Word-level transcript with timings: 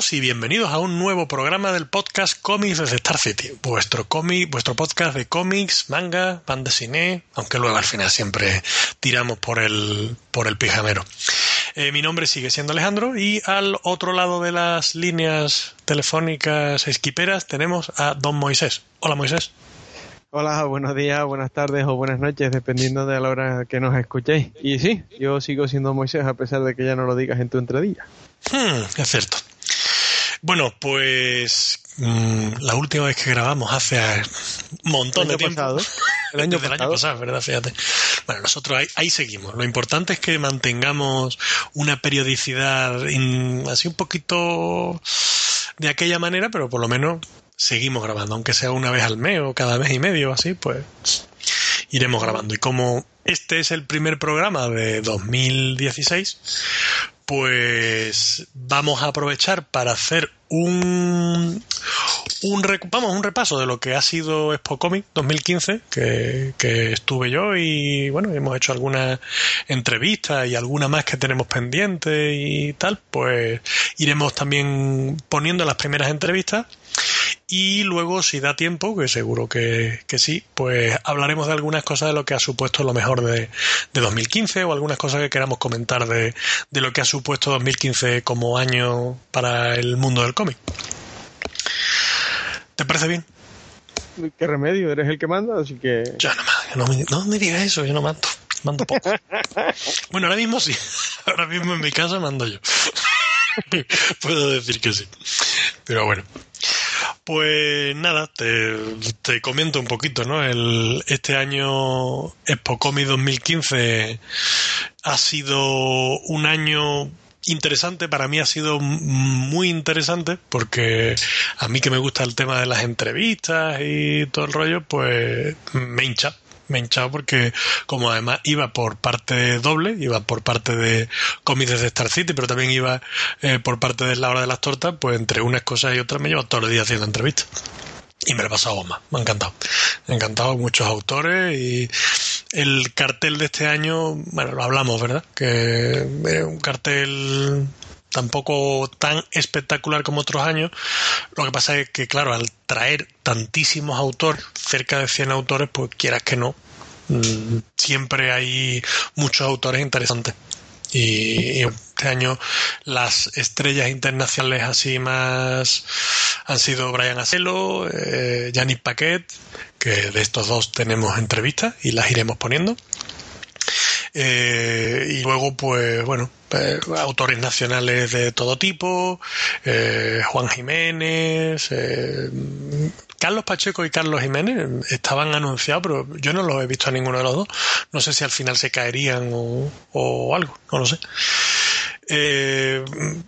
Todos 0.00 0.14
y 0.14 0.20
bienvenidos 0.20 0.70
a 0.70 0.78
un 0.78 0.98
nuevo 0.98 1.28
programa 1.28 1.72
del 1.72 1.86
podcast 1.86 2.40
Comics 2.40 2.78
desde 2.78 2.96
Star 2.96 3.18
City, 3.18 3.50
vuestro 3.62 4.06
cómic, 4.08 4.50
vuestro 4.50 4.74
podcast 4.74 5.14
de 5.14 5.26
cómics, 5.26 5.90
manga, 5.90 6.40
banda 6.46 6.70
cine, 6.70 7.22
aunque 7.34 7.58
luego 7.58 7.76
al 7.76 7.84
final 7.84 8.08
siempre 8.08 8.62
tiramos 8.98 9.36
por 9.36 9.58
el 9.58 10.16
por 10.30 10.46
el 10.46 10.56
pijamero. 10.56 11.04
Eh, 11.74 11.92
mi 11.92 12.00
nombre 12.00 12.26
sigue 12.26 12.48
siendo 12.48 12.72
Alejandro 12.72 13.18
y 13.18 13.42
al 13.44 13.76
otro 13.82 14.14
lado 14.14 14.40
de 14.40 14.52
las 14.52 14.94
líneas 14.94 15.74
telefónicas 15.84 16.88
esquiperas 16.88 17.46
tenemos 17.46 17.92
a 17.98 18.14
Don 18.14 18.36
Moisés. 18.36 18.80
Hola 19.00 19.16
Moisés. 19.16 19.50
Hola, 20.30 20.64
buenos 20.64 20.96
días, 20.96 21.22
buenas 21.26 21.50
tardes 21.50 21.84
o 21.84 21.96
buenas 21.96 22.20
noches, 22.20 22.50
dependiendo 22.50 23.04
de 23.04 23.20
la 23.20 23.28
hora 23.28 23.66
que 23.66 23.80
nos 23.80 23.94
escuchéis. 23.98 24.48
Y 24.62 24.78
sí, 24.78 25.02
yo 25.18 25.42
sigo 25.42 25.68
siendo 25.68 25.92
Moisés 25.92 26.24
a 26.24 26.32
pesar 26.32 26.62
de 26.62 26.74
que 26.74 26.86
ya 26.86 26.96
no 26.96 27.04
lo 27.04 27.16
digas 27.16 27.38
en 27.38 27.50
tu 27.50 27.58
entradilla. 27.58 28.06
Hmm, 28.50 28.84
es 28.96 29.08
cierto. 29.08 29.36
Bueno, 30.42 30.74
pues 30.78 31.80
mm, 31.98 32.52
la 32.60 32.74
última 32.74 33.06
vez 33.06 33.16
que 33.16 33.30
grabamos 33.30 33.72
hace 33.72 34.00
un 34.84 34.92
montón 34.92 35.28
de 35.28 35.36
tiempo. 35.36 35.56
Pasado, 35.56 35.78
el 36.32 36.40
año 36.40 36.58
pasado. 36.58 36.74
año 36.74 36.90
pasado, 36.90 37.18
¿verdad? 37.18 37.40
Fíjate. 37.40 37.72
Bueno, 38.26 38.42
nosotros 38.42 38.78
ahí, 38.78 38.86
ahí, 38.96 39.10
seguimos. 39.10 39.54
Lo 39.54 39.64
importante 39.64 40.14
es 40.14 40.20
que 40.20 40.38
mantengamos 40.38 41.38
una 41.74 42.00
periodicidad 42.00 43.02
así 43.70 43.88
un 43.88 43.94
poquito 43.94 45.00
de 45.78 45.88
aquella 45.88 46.18
manera, 46.18 46.48
pero 46.50 46.68
por 46.68 46.80
lo 46.80 46.88
menos 46.88 47.26
seguimos 47.56 48.02
grabando, 48.02 48.34
aunque 48.34 48.54
sea 48.54 48.72
una 48.72 48.90
vez 48.90 49.02
al 49.02 49.18
mes 49.18 49.40
o 49.40 49.52
cada 49.52 49.78
mes 49.78 49.92
y 49.92 49.98
medio, 49.98 50.32
así, 50.32 50.54
pues 50.54 50.84
iremos 51.90 52.22
grabando. 52.22 52.54
Y 52.54 52.58
como 52.58 53.04
este 53.24 53.60
es 53.60 53.70
el 53.70 53.84
primer 53.84 54.18
programa 54.18 54.68
de 54.68 55.02
2016, 55.02 56.38
pues 57.30 58.48
vamos 58.54 59.02
a 59.02 59.06
aprovechar 59.06 59.64
para 59.68 59.92
hacer 59.92 60.32
un, 60.48 61.62
un, 62.42 62.62
vamos, 62.90 63.14
un 63.14 63.22
repaso 63.22 63.56
de 63.56 63.66
lo 63.66 63.78
que 63.78 63.94
ha 63.94 64.02
sido 64.02 64.52
Expo 64.52 64.80
Comic 64.80 65.04
2015, 65.14 65.80
que, 65.90 66.54
que 66.58 66.92
estuve 66.92 67.30
yo 67.30 67.54
y 67.54 68.10
bueno, 68.10 68.34
hemos 68.34 68.56
hecho 68.56 68.72
algunas 68.72 69.20
entrevistas 69.68 70.48
y 70.48 70.56
alguna 70.56 70.88
más 70.88 71.04
que 71.04 71.16
tenemos 71.16 71.46
pendiente 71.46 72.34
y 72.34 72.72
tal, 72.72 72.98
pues 73.12 73.60
iremos 73.98 74.34
también 74.34 75.16
poniendo 75.28 75.64
las 75.64 75.76
primeras 75.76 76.10
entrevistas 76.10 76.66
y 77.48 77.82
luego, 77.82 78.22
si 78.22 78.38
da 78.38 78.54
tiempo, 78.54 78.96
que 78.96 79.08
seguro 79.08 79.48
que, 79.48 80.00
que, 80.06 80.18
sí, 80.18 80.44
pues 80.54 80.96
hablaremos 81.04 81.48
de 81.48 81.54
algunas 81.54 81.82
cosas 81.82 82.10
de 82.10 82.14
lo 82.14 82.24
que 82.24 82.34
ha 82.34 82.38
supuesto 82.38 82.84
lo 82.84 82.94
mejor 82.94 83.22
de, 83.24 83.50
de 83.92 84.00
2015 84.00 84.64
o 84.64 84.72
algunas 84.72 84.98
cosas 84.98 85.20
que 85.20 85.30
queramos 85.30 85.58
comentar 85.58 86.06
de, 86.06 86.34
de, 86.70 86.80
lo 86.80 86.92
que 86.92 87.00
ha 87.00 87.04
supuesto 87.04 87.50
2015 87.50 88.22
como 88.22 88.56
año 88.56 89.18
para 89.32 89.74
el 89.74 89.96
mundo 89.96 90.22
del 90.22 90.34
cómic. 90.34 90.56
¿Te 92.76 92.84
parece 92.84 93.08
bien? 93.08 93.24
¿Qué 94.38 94.46
remedio? 94.46 94.92
Eres 94.92 95.08
el 95.08 95.18
que 95.18 95.26
manda, 95.26 95.60
así 95.60 95.74
que... 95.74 96.04
Yo 96.18 96.30
no, 96.76 96.86
no, 96.86 97.04
no 97.10 97.24
me 97.24 97.38
digas 97.38 97.62
eso, 97.62 97.84
yo 97.84 97.92
no 97.92 98.02
mando. 98.02 98.20
Mando 98.62 98.86
poco. 98.86 99.10
bueno, 100.10 100.26
ahora 100.26 100.36
mismo 100.36 100.60
sí. 100.60 100.76
Ahora 101.26 101.46
mismo 101.46 101.74
en 101.74 101.80
mi 101.80 101.92
casa 101.92 102.18
mando 102.18 102.46
yo. 102.46 102.58
Puedo 104.20 104.50
decir 104.50 104.80
que 104.80 104.92
sí. 104.92 105.06
Pero 105.84 106.06
bueno. 106.06 106.22
Pues 107.24 107.94
nada, 107.96 108.28
te, 108.34 109.40
comento 109.40 109.78
un 109.78 109.86
poquito, 109.86 110.24
¿no? 110.24 110.42
El, 110.42 111.04
este 111.06 111.36
año 111.36 112.26
Expo 112.46 112.78
Comic 112.78 113.06
2015 113.06 114.18
ha 115.02 115.16
sido 115.18 116.18
un 116.20 116.46
año 116.46 117.10
interesante, 117.46 118.08
para 118.08 118.28
mí 118.28 118.38
ha 118.38 118.46
sido 118.46 118.80
muy 118.80 119.68
interesante 119.68 120.38
porque 120.48 121.14
a 121.58 121.68
mí 121.68 121.80
que 121.80 121.90
me 121.90 121.98
gusta 121.98 122.24
el 122.24 122.34
tema 122.34 122.60
de 122.60 122.66
las 122.66 122.82
entrevistas 122.82 123.80
y 123.80 124.26
todo 124.26 124.46
el 124.46 124.52
rollo, 124.52 124.82
pues 124.82 125.56
me 125.72 126.04
hincha, 126.04 126.36
me 126.70 126.78
hinchado 126.78 127.10
porque 127.10 127.52
como 127.86 128.10
además 128.10 128.40
iba 128.44 128.72
por 128.72 128.96
parte 128.96 129.58
doble, 129.58 129.96
iba 129.98 130.20
por 130.20 130.42
parte 130.42 130.74
de 130.76 131.08
cómics 131.44 131.80
de 131.80 131.86
Star 131.88 132.08
City, 132.08 132.32
pero 132.32 132.46
también 132.46 132.70
iba 132.70 133.02
eh, 133.42 133.58
por 133.58 133.78
parte 133.78 134.04
de 134.04 134.16
la 134.16 134.30
hora 134.30 134.40
de 134.40 134.46
las 134.46 134.60
tortas, 134.60 134.94
pues 134.98 135.18
entre 135.18 135.42
unas 135.42 135.62
cosas 135.62 135.94
y 135.94 135.98
otras 135.98 136.20
me 136.20 136.28
llevo 136.28 136.44
todos 136.44 136.62
los 136.62 136.70
días 136.70 136.84
haciendo 136.84 137.06
entrevistas. 137.06 137.46
Y 138.26 138.34
me 138.34 138.42
lo 138.42 138.48
he 138.48 138.50
pasado 138.50 138.84
más, 138.84 139.00
me 139.10 139.18
ha 139.18 139.22
encantado. 139.22 139.54
Me 140.06 140.14
ha 140.14 140.16
encantado 140.16 140.56
muchos 140.56 140.86
autores 140.86 141.58
y 141.58 141.90
el 142.52 142.92
cartel 142.94 143.38
de 143.38 143.46
este 143.46 143.66
año, 143.66 144.14
bueno, 144.14 144.52
lo 144.52 144.62
hablamos, 144.62 145.00
¿verdad? 145.00 145.24
Que 145.34 146.06
un 146.46 146.58
cartel 146.60 147.66
tampoco 148.10 148.90
tan 148.98 149.24
espectacular 149.30 150.02
como 150.02 150.20
otros 150.20 150.42
años. 150.42 150.70
Lo 151.36 151.44
que 151.44 151.52
pasa 151.52 151.78
es 151.78 151.90
que, 151.90 152.06
claro, 152.06 152.34
al 152.34 152.50
traer 152.66 153.08
tantísimos 153.22 153.98
autores, 153.98 154.44
cerca 154.54 154.98
de 154.98 155.08
100 155.08 155.30
autores, 155.30 155.68
pues 155.72 155.90
quieras 155.96 156.22
que 156.22 156.36
no, 156.36 156.54
mm, 157.08 157.58
siempre 157.76 158.32
hay 158.32 158.82
muchos 159.14 159.46
autores 159.46 159.80
interesantes. 159.82 160.34
Y, 160.92 161.62
este 161.62 162.08
año 162.08 162.38
las 162.84 163.30
estrellas 163.36 163.90
internacionales 163.90 164.62
así 164.62 164.98
más 164.98 165.84
han 166.46 166.58
sido 166.58 166.90
Brian 166.92 167.18
Acelo, 167.18 167.88
eh, 167.92 168.52
Paquet, 168.82 169.24
que 169.78 170.10
de 170.10 170.20
estos 170.20 170.48
dos 170.48 170.72
tenemos 170.72 171.16
entrevistas 171.18 171.74
y 171.82 171.92
las 171.92 172.10
iremos 172.10 172.38
poniendo. 172.38 172.76
Eh, 174.14 175.06
y 175.08 175.22
luego, 175.22 175.56
pues 175.56 176.04
bueno, 176.04 176.30
eh, 176.50 176.80
autores 176.98 177.38
nacionales 177.38 178.10
de 178.10 178.32
todo 178.32 178.58
tipo, 178.58 179.20
eh, 179.64 180.22
Juan 180.26 180.48
Jiménez, 180.48 181.70
Carlos 183.18 183.44
Pacheco 183.44 183.84
y 183.84 183.90
Carlos 183.90 184.22
Jiménez 184.22 184.90
estaban 184.90 185.34
anunciados, 185.34 185.82
pero 185.82 186.16
yo 186.16 186.32
no 186.32 186.42
los 186.42 186.62
he 186.62 186.66
visto 186.66 186.88
a 186.88 186.92
ninguno 186.92 187.18
de 187.18 187.24
los 187.24 187.34
dos. 187.34 187.48
No 187.92 188.00
sé 188.00 188.12
si 188.12 188.24
al 188.24 188.30
final 188.30 188.56
se 188.56 188.70
caerían 188.70 189.30
o, 189.32 189.70
o 189.92 190.34
algo, 190.34 190.58
no 190.72 190.78
lo 190.80 190.86
sé. 190.86 190.98
Eh, 192.08 192.84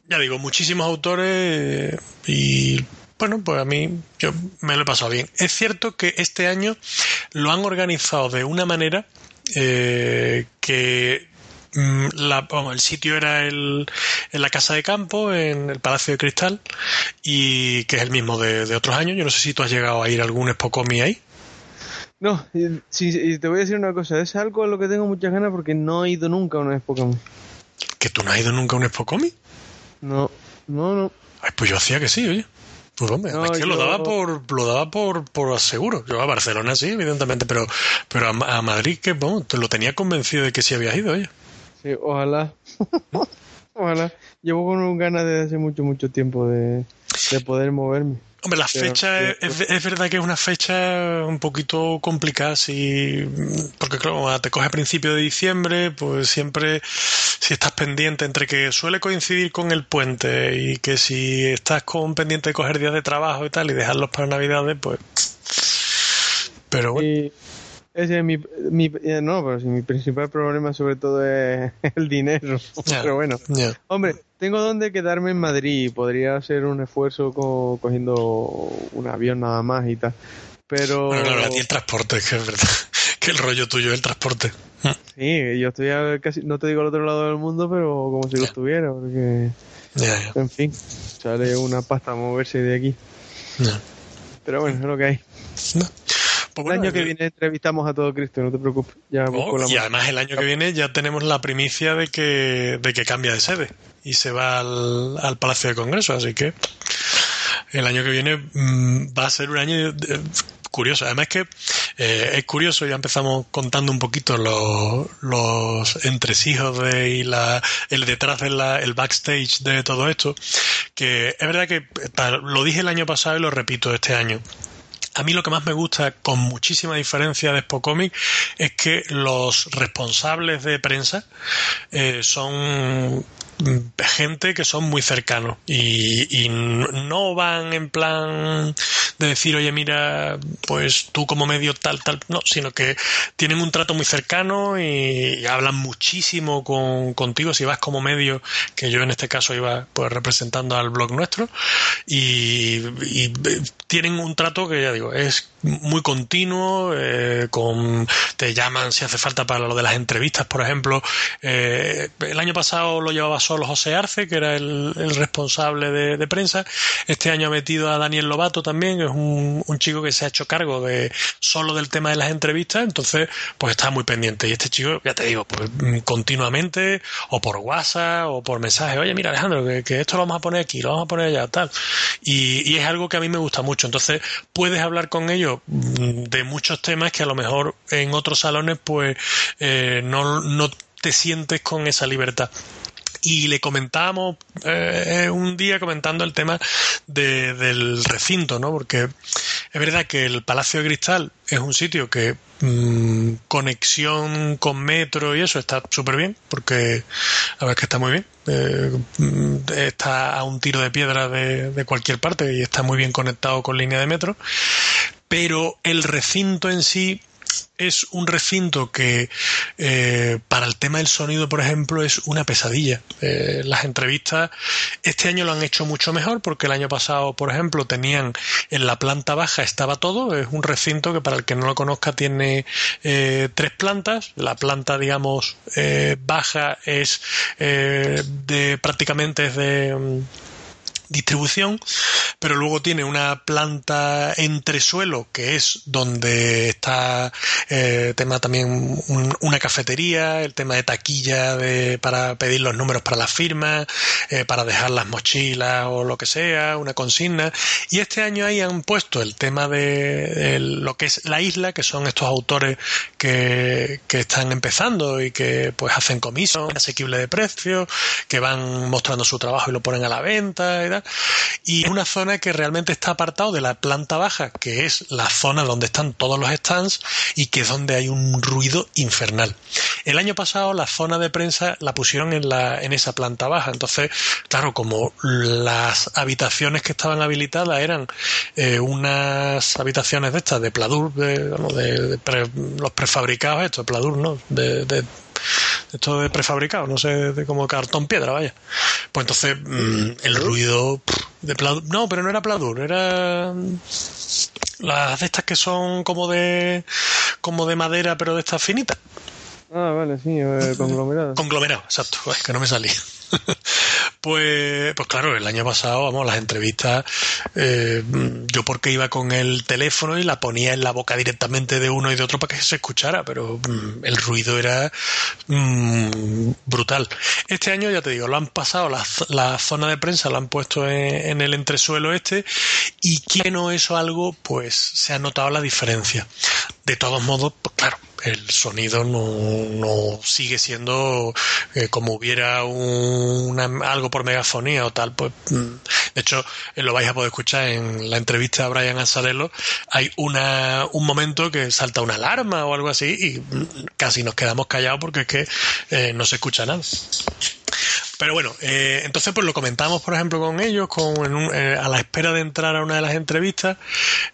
ya 0.08 0.18
digo, 0.18 0.38
muchísimos 0.38 0.86
autores 0.86 1.96
y 2.26 2.84
bueno, 3.16 3.40
pues 3.44 3.60
a 3.60 3.64
mí 3.64 4.00
yo 4.18 4.32
me 4.60 4.74
lo 4.74 4.82
he 4.82 4.84
pasado 4.84 5.12
bien. 5.12 5.30
Es 5.36 5.52
cierto 5.52 5.96
que 5.96 6.14
este 6.16 6.48
año 6.48 6.76
lo 7.30 7.52
han 7.52 7.64
organizado 7.64 8.28
de 8.28 8.42
una 8.42 8.66
manera 8.66 9.06
eh, 9.54 10.46
que 10.60 11.28
mm, 11.74 12.06
la, 12.14 12.48
el 12.72 12.80
sitio 12.80 13.16
era 13.16 13.46
el, 13.46 13.86
en 14.32 14.42
la 14.42 14.50
casa 14.50 14.74
de 14.74 14.82
campo, 14.82 15.32
en 15.32 15.70
el 15.70 15.80
Palacio 15.80 16.12
de 16.12 16.18
Cristal, 16.18 16.60
y 17.22 17.84
que 17.84 17.96
es 17.96 18.02
el 18.02 18.10
mismo 18.10 18.38
de, 18.38 18.66
de 18.66 18.76
otros 18.76 18.96
años. 18.96 19.16
Yo 19.16 19.24
no 19.24 19.30
sé 19.30 19.40
si 19.40 19.54
tú 19.54 19.62
has 19.62 19.70
llegado 19.70 20.02
a 20.02 20.08
ir 20.08 20.20
a 20.20 20.24
algún 20.24 20.48
Expocomi 20.48 21.00
ahí. 21.00 21.20
No, 22.20 22.46
sí, 22.88 23.38
te 23.38 23.48
voy 23.48 23.56
a 23.56 23.60
decir 23.60 23.74
una 23.76 23.92
cosa, 23.92 24.20
es 24.20 24.36
algo 24.36 24.62
a 24.62 24.68
lo 24.68 24.78
que 24.78 24.86
tengo 24.86 25.06
muchas 25.06 25.32
ganas 25.32 25.50
porque 25.50 25.74
no 25.74 26.04
he 26.04 26.10
ido 26.10 26.28
nunca 26.28 26.58
a 26.58 26.60
un 26.60 26.72
Expocomi. 26.72 27.16
¿Que 27.98 28.10
tú 28.10 28.22
no 28.22 28.30
has 28.30 28.38
ido 28.38 28.52
nunca 28.52 28.76
a 28.76 28.78
un 28.78 28.84
Expocomi? 28.84 29.32
No, 30.02 30.30
no, 30.68 30.94
no. 30.94 31.12
Ay, 31.40 31.50
pues 31.56 31.68
yo 31.68 31.76
hacía 31.76 31.98
que 31.98 32.08
sí, 32.08 32.28
oye. 32.28 32.46
Pues 32.96 33.10
hombre, 33.10 33.32
no, 33.32 33.44
es 33.46 33.52
que 33.52 33.60
yo... 33.60 33.66
lo 33.66 33.76
daba 33.76 34.02
por 34.02 34.52
lo 34.52 34.66
daba 34.66 34.90
por, 34.90 35.24
por 35.24 35.58
seguro. 35.60 36.04
Yo 36.06 36.20
a 36.20 36.26
Barcelona 36.26 36.76
sí, 36.76 36.90
evidentemente, 36.90 37.46
pero 37.46 37.66
pero 38.08 38.26
a, 38.26 38.58
a 38.58 38.62
Madrid 38.62 38.98
que 38.98 39.12
bueno, 39.12 39.42
te 39.42 39.56
lo 39.56 39.68
tenía 39.68 39.94
convencido 39.94 40.44
de 40.44 40.52
que 40.52 40.62
sí 40.62 40.74
habías 40.74 40.96
ido, 40.96 41.12
oye. 41.12 41.28
Sí, 41.82 41.90
ojalá. 42.00 42.52
ojalá. 43.74 44.12
Llevo 44.42 44.66
con 44.66 44.98
ganas 44.98 45.24
desde 45.24 45.44
hace 45.46 45.58
mucho 45.58 45.82
mucho 45.82 46.10
tiempo 46.10 46.46
de, 46.46 46.84
de 47.30 47.40
poder 47.40 47.72
moverme. 47.72 48.16
Hombre, 48.44 48.58
la 48.58 48.66
fecha 48.66 49.20
es, 49.22 49.36
es, 49.40 49.60
es, 49.70 49.84
verdad 49.84 50.10
que 50.10 50.16
es 50.16 50.22
una 50.22 50.36
fecha 50.36 51.24
un 51.24 51.38
poquito 51.38 52.00
complicada, 52.02 52.56
si, 52.56 53.24
porque 53.78 53.98
claro, 53.98 54.40
te 54.40 54.50
coge 54.50 54.66
a 54.66 54.70
principio 54.70 55.14
de 55.14 55.22
diciembre, 55.22 55.92
pues 55.92 56.28
siempre, 56.28 56.82
si 56.84 57.54
estás 57.54 57.70
pendiente 57.70 58.24
entre 58.24 58.48
que 58.48 58.72
suele 58.72 58.98
coincidir 58.98 59.52
con 59.52 59.70
el 59.70 59.84
puente 59.84 60.56
y 60.56 60.78
que 60.78 60.96
si 60.96 61.46
estás 61.46 61.84
con 61.84 62.16
pendiente 62.16 62.50
de 62.50 62.54
coger 62.54 62.80
días 62.80 62.92
de 62.92 63.02
trabajo 63.02 63.46
y 63.46 63.50
tal 63.50 63.70
y 63.70 63.74
dejarlos 63.74 64.10
para 64.10 64.26
Navidades, 64.26 64.76
pues... 64.80 64.98
Pero 66.68 66.94
bueno. 66.94 67.08
Y 67.08 67.32
ese 67.94 68.18
es 68.18 68.24
mi, 68.24 68.38
mi, 68.70 68.88
no, 68.88 69.44
pero 69.44 69.60
si 69.60 69.66
mi 69.66 69.82
principal 69.82 70.30
problema 70.30 70.72
sobre 70.72 70.96
todo 70.96 71.24
es 71.26 71.72
el 71.94 72.08
dinero. 72.08 72.58
Yeah, 72.86 73.02
pero 73.02 73.16
bueno, 73.16 73.38
yeah. 73.48 73.78
hombre, 73.88 74.16
tengo 74.38 74.60
donde 74.60 74.92
quedarme 74.92 75.32
en 75.32 75.38
Madrid. 75.38 75.92
Podría 75.94 76.36
hacer 76.36 76.64
un 76.64 76.80
esfuerzo 76.80 77.32
co 77.32 77.78
cogiendo 77.82 78.14
un 78.92 79.06
avión 79.06 79.40
nada 79.40 79.62
más 79.62 79.88
y 79.88 79.96
tal. 79.96 80.14
Pero. 80.66 81.08
Bueno, 81.08 81.24
claro, 81.24 81.44
a 81.44 81.48
ti 81.50 81.58
el 81.58 81.68
transporte, 81.68 82.16
que 82.16 82.36
es 82.36 82.46
verdad. 82.46 82.68
Que 83.22 83.30
el 83.30 83.38
rollo 83.38 83.68
tuyo 83.68 83.90
es 83.90 83.94
el 83.94 84.02
transporte. 84.02 84.50
Sí, 85.14 85.56
yo 85.60 85.68
estoy 85.68 85.90
a 85.90 86.18
casi, 86.18 86.40
no 86.40 86.58
te 86.58 86.66
digo 86.66 86.80
al 86.80 86.88
otro 86.88 87.04
lado 87.04 87.28
del 87.28 87.36
mundo, 87.36 87.70
pero 87.70 88.10
como 88.10 88.24
si 88.24 88.30
yeah. 88.30 88.38
lo 88.40 88.44
estuviera, 88.46 88.92
porque. 88.92 89.50
En 90.34 90.50
fin, 90.50 90.72
sale 90.72 91.56
una 91.56 91.82
pasta 91.82 92.10
a 92.10 92.14
moverse 92.16 92.58
de 92.58 92.74
aquí. 92.74 92.94
Pero 94.44 94.62
bueno, 94.62 94.78
es 94.78 94.84
lo 94.84 94.96
que 94.96 95.04
hay. 95.04 95.20
No. 95.74 95.86
Pues 96.54 96.66
el 96.66 96.72
año 96.72 96.92
que 96.92 97.02
viene 97.02 97.26
entrevistamos 97.26 97.88
a 97.88 97.94
todo 97.94 98.12
Cristo, 98.12 98.42
no 98.42 98.50
te 98.50 98.58
preocupes. 98.58 98.94
Oh, 99.32 99.68
y 99.68 99.76
además 99.76 100.08
el 100.08 100.18
año 100.18 100.36
que 100.36 100.44
viene 100.44 100.72
ya 100.72 100.92
tenemos 100.92 101.22
la 101.22 101.40
primicia 101.40 101.94
de 101.94 102.08
que, 102.08 102.78
de 102.80 102.92
que 102.92 103.04
cambia 103.04 103.32
de 103.32 103.40
sede 103.40 103.70
y 104.04 104.14
se 104.14 104.32
va 104.32 104.58
al, 104.60 105.18
al 105.18 105.38
Palacio 105.38 105.70
de 105.70 105.76
Congreso, 105.76 106.14
así 106.14 106.34
que 106.34 106.52
el 107.72 107.86
año 107.86 108.04
que 108.04 108.10
viene 108.10 108.36
mm, 108.36 109.14
va 109.18 109.26
a 109.26 109.30
ser 109.30 109.50
un 109.50 109.58
año 109.58 109.94
curioso. 110.70 111.04
Además 111.04 111.28
que 111.28 111.46
eh, 111.98 112.32
es 112.34 112.44
curioso, 112.44 112.86
ya 112.86 112.96
empezamos 112.96 113.46
contando 113.50 113.92
un 113.92 113.98
poquito 113.98 114.36
los, 114.36 115.06
los 115.20 116.04
entresijos 116.04 116.78
de, 116.80 117.10
y 117.10 117.22
la, 117.24 117.62
el 117.90 118.04
detrás 118.04 118.40
del 118.40 118.60
el 118.60 118.94
backstage 118.94 119.60
de 119.60 119.84
todo 119.84 120.08
esto, 120.08 120.34
que 120.94 121.36
es 121.38 121.46
verdad 121.46 121.68
que 121.68 121.86
lo 122.42 122.64
dije 122.64 122.80
el 122.80 122.88
año 122.88 123.06
pasado 123.06 123.36
y 123.36 123.40
lo 123.40 123.50
repito 123.50 123.94
este 123.94 124.14
año. 124.14 124.40
A 125.14 125.22
mí 125.24 125.32
lo 125.32 125.42
que 125.42 125.50
más 125.50 125.66
me 125.66 125.72
gusta, 125.72 126.12
con 126.12 126.38
muchísima 126.38 126.96
diferencia 126.96 127.52
de 127.52 127.60
Spocomic, 127.60 128.14
es 128.56 128.72
que 128.72 129.04
los 129.08 129.66
responsables 129.72 130.62
de 130.62 130.78
prensa 130.78 131.24
eh, 131.90 132.22
son 132.22 133.24
gente 133.98 134.54
que 134.54 134.64
son 134.64 134.84
muy 134.84 135.02
cercanos 135.02 135.56
y, 135.66 136.48
no 136.48 137.34
van 137.34 137.72
en 137.72 137.88
plan 137.88 138.74
de 139.18 139.26
decir, 139.26 139.56
oye, 139.56 139.72
mira, 139.72 140.38
pues 140.66 141.08
tú 141.12 141.26
como 141.26 141.46
medio 141.46 141.74
tal, 141.74 142.02
tal, 142.02 142.20
no, 142.28 142.40
sino 142.44 142.72
que 142.72 142.96
tienen 143.36 143.60
un 143.60 143.70
trato 143.70 143.94
muy 143.94 144.04
cercano 144.04 144.80
y, 144.80 145.46
hablan 145.46 145.76
muchísimo 145.76 146.64
con, 146.64 147.14
contigo. 147.14 147.54
Si 147.54 147.64
vas 147.64 147.78
como 147.78 148.00
medio, 148.00 148.42
que 148.74 148.90
yo 148.90 149.02
en 149.02 149.10
este 149.10 149.28
caso 149.28 149.54
iba 149.54 149.86
pues 149.92 150.12
representando 150.12 150.76
al 150.76 150.90
blog 150.90 151.12
nuestro 151.12 151.48
y, 152.06 152.80
tienen 153.86 154.18
un 154.18 154.34
trato 154.34 154.68
que 154.68 154.82
ya 154.82 154.92
digo, 154.92 155.12
es 155.12 155.51
muy 155.62 156.02
continuo, 156.02 156.92
eh, 156.96 157.46
con, 157.50 158.06
te 158.36 158.52
llaman 158.54 158.92
si 158.92 159.04
hace 159.04 159.18
falta 159.18 159.46
para 159.46 159.66
lo 159.66 159.74
de 159.74 159.82
las 159.82 159.94
entrevistas, 159.94 160.46
por 160.46 160.60
ejemplo. 160.60 161.02
Eh, 161.40 162.08
el 162.20 162.38
año 162.38 162.52
pasado 162.52 163.00
lo 163.00 163.12
llevaba 163.12 163.40
solo 163.40 163.66
José 163.66 163.94
Arce, 163.94 164.26
que 164.26 164.36
era 164.36 164.56
el, 164.56 164.94
responsable 164.94 165.90
de, 165.90 166.26
prensa. 166.26 166.64
Este 167.06 167.30
año 167.30 167.48
ha 167.48 167.50
metido 167.50 167.90
a 167.90 167.98
Daniel 167.98 168.28
Lobato 168.28 168.62
también, 168.62 169.00
es 169.00 169.10
un, 169.10 169.62
chico 169.78 170.02
que 170.02 170.12
se 170.12 170.24
ha 170.24 170.28
hecho 170.28 170.46
cargo 170.46 170.80
de 170.80 171.10
solo 171.40 171.74
del 171.74 171.88
tema 171.88 172.10
de 172.10 172.16
las 172.16 172.30
entrevistas, 172.30 172.84
entonces 172.84 173.28
pues 173.58 173.72
está 173.72 173.90
muy 173.90 174.04
pendiente. 174.04 174.48
Y 174.48 174.52
este 174.52 174.68
chico, 174.68 175.00
ya 175.04 175.14
te 175.14 175.24
digo, 175.24 175.44
pues 175.44 175.70
continuamente, 176.04 177.02
o 177.30 177.40
por 177.40 177.56
WhatsApp, 177.56 178.28
o 178.28 178.42
por 178.42 178.60
mensaje, 178.60 178.98
oye, 178.98 179.14
mira 179.14 179.30
Alejandro, 179.30 179.64
que, 179.84 180.00
esto 180.00 180.16
lo 180.16 180.22
vamos 180.22 180.36
a 180.36 180.40
poner 180.40 180.60
aquí, 180.60 180.80
lo 180.80 180.90
vamos 180.90 181.04
a 181.04 181.08
poner 181.08 181.26
allá, 181.26 181.48
tal. 181.48 181.70
Y, 182.20 182.70
y 182.70 182.78
es 182.78 182.86
algo 182.86 183.08
que 183.08 183.16
a 183.16 183.20
mí 183.20 183.28
me 183.28 183.38
gusta 183.38 183.62
mucho. 183.62 183.86
Entonces 183.86 184.22
puedes 184.52 184.80
hablar 184.80 185.08
con 185.08 185.30
ellos 185.30 185.51
de 185.66 186.44
muchos 186.44 186.80
temas 186.80 187.12
que 187.12 187.22
a 187.22 187.26
lo 187.26 187.34
mejor 187.34 187.74
en 187.90 188.14
otros 188.14 188.40
salones 188.40 188.78
pues 188.82 189.16
eh, 189.60 190.00
no, 190.04 190.40
no 190.40 190.70
te 191.00 191.12
sientes 191.12 191.60
con 191.60 191.86
esa 191.86 192.06
libertad 192.06 192.50
y 193.22 193.46
le 193.46 193.60
comentábamos 193.60 194.36
eh, 194.64 195.30
un 195.32 195.56
día 195.56 195.78
comentando 195.78 196.24
el 196.24 196.32
tema 196.32 196.58
del 197.06 198.04
recinto, 198.04 198.58
¿no? 198.58 198.70
Porque 198.70 199.08
es 199.72 199.80
verdad 199.80 200.06
que 200.06 200.26
el 200.26 200.42
Palacio 200.42 200.80
de 200.80 200.86
Cristal 200.86 201.32
es 201.48 201.60
un 201.60 201.72
sitio 201.72 202.10
que 202.10 202.36
mm, 202.60 203.34
conexión 203.46 204.56
con 204.56 204.82
metro 204.82 205.36
y 205.36 205.40
eso 205.40 205.60
está 205.60 205.82
súper 205.88 206.16
bien, 206.16 206.36
porque 206.48 207.04
verdad 207.60 207.70
es 207.70 207.76
que 207.76 207.86
está 207.86 207.98
muy 207.98 208.12
bien. 208.12 208.26
Eh, 208.48 208.90
está 209.76 210.36
a 210.36 210.42
un 210.42 210.58
tiro 210.58 210.80
de 210.80 210.90
piedra 210.90 211.28
de, 211.28 211.70
de 211.70 211.84
cualquier 211.84 212.18
parte 212.18 212.52
y 212.52 212.60
está 212.60 212.82
muy 212.82 212.98
bien 212.98 213.12
conectado 213.12 213.62
con 213.62 213.78
línea 213.78 214.00
de 214.00 214.06
metro. 214.08 214.36
Pero 215.32 215.78
el 215.82 216.02
recinto 216.02 216.68
en 216.68 216.82
sí 216.82 217.22
es 217.78 218.04
un 218.10 218.26
recinto 218.26 218.92
que 218.92 219.30
eh, 219.78 220.38
para 220.46 220.66
el 220.66 220.76
tema 220.76 220.98
del 220.98 221.06
sonido, 221.06 221.48
por 221.48 221.62
ejemplo, 221.62 222.02
es 222.02 222.18
una 222.26 222.44
pesadilla. 222.44 223.00
Eh, 223.22 223.62
las 223.64 223.84
entrevistas 223.84 224.50
este 225.02 225.30
año 225.30 225.46
lo 225.46 225.52
han 225.52 225.62
hecho 225.62 225.86
mucho 225.86 226.12
mejor 226.12 226.42
porque 226.42 226.66
el 226.66 226.72
año 226.72 226.90
pasado, 226.90 227.32
por 227.32 227.50
ejemplo, 227.50 227.86
tenían 227.86 228.34
en 228.68 228.86
la 228.86 228.98
planta 228.98 229.34
baja 229.34 229.62
estaba 229.62 229.96
todo. 229.96 230.36
Es 230.36 230.48
un 230.50 230.62
recinto 230.62 231.14
que 231.14 231.22
para 231.22 231.36
el 231.36 231.46
que 231.46 231.56
no 231.56 231.64
lo 231.64 231.74
conozca 231.74 232.12
tiene 232.12 232.66
eh, 233.02 233.48
tres 233.54 233.70
plantas. 233.70 234.32
La 234.36 234.54
planta, 234.54 234.98
digamos, 234.98 235.56
baja 236.26 236.76
es 236.84 237.22
de 237.58 238.78
prácticamente 238.82 239.46
es 239.46 239.56
de 239.56 239.96
mm, 239.96 240.20
distribución, 241.12 241.78
pero 242.38 242.56
luego 242.56 242.82
tiene 242.82 243.04
una 243.04 243.44
planta 243.44 244.32
entre 244.36 244.80
suelo 244.80 245.28
que 245.32 245.56
es 245.56 245.82
donde 245.86 246.68
está 246.68 247.32
eh, 247.68 248.14
tema 248.16 248.38
también 248.40 248.98
una 249.40 249.58
cafetería, 249.58 250.42
el 250.42 250.54
tema 250.54 250.74
de 250.74 250.82
taquilla 250.82 251.56
de, 251.56 251.98
para 251.98 252.36
pedir 252.36 252.60
los 252.60 252.74
números 252.74 253.02
para 253.02 253.16
las 253.16 253.32
firmas, 253.32 253.86
eh, 254.30 254.44
para 254.44 254.64
dejar 254.64 254.90
las 254.90 255.06
mochilas 255.06 255.86
o 255.88 256.04
lo 256.04 256.16
que 256.16 256.26
sea, 256.26 256.76
una 256.76 256.94
consigna. 256.94 257.52
Y 257.90 258.00
este 258.00 258.22
año 258.22 258.46
ahí 258.46 258.60
han 258.60 258.82
puesto 258.82 259.22
el 259.22 259.34
tema 259.34 259.68
de, 259.68 260.58
lo 260.60 260.96
que 260.96 261.06
es 261.06 261.24
la 261.24 261.40
isla, 261.40 261.72
que 261.72 261.82
son 261.82 262.06
estos 262.06 262.28
autores 262.28 262.78
que, 263.18 264.00
que 264.06 264.20
están 264.20 264.52
empezando 264.52 265.20
y 265.20 265.30
que 265.30 265.72
pues 265.76 265.96
hacen 265.96 266.20
comisión 266.20 266.76
asequible 266.76 267.18
de 267.18 267.28
precio, 267.28 267.86
que 268.28 268.40
van 268.40 268.90
mostrando 268.90 269.24
su 269.24 269.38
trabajo 269.38 269.70
y 269.70 269.72
lo 269.72 269.80
ponen 269.80 270.04
a 270.04 270.08
la 270.08 270.20
venta 270.20 270.84
y 270.86 270.90
tal. 270.90 271.01
Y 271.64 271.88
una 271.88 272.04
zona 272.04 272.38
que 272.38 272.52
realmente 272.52 272.92
está 272.92 273.12
apartado 273.12 273.52
de 273.52 273.60
la 273.60 273.74
planta 273.74 274.16
baja, 274.16 274.50
que 274.50 274.84
es 274.86 275.10
la 275.10 275.28
zona 275.28 275.62
donde 275.62 275.86
están 275.86 276.12
todos 276.12 276.38
los 276.38 276.50
stands 276.50 277.00
y 277.34 277.46
que 277.46 277.60
es 277.60 277.68
donde 277.68 277.94
hay 277.94 278.08
un 278.08 278.42
ruido 278.42 278.88
infernal. 278.94 279.54
El 280.04 280.18
año 280.18 280.34
pasado 280.34 280.74
la 280.74 280.86
zona 280.86 281.18
de 281.18 281.30
prensa 281.30 281.76
la 281.80 281.94
pusieron 281.94 282.32
en, 282.32 282.48
la, 282.48 282.82
en 282.82 282.92
esa 282.92 283.12
planta 283.12 283.48
baja. 283.48 283.70
Entonces, 283.70 284.10
claro, 284.48 284.72
como 284.72 285.12
las 285.22 286.10
habitaciones 286.14 286.82
que 286.82 286.92
estaban 286.92 287.22
habilitadas 287.22 287.78
eran 287.80 288.06
eh, 288.56 288.80
unas 288.80 289.78
habitaciones 289.78 290.32
de 290.32 290.38
estas, 290.38 290.60
de 290.60 290.70
pladur, 290.70 291.12
de, 291.14 292.38
los 292.78 292.90
prefabricados, 292.92 293.64
estos, 293.64 293.84
pladur, 293.84 294.16
¿no? 294.16 294.38
de, 294.48 295.04
esto 295.92 296.20
de 296.20 296.30
prefabricado, 296.30 296.86
no 296.86 296.98
sé, 296.98 297.32
de 297.32 297.46
como 297.46 297.66
cartón 297.66 298.06
piedra, 298.06 298.32
vaya. 298.32 298.54
Pues 299.12 299.24
entonces 299.24 299.56
mm, 299.62 300.24
el 300.24 300.36
ruido 300.36 301.00
de 301.42 301.54
Pladur, 301.54 301.84
no, 301.84 302.08
pero 302.08 302.22
no 302.22 302.30
era 302.30 302.42
Pladur, 302.42 302.80
era 302.80 303.52
mm, 303.54 303.78
las 304.80 305.20
de 305.20 305.26
estas 305.26 305.44
que 305.44 305.56
son 305.56 306.04
como 306.04 306.28
de 306.28 306.84
como 307.40 307.66
de 307.66 307.76
madera, 307.76 308.16
pero 308.16 308.34
de 308.34 308.40
estas 308.40 308.62
finitas. 308.62 308.98
Ah, 309.74 309.92
vale, 309.96 310.18
sí, 310.18 310.38
eh, 310.38 310.74
conglomerado. 310.78 311.34
Conglomerado, 311.34 311.82
exacto, 311.84 312.18
es 312.30 312.42
que 312.42 312.52
no 312.52 312.60
me 312.60 312.66
salía. 312.66 312.92
pues, 314.20 314.94
pues 314.94 315.08
claro, 315.08 315.36
el 315.36 315.46
año 315.46 315.64
pasado, 315.64 316.04
vamos, 316.04 316.26
las 316.26 316.36
entrevistas, 316.36 317.04
eh, 317.54 318.02
yo 318.46 318.62
porque 318.62 318.90
iba 318.90 319.08
con 319.08 319.32
el 319.32 319.64
teléfono 319.64 320.18
y 320.18 320.22
la 320.22 320.40
ponía 320.40 320.74
en 320.74 320.82
la 320.82 320.90
boca 320.90 321.16
directamente 321.16 321.80
de 321.80 321.90
uno 321.90 322.12
y 322.12 322.16
de 322.16 322.22
otro 322.22 322.38
para 322.38 322.56
que 322.56 322.62
se 322.62 322.76
escuchara, 322.76 323.24
pero 323.24 323.58
mm, 323.58 324.04
el 324.04 324.16
ruido 324.16 324.58
era 324.58 324.92
mm, 325.46 326.52
brutal. 326.66 327.08
Este 327.48 327.72
año, 327.72 327.90
ya 327.90 328.02
te 328.02 328.10
digo, 328.10 328.28
lo 328.28 328.36
han 328.36 328.48
pasado, 328.48 328.88
la, 328.88 329.58
zona 329.58 329.88
de 329.88 329.98
prensa 329.98 330.30
la 330.30 330.38
han 330.38 330.48
puesto 330.48 330.88
en, 330.88 331.40
el 331.40 331.54
entresuelo 331.54 332.12
este 332.12 332.44
y 333.00 333.20
que 333.20 333.50
no 333.50 333.70
eso 333.70 333.96
algo, 333.96 334.34
pues 334.42 334.74
se 334.74 335.12
ha 335.12 335.18
notado 335.18 335.50
la 335.50 335.60
diferencia. 335.60 336.26
De 336.84 336.96
todos 336.96 337.22
modos, 337.22 337.52
pues 337.62 337.74
claro, 337.76 337.98
el 338.24 338.50
sonido 338.50 339.04
no, 339.04 340.20
sigue 340.24 340.58
siendo 340.58 341.34
eh, 341.74 341.88
como 341.88 342.12
hubiera 342.14 342.64
un, 342.64 343.58
algo 343.84 344.10
por 344.10 344.24
megafonía 344.24 344.84
o 344.86 344.92
tal. 344.92 345.14
Pues, 345.14 345.32
mm, 345.50 345.74
de 346.14 346.20
hecho, 346.20 346.44
eh, 346.76 346.82
lo 346.82 346.92
vais 346.92 347.08
a 347.08 347.14
poder 347.14 347.28
escuchar 347.28 347.68
en 347.68 348.10
la 348.10 348.16
entrevista 348.16 348.66
a 348.66 348.68
Brian 348.68 348.98
Anzalelo. 348.98 349.50
Hay 349.88 350.10
una, 350.16 350.86
un 350.92 351.06
momento 351.06 351.50
que 351.50 351.70
salta 351.70 352.02
una 352.02 352.14
alarma 352.14 352.64
o 352.66 352.74
algo 352.74 352.88
así 352.88 353.16
y 353.18 353.38
mm, 353.40 353.86
casi 353.96 354.22
nos 354.22 354.34
quedamos 354.34 354.66
callados 354.66 355.00
porque 355.00 355.20
es 355.20 355.26
que 355.26 355.48
eh, 355.90 356.12
no 356.14 356.24
se 356.24 356.36
escucha 356.36 356.66
nada. 356.66 356.82
Pero 358.22 358.34
bueno, 358.34 358.54
eh, 358.60 359.02
entonces 359.04 359.34
pues 359.34 359.44
lo 359.44 359.52
comentamos, 359.52 360.00
por 360.00 360.14
ejemplo, 360.14 360.38
con 360.38 360.60
ellos, 360.60 360.86
con, 360.86 361.52
eh, 361.52 361.76
a 361.76 361.88
la 361.88 361.98
espera 361.98 362.30
de 362.30 362.40
entrar 362.40 362.76
a 362.76 362.84
una 362.84 362.94
de 362.94 363.00
las 363.00 363.14
entrevistas, 363.14 363.78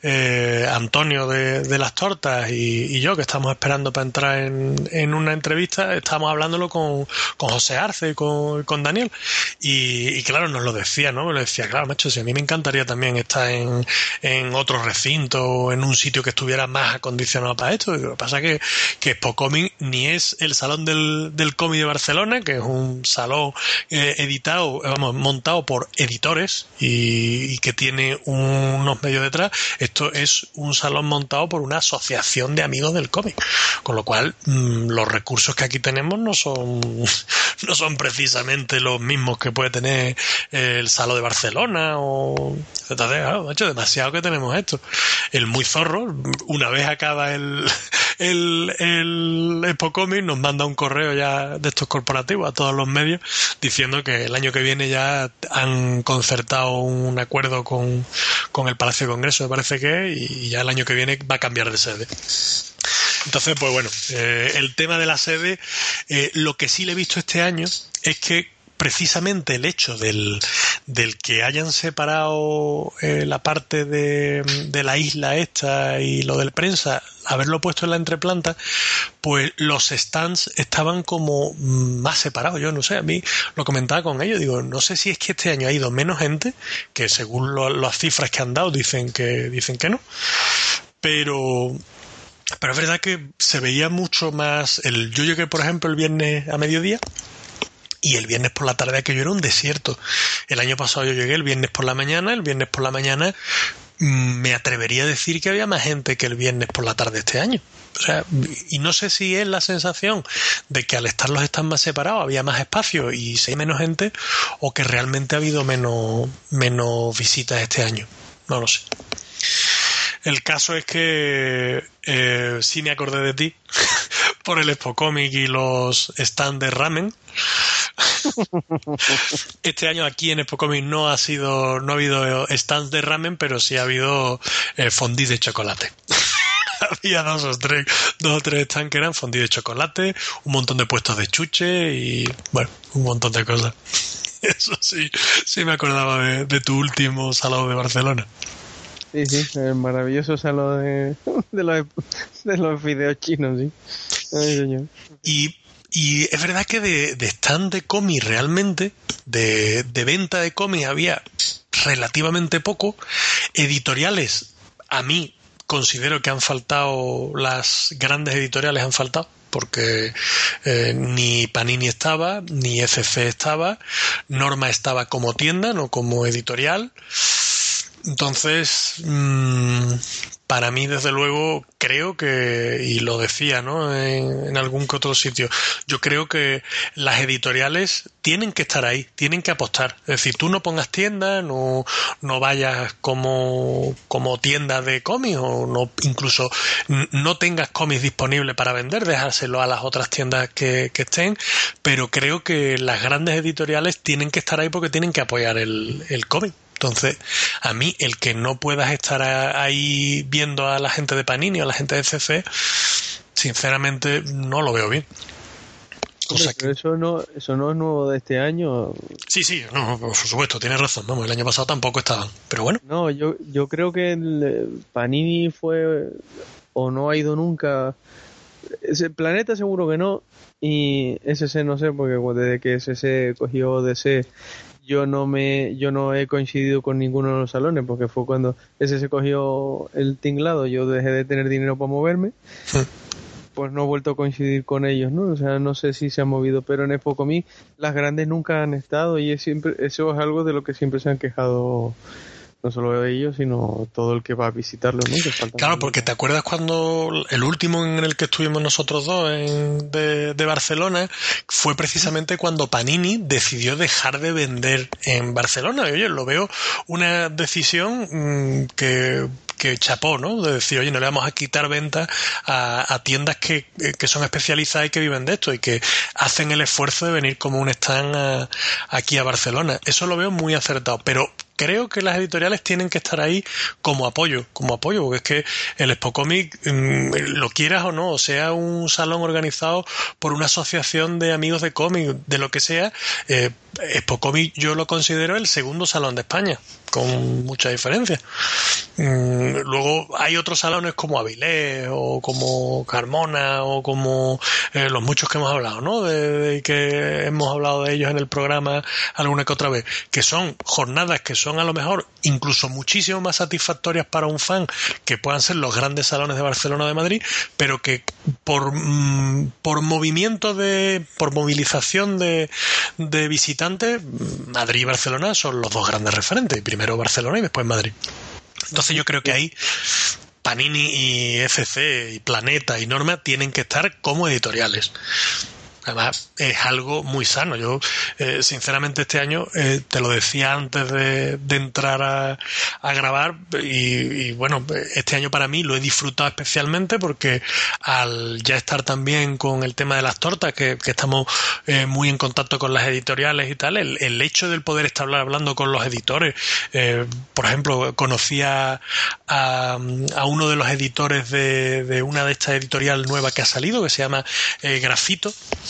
eh, 0.03 0.69
Antonio 0.71 1.27
de, 1.27 1.79
las 1.79 1.95
Tortas 1.95 2.51
y, 2.51 3.01
yo, 3.01 3.17
que 3.17 3.23
estamos 3.23 3.51
esperando 3.51 3.91
para 3.91 4.05
entrar 4.05 4.39
en, 4.41 5.15
una 5.15 5.33
entrevista, 5.33 5.95
estábamos 5.95 6.31
hablándolo 6.31 6.69
con, 6.69 7.07
José 7.39 7.79
Arce 7.79 8.11
y 8.11 8.15
con, 8.15 8.83
Daniel. 8.83 9.11
Y, 9.59 10.23
claro, 10.23 10.49
nos 10.49 10.65
lo 10.65 10.75
decía, 10.75 11.11
¿no? 11.11 11.25
Me 11.25 11.33
lo 11.33 11.41
decía, 11.41 11.67
claro, 11.71 11.87
macho, 11.87 12.11
si 12.11 12.21
a 12.21 12.25
mí 12.25 12.35
me 12.35 12.41
encantaría 12.41 12.85
también 12.85 13.17
estar 13.17 13.51
en, 13.51 13.87
en 14.21 14.55
otro 14.55 14.83
recinto, 14.83 15.73
en 15.73 15.83
un 15.83 15.97
sitio 15.97 16.23
que 16.23 16.29
estuviera 16.29 16.67
más 16.67 16.97
acondicionado 16.97 17.57
para 17.57 17.73
esto. 17.73 17.97
lo 17.97 18.11
que 18.11 18.17
pasa 18.19 18.39
es 18.41 18.61
que, 19.01 19.17
que 19.17 19.71
ni 19.79 20.09
es 20.09 20.37
el 20.41 20.55
salón 20.55 20.85
del, 20.85 21.31
del 21.33 21.57
cómic 21.57 21.79
de 21.81 21.87
Barcelona, 21.87 22.43
que 22.43 22.57
es 22.57 22.63
un 22.63 23.07
salón 23.07 23.55
eh, 23.91 24.15
editado, 24.19 24.81
vamos, 24.81 25.15
montado 25.15 25.65
por 25.67 25.89
editores 25.97 26.67
y, 26.79 27.59
que 27.59 27.73
tiene 27.73 28.19
unos 28.25 29.03
medios 29.03 29.23
detrás. 29.23 29.51
Esto 29.79 30.13
es 30.13 30.49
un 30.55 30.75
salón 30.75 31.07
montado 31.07 31.49
por 31.49 31.61
una 31.61 31.79
asociación 31.79 32.55
de 32.55 32.63
amigos 32.63 32.95
del 32.95 33.11
cómic. 33.11 33.37
Con 33.83 33.97
lo 33.97 34.05
cual, 34.05 34.35
mm, 34.47 34.89
los 34.89 35.09
recursos 35.09 35.55
que 35.55 35.65
aquí 35.65 35.79
tenemos 35.79 36.19
no 36.19 36.35
son, 36.35 36.81
no 37.67 37.75
son 37.75 37.97
precisamente 37.97 38.81
los 38.81 39.01
mismos 39.01 39.39
que 39.39 39.53
puede 39.53 39.71
tener 39.71 40.17
el 40.51 40.89
Salón 40.89 41.17
de 41.17 41.23
Barcelona 41.23 41.95
o... 41.99 42.57
Claro, 43.39 43.51
hecho 43.51 43.67
demasiado 43.67 44.13
que 44.13 44.23
tenemos 44.23 44.57
esto. 44.57 44.81
El 45.33 45.47
muy 45.47 45.65
zorro, 45.65 46.17
una 46.47 46.71
vez 46.71 46.87
acaba 46.87 47.35
el, 47.35 47.67
el, 48.19 48.75
el 48.79 49.63
Expo 49.67 49.93
Comic, 49.93 50.25
nos 50.25 50.39
manda 50.39 50.65
un 50.65 50.75
correo 50.75 51.15
ya 51.15 51.59
de 51.59 51.69
estos 51.69 51.89
corporativos 51.89 52.49
a 52.49 52.53
todos 52.53 52.75
los 52.75 52.87
medios 52.87 53.21
diciendo 53.61 54.03
que 54.05 54.25
el 54.25 54.35
año 54.35 54.53
que 54.53 54.61
viene 54.61 54.89
ya 54.89 55.31
han 55.51 56.03
concertado 56.03 56.79
un 56.79 57.19
acuerdo 57.19 57.65
con, 57.65 58.05
con 58.53 58.69
el 58.69 58.77
Palacio 58.77 59.07
de 59.07 59.13
Congreso, 59.13 59.45
me 59.45 59.51
parece 59.51 59.79
que, 59.79 60.15
y 60.17 60.49
ya 60.49 60.61
el 60.61 60.69
año 60.69 60.85
que 60.85 60.95
viene 60.95 61.19
va 61.31 61.37
a 61.37 61.41
cambiar 61.41 61.71
de 61.71 61.79
sede. 61.79 62.07
Entonces, 63.27 63.55
pues 63.59 63.73
bueno, 63.73 63.91
eh, 64.11 64.53
el 64.57 64.75
tema 64.75 64.99
de 64.99 65.07
la 65.07 65.19
sede, 65.19 65.59
eh, 66.09 66.31
lo 66.35 66.57
que 66.57 66.69
sí 66.69 66.85
le 66.85 66.93
he 66.93 66.95
visto 66.95 67.19
este 67.19 67.43
año 67.43 67.67
es 68.03 68.19
que 68.19 68.49
precisamente 68.77 69.57
el 69.57 69.65
hecho 69.65 69.99
del, 69.99 70.41
del 70.87 71.19
que 71.19 71.43
hayan 71.43 71.73
separado 71.73 72.93
eh, 73.03 73.27
la 73.27 73.43
parte 73.43 73.85
de, 73.85 74.43
de, 74.69 74.85
la 74.85 74.97
isla 74.97 75.37
esta 75.37 76.01
y 76.01 76.23
lo 76.23 76.39
del 76.39 76.53
prensa, 76.53 77.03
haberlo 77.29 77.61
puesto 77.61 77.87
en 77.87 77.91
la 77.91 77.97
entreplanta, 77.97 78.57
pues 79.21 79.53
los 79.57 79.89
stands 79.89 80.51
estaban 80.57 81.03
como 81.03 81.55
más 81.55 82.19
separados. 82.19 82.61
Yo 82.61 82.73
no 82.73 82.83
sé, 82.83 82.97
a 82.97 83.03
mí 83.03 83.23
lo 83.55 83.65
comentaba 83.65 84.03
con 84.03 84.21
ellos, 84.23 84.41
digo, 84.41 84.63
no 84.63 84.81
sé 84.81 84.97
si 84.97 85.11
es 85.11 85.19
que 85.19 85.33
este 85.33 85.51
año 85.51 85.69
ha 85.69 85.73
ido 85.73 85.91
menos 85.91 86.19
gente, 86.19 86.55
que 86.93 87.09
según 87.09 87.55
las 87.81 87.99
cifras 87.99 88.31
que 88.31 88.43
han 88.43 88.55
dado 88.55 88.71
dicen 88.71 89.13
que, 89.13 89.51
dicen 89.51 89.77
que 89.77 89.91
no, 89.91 90.01
pero 91.01 91.77
pero 92.61 92.73
es 92.73 92.79
verdad 92.79 92.99
que 92.99 93.27
se 93.39 93.61
veía 93.61 93.91
mucho 93.91 94.33
más. 94.33 94.81
El, 94.85 95.11
yo 95.11 95.25
llegué, 95.25 95.47
por 95.47 95.61
ejemplo, 95.61 95.91
el 95.91 95.97
viernes 95.97 96.49
a 96.49 96.57
mediodía 96.57 96.99
y 98.01 98.17
el 98.17 98.27
viernes 98.27 98.53
por 98.53 98.67
la 98.67 98.75
tarde 98.75 98.97
aquello 98.97 99.21
era 99.21 99.31
un 99.31 99.41
desierto. 99.41 99.99
El 100.49 100.61
año 100.61 100.77
pasado 100.77 101.05
yo 101.05 101.13
llegué 101.13 101.35
el 101.35 101.43
viernes 101.43 101.71
por 101.71 101.85
la 101.85 101.95
mañana, 101.95 102.33
el 102.33 102.43
viernes 102.43 102.69
por 102.69 102.83
la 102.83 102.91
mañana 102.91 103.35
me 103.99 104.55
atrevería 104.55 105.05
a 105.05 105.07
decir 105.07 105.41
que 105.41 105.49
había 105.49 105.67
más 105.67 105.83
gente 105.83 106.17
que 106.17 106.27
el 106.27 106.37
viernes 106.37 106.69
por 106.69 106.85
la 106.85 106.95
tarde 106.95 107.21
este 107.21 107.41
año. 107.41 107.61
O 107.99 108.01
sea, 108.01 108.25
y 108.69 108.79
no 108.79 108.93
sé 108.93 109.11
si 109.11 109.35
es 109.35 109.47
la 109.47 109.61
sensación 109.61 110.25
de 110.69 110.85
que 110.85 110.97
al 110.97 111.07
estar 111.07 111.31
los 111.31 111.43
están 111.43 111.67
más 111.67 111.81
separados 111.81 112.23
había 112.23 112.43
más 112.43 112.61
espacio 112.61 113.13
y 113.13 113.37
se 113.37 113.53
hay 113.53 113.57
menos 113.57 113.79
gente 113.79 114.13
o 114.61 114.73
que 114.73 114.85
realmente 114.85 115.35
ha 115.35 115.39
habido 115.39 115.65
menos, 115.65 116.29
menos 116.51 117.19
visitas 117.19 117.61
este 117.61 117.83
año. 117.83 118.07
No 118.47 118.61
lo 118.61 118.69
sé. 118.69 118.81
El 120.25 120.43
caso 120.43 120.77
es 120.77 120.85
que 120.85 121.83
eh, 122.05 122.59
sí 122.61 122.83
me 122.83 122.91
acordé 122.91 123.21
de 123.21 123.35
ti 123.35 123.55
por 124.45 124.59
el 124.59 124.71
Expo 124.71 124.95
Comic 124.95 125.33
y 125.33 125.47
los 125.47 126.13
stands 126.19 126.61
de 126.61 126.71
ramen. 126.71 127.15
Este 129.63 129.89
año 129.89 130.05
aquí 130.05 130.31
en 130.31 130.41
Expo 130.41 130.57
Comic 130.57 130.85
no 130.85 131.09
ha 131.09 131.17
sido, 131.17 131.81
no 131.81 131.93
ha 131.93 131.97
habido 131.97 132.47
stands 132.49 132.91
de 132.91 133.01
ramen, 133.01 133.37
pero 133.37 133.61
sí 133.61 133.77
ha 133.77 133.83
habido 133.83 134.41
eh, 134.77 134.91
fondí 134.91 135.27
de 135.27 135.39
chocolate. 135.39 135.93
Había 137.03 137.23
dos 137.23 137.45
o 137.45 137.59
tres, 137.59 137.87
dos 138.21 138.39
o 138.39 138.41
tres 138.41 138.65
stands 138.65 138.91
que 138.91 138.99
eran 138.99 139.15
fondí 139.15 139.39
de 139.39 139.49
chocolate, 139.49 140.15
un 140.45 140.53
montón 140.53 140.77
de 140.77 140.87
puestos 140.87 141.17
de 141.17 141.27
chuche 141.27 141.95
y 141.95 142.29
bueno, 142.53 142.71
un 142.95 143.03
montón 143.03 143.33
de 143.33 143.45
cosas. 143.45 143.75
Eso 144.43 144.77
sí, 144.81 145.11
sí 145.45 145.65
me 145.65 145.73
acordaba 145.73 146.23
de, 146.23 146.45
de 146.45 146.61
tu 146.61 146.79
último 146.79 147.33
salón 147.33 147.69
de 147.69 147.75
Barcelona. 147.75 148.27
Sí, 149.13 149.25
sí, 149.27 149.59
el 149.59 149.75
maravilloso 149.75 150.37
salón 150.37 150.85
de, 150.85 151.17
de, 151.53 151.65
los, 151.65 151.87
de 152.45 152.57
los 152.57 152.83
videos 152.83 153.19
chinos, 153.19 153.59
sí. 153.59 153.71
Y, 155.23 155.57
y 155.91 156.25
es 156.35 156.41
verdad 156.41 156.67
que 156.67 156.81
de, 156.81 157.17
stand 157.27 157.73
de 157.73 157.83
cómic 157.83 158.23
realmente, 158.25 158.93
de, 159.25 159.85
venta 160.05 160.41
de 160.41 160.53
cómic 160.53 160.85
había 160.85 161.23
relativamente 161.85 162.61
poco. 162.61 162.97
Editoriales, 163.55 164.55
a 164.89 165.03
mí 165.03 165.35
considero 165.67 166.21
que 166.21 166.31
han 166.31 166.41
faltado, 166.41 167.33
las 167.35 167.95
grandes 167.99 168.35
editoriales 168.35 168.83
han 168.83 168.93
faltado 168.93 169.29
porque 169.51 170.13
eh, 170.67 170.93
ni 170.95 171.47
Panini 171.47 171.89
estaba, 171.89 172.43
ni 172.43 172.81
FC 172.81 173.29
estaba, 173.29 173.79
Norma 174.29 174.69
estaba 174.69 175.07
como 175.07 175.33
tienda, 175.33 175.73
no 175.73 175.89
como 175.89 176.27
editorial. 176.27 176.93
Entonces, 178.05 178.95
mmm, 179.05 179.95
para 180.49 180.71
mí, 180.71 180.87
desde 180.87 181.13
luego, 181.13 181.67
creo 181.77 182.17
que, 182.17 182.81
y 182.83 183.01
lo 183.01 183.19
decía, 183.19 183.61
¿no? 183.61 183.95
En, 183.95 184.57
algún 184.57 184.89
que 184.89 184.97
otro 184.97 185.15
sitio, 185.15 185.47
yo 185.87 186.01
creo 186.01 186.27
que 186.27 186.63
las 186.95 187.21
editoriales 187.21 188.09
tienen 188.23 188.53
que 188.53 188.63
estar 188.63 188.87
ahí, 188.87 189.07
tienen 189.15 189.43
que 189.43 189.51
apostar. 189.51 189.97
Es 190.01 190.07
decir, 190.07 190.37
tú 190.37 190.49
no 190.49 190.63
pongas 190.63 190.89
tienda, 190.89 191.43
no, 191.43 191.85
no 192.23 192.41
vayas 192.41 192.95
como, 193.03 193.95
como 194.09 194.39
tienda 194.39 194.81
de 194.81 195.03
cómics 195.03 195.37
o 195.39 195.67
no, 195.67 195.91
incluso 196.03 196.51
no 197.13 197.37
tengas 197.37 197.69
cómics 197.69 198.01
disponibles 198.01 198.57
para 198.57 198.73
vender, 198.73 199.05
dejárselo 199.05 199.61
a 199.61 199.67
las 199.67 199.85
otras 199.85 200.09
tiendas 200.09 200.49
que, 200.49 200.91
que 200.95 201.03
estén, 201.03 201.37
pero 201.83 202.09
creo 202.09 202.43
que 202.43 202.79
las 202.79 203.03
grandes 203.03 203.37
editoriales 203.37 203.99
tienen 203.99 204.31
que 204.31 204.39
estar 204.39 204.59
ahí 204.61 204.71
porque 204.71 204.89
tienen 204.89 205.13
que 205.13 205.21
apoyar 205.21 205.59
el, 205.59 206.03
el 206.09 206.27
cómic. 206.27 206.55
Entonces, 206.81 207.19
a 207.61 207.75
mí, 207.75 207.97
el 207.99 208.19
que 208.19 208.35
no 208.35 208.61
puedas 208.61 208.93
estar 208.93 209.21
ahí 209.21 210.25
viendo 210.29 210.69
a 210.69 210.79
la 210.79 210.89
gente 210.91 211.17
de 211.17 211.25
Panini 211.25 211.61
o 211.61 211.65
a 211.65 211.67
la 211.67 211.73
gente 211.73 211.97
de 211.97 212.05
CC, 212.05 212.45
sinceramente 213.35 214.23
no 214.23 214.63
lo 214.63 214.73
veo 214.73 214.89
bien. 214.89 215.05
pero 216.57 216.71
eso 216.71 216.97
no, 216.97 217.25
eso 217.35 217.57
no 217.57 217.73
es 217.73 217.77
nuevo 217.77 218.09
de 218.09 218.19
este 218.19 218.39
año. 218.39 218.93
Sí, 219.27 219.43
sí, 219.43 219.65
no, 219.75 219.99
por 219.99 220.15
supuesto, 220.15 220.61
tienes 220.61 220.81
razón. 220.81 221.05
Vamos, 221.09 221.25
el 221.25 221.33
año 221.33 221.45
pasado 221.45 221.67
tampoco 221.67 221.99
estaban, 221.99 222.29
pero 222.49 222.63
bueno. 222.63 222.79
No, 222.85 223.11
yo, 223.11 223.35
yo 223.51 223.67
creo 223.67 223.91
que 223.91 224.13
el 224.13 224.85
Panini 224.93 225.51
fue 225.51 226.11
o 226.75 226.93
no 226.93 227.11
ha 227.11 227.17
ido 227.17 227.35
nunca. 227.35 227.97
Ese 228.83 229.11
planeta 229.11 229.57
seguro 229.57 229.89
que 229.89 229.99
no 229.99 230.23
y 230.61 231.19
ese 231.25 231.65
no 231.65 231.77
sé 231.79 231.93
porque 231.93 232.15
desde 232.41 232.61
que 232.61 232.75
ese 232.75 233.35
cogió 233.37 233.83
DC 233.83 234.27
yo 234.89 235.05
no 235.05 235.27
me 235.27 235.77
yo 235.77 235.93
no 235.93 236.15
he 236.15 236.27
coincidido 236.27 236.81
con 236.81 236.99
ninguno 236.99 237.29
de 237.29 237.41
los 237.41 237.51
salones 237.51 237.85
porque 237.87 238.09
fue 238.09 238.25
cuando 238.25 238.57
ese 238.79 238.99
se 238.99 239.11
cogió 239.11 239.91
el 239.93 240.17
tinglado 240.17 240.67
yo 240.67 240.89
dejé 240.89 241.11
de 241.11 241.27
tener 241.27 241.51
dinero 241.51 241.77
para 241.77 241.91
moverme 241.91 242.33
pues 243.53 243.71
no 243.71 243.85
he 243.85 243.87
vuelto 243.87 244.13
a 244.13 244.17
coincidir 244.17 244.65
con 244.65 244.87
ellos 244.87 245.13
no 245.13 245.23
o 245.23 245.37
sea 245.37 245.59
no 245.59 245.75
sé 245.75 245.93
si 245.93 246.09
se 246.09 246.23
han 246.23 246.29
movido 246.29 246.63
pero 246.63 246.85
en 246.85 246.93
Expo 246.93 247.17
las 247.77 247.95
grandes 247.95 248.29
nunca 248.29 248.63
han 248.63 248.73
estado 248.73 249.19
y 249.19 249.31
es 249.31 249.43
siempre 249.43 249.75
eso 249.79 250.11
es 250.11 250.19
algo 250.19 250.43
de 250.43 250.55
lo 250.55 250.65
que 250.65 250.73
siempre 250.73 251.01
se 251.01 251.11
han 251.11 251.19
quejado 251.19 251.93
no 252.63 252.73
solo 252.73 253.05
ellos, 253.07 253.37
sino 253.37 253.87
todo 253.95 254.15
el 254.15 254.23
que 254.23 254.35
va 254.35 254.47
a 254.47 254.51
visitarlo. 254.51 255.01
¿no? 255.09 255.51
Claro, 255.53 255.79
porque 255.79 256.03
te 256.03 256.11
acuerdas 256.11 256.43
cuando 256.43 257.11
el 257.31 257.45
último 257.45 257.85
en 257.85 258.05
el 258.05 258.17
que 258.17 258.25
estuvimos 258.25 258.61
nosotros 258.61 259.07
dos 259.07 259.31
en, 259.31 259.91
de, 259.91 260.35
de, 260.35 260.45
Barcelona 260.45 261.09
fue 261.47 261.77
precisamente 261.77 262.37
cuando 262.37 262.67
Panini 262.67 263.19
decidió 263.19 263.77
dejar 263.77 264.19
de 264.19 264.33
vender 264.33 264.89
en 265.05 265.35
Barcelona. 265.35 265.89
Y 265.89 265.93
oye, 265.93 266.09
lo 266.09 266.25
veo 266.25 266.51
una 266.87 267.29
decisión 267.29 268.09
mm, 268.11 268.67
que 268.75 269.29
que 269.59 269.77
chapó, 269.77 270.19
¿no? 270.19 270.41
De 270.41 270.53
decir, 270.53 270.79
oye, 270.79 270.91
no 270.91 271.01
le 271.01 271.07
vamos 271.07 271.27
a 271.27 271.33
quitar 271.33 271.69
ventas 271.69 272.09
a, 272.47 272.95
a, 272.95 273.03
tiendas 273.03 273.37
que, 273.37 273.67
que, 273.99 274.09
son 274.09 274.23
especializadas 274.23 274.87
y 274.87 274.91
que 274.91 275.01
viven 275.01 275.25
de 275.25 275.35
esto 275.35 275.53
y 275.53 275.59
que 275.59 275.83
hacen 276.15 276.53
el 276.53 276.61
esfuerzo 276.61 277.07
de 277.07 277.13
venir 277.13 277.39
como 277.39 277.59
un 277.59 277.69
stand 277.69 278.49
aquí 278.89 279.19
a 279.19 279.25
Barcelona. 279.25 279.81
Eso 279.85 280.07
lo 280.07 280.17
veo 280.17 280.31
muy 280.31 280.55
acertado, 280.55 281.01
pero 281.05 281.29
creo 281.59 281.89
que 281.89 282.01
las 282.01 282.17
editoriales 282.17 282.63
tienen 282.63 282.89
que 282.89 282.99
estar 282.99 283.21
ahí 283.21 283.45
como 283.83 284.07
apoyo, 284.07 284.47
como 284.55 284.75
apoyo, 284.75 285.03
porque 285.03 285.17
es 285.17 285.23
que 285.23 285.83
el 285.83 285.91
Expo 285.91 286.13
Comic, 286.13 286.59
mm, 286.65 287.11
lo 287.35 287.51
quieras 287.51 287.85
o 287.85 287.93
no, 287.93 288.17
sea 288.17 288.53
un 288.53 288.89
salón 288.89 289.21
organizado 289.23 289.85
por 290.21 290.33
una 290.33 290.47
asociación 290.47 291.19
de 291.19 291.33
amigos 291.33 291.61
de 291.61 291.73
cómic, 291.73 292.17
de 292.27 292.39
lo 292.39 292.51
que 292.51 292.61
sea, 292.61 292.93
eh, 293.27 293.51
Expo 293.83 294.19
Comic 294.19 294.55
yo 294.55 294.75
lo 294.75 294.87
considero 294.87 295.37
el 295.37 295.47
segundo 295.47 295.85
salón 295.85 296.15
de 296.15 296.23
España. 296.23 296.59
Con 296.91 297.45
mucha 297.45 297.71
diferencia. 297.71 298.21
Mm, 298.97 299.59
luego 299.65 300.19
hay 300.19 300.37
otros 300.37 300.59
salones 300.59 300.95
como 300.95 301.19
Avilés 301.19 301.89
o 301.91 302.21
como 302.21 302.85
Carmona 302.85 303.63
o 303.63 303.83
como 303.83 304.41
eh, 304.73 304.91
los 304.91 305.03
muchos 305.03 305.29
que 305.29 305.39
hemos 305.39 305.53
hablado, 305.53 305.81
¿no? 305.81 306.03
De, 306.03 306.63
que 306.63 307.27
hemos 307.27 307.53
hablado 307.53 307.85
de 307.85 307.95
ellos 307.95 308.11
en 308.11 308.19
el 308.19 308.27
programa 308.27 308.83
alguna 309.15 309.45
que 309.45 309.53
otra 309.53 309.69
vez, 309.69 309.85
que 310.11 310.23
son 310.23 310.57
jornadas 310.65 311.21
que 311.21 311.35
son 311.35 311.61
a 311.61 311.65
lo 311.65 311.73
mejor 311.73 312.07
incluso 312.23 312.69
muchísimo 312.69 313.21
más 313.21 313.37
satisfactorias 313.37 314.07
para 314.07 314.27
un 314.27 314.39
fan 314.39 314.67
que 315.05 315.17
puedan 315.17 315.41
ser 315.41 315.57
los 315.57 315.75
grandes 315.75 316.09
salones 316.09 316.37
de 316.37 316.43
Barcelona 316.43 316.85
o 316.85 316.89
de 316.89 316.95
Madrid, 316.95 317.23
pero 317.57 317.81
que 317.81 318.03
por, 318.43 318.73
mm, 318.75 319.53
por 319.63 319.83
movimiento 319.83 320.55
de, 320.55 321.05
por 321.17 321.33
movilización 321.33 322.19
de, 322.19 322.51
de 322.97 323.29
visitantes, 323.29 324.03
Madrid 324.49 324.81
y 324.81 324.85
Barcelona 324.85 325.35
son 325.35 325.61
los 325.61 325.71
dos 325.71 325.87
grandes 325.87 326.15
referentes, 326.15 326.59
primero 326.79 326.97
Barcelona 326.97 327.41
y 327.41 327.43
después 327.43 327.67
Madrid. 327.67 327.93
Entonces 328.69 328.95
yo 328.95 329.05
creo 329.05 329.21
que 329.21 329.33
ahí 329.33 329.53
Panini 330.43 330.91
y 330.95 331.39
FC 331.39 332.13
y 332.15 332.21
Planeta 332.21 332.79
y 332.79 332.87
Norma 332.87 333.21
tienen 333.21 333.51
que 333.51 333.63
estar 333.63 334.01
como 334.01 334.29
editoriales. 334.29 334.93
Además, 335.89 336.33
es 336.37 336.67
algo 336.67 337.03
muy 337.03 337.25
sano. 337.25 337.57
Yo, 337.57 337.81
eh, 338.19 338.43
sinceramente, 338.43 339.03
este 339.03 339.21
año, 339.21 339.47
eh, 339.55 339.81
te 339.89 340.01
lo 340.01 340.11
decía 340.11 340.53
antes 340.53 340.91
de, 340.91 341.39
entrar 341.49 342.03
a, 342.03 342.93
grabar, 342.93 343.37
y, 343.63 344.33
bueno, 344.33 344.65
este 344.95 345.17
año 345.17 345.31
para 345.31 345.49
mí 345.49 345.63
lo 345.63 345.77
he 345.77 345.81
disfrutado 345.81 346.29
especialmente 346.29 346.99
porque 346.99 347.43
al 347.81 348.43
ya 348.43 348.57
estar 348.57 348.83
también 348.83 349.39
con 349.39 349.63
el 349.63 349.75
tema 349.75 349.97
de 349.97 350.03
las 350.03 350.19
tortas, 350.21 350.53
que, 350.53 350.77
estamos 350.85 351.27
eh, 351.67 351.87
muy 351.87 352.09
en 352.11 352.19
contacto 352.19 352.59
con 352.59 352.75
las 352.75 352.87
editoriales 352.87 353.51
y 353.51 353.55
tal, 353.55 353.79
el, 353.79 354.21
hecho 354.21 354.51
del 354.51 354.63
poder 354.63 354.85
estar 354.85 355.13
hablando 355.15 355.55
con 355.55 355.73
los 355.73 355.87
editores, 355.87 356.35
por 357.33 357.47
ejemplo, 357.47 357.95
conocía 357.95 358.81
a, 359.27 359.79
a, 360.17 360.25
uno 360.27 360.49
de 360.51 360.57
los 360.57 360.69
editores 360.69 361.31
de, 361.31 361.85
de 361.85 362.03
una 362.03 362.25
de 362.25 362.33
estas 362.33 362.57
editoriales 362.57 363.07
nuevas 363.07 363.33
que 363.33 363.43
ha 363.43 363.47
salido, 363.47 363.83
que 363.83 363.91
se 363.91 364.03
llama 364.03 364.25
Grafito, 364.63 365.33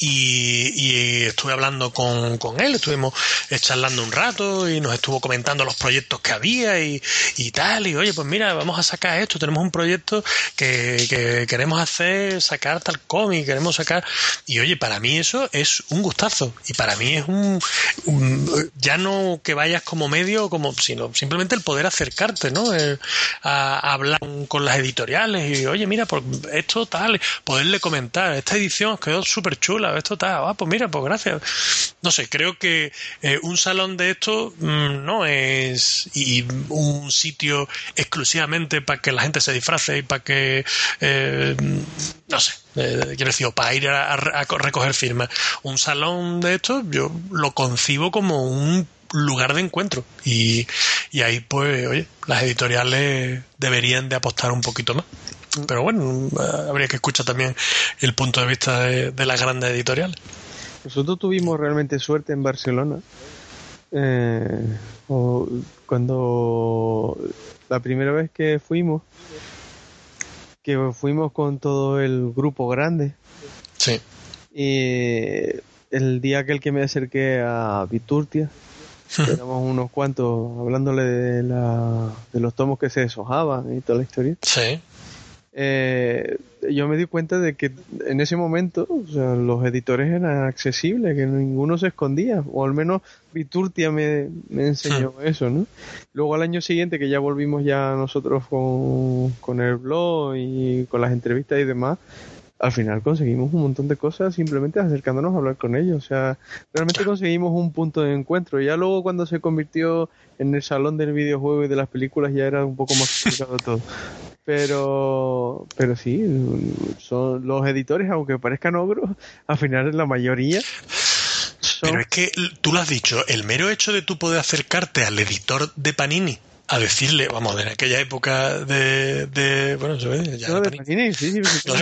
y, 0.00 1.26
estuve 1.26 1.52
hablando 1.52 1.92
con, 1.92 2.38
él, 2.60 2.74
estuvimos 2.74 3.14
charlando 3.60 4.02
un 4.02 4.12
rato 4.12 4.68
y 4.68 4.80
nos 4.80 4.94
estuvo 4.94 5.20
comentando 5.20 5.64
los 5.64 5.74
proyectos 5.74 6.20
que 6.20 6.32
había 6.32 6.80
y, 6.80 7.00
tal, 7.52 7.86
y 7.86 7.96
oye, 7.96 8.14
pues 8.14 8.26
mira, 8.26 8.54
vamos 8.54 8.78
a 8.78 8.82
sacar 8.82 9.20
esto, 9.20 9.38
tenemos 9.38 9.62
un 9.62 9.70
proyecto 9.70 10.24
que, 10.56 11.46
queremos 11.48 11.80
hacer, 11.80 12.40
sacar 12.40 12.80
tal 12.80 13.00
cómic, 13.00 13.46
queremos 13.46 13.76
sacar, 13.76 14.04
y 14.46 14.58
oye, 14.58 14.76
para 14.76 15.00
mí 15.00 15.18
eso 15.18 15.48
es 15.52 15.82
un 15.90 16.02
gustazo, 16.02 16.52
y 16.66 16.74
para 16.74 16.96
mí 16.96 17.16
es 17.16 17.24
un, 17.26 17.60
ya 18.76 18.96
no 18.96 19.40
que 19.42 19.54
vayas 19.54 19.82
como 19.82 20.08
medio, 20.08 20.48
como, 20.48 20.72
sino 20.74 21.14
simplemente 21.14 21.54
el 21.54 21.62
poder 21.62 21.86
acercarte, 21.86 22.50
¿no? 22.50 22.70
a, 23.42 23.92
hablar 23.92 24.20
con 24.48 24.64
las 24.64 24.78
editoriales 24.78 25.58
y 25.58 25.66
oye, 25.66 25.86
mira, 25.86 26.06
por 26.06 26.22
esto 26.52 26.86
tal, 26.86 27.20
poderle 27.44 27.80
comentar, 27.80 28.34
esta 28.34 28.56
edición 28.56 28.96
quedó 28.98 29.22
súper 29.22 29.58
chula, 29.58 29.89
esto 29.96 30.14
está, 30.14 30.48
ah, 30.48 30.54
pues 30.54 30.70
mira, 30.70 30.88
pues 30.88 31.04
gracias. 31.04 31.42
No 32.02 32.10
sé, 32.10 32.28
creo 32.28 32.58
que 32.58 32.92
eh, 33.22 33.38
un 33.42 33.56
salón 33.56 33.96
de 33.96 34.10
esto 34.10 34.54
mm, 34.58 35.04
no 35.04 35.26
es 35.26 36.08
y 36.14 36.44
un 36.68 37.10
sitio 37.10 37.68
exclusivamente 37.96 38.80
para 38.80 39.00
que 39.00 39.12
la 39.12 39.22
gente 39.22 39.40
se 39.40 39.52
disfrace 39.52 39.98
y 39.98 40.02
para 40.02 40.22
que, 40.22 40.64
eh, 41.00 41.56
no 42.28 42.40
sé, 42.40 42.52
eh, 42.76 43.14
quiero 43.16 43.26
decir, 43.26 43.48
para 43.54 43.74
ir 43.74 43.88
a, 43.88 44.16
recoger 44.16 44.94
firmas. 44.94 45.28
Un 45.62 45.78
salón 45.78 46.40
de 46.40 46.54
esto 46.54 46.82
yo 46.88 47.10
lo 47.30 47.52
concibo 47.52 48.10
como 48.10 48.44
un 48.44 48.86
lugar 49.12 49.54
de 49.54 49.60
encuentro 49.60 50.04
y, 50.24 50.66
y 51.10 51.22
ahí 51.22 51.40
pues 51.40 51.88
oye 51.88 52.06
las 52.28 52.44
editoriales 52.44 53.42
deberían 53.58 54.08
de 54.08 54.14
apostar 54.14 54.52
un 54.52 54.60
poquito 54.60 54.94
más 54.94 55.04
pero 55.66 55.82
bueno, 55.82 56.28
habría 56.68 56.86
que 56.86 56.96
escuchar 56.96 57.26
también 57.26 57.54
el 58.00 58.14
punto 58.14 58.40
de 58.40 58.46
vista 58.46 58.80
de, 58.80 59.26
las 59.26 59.40
grandes 59.40 59.70
editoriales. 59.70 60.16
Nosotros 60.84 61.18
tuvimos 61.18 61.58
realmente 61.58 61.98
suerte 61.98 62.32
en 62.32 62.42
Barcelona. 62.42 63.00
Eh, 63.92 64.64
cuando 65.86 67.18
la 67.68 67.80
primera 67.80 68.12
vez 68.12 68.30
que 68.30 68.60
fuimos, 68.60 69.02
que 70.62 70.78
fuimos 70.94 71.32
con 71.32 71.58
todo 71.58 72.00
el 72.00 72.32
grupo 72.34 72.68
grande. 72.68 73.14
Sí. 73.76 74.00
Y 74.54 75.60
el 75.90 76.20
día 76.20 76.40
aquel 76.40 76.60
que 76.60 76.70
me 76.70 76.82
acerqué 76.82 77.40
a 77.44 77.86
Viturtia, 77.90 78.48
éramos 79.18 79.68
unos 79.68 79.90
cuantos 79.90 80.58
hablándole 80.60 81.02
de, 81.02 81.42
la, 81.42 82.12
de 82.32 82.40
los 82.40 82.54
tomos 82.54 82.78
que 82.78 82.88
se 82.88 83.00
deshojaban 83.00 83.76
y 83.76 83.80
toda 83.80 83.98
la 83.98 84.04
historia. 84.04 84.36
Sí 84.42 84.80
eh, 85.52 86.38
yo 86.70 86.86
me 86.86 86.96
di 86.96 87.06
cuenta 87.06 87.40
de 87.40 87.54
que 87.54 87.72
en 88.06 88.20
ese 88.20 88.36
momento 88.36 88.86
los 89.12 89.64
editores 89.64 90.08
eran 90.08 90.44
accesibles, 90.44 91.16
que 91.16 91.26
ninguno 91.26 91.76
se 91.78 91.88
escondía, 91.88 92.44
o 92.52 92.64
al 92.64 92.74
menos 92.74 93.02
Viturtia 93.32 93.90
me, 93.90 94.28
me 94.48 94.68
enseñó 94.68 95.14
eso, 95.24 95.50
¿no? 95.50 95.66
Luego 96.12 96.34
al 96.34 96.42
año 96.42 96.60
siguiente, 96.60 96.98
que 96.98 97.08
ya 97.08 97.18
volvimos 97.18 97.64
ya 97.64 97.94
nosotros 97.96 98.46
con, 98.46 99.30
con 99.40 99.60
el 99.60 99.76
blog 99.76 100.34
y 100.36 100.86
con 100.86 101.00
las 101.00 101.12
entrevistas 101.12 101.58
y 101.58 101.64
demás, 101.64 101.98
al 102.60 102.72
final 102.72 103.00
conseguimos 103.00 103.52
un 103.54 103.62
montón 103.62 103.88
de 103.88 103.96
cosas 103.96 104.34
simplemente 104.34 104.80
acercándonos 104.80 105.34
a 105.34 105.38
hablar 105.38 105.56
con 105.56 105.74
ellos. 105.74 106.04
O 106.04 106.06
sea, 106.06 106.38
realmente 106.74 107.04
conseguimos 107.04 107.52
un 107.54 107.72
punto 107.72 108.02
de 108.02 108.12
encuentro. 108.12 108.60
Ya 108.60 108.76
luego 108.76 109.02
cuando 109.02 109.24
se 109.24 109.40
convirtió 109.40 110.10
en 110.38 110.54
el 110.54 110.62
salón 110.62 110.98
del 110.98 111.14
videojuego 111.14 111.64
y 111.64 111.68
de 111.68 111.76
las 111.76 111.88
películas 111.88 112.34
ya 112.34 112.46
era 112.46 112.64
un 112.64 112.76
poco 112.76 112.94
más 112.94 113.22
complicado 113.24 113.56
todo. 113.56 113.80
Pero, 114.44 115.66
pero 115.76 115.96
sí, 115.96 116.22
son 116.98 117.46
los 117.46 117.66
editores, 117.66 118.10
aunque 118.10 118.38
parezcan 118.38 118.74
ogros, 118.74 119.10
al 119.46 119.58
final 119.58 119.96
la 119.96 120.06
mayoría 120.06 120.60
Pero 121.82 122.00
es 122.00 122.06
que 122.06 122.32
tú 122.60 122.72
lo 122.72 122.80
has 122.80 122.88
dicho, 122.88 123.24
el 123.28 123.44
mero 123.44 123.70
hecho 123.70 123.92
de 123.92 124.02
tú 124.02 124.18
poder 124.18 124.40
acercarte 124.40 125.04
al 125.04 125.18
editor 125.18 125.72
de 125.76 125.92
Panini 125.92 126.38
a 126.72 126.78
decirle, 126.78 127.26
vamos, 127.26 127.60
en 127.60 127.66
aquella 127.66 127.98
época 127.98 128.60
de, 128.60 129.26
de 129.26 129.74
bueno, 129.74 129.98
se 129.98 130.06
ve, 130.06 130.38
ya 130.38 130.50
no, 130.50 130.62
Panini, 130.62 131.12
sí, 131.12 131.32
sí, 131.32 131.40
sí, 131.42 131.56
estaba, 131.56 131.80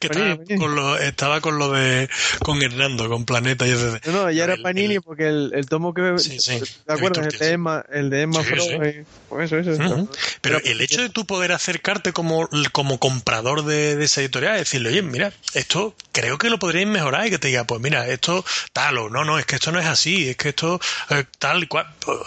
que 0.00 0.08
estaba, 0.08 0.36
Con 0.58 0.74
lo, 0.74 0.98
estaba 0.98 1.40
con 1.40 1.58
lo 1.58 1.70
de, 1.70 2.10
con 2.40 2.60
Hernando, 2.60 3.08
con 3.08 3.24
Planeta 3.24 3.68
y 3.68 3.70
ese. 3.70 4.00
No, 4.06 4.24
no, 4.24 4.30
ya 4.32 4.44
era 4.44 4.56
Panini 4.56 4.98
porque 4.98 5.28
el, 5.28 5.52
el 5.54 5.66
tomo 5.66 5.94
que, 5.94 6.18
sí, 6.18 6.40
sí, 6.40 6.60
¿te 6.86 6.92
acuerdas? 6.92 7.32
El 7.32 7.38
de 7.38 7.52
Emma, 7.52 7.84
el 7.92 8.10
de 8.10 8.22
Emma 8.22 8.40
eh, 8.40 9.04
pues 9.28 9.52
eso, 9.52 9.70
eso, 9.70 10.08
Pero 10.40 10.58
el 10.64 10.80
hecho 10.80 11.00
de 11.00 11.10
tú 11.10 11.24
poder 11.24 11.52
acercarte 11.52 12.12
como, 12.12 12.48
como 12.72 12.98
comprador 12.98 13.64
de, 13.64 13.94
de 13.94 14.04
esa 14.06 14.22
editorial, 14.22 14.58
decirle, 14.58 14.88
oye, 14.88 15.02
mira, 15.02 15.32
esto 15.54 15.94
creo 16.10 16.36
que 16.36 16.50
lo 16.50 16.58
podríais 16.58 16.88
mejorar 16.88 17.28
y 17.28 17.30
que 17.30 17.38
te 17.38 17.46
diga, 17.46 17.62
pues 17.62 17.80
mira, 17.80 18.08
esto 18.08 18.44
tal 18.72 18.98
o 18.98 19.08
no, 19.08 19.24
no, 19.24 19.38
es 19.38 19.46
que 19.46 19.54
esto 19.54 19.70
no 19.70 19.78
es 19.78 19.86
así, 19.86 20.30
es 20.30 20.36
que 20.36 20.48
esto 20.48 20.80
eh, 21.10 21.24
tal 21.38 21.62
y 21.62 21.68
cual. 21.68 21.86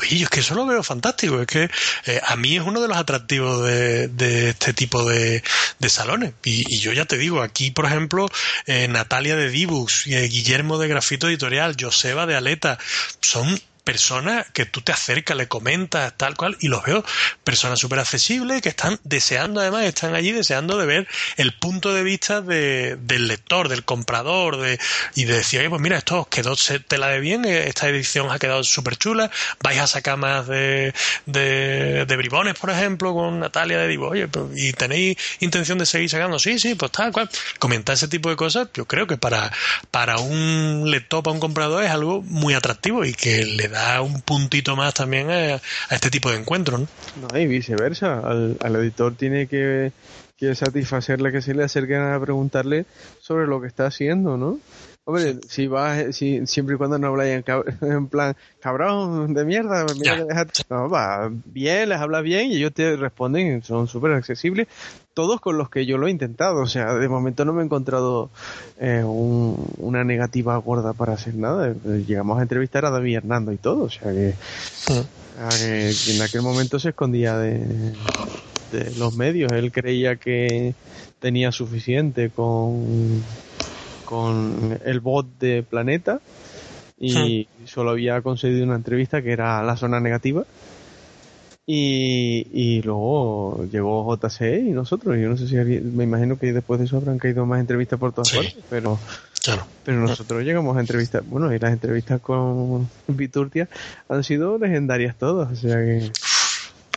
Y 0.09 0.23
es 0.23 0.29
que 0.29 0.39
eso 0.39 0.55
lo 0.55 0.65
veo 0.65 0.81
fantástico 0.81 1.40
es 1.41 1.47
que 1.47 1.69
eh, 2.05 2.21
a 2.25 2.35
mí 2.35 2.55
es 2.55 2.63
uno 2.63 2.81
de 2.81 2.87
los 2.87 2.97
atractivos 2.97 3.65
de, 3.65 4.49
este 4.49 4.73
tipo 4.73 5.03
de, 5.09 5.43
salones. 5.87 6.33
Y, 6.43 6.79
yo 6.79 6.93
ya 6.93 7.05
te 7.05 7.17
digo, 7.17 7.41
aquí, 7.41 7.71
por 7.71 7.85
ejemplo, 7.85 8.27
eh, 8.65 8.87
Natalia 8.87 9.35
de 9.35 9.49
Dibux, 9.49 10.07
eh, 10.07 10.27
Guillermo 10.27 10.77
de 10.77 10.87
Grafito 10.87 11.27
Editorial, 11.27 11.75
Joseba 11.79 12.25
de 12.25 12.35
Aleta, 12.35 12.79
son 13.19 13.59
personas 13.83 14.45
que 14.51 14.65
tú 14.65 14.81
te 14.81 14.91
acercas, 14.91 15.35
le 15.35 15.47
comentas, 15.47 16.13
tal 16.17 16.35
cual, 16.35 16.57
y 16.59 16.67
los 16.67 16.83
veo 16.83 17.03
personas 17.43 17.79
súper 17.79 17.99
accesibles 17.99 18.61
que 18.61 18.69
están 18.69 18.99
deseando, 19.03 19.61
además, 19.61 19.85
están 19.85 20.15
allí 20.15 20.31
deseando 20.31 20.77
de 20.77 20.85
ver 20.85 21.07
el 21.37 21.53
punto 21.53 21.93
de 21.93 22.03
vista 22.03 22.41
de, 22.41 22.97
del 23.01 23.27
lector, 23.27 23.69
del 23.69 23.83
comprador, 23.83 24.57
de, 24.57 24.79
y 25.15 25.25
de 25.25 25.35
decir, 25.35 25.59
oye, 25.59 25.69
pues 25.69 25.81
mira, 25.81 25.97
esto 25.97 26.21
os 26.21 26.27
quedó 26.27 26.55
tela 26.87 27.07
de 27.07 27.19
bien, 27.19 27.45
eh, 27.45 27.67
esta 27.67 27.87
edición 27.89 28.31
ha 28.31 28.39
quedado 28.39 28.63
súper 28.63 28.97
chula, 28.97 29.31
vais 29.61 29.79
a 29.79 29.87
sacar 29.87 30.17
más 30.17 30.47
de, 30.47 30.93
de, 31.25 32.05
de, 32.05 32.17
bribones, 32.17 32.57
por 32.57 32.69
ejemplo, 32.69 33.13
con 33.13 33.39
Natalia 33.39 33.79
de 33.79 33.87
Divo, 33.87 34.09
oye, 34.09 34.27
pues, 34.27 34.45
y 34.55 34.73
tenéis 34.73 35.17
intención 35.39 35.77
de 35.77 35.85
seguir 35.85 36.09
sacando, 36.09 36.39
sí, 36.39 36.59
sí, 36.59 36.75
pues 36.75 36.91
tal 36.91 37.11
cual. 37.11 37.29
Comentar 37.59 37.95
ese 37.95 38.07
tipo 38.07 38.29
de 38.29 38.35
cosas, 38.35 38.67
yo 38.73 38.85
creo 38.85 39.07
que 39.07 39.17
para, 39.17 39.51
para 39.89 40.17
un 40.19 40.83
lector, 40.89 41.23
para 41.23 41.33
un 41.33 41.39
comprador, 41.39 41.83
es 41.83 41.91
algo 41.91 42.21
muy 42.21 42.53
atractivo 42.53 43.05
y 43.05 43.13
que 43.13 43.45
le 43.45 43.70
da 43.71 44.01
un 44.01 44.21
puntito 44.21 44.75
más 44.75 44.93
también 44.93 45.29
a, 45.31 45.61
este 45.89 46.09
tipo 46.11 46.29
de 46.29 46.37
encuentros, 46.37 46.81
¿no? 46.81 46.87
No, 47.15 47.39
y 47.39 47.47
viceversa. 47.47 48.19
Al, 48.19 48.75
editor 48.75 49.15
tiene 49.15 49.47
que, 49.47 49.91
que 50.37 50.53
satisfacerle 50.55 51.31
que 51.31 51.41
se 51.41 51.53
le 51.53 51.63
acerquen 51.63 52.01
a 52.01 52.19
preguntarle 52.19 52.85
sobre 53.19 53.47
lo 53.47 53.61
que 53.61 53.67
está 53.67 53.87
haciendo, 53.87 54.37
¿no? 54.37 54.59
Hombre, 55.03 55.37
si 55.49 55.65
vas, 55.65 56.15
si, 56.15 56.45
siempre 56.45 56.75
y 56.75 56.77
cuando 56.77 56.99
no 56.99 57.07
habláis 57.07 57.43
en, 57.81 58.07
plan, 58.07 58.35
cabrón, 58.59 59.33
de 59.33 59.45
mierda, 59.45 59.83
no, 60.69 60.89
va 60.89 61.31
bien, 61.45 61.89
les 61.89 61.97
hablas 61.97 62.21
bien 62.21 62.51
y 62.51 62.57
ellos 62.57 62.71
te 62.71 62.95
responden, 62.95 63.63
son 63.63 63.87
súper 63.87 64.11
accesibles, 64.11 64.67
todos 65.15 65.41
con 65.41 65.57
los 65.57 65.71
que 65.71 65.87
yo 65.87 65.97
lo 65.97 66.05
he 66.05 66.11
intentado, 66.11 66.61
o 66.61 66.67
sea, 66.67 66.93
de 66.93 67.09
momento 67.09 67.45
no 67.45 67.53
me 67.53 67.63
he 67.63 67.65
encontrado 67.65 68.29
eh, 68.79 69.03
una 69.03 70.03
negativa 70.03 70.55
gorda 70.57 70.93
para 70.93 71.13
hacer 71.13 71.33
nada, 71.33 71.73
llegamos 71.83 72.37
a 72.37 72.43
entrevistar 72.43 72.85
a 72.85 72.91
David 72.91 73.17
Hernando 73.17 73.51
y 73.53 73.57
todo, 73.57 73.85
o 73.85 73.89
sea 73.89 74.11
que, 74.11 74.35
que 74.85 76.15
en 76.15 76.21
aquel 76.21 76.43
momento 76.43 76.77
se 76.77 76.89
escondía 76.89 77.39
de, 77.39 77.57
de 78.71 78.91
los 78.99 79.15
medios, 79.15 79.51
él 79.51 79.71
creía 79.71 80.15
que 80.17 80.75
tenía 81.19 81.51
suficiente 81.51 82.29
con 82.29 83.23
con 84.11 84.77
el 84.83 84.99
bot 84.99 85.25
de 85.39 85.63
Planeta 85.63 86.19
y 86.99 87.47
solo 87.63 87.91
había 87.91 88.21
conseguido 88.21 88.65
una 88.65 88.75
entrevista 88.75 89.21
que 89.21 89.31
era 89.31 89.63
la 89.63 89.77
zona 89.77 90.01
negativa. 90.01 90.43
Y, 91.65 92.47
y 92.51 92.81
luego 92.81 93.65
llegó 93.71 94.03
JC 94.13 94.67
y 94.67 94.71
nosotros. 94.71 95.15
Yo 95.17 95.29
no 95.29 95.37
sé 95.37 95.47
si 95.47 95.55
me 95.55 96.03
imagino 96.03 96.37
que 96.37 96.51
después 96.51 96.81
de 96.81 96.87
eso 96.87 96.97
habrán 96.97 97.19
caído 97.19 97.45
más 97.45 97.61
entrevistas 97.61 97.97
por 97.97 98.11
todas 98.11 98.33
partes, 98.33 98.57
pero, 98.69 98.99
pero 99.85 100.01
nosotros 100.01 100.43
llegamos 100.43 100.75
a 100.75 100.81
entrevistas. 100.81 101.23
Bueno, 101.25 101.53
y 101.53 101.59
las 101.59 101.71
entrevistas 101.71 102.19
con 102.19 102.89
Viturtia 103.07 103.69
han 104.09 104.25
sido 104.25 104.57
legendarias 104.57 105.15
todas, 105.15 105.53
o 105.53 105.55
sea 105.55 105.77
que 105.77 106.11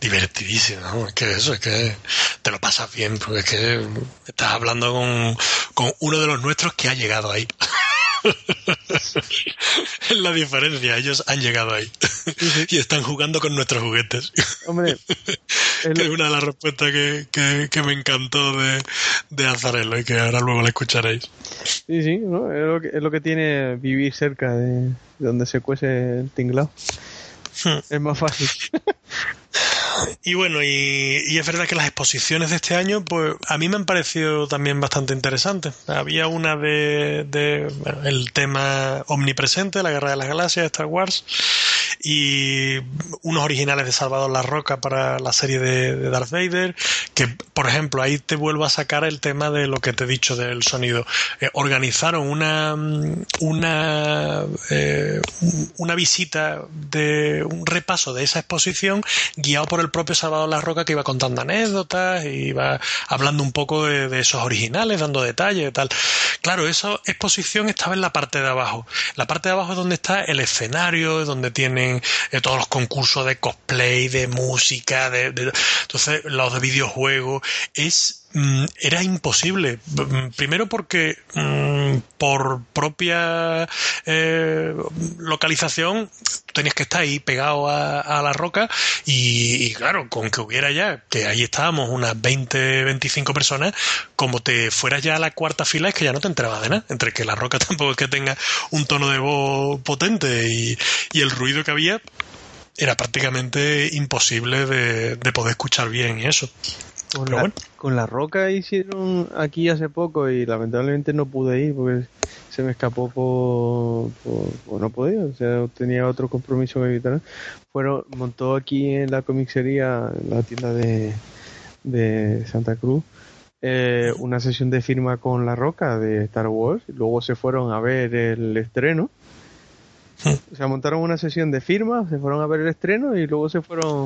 divertidísimo, 0.01 0.81
¿no? 0.81 1.07
Es 1.07 1.13
que 1.13 1.31
eso, 1.31 1.53
es 1.53 1.59
que 1.59 1.95
te 2.41 2.51
lo 2.51 2.59
pasas 2.59 2.93
bien, 2.93 3.17
porque 3.17 3.39
es 3.39 3.45
que 3.45 3.87
estás 4.27 4.51
hablando 4.51 4.93
con, 4.93 5.37
con 5.73 5.93
uno 5.99 6.19
de 6.19 6.27
los 6.27 6.41
nuestros 6.41 6.73
que 6.73 6.89
ha 6.89 6.93
llegado 6.93 7.31
ahí. 7.31 7.47
es 8.89 10.17
la 10.17 10.31
diferencia, 10.31 10.97
ellos 10.97 11.23
han 11.27 11.41
llegado 11.41 11.73
ahí 11.73 11.89
y 12.69 12.77
están 12.77 13.03
jugando 13.03 13.39
con 13.39 13.55
nuestros 13.55 13.83
juguetes. 13.83 14.31
Hombre, 14.65 14.97
es 15.83 16.09
una 16.09 16.25
de 16.25 16.31
las 16.31 16.43
respuestas 16.43 16.91
que, 16.91 17.27
que, 17.69 17.83
me 17.83 17.93
encantó 17.93 18.57
de, 18.57 18.81
de 19.29 19.47
Azarelo 19.47 19.99
y 19.99 20.03
que 20.03 20.19
ahora 20.19 20.39
luego 20.39 20.61
la 20.61 20.69
escucharéis. 20.69 21.29
Sí, 21.63 22.03
sí, 22.03 22.17
¿no? 22.17 22.51
es, 22.51 22.65
lo 22.65 22.81
que, 22.81 22.87
es 22.89 23.03
lo 23.03 23.11
que 23.11 23.21
tiene 23.21 23.75
vivir 23.75 24.13
cerca 24.13 24.55
de, 24.55 24.91
donde 25.19 25.45
se 25.45 25.61
cuece 25.61 26.19
el 26.19 26.29
tinglado. 26.31 26.71
Hmm. 27.63 27.79
Es 27.89 28.01
más 28.01 28.17
fácil. 28.17 28.49
Y 30.23 30.33
bueno, 30.33 30.63
y, 30.63 31.37
es 31.37 31.45
verdad 31.45 31.67
que 31.67 31.75
las 31.75 31.85
exposiciones 31.85 32.49
de 32.49 32.57
este 32.57 32.75
año, 32.75 33.03
pues 33.03 33.35
a 33.47 33.57
mí 33.57 33.69
me 33.69 33.75
han 33.75 33.85
parecido 33.85 34.47
también 34.47 34.79
bastante 34.79 35.13
interesantes. 35.13 35.73
Había 35.87 36.27
una 36.27 36.55
de, 36.55 37.25
de 37.27 37.71
el 38.03 38.31
tema 38.31 39.03
omnipresente, 39.07 39.83
la 39.83 39.91
Guerra 39.91 40.11
de 40.11 40.17
las 40.17 40.27
Galaxias, 40.27 40.65
Star 40.65 40.87
Wars, 40.87 41.23
y 42.07 42.77
unos 43.23 43.43
originales 43.43 43.87
de 43.87 43.91
Salvador 43.91 44.29
La 44.29 44.43
Roca 44.43 44.79
para 44.79 45.17
la 45.17 45.33
serie 45.33 45.57
de, 45.57 46.09
Darth 46.11 46.29
Vader, 46.29 46.75
que 47.15 47.27
por 47.27 47.67
ejemplo 47.67 48.03
ahí 48.03 48.19
te 48.19 48.35
vuelvo 48.35 48.63
a 48.63 48.69
sacar 48.69 49.03
el 49.05 49.19
tema 49.19 49.49
de 49.49 49.65
lo 49.65 49.77
que 49.77 49.91
te 49.91 50.03
he 50.03 50.07
dicho 50.07 50.35
del 50.35 50.61
sonido. 50.61 51.03
Eh, 51.41 51.49
organizaron 51.53 52.27
una 52.27 52.75
una 53.39 54.43
eh, 54.69 55.19
una 55.77 55.95
visita 55.95 56.61
de 56.69 57.43
un 57.43 57.65
repaso 57.65 58.13
de 58.13 58.23
esa 58.23 58.37
exposición 58.37 59.01
guiado 59.35 59.65
por 59.65 59.79
el 59.79 59.89
propio 59.89 60.13
Salvador 60.13 60.47
La 60.47 60.61
Roca 60.61 60.85
que 60.85 60.91
iba 60.91 61.03
contando 61.03 61.41
anécdotas, 61.41 62.23
y 62.25 62.49
iba 62.49 62.79
hablando 63.07 63.41
un 63.41 63.51
poco 63.51 63.85
de, 63.85 64.19
esos 64.19 64.43
originales, 64.43 64.99
dando 64.99 65.23
detalles 65.23 65.69
y 65.69 65.71
tal. 65.71 65.89
Claro, 66.41 66.67
esa 66.67 66.99
exposición 67.05 67.67
estaba 67.69 67.95
en 67.95 68.01
la 68.01 68.13
parte 68.13 68.41
de 68.41 68.47
abajo. 68.47 68.85
La 69.15 69.25
parte 69.25 69.49
de 69.49 69.53
abajo 69.53 69.71
es 69.71 69.77
donde 69.77 69.95
está 69.95 70.23
el 70.23 70.39
escenario, 70.39 71.21
es 71.21 71.27
donde 71.27 71.49
tienen 71.49 71.94
de 72.31 72.41
todos 72.41 72.57
los 72.57 72.67
concursos 72.67 73.25
de 73.25 73.37
cosplay, 73.37 74.07
de 74.07 74.27
música, 74.27 75.09
de, 75.09 75.27
entonces 75.27 76.21
los 76.25 76.53
de 76.53 76.59
videojuegos, 76.59 77.41
es 77.73 78.24
era 78.79 79.03
imposible. 79.03 79.79
Mm, 79.85 80.29
primero 80.35 80.67
porque 80.67 81.17
mm, 81.33 81.97
por 82.17 82.61
propia 82.73 83.67
eh, 84.05 84.75
localización 85.17 86.09
tenías 86.53 86.73
que 86.73 86.83
estar 86.83 87.01
ahí 87.01 87.19
pegado 87.19 87.69
a, 87.69 88.21
la 88.21 88.33
roca 88.33 88.69
y, 89.05 89.73
claro, 89.73 90.09
con 90.09 90.29
que 90.29 90.41
hubiera 90.41 90.71
ya, 90.71 91.03
que 91.09 91.27
ahí 91.27 91.43
estábamos 91.43 91.89
unas 91.89 92.19
20, 92.19 92.83
25 92.85 93.33
personas, 93.33 93.73
como 94.15 94.41
te 94.41 94.71
fueras 94.71 95.03
ya 95.03 95.15
a 95.17 95.19
la 95.19 95.31
cuarta 95.31 95.65
fila 95.65 95.89
es 95.89 95.95
que 95.95 96.05
ya 96.05 96.13
no 96.13 96.21
te 96.21 96.27
enterabas 96.27 96.61
de 96.61 96.69
nada. 96.69 96.85
Entre 96.89 97.11
que 97.11 97.25
la 97.25 97.35
roca 97.35 97.59
tampoco 97.59 97.91
es 97.91 97.97
que 97.97 98.07
tenga 98.07 98.37
un 98.71 98.85
tono 98.85 99.09
de 99.09 99.19
voz 99.19 99.81
potente 99.81 100.47
y, 100.49 100.77
el 101.13 101.31
ruido 101.31 101.63
que 101.63 101.71
había 101.71 102.01
era 102.77 102.95
prácticamente 102.95 103.89
imposible 103.93 104.65
de, 104.67 105.15
de 105.15 105.31
poder 105.31 105.51
escuchar 105.51 105.89
bien 105.89 106.19
y 106.19 106.25
eso. 106.25 106.49
Con, 107.13 107.31
la, 107.31 107.51
con 107.77 107.95
la 107.95 108.05
roca 108.05 108.51
hicieron 108.51 109.29
aquí 109.35 109.69
hace 109.69 109.89
poco 109.89 110.29
y 110.29 110.45
lamentablemente 110.45 111.13
no 111.13 111.25
pude 111.25 111.61
ir 111.61 111.75
porque 111.75 112.05
se 112.49 112.63
me 112.63 112.71
escapó 112.71 113.09
por, 113.09 114.11
por, 114.23 114.81
no 114.81 114.89
podía, 114.89 115.25
o 115.25 115.33
sea, 115.33 115.67
tenía 115.77 116.07
otro 116.07 116.27
compromiso 116.27 116.81
que 116.81 116.87
evitar. 116.87 117.21
Fueron, 117.71 118.03
montó 118.15 118.55
aquí 118.55 118.93
en 118.95 119.11
la 119.11 119.21
comicería, 119.21 120.11
en 120.19 120.29
la 120.29 120.41
tienda 120.41 120.73
de, 120.73 121.13
de 121.83 122.45
Santa 122.47 122.75
Cruz, 122.75 123.03
eh, 123.61 124.13
una 124.19 124.39
sesión 124.39 124.69
de 124.69 124.81
firma 124.81 125.17
con 125.17 125.45
La 125.45 125.55
Roca 125.55 125.97
de 125.97 126.25
Star 126.25 126.47
Wars, 126.47 126.83
luego 126.87 127.21
se 127.21 127.35
fueron 127.35 127.71
a 127.71 127.79
ver 127.79 128.13
el 128.13 128.55
estreno. 128.57 129.09
O 130.51 130.55
sea, 130.55 130.67
montaron 130.67 131.01
una 131.01 131.17
sesión 131.17 131.51
de 131.51 131.61
firma, 131.61 132.07
se 132.09 132.17
fueron 132.17 132.41
a 132.41 132.47
ver 132.47 132.61
el 132.61 132.67
estreno 132.67 133.15
y 133.15 133.27
luego 133.27 133.49
se 133.49 133.61
fueron 133.61 134.05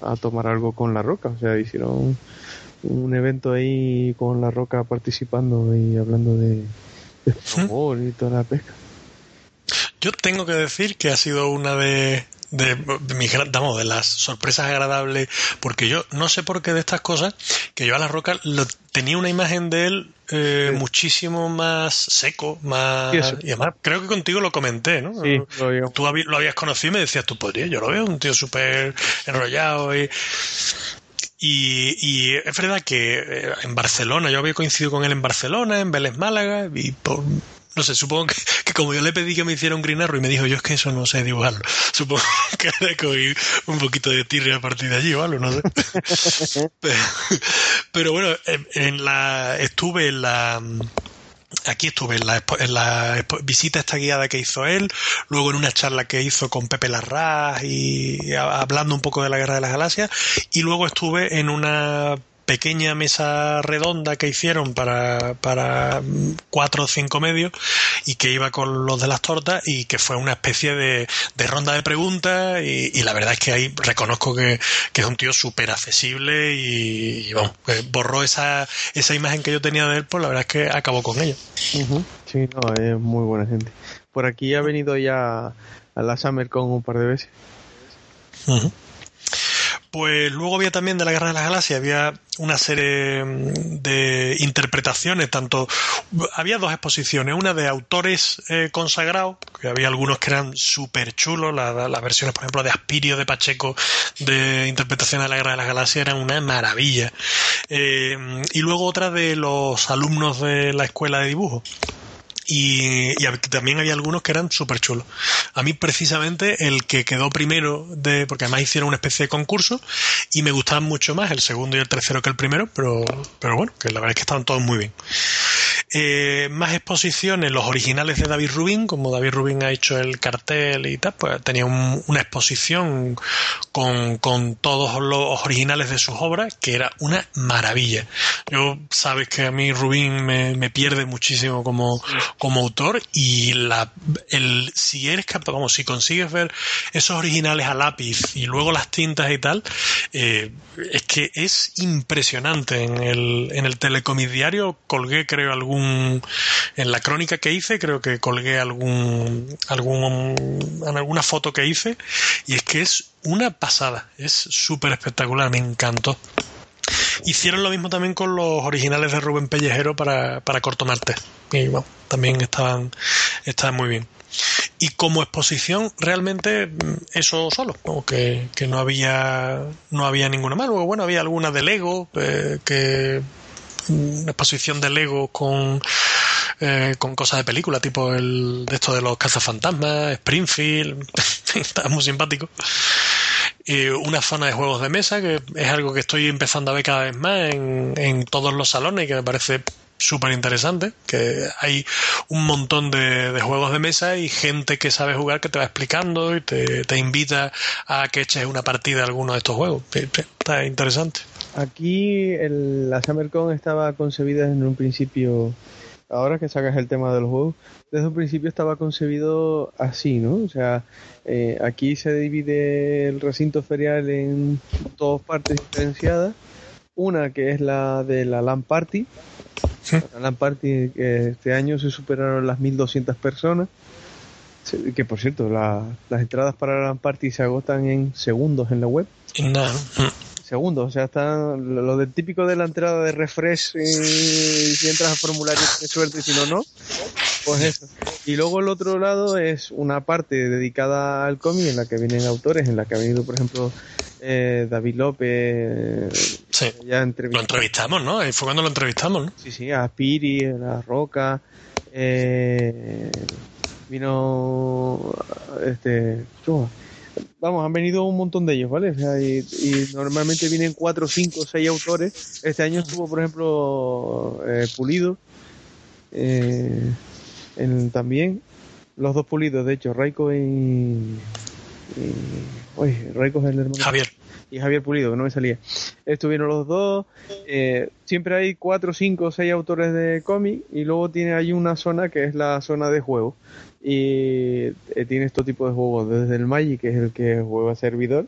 a 0.00 0.16
tomar 0.16 0.46
algo 0.46 0.72
con 0.72 0.94
La 0.94 1.02
Roca. 1.02 1.30
O 1.30 1.38
sea, 1.38 1.58
hicieron 1.58 2.16
un 2.82 3.14
evento 3.14 3.52
ahí 3.52 4.14
con 4.18 4.40
La 4.40 4.50
Roca 4.50 4.84
participando 4.84 5.74
y 5.76 5.96
hablando 5.96 6.36
de, 6.36 6.62
de 7.24 8.08
y 8.08 8.12
toda 8.12 8.30
la 8.30 8.44
pesca. 8.44 8.72
Yo 10.00 10.12
tengo 10.12 10.46
que 10.46 10.52
decir 10.52 10.96
que 10.96 11.10
ha 11.10 11.16
sido 11.16 11.48
una 11.48 11.74
de, 11.74 12.24
de, 12.50 12.76
de 12.76 13.84
las 13.84 14.06
sorpresas 14.06 14.66
agradables, 14.66 15.28
porque 15.60 15.88
yo 15.88 16.04
no 16.12 16.28
sé 16.28 16.42
por 16.42 16.62
qué 16.62 16.72
de 16.72 16.80
estas 16.80 17.00
cosas, 17.00 17.34
que 17.74 17.86
yo 17.86 17.96
a 17.96 17.98
la 17.98 18.08
roca 18.08 18.38
lo, 18.44 18.64
tenía 18.92 19.18
una 19.18 19.28
imagen 19.28 19.70
de 19.70 19.86
él 19.86 20.14
eh, 20.30 20.72
muchísimo 20.74 21.48
más 21.48 21.94
seco, 21.94 22.58
más... 22.62 23.14
Y 23.14 23.48
además, 23.48 23.74
creo 23.82 24.00
que 24.02 24.06
contigo 24.06 24.40
lo 24.40 24.52
comenté, 24.52 25.00
¿no? 25.02 25.12
Tú 25.92 26.06
lo 26.26 26.36
habías 26.36 26.54
conocido 26.54 26.90
y 26.90 26.94
me 26.94 27.00
decías, 27.00 27.24
tú 27.24 27.36
podrías, 27.36 27.70
yo 27.70 27.80
lo 27.80 27.88
veo, 27.88 28.04
un 28.04 28.18
tío 28.18 28.34
súper 28.34 28.94
enrollado 29.26 29.96
y... 29.96 30.08
Y, 31.40 32.34
es 32.34 32.56
verdad 32.56 32.80
que 32.80 33.18
eh, 33.20 33.52
en 33.62 33.76
Barcelona, 33.76 34.28
yo 34.28 34.40
había 34.40 34.54
coincidido 34.54 34.90
con 34.90 35.04
él 35.04 35.12
en 35.12 35.22
Barcelona, 35.22 35.78
en 35.78 35.92
Vélez 35.92 36.16
Málaga, 36.16 36.68
y 36.74 36.90
por, 36.90 37.22
no 37.78 37.84
sé, 37.84 37.94
supongo 37.94 38.26
que, 38.64 38.72
como 38.74 38.92
yo 38.92 39.00
le 39.00 39.12
pedí 39.12 39.34
que 39.36 39.44
me 39.44 39.52
hiciera 39.52 39.76
un 39.76 39.82
Green 39.82 40.02
y 40.02 40.20
me 40.20 40.28
dijo, 40.28 40.46
yo 40.46 40.56
es 40.56 40.62
que 40.62 40.74
eso 40.74 40.90
no 40.90 41.06
sé 41.06 41.22
dibujarlo. 41.22 41.60
Supongo 41.92 42.22
que 42.58 42.70
le 42.80 42.96
cogí 42.96 43.32
un 43.66 43.78
poquito 43.78 44.10
de 44.10 44.24
tirre 44.24 44.52
a 44.52 44.60
partir 44.60 44.90
de 44.90 44.96
allí 44.96 45.14
o 45.14 45.22
algo, 45.22 45.38
no 45.38 45.52
sé. 45.52 45.62
Pero, 47.92 48.12
bueno, 48.12 48.36
en 48.74 49.04
la, 49.04 49.56
estuve 49.60 50.08
en 50.08 50.22
la, 50.22 50.60
aquí 51.66 51.86
estuve 51.86 52.16
en 52.16 52.26
la, 52.26 52.42
en 52.58 52.74
la, 52.74 53.24
visita 53.44 53.78
esta 53.78 53.96
guiada 53.96 54.28
que 54.28 54.38
hizo 54.38 54.66
él, 54.66 54.88
luego 55.28 55.50
en 55.50 55.56
una 55.56 55.70
charla 55.70 56.06
que 56.06 56.22
hizo 56.22 56.50
con 56.50 56.66
Pepe 56.66 56.88
Larraz 56.88 57.62
y 57.62 58.34
hablando 58.34 58.94
un 58.94 59.00
poco 59.00 59.22
de 59.22 59.30
la 59.30 59.38
Guerra 59.38 59.54
de 59.54 59.60
las 59.60 59.70
Galaxias, 59.70 60.10
y 60.50 60.62
luego 60.62 60.84
estuve 60.86 61.38
en 61.38 61.48
una 61.48 62.16
pequeña 62.48 62.94
mesa 62.94 63.60
redonda 63.60 64.16
que 64.16 64.26
hicieron 64.26 64.72
para, 64.72 65.34
para 65.34 66.00
cuatro 66.48 66.84
o 66.84 66.88
cinco 66.88 67.20
medios 67.20 67.52
y 68.06 68.14
que 68.14 68.32
iba 68.32 68.50
con 68.50 68.86
los 68.86 68.98
de 69.02 69.06
las 69.06 69.20
tortas 69.20 69.62
y 69.66 69.84
que 69.84 69.98
fue 69.98 70.16
una 70.16 70.32
especie 70.32 70.74
de, 70.74 71.06
de 71.36 71.46
ronda 71.46 71.74
de 71.74 71.82
preguntas 71.82 72.62
y, 72.64 73.02
la 73.02 73.12
verdad 73.12 73.34
es 73.34 73.38
que 73.38 73.52
ahí 73.52 73.74
reconozco 73.76 74.34
que, 74.34 74.58
es 74.94 75.04
un 75.04 75.16
tío 75.16 75.34
súper 75.34 75.70
accesible 75.70 76.54
y, 76.54 77.34
borró 77.90 78.22
esa, 78.22 78.66
esa 78.94 79.14
imagen 79.14 79.42
que 79.42 79.52
yo 79.52 79.60
tenía 79.60 79.86
de 79.86 79.98
él, 79.98 80.06
pues 80.06 80.22
la 80.22 80.28
verdad 80.28 80.40
es 80.40 80.46
que 80.46 80.70
acabó 80.70 81.02
con 81.02 81.20
ella. 81.20 81.36
Sí, 81.54 81.84
no, 81.84 82.82
es 82.82 82.98
muy 82.98 83.24
buena 83.24 83.44
gente. 83.44 83.70
Por 84.10 84.24
aquí 84.24 84.54
ha 84.54 84.62
venido 84.62 84.96
ya 84.96 85.52
a 85.94 86.02
la 86.02 86.16
Summer 86.16 86.48
con 86.48 86.70
un 86.70 86.82
par 86.82 86.98
de 86.98 87.06
veces. 87.06 87.28
Pues 89.90 90.30
luego 90.32 90.56
había 90.56 90.70
también 90.70 90.98
de 90.98 91.04
la 91.04 91.12
Guerra 91.12 91.28
de 91.28 91.32
las 91.32 91.44
Galaxias, 91.44 91.78
había 91.78 92.12
una 92.38 92.58
serie 92.58 93.24
mm, 93.24 93.82
de 93.82 94.36
interpretaciones, 94.40 95.30
tanto 95.30 95.66
había 96.34 96.58
dos 96.58 96.72
exposiciones, 96.72 97.34
una 97.34 97.54
de 97.54 97.68
autores 97.68 98.42
eh, 98.48 98.68
consagrados, 98.70 99.36
que 99.60 99.68
había 99.68 99.88
algunos 99.88 100.18
que 100.18 100.30
eran 100.30 100.56
súper 100.56 101.14
chulos, 101.14 101.54
las 101.54 102.02
versiones, 102.02 102.34
por 102.34 102.44
ejemplo, 102.44 102.62
de 102.62 102.70
Aspirio, 102.70 103.16
de 103.16 103.26
Pacheco, 103.26 103.74
de 104.18 104.66
interpretación 104.68 105.22
de 105.22 105.28
la 105.28 105.36
Guerra 105.36 105.52
de 105.52 105.56
las 105.56 105.66
Galaxias 105.66 106.06
eran 106.06 106.18
una 106.18 106.40
maravilla. 106.40 107.12
Eh, 107.68 108.16
y 108.52 108.60
luego 108.60 108.84
otra 108.84 109.10
de 109.10 109.36
los 109.36 109.90
alumnos 109.90 110.40
de 110.40 110.72
la 110.72 110.84
escuela 110.84 111.20
de 111.20 111.28
dibujo 111.28 111.62
y, 112.50 113.14
también 113.50 113.78
había 113.78 113.92
algunos 113.92 114.22
que 114.22 114.32
eran 114.32 114.50
súper 114.50 114.80
chulos. 114.80 115.04
A 115.52 115.62
mí 115.62 115.74
precisamente 115.74 116.66
el 116.66 116.84
que 116.84 117.04
quedó 117.04 117.28
primero, 117.28 117.86
de 117.90 118.26
porque 118.26 118.46
además 118.46 118.62
hicieron 118.62 118.88
una 118.88 118.96
especie 118.96 119.24
de 119.24 119.28
concurso 119.28 119.80
y 120.32 120.42
me 120.42 120.50
gustaban 120.50 120.84
mucho 120.84 121.14
más 121.14 121.30
el 121.30 121.40
segundo 121.40 121.76
y 121.76 121.80
el 121.80 121.88
tercero 121.88 122.22
que 122.22 122.30
el 122.30 122.36
primero, 122.36 122.66
pero, 122.66 123.04
pero 123.38 123.54
bueno, 123.54 123.72
que 123.78 123.90
la 123.90 124.00
verdad 124.00 124.12
es 124.12 124.14
que 124.16 124.22
estaban 124.22 124.44
todos 124.44 124.62
muy 124.62 124.78
bien. 124.78 124.92
Eh, 125.92 126.48
más 126.50 126.74
exposiciones, 126.74 127.50
los 127.50 127.64
originales 127.64 128.18
de 128.18 128.28
David 128.28 128.50
Rubin, 128.54 128.86
como 128.86 129.10
David 129.10 129.30
Rubin 129.30 129.62
ha 129.62 129.70
hecho 129.70 129.98
el 129.98 130.20
cartel 130.20 130.86
y 130.86 130.98
tal, 130.98 131.14
pues 131.14 131.42
tenía 131.42 131.64
una 131.64 132.20
exposición 132.20 133.16
con, 133.72 134.18
con, 134.18 134.56
todos 134.56 135.00
los 135.00 135.42
originales 135.44 135.88
de 135.90 135.98
sus 135.98 136.16
obras, 136.18 136.56
que 136.60 136.74
era 136.74 136.92
una 136.98 137.26
maravilla. 137.34 138.06
Yo 138.50 138.78
sabes 138.90 139.28
que 139.28 139.46
a 139.46 139.50
mí 139.50 139.72
Rubin 139.72 140.24
me, 140.24 140.54
me 140.56 140.68
pierde 140.68 141.06
muchísimo 141.06 141.64
como, 141.64 142.02
como 142.36 142.60
autor 142.60 143.00
y 143.12 143.54
la, 143.54 143.92
el, 144.28 144.70
si 144.74 145.08
eres 145.08 145.26
capaz, 145.26 145.52
como 145.52 145.68
si 145.68 145.84
consigues 145.84 146.30
ver 146.30 146.52
esos 146.92 147.16
originales 147.16 147.66
a 147.66 147.74
lápiz 147.74 148.36
y 148.36 148.46
luego 148.46 148.72
las 148.72 148.90
tintas 148.90 149.30
y 149.30 149.38
tal, 149.38 149.62
eh, 150.12 150.52
es 150.92 151.02
que 151.02 151.30
es 151.34 151.72
impresionante. 151.76 152.82
En 152.82 153.02
el, 153.02 153.50
en 153.52 153.66
el 153.66 153.78
Telecomic 153.78 154.30
Diario 154.30 154.76
colgué, 154.86 155.26
creo, 155.26 155.52
algún, 155.52 155.77
en 155.78 156.90
la 156.90 157.00
crónica 157.00 157.38
que 157.38 157.52
hice, 157.52 157.78
creo 157.78 158.00
que 158.00 158.18
colgué 158.18 158.58
algún, 158.58 159.56
algún, 159.68 160.34
en 160.86 160.96
alguna 160.96 161.22
foto 161.22 161.52
que 161.52 161.66
hice 161.66 161.96
y 162.46 162.54
es 162.54 162.62
que 162.62 162.80
es 162.82 163.10
una 163.24 163.50
pasada, 163.50 164.08
es 164.18 164.32
súper 164.32 164.92
espectacular, 164.92 165.50
me 165.50 165.58
encantó. 165.58 166.16
Hicieron 167.24 167.62
lo 167.62 167.70
mismo 167.70 167.90
también 167.90 168.14
con 168.14 168.36
los 168.36 168.64
originales 168.64 169.12
de 169.12 169.20
Rubén 169.20 169.48
Pellejero 169.48 169.96
para, 169.96 170.40
para 170.40 170.60
Cortomarte. 170.60 171.14
Y 171.52 171.68
bueno, 171.68 171.86
también 172.08 172.40
estaban, 172.40 172.90
estaban 173.44 173.74
muy 173.74 173.88
bien. 173.88 174.06
Y 174.78 174.90
como 174.90 175.22
exposición, 175.22 175.92
realmente 175.98 176.70
eso 177.12 177.50
solo, 177.50 177.74
como 177.82 178.04
que, 178.04 178.48
que 178.54 178.66
no 178.66 178.78
había 178.78 179.64
no 179.90 180.06
había 180.06 180.28
ninguna 180.28 180.54
más. 180.54 180.68
Luego, 180.68 180.86
bueno, 180.86 181.02
había 181.02 181.20
alguna 181.20 181.50
de 181.50 181.62
Lego, 181.62 182.08
eh, 182.14 182.58
que 182.64 183.22
exposición 183.88 184.80
de 184.80 184.90
Lego 184.90 185.28
con 185.28 185.80
eh, 186.60 186.96
con 186.98 187.14
cosas 187.14 187.38
de 187.38 187.44
película, 187.44 187.80
tipo 187.80 188.12
el 188.14 188.66
de 188.66 188.74
esto 188.74 188.94
de 188.94 189.02
los 189.02 189.16
cazafantasmas, 189.16 190.12
Springfield, 190.12 191.08
está 191.54 191.88
muy 191.88 192.02
simpático 192.02 192.48
una 194.02 194.22
zona 194.22 194.46
de 194.46 194.52
juegos 194.52 194.80
de 194.80 194.88
mesa, 194.88 195.20
que 195.20 195.42
es 195.54 195.68
algo 195.68 195.92
que 195.92 196.00
estoy 196.00 196.28
empezando 196.28 196.70
a 196.70 196.74
ver 196.74 196.82
cada 196.82 197.04
vez 197.04 197.16
más 197.16 197.52
en, 197.52 197.94
en 197.96 198.24
todos 198.24 198.54
los 198.54 198.70
salones 198.70 199.04
y 199.04 199.08
que 199.08 199.14
me 199.14 199.22
parece 199.22 199.62
súper 199.98 200.32
interesante, 200.32 200.92
que 201.06 201.48
hay 201.60 201.84
un 202.28 202.46
montón 202.46 202.90
de, 202.90 203.38
juegos 203.42 203.72
de 203.72 203.78
mesa 203.78 204.16
y 204.16 204.28
gente 204.28 204.78
que 204.78 204.90
sabe 204.90 205.14
jugar 205.14 205.40
que 205.40 205.48
te 205.48 205.58
va 205.58 205.64
explicando 205.64 206.36
y 206.36 206.40
te, 206.40 206.84
te 206.84 206.98
invita 206.98 207.52
a 207.86 208.08
que 208.08 208.22
eches 208.22 208.46
una 208.46 208.62
partida 208.62 208.98
de 208.98 209.04
alguno 209.04 209.32
de 209.32 209.38
estos 209.38 209.56
juegos. 209.56 209.82
Está 209.92 210.64
interesante. 210.64 211.20
Aquí 211.58 212.34
el, 212.34 212.88
la 212.88 213.02
SummerCon 213.02 213.52
estaba 213.52 213.92
concebida 213.94 214.46
en 214.46 214.62
un 214.62 214.76
principio, 214.76 215.52
ahora 216.08 216.38
que 216.38 216.48
sacas 216.48 216.76
el 216.76 216.86
tema 216.86 217.12
de 217.12 217.20
los 217.20 217.30
juegos, 217.30 217.56
desde 217.90 218.06
un 218.06 218.14
principio 218.14 218.48
estaba 218.48 218.76
concebido 218.76 219.72
así, 219.76 220.18
¿no? 220.18 220.36
O 220.36 220.48
sea, 220.48 220.84
eh, 221.24 221.58
aquí 221.60 221.96
se 221.96 222.14
divide 222.14 223.08
el 223.08 223.20
recinto 223.20 223.64
ferial 223.64 224.08
en 224.08 224.60
dos 224.96 225.20
partes 225.20 225.56
diferenciadas. 225.56 226.32
Una 226.94 227.30
que 227.30 227.50
es 227.50 227.60
la 227.60 228.04
de 228.04 228.24
la 228.24 228.40
LAN 228.40 228.62
Party. 228.62 229.06
La 230.14 230.20
LAN 230.20 230.36
Party 230.36 230.90
que 230.90 231.30
este 231.30 231.54
año 231.54 231.76
se 231.80 231.90
superaron 231.90 232.46
las 232.46 232.60
1.200 232.60 233.16
personas. 233.16 233.68
Que 234.94 235.04
por 235.04 235.18
cierto, 235.18 235.48
las 235.48 236.20
entradas 236.20 236.54
para 236.54 236.78
la 236.78 236.86
LAN 236.86 236.98
Party 236.98 237.32
se 237.32 237.42
agotan 237.42 237.86
en 237.88 238.14
segundos 238.14 238.70
en 238.70 238.80
la 238.80 238.86
web. 238.86 239.08
Nada 239.42 239.74
segundos. 240.48 240.86
O 240.86 240.90
sea, 240.90 241.04
están 241.04 241.74
lo, 241.74 241.96
del 241.96 242.12
típico 242.12 242.46
de 242.46 242.56
la 242.56 242.64
entrada 242.64 243.04
de 243.04 243.12
refresh 243.12 243.76
y, 243.76 244.74
si 244.74 244.88
entras 244.88 245.10
al 245.10 245.16
formulario 245.16 245.62
tienes 245.78 245.90
suerte 245.90 246.18
y 246.18 246.22
si 246.22 246.32
no, 246.32 246.46
no. 246.46 246.64
Pues 247.44 247.62
eso. 247.62 247.88
Y 248.26 248.36
luego 248.36 248.60
el 248.60 248.68
otro 248.68 248.98
lado 248.98 249.38
es 249.38 249.70
una 249.70 250.00
parte 250.04 250.48
dedicada 250.48 251.26
al 251.26 251.38
cómic 251.38 251.66
en 251.66 251.76
la 251.76 251.86
que 251.86 251.96
vienen 251.96 252.26
autores, 252.26 252.68
en 252.68 252.76
la 252.76 252.84
que 252.84 252.94
ha 252.94 252.98
venido, 252.98 253.24
por 253.24 253.34
ejemplo, 253.34 253.72
eh, 254.20 254.66
David 254.68 254.94
López. 254.96 256.42
Sí. 256.50 256.72
Ya 256.84 257.00
lo 257.00 257.40
entrevistamos, 257.40 258.02
¿no? 258.02 258.20
Fue 258.32 258.46
cuando 258.46 258.62
lo 258.62 258.68
entrevistamos, 258.68 259.26
¿no? 259.26 259.32
Sí, 259.36 259.52
sí, 259.52 259.70
a 259.70 259.88
Piri, 259.88 260.44
a 260.44 260.52
La 260.52 260.82
Roca. 260.82 261.40
Eh, 261.92 263.10
vino 263.88 265.14
este 265.64 266.24
vamos, 267.40 267.64
han 267.64 267.72
venido 267.72 268.04
un 268.04 268.16
montón 268.16 268.46
de 268.46 268.54
ellos, 268.54 268.70
¿vale? 268.70 268.94
y, 269.20 269.94
normalmente 269.94 270.48
vienen 270.48 270.72
cuatro, 270.72 271.08
cinco, 271.08 271.44
seis 271.44 271.68
autores. 271.68 272.40
Este 272.44 272.62
año 272.62 272.80
estuvo, 272.80 273.08
por 273.08 273.18
ejemplo, 273.20 274.40
eh, 274.46 274.66
Pulido, 274.76 275.16
eh, 276.12 276.92
también, 277.92 278.40
los 278.96 279.14
dos 279.14 279.26
Pulidos, 279.26 279.66
de 279.66 279.74
hecho, 279.74 279.92
Raiko 279.92 280.32
y... 280.32 280.38
y 280.38 281.18
oye, 282.76 283.12
Raiko 283.14 283.40
es 283.40 283.46
el 283.46 283.58
hermano. 283.58 283.84
Javier 283.84 284.08
y 284.50 284.58
Javier 284.58 284.82
Pulido, 284.82 285.10
que 285.10 285.16
no 285.16 285.24
me 285.24 285.30
salía. 285.30 285.58
Estuvieron 286.06 286.48
los 286.48 286.66
dos. 286.66 287.06
Eh, 287.46 287.90
siempre 288.04 288.34
hay 288.36 288.54
cuatro, 288.54 288.92
cinco, 288.92 289.30
seis 289.30 289.52
autores 289.52 289.92
de 289.92 290.22
cómic 290.22 290.62
y 290.72 290.84
luego 290.84 291.10
tiene 291.10 291.34
ahí 291.34 291.52
una 291.52 291.76
zona 291.76 292.08
que 292.08 292.24
es 292.24 292.34
la 292.34 292.60
zona 292.60 292.90
de 292.90 293.00
juego. 293.00 293.36
Y 293.80 294.72
eh, 294.94 295.06
tiene 295.08 295.24
estos 295.24 295.44
tipos 295.44 295.70
de 295.70 295.74
juegos, 295.74 296.08
desde 296.08 296.36
el 296.36 296.46
Magic, 296.46 296.80
que 296.80 296.88
es 296.88 296.96
el 296.96 297.12
que 297.12 297.42
juega 297.46 297.74
servidor, 297.74 298.26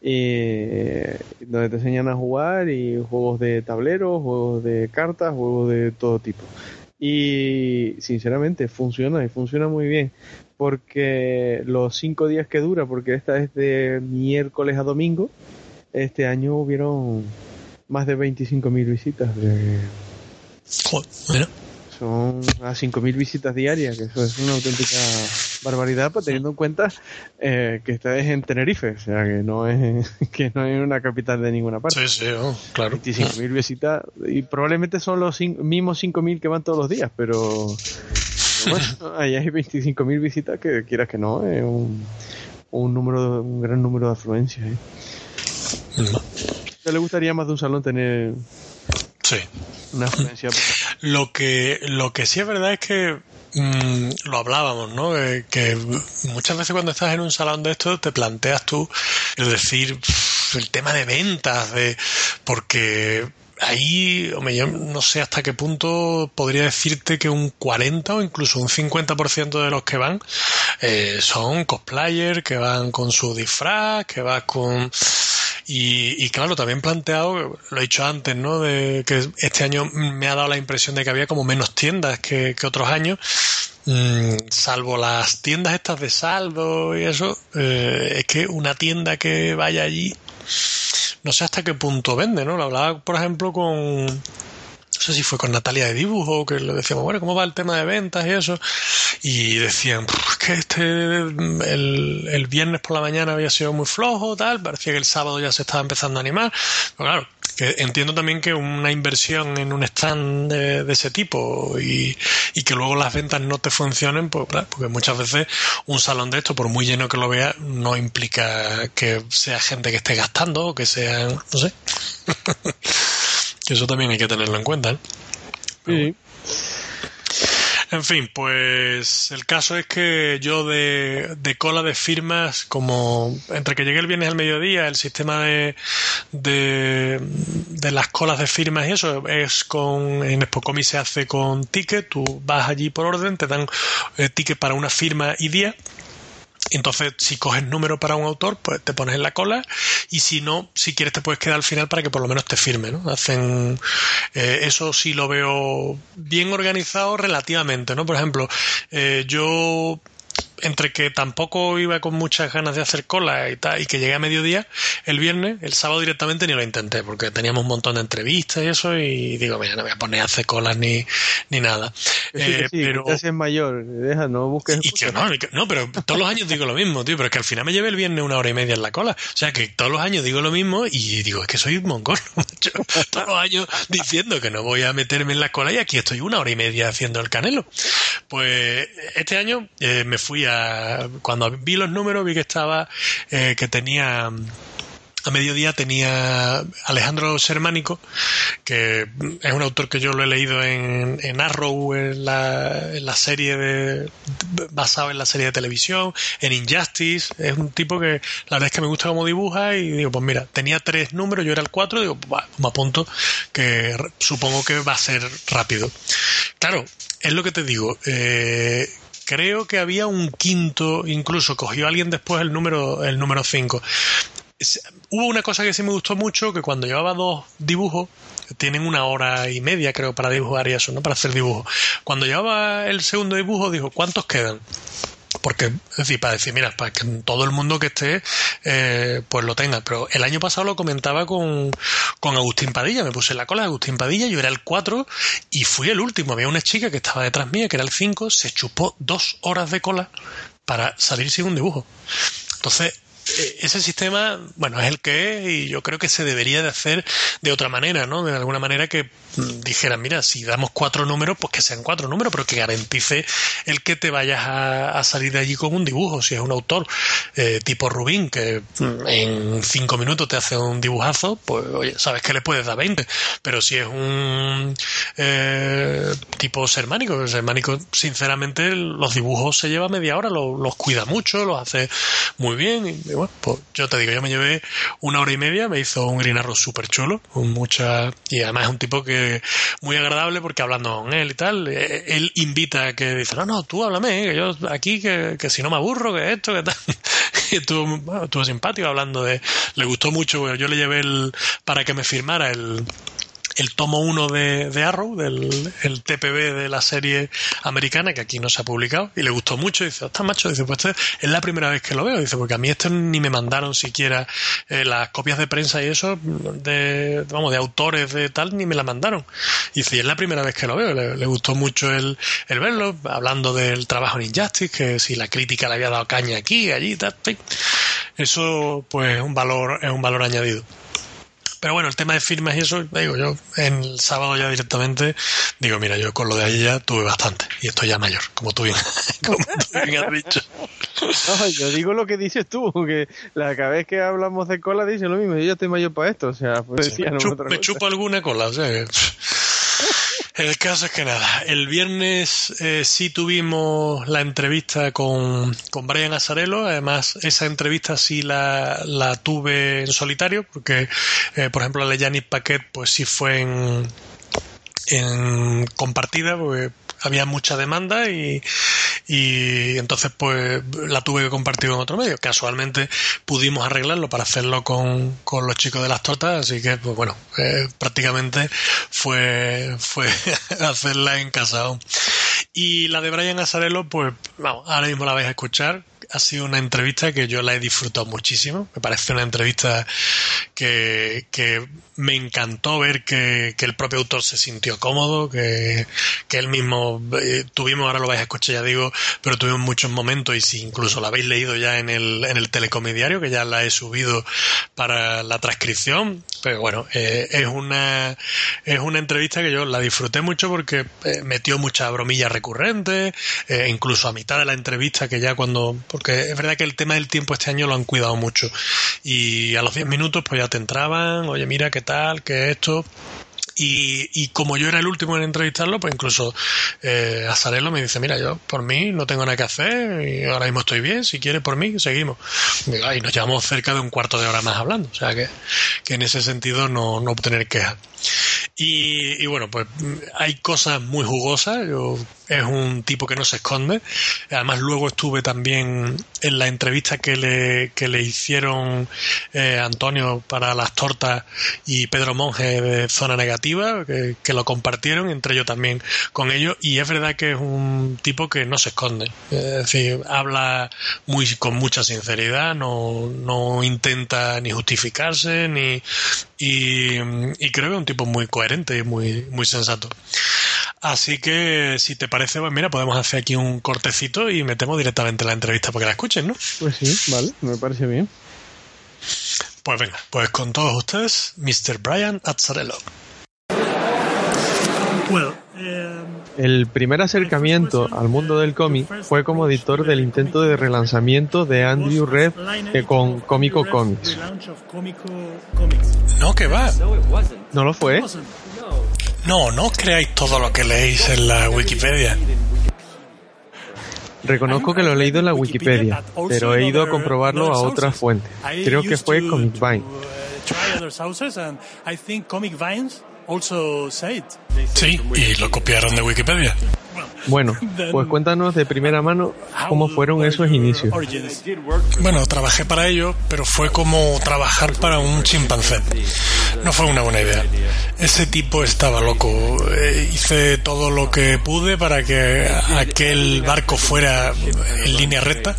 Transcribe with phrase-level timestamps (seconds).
[0.00, 1.00] y,
[1.40, 6.18] donde te enseñan a jugar, y juegos de tablero, juegos de cartas, juegos de todo
[6.18, 6.42] tipo.
[6.98, 10.12] Y sinceramente funciona y funciona muy bien
[10.62, 15.28] porque los cinco días que dura, porque esta es de miércoles a domingo,
[15.92, 17.24] este año hubieron
[17.88, 19.34] más de 25.000 visitas.
[19.34, 19.80] De...
[22.02, 24.96] Son a 5.000 visitas diarias, que eso es una auténtica
[25.62, 26.88] barbaridad, pues, teniendo en cuenta
[27.38, 31.00] eh, que esta es en Tenerife, o sea, que no es que no es una
[31.00, 32.08] capital de ninguna parte.
[32.08, 32.98] Sí, sí, oh, claro.
[32.98, 37.68] 25.000 visitas, y probablemente son los mismos 5.000 que van todos los días, pero
[38.68, 38.84] bueno,
[39.16, 42.04] ahí hay 25.000 visitas que quieras que no, es un,
[42.72, 44.66] un, número, un gran número de afluencias.
[44.66, 44.76] ¿eh?
[46.90, 48.34] le gustaría más de un salón tener
[49.22, 49.36] sí.
[49.92, 50.50] una afluencia?
[51.02, 53.18] Lo que, lo que sí es verdad es que
[53.54, 55.16] mm, lo hablábamos, ¿no?
[55.16, 55.76] Eh, que
[56.28, 58.88] muchas veces cuando estás en un salón de esto te planteas tú,
[59.36, 59.98] es decir,
[60.54, 61.96] el tema de ventas, de
[62.44, 63.28] porque
[63.62, 68.60] ahí, hombre, yo no sé hasta qué punto podría decirte que un 40 o incluso
[68.60, 70.20] un 50% de los que van
[70.80, 74.90] eh, son cosplayers, que van con su disfraz, que van con...
[75.66, 78.60] Y, claro, también planteado, lo he dicho antes, ¿no?
[78.60, 82.18] De que este año me ha dado la impresión de que había como menos tiendas
[82.18, 83.18] que, otros años.
[83.84, 89.56] Mm, salvo las tiendas estas de saldo y eso, eh, es que una tienda que
[89.56, 90.14] vaya allí
[91.22, 92.56] no sé hasta qué punto vende, ¿no?
[92.56, 94.06] Lo hablaba, por ejemplo, con
[95.02, 97.76] sé si fue con Natalia de dibujo, que le decíamos, bueno, ¿cómo va el tema
[97.76, 98.58] de ventas y eso?
[99.22, 100.06] Y decían,
[100.38, 104.98] que este, el, el, viernes por la mañana había sido muy flojo, tal, parecía que
[104.98, 106.52] el sábado ya se estaba empezando a animar.
[106.96, 112.16] Pero claro, que entiendo también que una inversión en un stand de, ese tipo y,
[112.54, 115.46] y, que luego las ventas no te funcionen, pues porque muchas veces
[115.86, 119.90] un salón de esto, por muy lleno que lo vea, no implica que sea gente
[119.90, 121.72] que esté gastando o que sea, no sé.
[123.72, 124.98] que eso también hay que tenerlo en cuenta.
[125.86, 126.14] Sí.
[127.90, 133.84] En fin, pues el caso es que yo de, cola de firmas, como entre que
[133.84, 135.74] llegué el viernes al mediodía, el sistema de,
[136.32, 137.20] de,
[137.90, 142.42] las colas de firmas y eso es con, en Expocomi se hace con ticket, tú
[142.44, 143.66] vas allí por orden, te dan
[144.16, 145.74] eh, ticket para una firma y día
[146.76, 149.64] entonces, si coges número para un autor, pues te pones en la cola
[150.10, 152.44] y si no, si quieres te puedes quedar al final para que por lo menos
[152.44, 153.10] te firme, ¿no?
[153.10, 153.78] Hacen
[154.34, 158.06] eh, eso sí lo veo bien organizado relativamente, ¿no?
[158.06, 158.48] Por ejemplo,
[158.90, 160.00] eh, yo
[160.62, 164.14] entre que tampoco iba con muchas ganas de hacer cola y tal, y que llegué
[164.14, 164.66] a mediodía
[165.04, 168.68] el viernes, el sábado directamente ni lo intenté, porque teníamos un montón de entrevistas y
[168.68, 171.04] eso, y digo, mira, no voy a poner a hacer colas ni,
[171.50, 171.92] ni nada.
[172.32, 174.78] Eh, pero es mayor, deja, no busques.
[175.52, 177.72] no, pero todos los años digo lo mismo, tío, pero es que al final me
[177.72, 179.12] llevé el viernes una hora y media en la cola.
[179.12, 181.84] O sea que todos los años digo lo mismo y digo, es que soy un
[181.84, 182.18] mongol,
[183.10, 186.20] todos los años diciendo que no voy a meterme en la cola y aquí estoy
[186.20, 187.66] una hora y media haciendo el canelo.
[188.28, 190.51] Pues este año eh, me fui a
[191.22, 192.88] cuando vi los números vi que estaba,
[193.30, 194.30] eh, que tenía
[195.24, 198.00] a mediodía tenía Alejandro Sermánico,
[198.64, 199.06] que
[199.42, 203.56] es un autor que yo lo he leído en, Arrow, en la, en la serie
[203.56, 204.10] de,
[204.70, 208.72] basado en la serie de televisión, en Injustice, es un tipo que la verdad es
[208.72, 211.70] que me gusta cómo dibuja y digo, pues mira, tenía tres números, yo era el
[211.70, 213.06] cuatro, digo, pues me apunto
[213.52, 215.90] que supongo que va a ser rápido.
[216.58, 216.84] Claro,
[217.20, 218.88] es lo que te digo, eh,
[219.24, 223.82] creo que había un quinto, incluso cogió alguien después el número el número 5.
[225.10, 228.08] Hubo una cosa que sí me gustó mucho, que cuando llevaba dos dibujos,
[228.58, 231.00] tienen una hora y media creo para dibujar y eso, ¿no?
[231.00, 231.66] Para hacer dibujos.
[232.04, 234.60] Cuando llevaba el segundo dibujo, dijo, ¿cuántos quedan?
[235.42, 238.22] Porque es decir, para decir, mira, para que todo el mundo que esté,
[238.64, 239.82] eh, pues lo tenga.
[239.82, 241.70] Pero el año pasado lo comentaba con,
[242.20, 245.06] con Agustín Padilla, me puse en la cola de Agustín Padilla, yo era el 4
[245.50, 246.32] y fui el último.
[246.32, 249.70] Había una chica que estaba detrás mía, que era el 5, se chupó dos horas
[249.70, 250.08] de cola
[250.64, 251.84] para salir sin un dibujo.
[252.56, 253.00] Entonces,
[253.60, 257.04] ese sistema, bueno, es el que es y yo creo que se debería de hacer
[257.40, 258.24] de otra manera, ¿no?
[258.24, 262.08] De alguna manera que mm, dijeran, mira, si damos cuatro números, pues que sean cuatro
[262.08, 263.24] números, pero que garantice
[263.66, 266.86] el que te vayas a, salir de allí con un dibujo, si es un autor
[267.36, 272.22] eh, tipo Rubín, que mm, en cinco minutos te hace un dibujazo, pues oye, sabes
[272.22, 273.06] que le puedes dar 20,
[273.42, 274.74] pero si es un
[275.16, 281.60] eh, tipo Sermánico, Sermánico, sinceramente, los dibujos se lleva media hora, los, cuida mucho, los
[281.60, 281.88] hace
[282.38, 284.62] muy bien, bueno, pues yo te digo, yo me llevé
[285.00, 288.64] una hora y media, me hizo un Green Arrow súper chulo, con mucha, y además
[288.64, 289.42] es un tipo que
[289.80, 293.46] muy agradable porque hablando con él y tal, eh, él invita a que dice, no,
[293.46, 296.62] no, tú háblame, que yo aquí, que, que si no me aburro, que esto, que
[296.62, 296.76] tal.
[297.50, 299.40] y estuvo, estuvo simpático hablando de,
[299.74, 301.32] le gustó mucho, yo le llevé el,
[301.64, 302.84] para que me firmara el,
[303.56, 307.30] el tomo 1 de, Arrow, del el TPB de la serie
[307.62, 309.84] americana, que aquí no se ha publicado, y le gustó mucho.
[309.84, 312.18] dice, está macho, dice, pues este es la primera vez que lo veo.
[312.18, 314.26] Dice, porque a mí esto ni me mandaron siquiera
[314.68, 318.74] eh, las copias de prensa y eso, de, vamos, de autores de tal, ni me
[318.74, 319.24] la mandaron.
[319.74, 320.94] Y dice, es la primera vez que lo veo.
[320.94, 325.68] Le, gustó mucho el, el, verlo, hablando del trabajo en Injustice, que si la crítica
[325.68, 327.14] le había dado caña aquí, allí, tal,
[328.16, 330.62] Eso, pues, es un valor, es un valor añadido.
[331.62, 335.14] Pero bueno, el tema de firmas y eso, digo yo, en el sábado ya directamente,
[335.60, 337.44] digo, mira, yo con lo de ahí ya tuve bastante.
[337.60, 338.74] Y estoy ya mayor, como tú bien,
[339.24, 340.40] como tú bien has dicho.
[341.28, 344.84] No, yo digo lo que dices tú, que la cada vez que hablamos de cola
[344.84, 347.08] dice lo mismo, yo ya estoy mayor para esto, o sea, pues me,
[347.48, 348.66] me chupo alguna cola, o sea,
[350.34, 356.14] el caso es que nada, el viernes eh, sí tuvimos la entrevista con, con Brian
[356.14, 360.88] Azarelo, además esa entrevista sí la, la tuve en solitario, porque
[361.36, 363.86] eh, por ejemplo la de Janis Paquet pues sí fue en,
[364.86, 366.70] en compartida, porque
[367.02, 368.42] había mucha demanda y,
[369.06, 372.16] y entonces pues la tuve que compartir con otro medio.
[372.18, 372.88] Casualmente
[373.24, 377.16] pudimos arreglarlo para hacerlo con, con los chicos de las tortas, así que pues bueno,
[377.38, 378.48] eh, prácticamente
[378.90, 380.08] fue, fue
[380.60, 381.78] hacerla en casa.
[382.54, 386.44] Y la de Brian Azarelo, pues vamos, ahora mismo la vais a escuchar ha sido
[386.44, 388.68] una entrevista que yo la he disfrutado muchísimo.
[388.74, 389.86] Me parece una entrevista
[390.54, 395.86] que, que me encantó ver que, que, el propio autor se sintió cómodo, que,
[396.28, 399.90] que él mismo eh, tuvimos, ahora lo vais a escuchar ya digo, pero tuvimos muchos
[399.90, 403.44] momentos y si incluso la habéis leído ya en el, en el telecomediario, que ya
[403.44, 404.24] la he subido
[404.74, 408.16] para la transcripción, pero bueno, eh, es una
[408.64, 413.14] es una entrevista que yo la disfruté mucho porque eh, metió muchas bromillas recurrentes,
[413.48, 416.74] eh, incluso a mitad de la entrevista que ya cuando, porque es verdad que el
[416.74, 418.50] tema del tiempo este año lo han cuidado mucho.
[419.02, 422.84] Y a los 10 minutos pues ya te entraban, oye mira qué tal, qué esto,
[423.54, 426.34] y, y, como yo era el último en entrevistarlo, pues incluso
[426.82, 430.46] eh, Azarelo me dice, mira, yo por mí no tengo nada que hacer y ahora
[430.46, 432.16] mismo estoy bien, si quiere por mí, seguimos.
[432.66, 435.28] Y nos llevamos cerca de un cuarto de hora más hablando, o sea que,
[435.84, 437.76] que en ese sentido no, no obtener quejas.
[438.56, 439.66] Y, y, bueno, pues
[440.14, 441.66] hay cosas muy jugosas.
[441.68, 441.98] Yo,
[442.32, 443.80] es un tipo que no se esconde.
[444.30, 448.88] Además, luego estuve también en la entrevista que le, que le hicieron
[449.32, 451.24] eh, Antonio para las tortas
[451.66, 455.82] y Pedro Monge de Zona Negativa, que, lo compartieron, entre ellos también
[456.12, 456.56] con ellos.
[456.60, 459.10] Y es verdad que es un tipo que no se esconde.
[459.30, 460.70] Es decir, habla
[461.06, 465.82] muy, con mucha sinceridad, no, no intenta ni justificarse, ni.
[466.38, 469.88] Y, y creo que es un tipo muy coherente y muy, muy sensato.
[470.80, 475.24] Así que, si te parece, pues mira, podemos hacer aquí un cortecito y metemos directamente
[475.24, 476.34] la entrevista para que la escuchen, ¿no?
[476.58, 478.08] Pues sí, vale, me parece bien.
[479.62, 481.78] Pues venga, pues con todos ustedes, Mr.
[481.78, 482.76] Brian Azzarello.
[485.10, 485.34] Well,
[486.36, 491.64] el primer acercamiento al mundo del cómic fue como editor del intento de relanzamiento de
[491.64, 492.32] Andrew Red
[492.86, 494.18] con Comico Comics.
[496.20, 496.70] No, que va.
[497.52, 498.02] ¿No lo fue?
[499.26, 502.16] No, no creáis todo lo que leéis en la Wikipedia.
[504.24, 507.96] Reconozco que lo he leído en la Wikipedia, pero he ido a comprobarlo a otras
[507.96, 508.30] fuentes.
[508.64, 509.82] Creo que fue Comic Vine.
[514.74, 516.54] Sí, y lo copiaron de Wikipedia.
[517.28, 517.56] Bueno,
[517.92, 519.32] pues cuéntanos de primera mano
[519.68, 520.92] cómo fueron esos inicios.
[522.00, 525.80] Bueno, trabajé para ello, pero fue como trabajar para un chimpancé.
[526.64, 527.44] No fue una buena idea.
[527.98, 529.28] Ese tipo estaba loco.
[529.72, 534.32] Eh, hice todo lo que pude para que aquel barco fuera
[534.84, 535.54] en línea recta,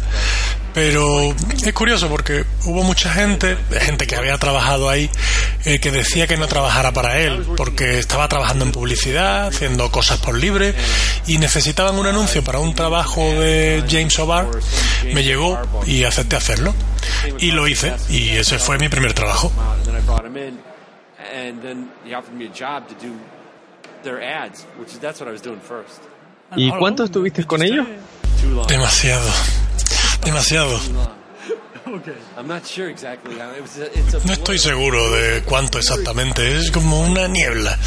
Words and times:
pero 0.73 1.33
es 1.33 1.73
curioso 1.73 2.09
porque 2.09 2.45
hubo 2.65 2.83
mucha 2.83 3.11
gente, 3.11 3.57
gente 3.79 4.07
que 4.07 4.15
había 4.15 4.37
trabajado 4.37 4.89
ahí, 4.89 5.09
eh, 5.65 5.79
que 5.79 5.91
decía 5.91 6.27
que 6.27 6.37
no 6.37 6.47
trabajara 6.47 6.91
para 6.91 7.19
él, 7.19 7.45
porque 7.55 7.99
estaba 7.99 8.27
trabajando 8.27 8.65
en 8.65 8.71
publicidad, 8.71 9.47
haciendo 9.47 9.91
cosas 9.91 10.19
por 10.19 10.37
libre, 10.37 10.73
y 11.27 11.37
necesitaban 11.37 11.95
un 11.95 12.07
anuncio 12.07 12.43
para 12.43 12.59
un 12.59 12.73
trabajo 12.73 13.21
de 13.21 13.83
James 13.89 14.17
O'Barr. 14.19 14.47
Me 15.13 15.23
llegó 15.23 15.59
y 15.85 16.03
acepté 16.03 16.35
hacerlo. 16.35 16.73
Y 17.39 17.51
lo 17.51 17.67
hice, 17.67 17.93
y 18.09 18.29
ese 18.29 18.57
fue 18.59 18.77
mi 18.77 18.89
primer 18.89 19.13
trabajo. 19.13 19.51
¿Y 26.55 26.69
cuánto 26.71 27.03
estuviste 27.03 27.45
con 27.45 27.61
ellos? 27.63 27.87
Demasiado. 28.67 29.29
Demasiado. 30.25 30.79
No 34.25 34.33
estoy 34.33 34.57
seguro 34.57 35.11
de 35.11 35.43
cuánto 35.43 35.77
exactamente, 35.77 36.57
es 36.57 36.71
como 36.71 37.01
una 37.01 37.27
niebla. 37.27 37.77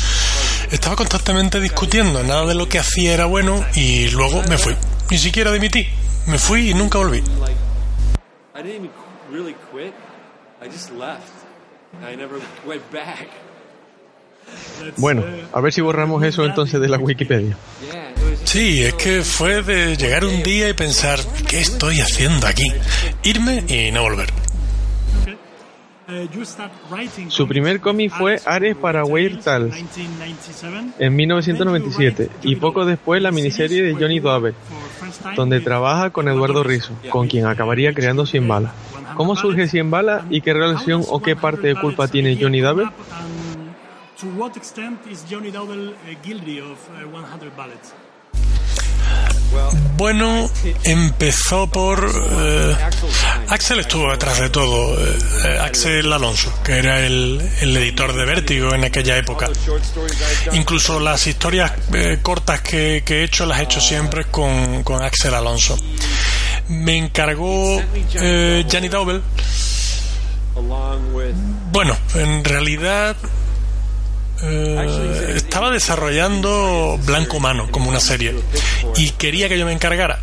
Estaba 0.71 0.97
constantemente 0.97 1.61
discutiendo, 1.61 2.23
nada 2.23 2.47
de 2.47 2.55
lo 2.55 2.69
que 2.69 2.79
hacía 2.79 3.15
era 3.15 3.27
bueno 3.27 3.65
y 3.75 4.09
luego 4.11 4.43
me 4.49 4.59
fui. 4.59 4.77
Ni 5.11 5.19
siquiera 5.19 5.51
dimití. 5.53 5.87
Me 6.27 6.39
fui 6.39 6.71
y 6.71 6.75
nunca 6.75 6.99
volví. 6.99 7.23
Bueno, 14.97 15.25
a 15.53 15.61
ver 15.61 15.73
si 15.73 15.81
borramos 15.81 16.23
eso 16.25 16.45
entonces 16.45 16.81
de 16.81 16.89
la 16.89 16.99
Wikipedia. 16.99 17.57
Sí, 18.45 18.83
es 18.85 18.95
que 18.95 19.23
fue 19.23 19.63
de 19.63 19.97
llegar 19.97 20.25
un 20.25 20.43
día 20.43 20.69
y 20.69 20.73
pensar, 20.73 21.19
¿qué 21.49 21.61
estoy 21.61 22.01
haciendo 22.01 22.47
aquí? 22.47 22.71
Irme 23.25 23.65
y 23.69 23.91
no 23.91 24.03
volver. 24.03 24.29
Su 27.29 27.49
primer 27.49 27.81
cómic 27.81 28.13
fue 28.13 28.41
Ares 28.45 28.77
para 28.77 29.05
Weird 29.05 29.43
Tales 29.43 29.75
en 31.01 31.17
1997 31.17 32.31
y 32.43 32.55
poco 32.57 32.85
después 32.85 33.21
la 33.21 33.33
miniserie 33.33 33.83
de 33.83 33.95
Johnny 33.95 34.21
Dover, 34.21 34.55
donde 35.35 35.59
trabaja 35.61 36.11
con 36.11 36.29
Eduardo 36.29 36.63
Rizzo, 36.63 36.93
con 37.11 37.27
quien 37.27 37.47
acabaría 37.47 37.93
creando 37.93 38.25
Cien 38.25 38.47
Balas. 38.47 38.73
¿Cómo 39.17 39.35
surge 39.35 39.67
Cien 39.67 39.91
Balas 39.91 40.25
y 40.31 40.43
qué 40.43 40.55
relación 40.55 41.03
o 41.09 41.21
qué 41.21 41.35
parte 41.35 41.67
de 41.67 41.75
culpa 41.75 42.07
tiene 42.07 42.39
Johnny 42.41 42.61
Dover? 42.61 42.87
To 44.19 44.27
what 44.39 44.57
extent 44.57 44.99
is 45.11 45.25
Johnny 45.25 45.51
Double 45.51 45.95
guilty 46.23 46.61
of 46.61 46.79
100 47.13 47.57
Ballets? 47.57 47.93
Bueno, 49.97 50.51
empezó 50.85 51.67
por... 51.69 52.05
Eh, 52.05 52.77
Axel 53.49 53.81
estuvo 53.81 54.11
detrás 54.11 54.41
de 54.41 54.51
todo. 54.51 54.99
Eh, 54.99 55.59
Axel 55.61 56.13
Alonso, 56.13 56.53
que 56.65 56.79
era 56.79 57.07
el, 57.07 57.41
el, 57.61 57.77
editor 57.77 58.15
de 58.15 58.25
Vértigo 58.25 58.75
en 58.75 58.85
aquella 58.85 59.17
época. 59.17 59.49
Incluso 60.53 61.01
las 61.01 61.27
historias 61.27 61.73
eh, 61.95 62.19
cortas 62.23 62.61
que, 62.61 63.03
que, 63.07 63.21
he 63.21 63.25
hecho 63.25 63.47
las 63.47 63.61
he 63.61 63.63
hecho 63.63 63.81
siempre 63.81 64.25
con, 64.25 64.83
con 64.83 65.03
Axel 65.03 65.35
Alonso. 65.35 65.79
Me 66.69 66.97
encargó 66.97 67.81
eh, 68.15 68.67
Johnny 68.71 68.89
Double. 68.89 69.23
Bueno, 71.73 71.97
en 72.15 72.45
realidad 72.45 73.17
eh, 74.43 75.33
estaba 75.37 75.71
desarrollando 75.71 76.99
Blanco 77.05 77.41
Mano 77.41 77.71
como 77.71 77.89
una 77.89 78.01
serie 78.01 78.35
y 78.97 79.11
quería 79.11 79.49
que 79.49 79.59
yo 79.59 79.67
me 79.67 79.73
encargara. 79.73 80.19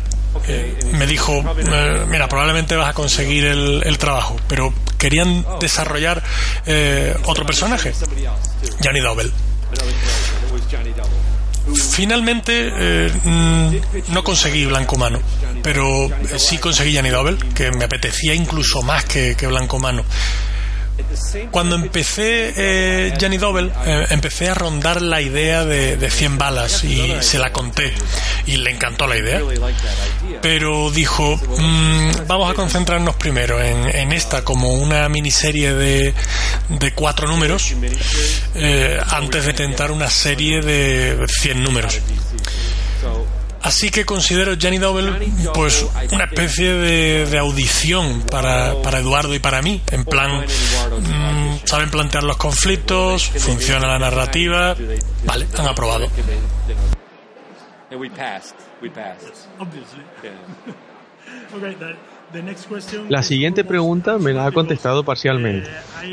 Eh, 0.48 0.76
me 0.92 1.06
dijo, 1.06 1.44
eh, 1.58 2.04
mira, 2.08 2.28
probablemente 2.28 2.74
vas 2.76 2.88
a 2.88 2.92
conseguir 2.92 3.44
el, 3.44 3.82
el 3.84 3.98
trabajo, 3.98 4.36
pero 4.48 4.74
querían 4.98 5.44
desarrollar 5.60 6.22
eh, 6.66 7.16
otro 7.24 7.46
personaje, 7.46 7.92
Johnny 8.82 9.00
Double. 9.00 9.30
Finalmente 11.92 12.70
eh, 12.76 13.10
no 14.08 14.22
conseguí 14.22 14.66
Blanco 14.66 14.96
Mano, 14.96 15.20
pero 15.62 16.10
sí 16.36 16.58
conseguí 16.58 16.94
Johnny 16.94 17.10
Double, 17.10 17.38
que 17.54 17.70
me 17.70 17.84
apetecía 17.84 18.34
incluso 18.34 18.82
más 18.82 19.04
que, 19.04 19.34
que 19.36 19.46
Blanco 19.46 19.78
Mano 19.78 20.04
Cuando 21.50 21.76
empecé 21.76 22.52
eh, 22.56 23.14
Johnny 23.20 23.38
Double, 23.38 23.70
eh, 23.84 24.06
empecé 24.10 24.48
a 24.48 24.54
rondar 24.54 25.02
la 25.02 25.20
idea 25.20 25.64
de, 25.64 25.96
de 25.96 26.10
100 26.10 26.38
balas 26.38 26.84
y 26.84 27.12
se 27.20 27.38
la 27.38 27.52
conté 27.52 27.92
y 28.46 28.56
le 28.56 28.70
encantó 28.70 29.06
la 29.06 29.16
idea. 29.16 29.40
Pero 30.40 30.90
dijo, 30.90 31.36
mm, 31.36 32.26
vamos 32.26 32.50
a 32.50 32.54
concentrarnos 32.54 33.16
primero 33.16 33.60
en, 33.60 33.88
en, 33.94 34.12
esta 34.12 34.44
como 34.44 34.72
una 34.72 35.08
miniserie 35.08 35.74
de, 35.74 36.14
de 36.68 36.92
cuatro 36.92 37.26
números 37.26 37.74
eh, 38.54 39.00
antes 39.10 39.46
de 39.46 39.52
tentar 39.52 39.90
una 39.90 40.10
serie 40.10 40.60
de 40.60 41.26
100 41.28 41.62
números. 41.62 42.00
Así 43.64 43.90
que 43.90 44.04
considero 44.04 44.52
Johnny 44.60 44.76
Double 44.76 45.10
pues 45.54 45.86
una 46.12 46.24
especie 46.24 46.70
de, 46.74 47.26
de 47.26 47.38
audición 47.38 48.20
para, 48.30 48.74
para, 48.82 48.98
Eduardo 48.98 49.34
y 49.34 49.38
para 49.38 49.62
mí. 49.62 49.80
En 49.90 50.04
plan, 50.04 50.44
mmm, 50.44 51.56
saben 51.64 51.90
plantear 51.90 52.24
los 52.24 52.36
conflictos, 52.36 53.24
funciona 53.24 53.86
la 53.86 53.98
narrativa. 53.98 54.76
Vale, 55.24 55.46
han 55.56 55.66
aprobado. 55.66 56.08
La 63.08 63.22
siguiente 63.22 63.64
pregunta 63.64 64.18
me 64.18 64.34
la 64.34 64.46
ha 64.46 64.52
contestado 64.52 65.04
parcialmente. 65.04 65.70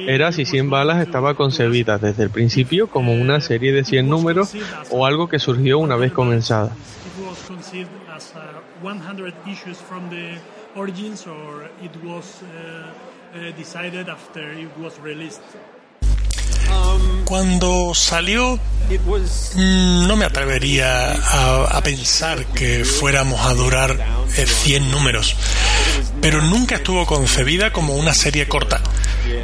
Era 0.07 0.31
si 0.31 0.45
100 0.45 0.69
balas 0.69 1.01
estaba 1.01 1.33
concebida 1.33 1.97
desde 1.97 2.23
el 2.23 2.29
principio 2.29 2.87
como 2.87 3.13
una 3.13 3.41
serie 3.41 3.73
de 3.73 3.83
100 3.83 4.07
números 4.07 4.53
o 4.89 5.05
algo 5.05 5.27
que 5.27 5.39
surgió 5.39 5.79
una 5.79 5.97
vez 5.97 6.13
comenzada. 6.13 6.71
Conceived 7.41 7.91
as 8.09 8.33
uh, 8.35 8.61
100 8.81 9.33
issues 9.47 9.77
from 9.77 10.09
the 10.09 10.37
origins 10.75 11.27
or 11.27 11.69
it 11.81 11.95
was 12.03 12.43
uh, 12.43 12.91
uh, 13.33 13.51
decided 13.57 14.09
after 14.09 14.51
it 14.51 14.77
was 14.77 14.99
released? 14.99 15.41
Cuando 17.25 17.93
salió, 17.93 18.59
mm, 18.89 20.07
no 20.07 20.15
me 20.15 20.25
atrevería 20.25 21.11
a, 21.13 21.77
a, 21.77 21.81
pensar 21.81 22.45
que 22.47 22.83
fuéramos 22.83 23.39
a 23.45 23.53
durar 23.53 23.97
100 24.27 24.91
números, 24.91 25.35
pero 26.21 26.41
nunca 26.41 26.75
estuvo 26.75 27.05
concebida 27.05 27.71
como 27.71 27.95
una 27.95 28.13
serie 28.13 28.47
corta. 28.47 28.81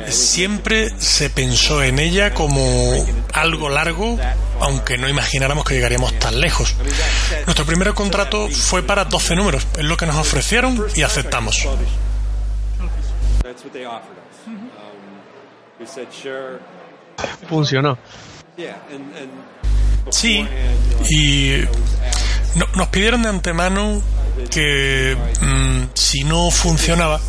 Siempre 0.07 0.89
se 0.99 1.29
pensó 1.29 1.83
en 1.83 1.99
ella 1.99 2.33
como 2.33 3.05
algo 3.33 3.69
largo, 3.69 4.17
aunque 4.59 4.97
no 4.97 5.07
imagináramos 5.07 5.65
que 5.65 5.75
llegaríamos 5.75 6.17
tan 6.19 6.39
lejos. 6.39 6.75
Nuestro 7.45 7.65
primer 7.65 7.93
contrato 7.93 8.49
fue 8.49 8.83
para 8.83 9.05
12 9.05 9.35
números, 9.35 9.67
es 9.77 9.83
lo 9.83 9.97
que 9.97 10.05
nos 10.05 10.15
ofrecieron 10.15 10.85
y 10.95 11.03
aceptamos. 11.03 11.67
Funcionó. 17.49 17.97
Sí, 20.09 20.47
y 21.09 21.63
no, 22.55 22.65
nos 22.75 22.87
pidieron 22.87 23.21
de 23.23 23.29
antemano 23.29 24.01
que 24.49 25.17
mmm, 25.41 25.83
si 25.93 26.23
no 26.23 26.51
funcionaba, 26.51 27.19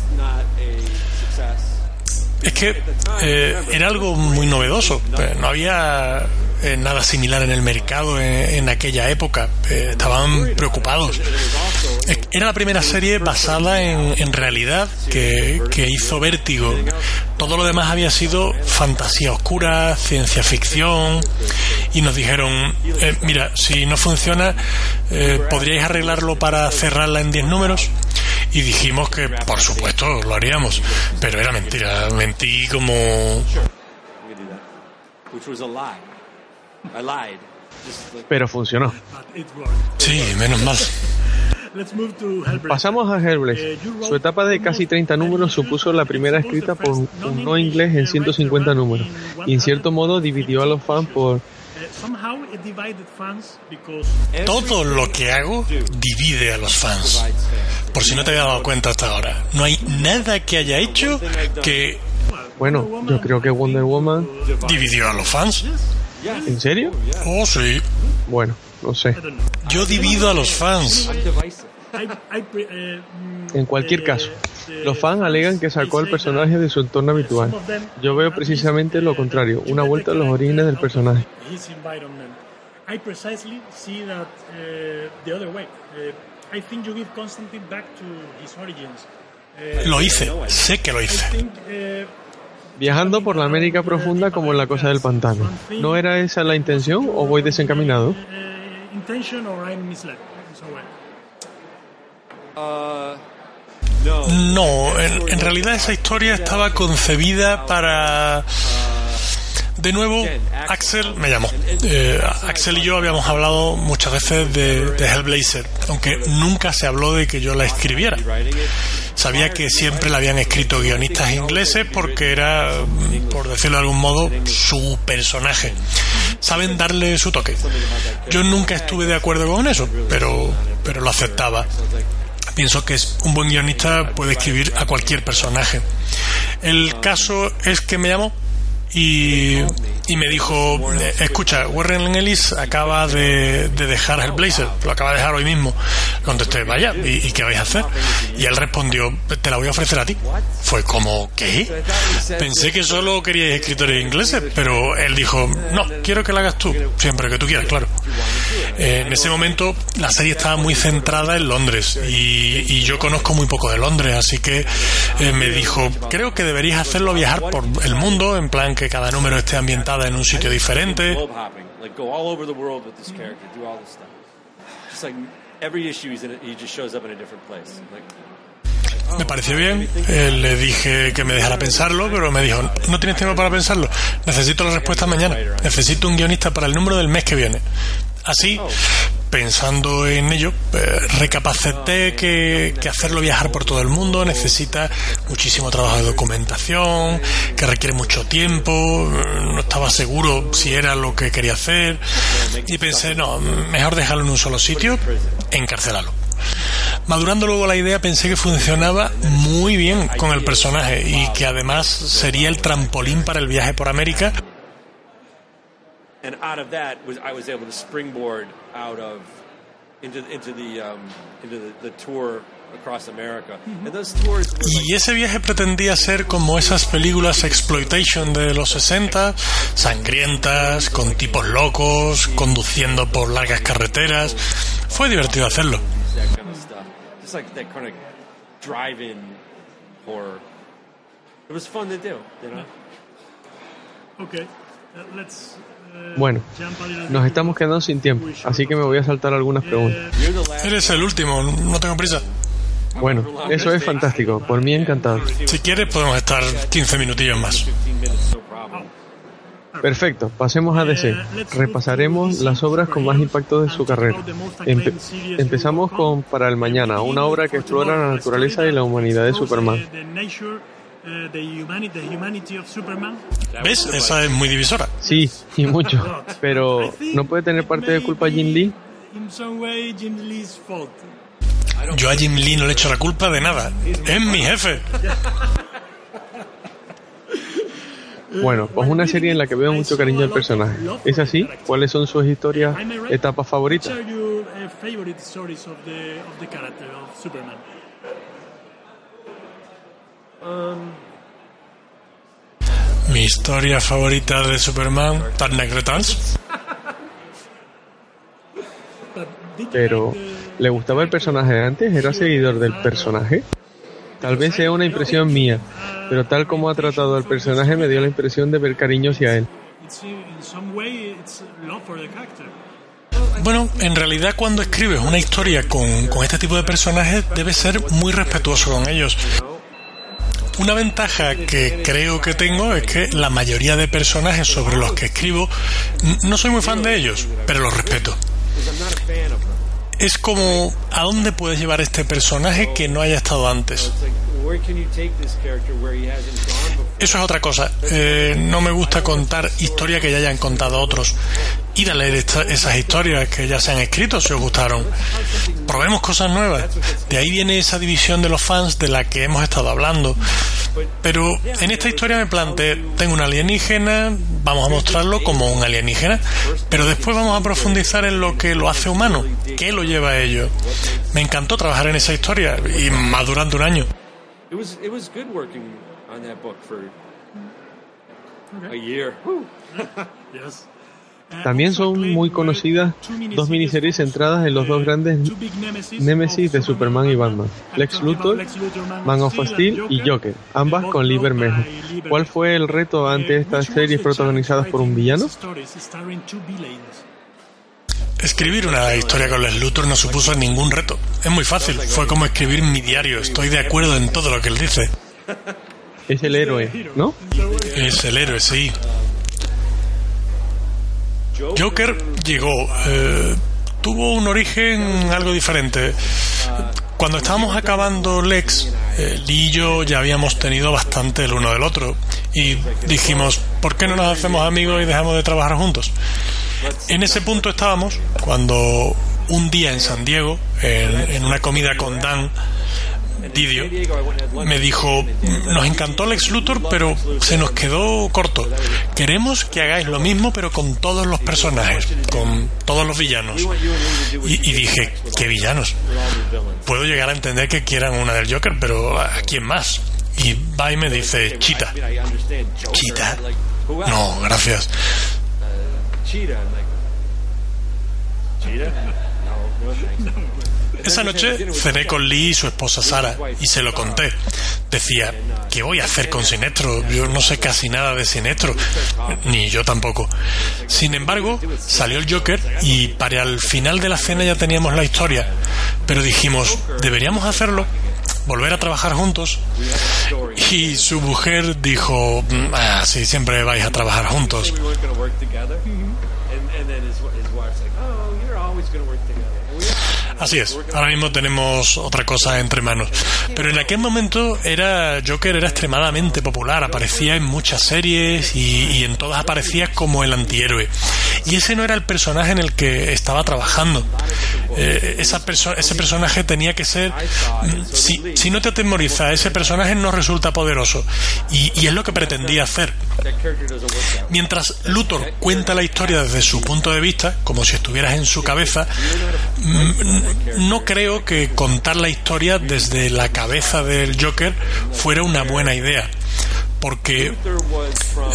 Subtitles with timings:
[2.41, 2.81] es que
[3.21, 5.01] eh, era algo muy novedoso.
[5.39, 6.25] No había
[6.61, 9.49] eh, nada similar en el mercado en, en aquella época.
[9.69, 11.19] Eh, estaban preocupados.
[12.31, 16.75] Era la primera serie basada en, realidad que, que, hizo Vértigo.
[17.37, 21.21] Todo lo demás había sido fantasía oscura, ciencia ficción.
[21.93, 24.53] Y nos dijeron, eh, mira, si no funciona,
[25.49, 27.89] ¿podríais arreglarlo para cerrarla en 10 números?
[28.51, 30.81] Y dijimos que, por supuesto, lo haríamos.
[31.19, 32.09] Pero era mentira.
[32.09, 33.43] Mentí como...
[38.27, 38.93] Pero funcionó.
[39.97, 40.77] Sí, menos mal.
[42.67, 43.77] Pasamos a Hellblade.
[44.01, 47.09] Su etapa de casi 30 números supuso la primera escrita por un
[47.43, 49.07] no inglés en 150 números.
[49.45, 51.41] Y en cierto modo dividió a los fans por...
[54.45, 55.65] Todo lo que hago
[55.99, 57.23] divide a los fans.
[57.93, 59.45] Por si no te había dado cuenta hasta ahora.
[59.53, 61.19] No hay nada que haya hecho
[61.61, 61.99] que...
[62.57, 64.27] Bueno, yo creo que Wonder Woman...
[64.67, 65.65] Dividió a los fans.
[66.25, 66.91] ¿En serio?
[67.25, 67.81] Oh, sí.
[68.27, 69.15] Bueno, no sé.
[69.69, 71.09] Yo divido a los fans.
[73.53, 74.29] En cualquier caso,
[74.83, 77.51] los fans alegan que sacó al personaje de su entorno habitual.
[78.01, 81.25] Yo veo precisamente lo contrario, una vuelta a los orígenes del personaje.
[89.85, 91.25] Lo hice, sé que lo hice
[92.79, 95.49] viajando por la América profunda como en la cosa del pantano.
[95.79, 98.15] ¿No era esa la intención o voy desencaminado?
[104.53, 108.45] No, en, en realidad esa historia estaba concebida para
[109.81, 110.25] de nuevo,
[110.67, 111.49] Axel me llamó.
[111.83, 117.13] Eh, Axel y yo habíamos hablado muchas veces de, de, Hellblazer, aunque nunca se habló
[117.13, 118.17] de que yo la escribiera.
[119.19, 122.71] Sabía que siempre la habían escrito guionistas ingleses porque era,
[123.29, 125.73] por decirlo de algún modo, su personaje.
[126.39, 127.53] Saben darle su toque.
[128.29, 130.53] Yo nunca estuve de acuerdo con eso, pero,
[130.85, 131.67] pero lo aceptaba
[132.55, 135.81] pienso que un buen guionista puede escribir a cualquier personaje.
[136.61, 138.31] El caso es que me llamó
[138.93, 139.59] y,
[140.07, 140.79] y me dijo,
[141.19, 145.73] escucha, Warren Ellis acaba de, de dejar el Blazer, lo acaba de dejar hoy mismo.
[146.23, 147.85] Contesté, vaya, ¿y, ¿y, qué vais a hacer?
[148.37, 150.17] Y él respondió, te la voy a ofrecer a ti.
[150.61, 151.83] Fue como, ¿qué?
[152.39, 156.73] Pensé que solo queríais escritores ingleses, pero él dijo, no, quiero que la hagas tú,
[156.97, 157.87] siempre que tú quieras, claro.
[158.77, 163.33] Eh, en ese momento la serie estaba muy centrada en Londres y, y yo conozco
[163.33, 164.65] muy poco de Londres, así que
[165.19, 169.11] eh, me dijo, creo que deberías hacerlo viajar por el mundo, en plan que cada
[169.11, 171.13] número esté ambientada en un sitio diferente.
[179.17, 183.17] Me pareció bien, eh, le dije que me dejara pensarlo, pero me dijo, no tienes
[183.17, 183.89] tiempo para pensarlo,
[184.25, 187.59] necesito la respuesta mañana, necesito un guionista para el número del mes que viene.
[188.23, 188.57] Así,
[189.29, 194.89] pensando en ello, eh, recapacité que, que, hacerlo viajar por todo el mundo necesita
[195.29, 197.21] muchísimo trabajo de documentación,
[197.55, 199.11] que requiere mucho tiempo,
[199.43, 201.99] no estaba seguro si era lo que quería hacer
[202.67, 204.97] y pensé, no, mejor dejarlo en un solo sitio,
[205.51, 206.11] encarcelarlo.
[207.07, 211.87] Madurando luego la idea pensé que funcionaba muy bien con el personaje y que además
[211.87, 214.31] sería el trampolín para el viaje por América
[216.23, 219.21] and out of that was I was able to springboard out of
[220.01, 220.99] into into the um,
[221.43, 222.41] into the, the tour
[222.73, 223.59] across America.
[223.65, 228.69] And those tours were Y ese viaje pretendía ser como esas películas exploitation de los
[228.69, 229.35] 60,
[229.75, 234.35] sangrientas, con tipos locos, conduciendo por largas carreteras.
[234.89, 235.79] Fue divertido hacerlo.
[244.19, 244.43] Okay,
[244.95, 245.57] uh, let's.
[246.17, 246.41] Bueno,
[247.09, 249.99] nos estamos quedando sin tiempo, así que me voy a saltar algunas preguntas.
[250.65, 252.21] Eres el último, no tengo prisa.
[252.99, 255.21] Bueno, eso es fantástico, por mí encantado.
[255.45, 257.55] Si quieres podemos estar 15 minutillos más.
[257.63, 258.83] 15 minutes, no problem.
[259.81, 261.15] Perfecto, pasemos a DC.
[261.53, 264.17] Repasaremos las obras con más impacto de su carrera.
[264.65, 264.93] Empe-
[265.37, 269.33] empezamos con Para el Mañana, una obra que explora la naturaleza y la humanidad de
[269.33, 269.79] Superman.
[271.01, 273.17] Uh, the, humani- the humanity of Superman.
[273.63, 273.85] ¿Ves?
[273.85, 274.87] Esa es muy divisora.
[274.99, 275.97] Sí, y mucho.
[276.41, 278.73] Pero, ¿no puede tener parte de culpa Jim Lee?
[279.15, 280.91] In some way, Jim Lee's fault.
[281.95, 283.71] Yo a Jim Lee no le echo la culpa de nada.
[283.85, 284.81] Es mi jefe.
[288.43, 290.77] Bueno, pues una serie en la que veo mucho cariño al personaje.
[291.03, 291.47] ¿Es así?
[291.65, 292.75] ¿Cuáles son sus historias,
[293.09, 293.91] etapas favoritas?
[293.91, 297.09] are your uh, favorite stories of the of the character of
[300.39, 300.93] Superman?
[303.11, 306.37] Mi historia favorita de Superman, Dark Returns.
[309.71, 310.13] Pero,
[310.57, 311.93] ¿le gustaba el personaje antes?
[311.93, 313.43] ¿Era seguidor del personaje?
[314.21, 315.59] Tal vez sea una impresión mía,
[316.09, 319.37] pero tal como ha tratado al personaje me dio la impresión de ver cariño hacia
[319.37, 319.47] él.
[323.43, 327.81] Bueno, en realidad cuando escribes una historia con, con este tipo de personajes debes ser
[327.91, 329.17] muy respetuoso con ellos.
[330.59, 335.05] Una ventaja que creo que tengo es que la mayoría de personajes sobre los que
[335.05, 335.49] escribo
[336.23, 338.13] no soy muy fan de ellos, pero los respeto.
[339.99, 343.91] Es como, ¿a dónde puedes llevar este personaje que no haya estado antes?
[346.99, 347.71] Eso es otra cosa.
[347.91, 351.15] Eh, no me gusta contar historias que ya hayan contado otros.
[351.75, 354.85] Ir a leer esas historias que ya se han escrito si os gustaron.
[355.65, 356.65] Probemos cosas nuevas.
[357.09, 360.15] De ahí viene esa división de los fans de la que hemos estado hablando.
[361.01, 366.19] Pero en esta historia me planteé, tengo un alienígena, vamos a mostrarlo como un alienígena,
[366.69, 369.25] pero después vamos a profundizar en lo que lo hace humano,
[369.57, 370.49] qué lo lleva a ello.
[371.13, 373.98] Me encantó trabajar en esa historia y más durante un año.
[374.51, 375.63] It was it was good working
[376.09, 376.89] on that book for
[378.69, 379.13] a year.
[380.33, 380.67] Yes.
[381.43, 382.93] También son muy conocidas
[383.35, 388.01] dos miniseries centradas en los dos grandes big nemesis, némesis de Superman y Batman, Lex
[388.01, 388.55] Luthor, Lex
[389.05, 391.63] Man of Steel y Joker, ambas con Lee Bermejo.
[392.09, 395.27] ¿Cuál fue el reto ante estas series protagonizadas por un villano?
[398.19, 400.97] Escribir una historia con Les Luthor no supuso ningún reto.
[401.23, 401.79] Es muy fácil.
[401.79, 403.19] Fue como escribir mi diario.
[403.19, 404.89] Estoy de acuerdo en todo lo que él dice.
[406.07, 407.13] Es el héroe, ¿no?
[407.75, 408.71] Es el héroe, sí.
[411.57, 412.69] Joker llegó.
[412.87, 413.35] eh,
[413.81, 415.93] tuvo un origen algo diferente.
[416.97, 421.63] Cuando estábamos acabando Lex, eh, Lee y yo ya habíamos tenido bastante el uno del
[421.63, 421.95] otro.
[422.33, 422.55] Y
[422.87, 425.91] dijimos, ¿por qué no nos hacemos amigos y dejamos de trabajar juntos?
[426.89, 428.93] En ese punto estábamos cuando
[429.29, 432.31] un día en San Diego, en, una comida con Dan,
[433.33, 433.69] Didio,
[434.45, 435.05] me dijo,
[435.45, 438.47] nos encantó Lex Luthor, pero se nos quedó corto.
[438.95, 443.41] Queremos que hagáis lo mismo, pero con todos los personajes, con todos los villanos.
[444.25, 445.75] Y, dije, ¿qué villanos?
[446.65, 449.81] Puedo llegar a entender que quieran una del Joker, pero ¿a quién más?
[450.17, 451.73] Y va y me dice, Chita.
[451.77, 453.35] Else?
[453.67, 454.69] No, gracias.
[456.05, 456.39] Cheetah?
[460.83, 464.11] Esa noche cené con Lee y su esposa Sara y se lo conté.
[464.71, 465.13] Decía,
[465.49, 466.87] ¿qué voy a hacer con Sinestro?
[466.89, 468.55] Yo no sé casi nada de Sinestro,
[469.25, 470.07] ni yo tampoco.
[470.67, 474.83] Sin embargo, salió el Joker y para el final de la cena ya teníamos la
[474.83, 475.27] historia.
[475.85, 477.65] Pero dijimos, ¿deberíamos hacerlo?
[478.25, 479.39] ¿Volver a trabajar juntos?
[480.51, 484.53] Y su mujer dijo, "Mm, ah, sí, siempre vais a trabajar juntos.
[490.19, 492.89] Así es, ahora mismo tenemos otra cosa entre manos.
[493.35, 498.97] Pero en aquel momento era Joker era extremadamente popular, aparecía en muchas series y, en
[498.97, 500.67] todas aparecía como el antihéroe.
[501.25, 503.85] Y ese no era el personaje en el que estaba trabajando.
[504.57, 506.91] Eh, esa perso- ese personaje tenía que ser...
[506.91, 510.83] mm, Si, si no te atemoriza, ese personaje no resulta poderoso.
[511.31, 512.73] Y, es lo que pretendía hacer.
[514.09, 518.23] Mientras Luthor cuenta la historia desde su punto de vista, como si estuvieras en su
[518.23, 518.67] cabeza,
[519.37, 524.33] mm, no creo que contar la historia desde la cabeza del Joker
[524.71, 525.89] fuera una buena idea.
[526.59, 527.13] Porque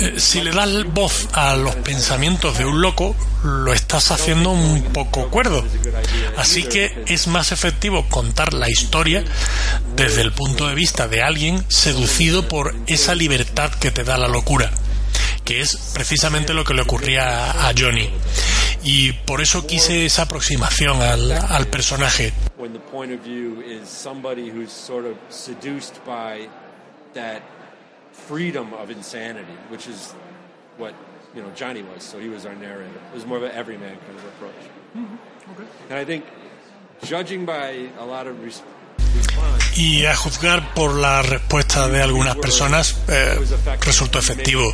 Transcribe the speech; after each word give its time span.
eh, 0.01 0.15
si 0.19 0.43
le 0.43 0.51
das 0.51 0.85
voz 0.93 1.29
a 1.33 1.57
los 1.57 1.75
pensamientos 1.77 2.59
de 2.59 2.67
un 2.67 2.83
loco, 2.83 3.17
lo 3.43 3.73
estás 3.73 4.11
haciendo 4.11 4.51
un 4.51 4.83
poco 4.83 5.31
cuerdo. 5.31 5.65
Así 6.37 6.65
que 6.65 7.05
es 7.07 7.27
más 7.27 7.53
efectivo 7.53 8.07
contar 8.11 8.53
la 8.53 8.69
historia 8.69 9.25
desde 9.97 10.21
el 10.21 10.33
punto 10.33 10.69
de 10.69 10.75
vista 10.75 11.09
de 11.09 11.23
alguien 11.23 11.65
seducido 11.69 12.47
por 12.47 12.75
esa 12.87 13.15
libertad 13.15 13.71
que 13.73 13.91
te 13.91 14.05
da 14.05 14.19
la 14.19 14.29
locura, 14.29 14.71
que 15.45 15.63
es 15.63 15.77
precisamente 15.95 16.53
lo 16.53 16.65
que 16.65 16.75
le 16.75 16.83
ocurría 16.83 17.67
a 17.67 17.73
Johnny. 17.77 18.11
Y 18.85 19.13
por 19.25 19.41
eso 19.41 19.67
quise 19.67 20.05
esa 20.05 20.23
aproximación 20.23 21.01
al, 21.01 21.33
al 21.33 21.67
personaje. 21.69 22.33
of 23.11 23.21
view 23.21 23.63
is 23.63 23.89
somebody 23.89 24.51
who's 24.51 24.71
sort 24.71 25.07
of 25.07 25.17
seduced 25.31 26.05
by 26.05 26.49
that 27.15 27.43
freedom 28.13 28.75
of 28.75 28.91
insanity, 28.91 29.57
which 29.71 29.87
is 29.89 30.13
what 30.77 30.95
you 31.35 31.43
know 31.43 31.51
Johnny 31.55 31.83
was. 31.83 32.03
So 32.03 32.19
he 32.19 32.29
was 32.29 32.45
our 32.45 32.55
narrator. 32.55 33.01
It 33.11 33.15
was 33.15 33.25
more 33.27 33.39
of 33.39 33.45
an 33.45 33.53
everyman 33.53 33.97
kind 34.07 34.19
of 34.19 34.25
approach. 34.27 34.63
And 35.89 35.99
I 35.99 36.05
think, 36.05 36.25
judging 37.03 37.47
by 37.47 37.89
a 37.99 38.05
lot 38.05 38.27
of 38.27 38.43
res- 38.43 38.63
response, 39.17 39.64
Y 39.77 40.05
a 40.07 40.15
juzgar 40.15 40.73
por 40.75 40.95
la 40.95 41.23
respuesta 41.23 41.89
de 41.89 42.01
algunas 42.03 42.37
personas, 42.37 42.97
eh, 43.09 43.39
resultó 43.81 44.19
efectivo. 44.19 44.73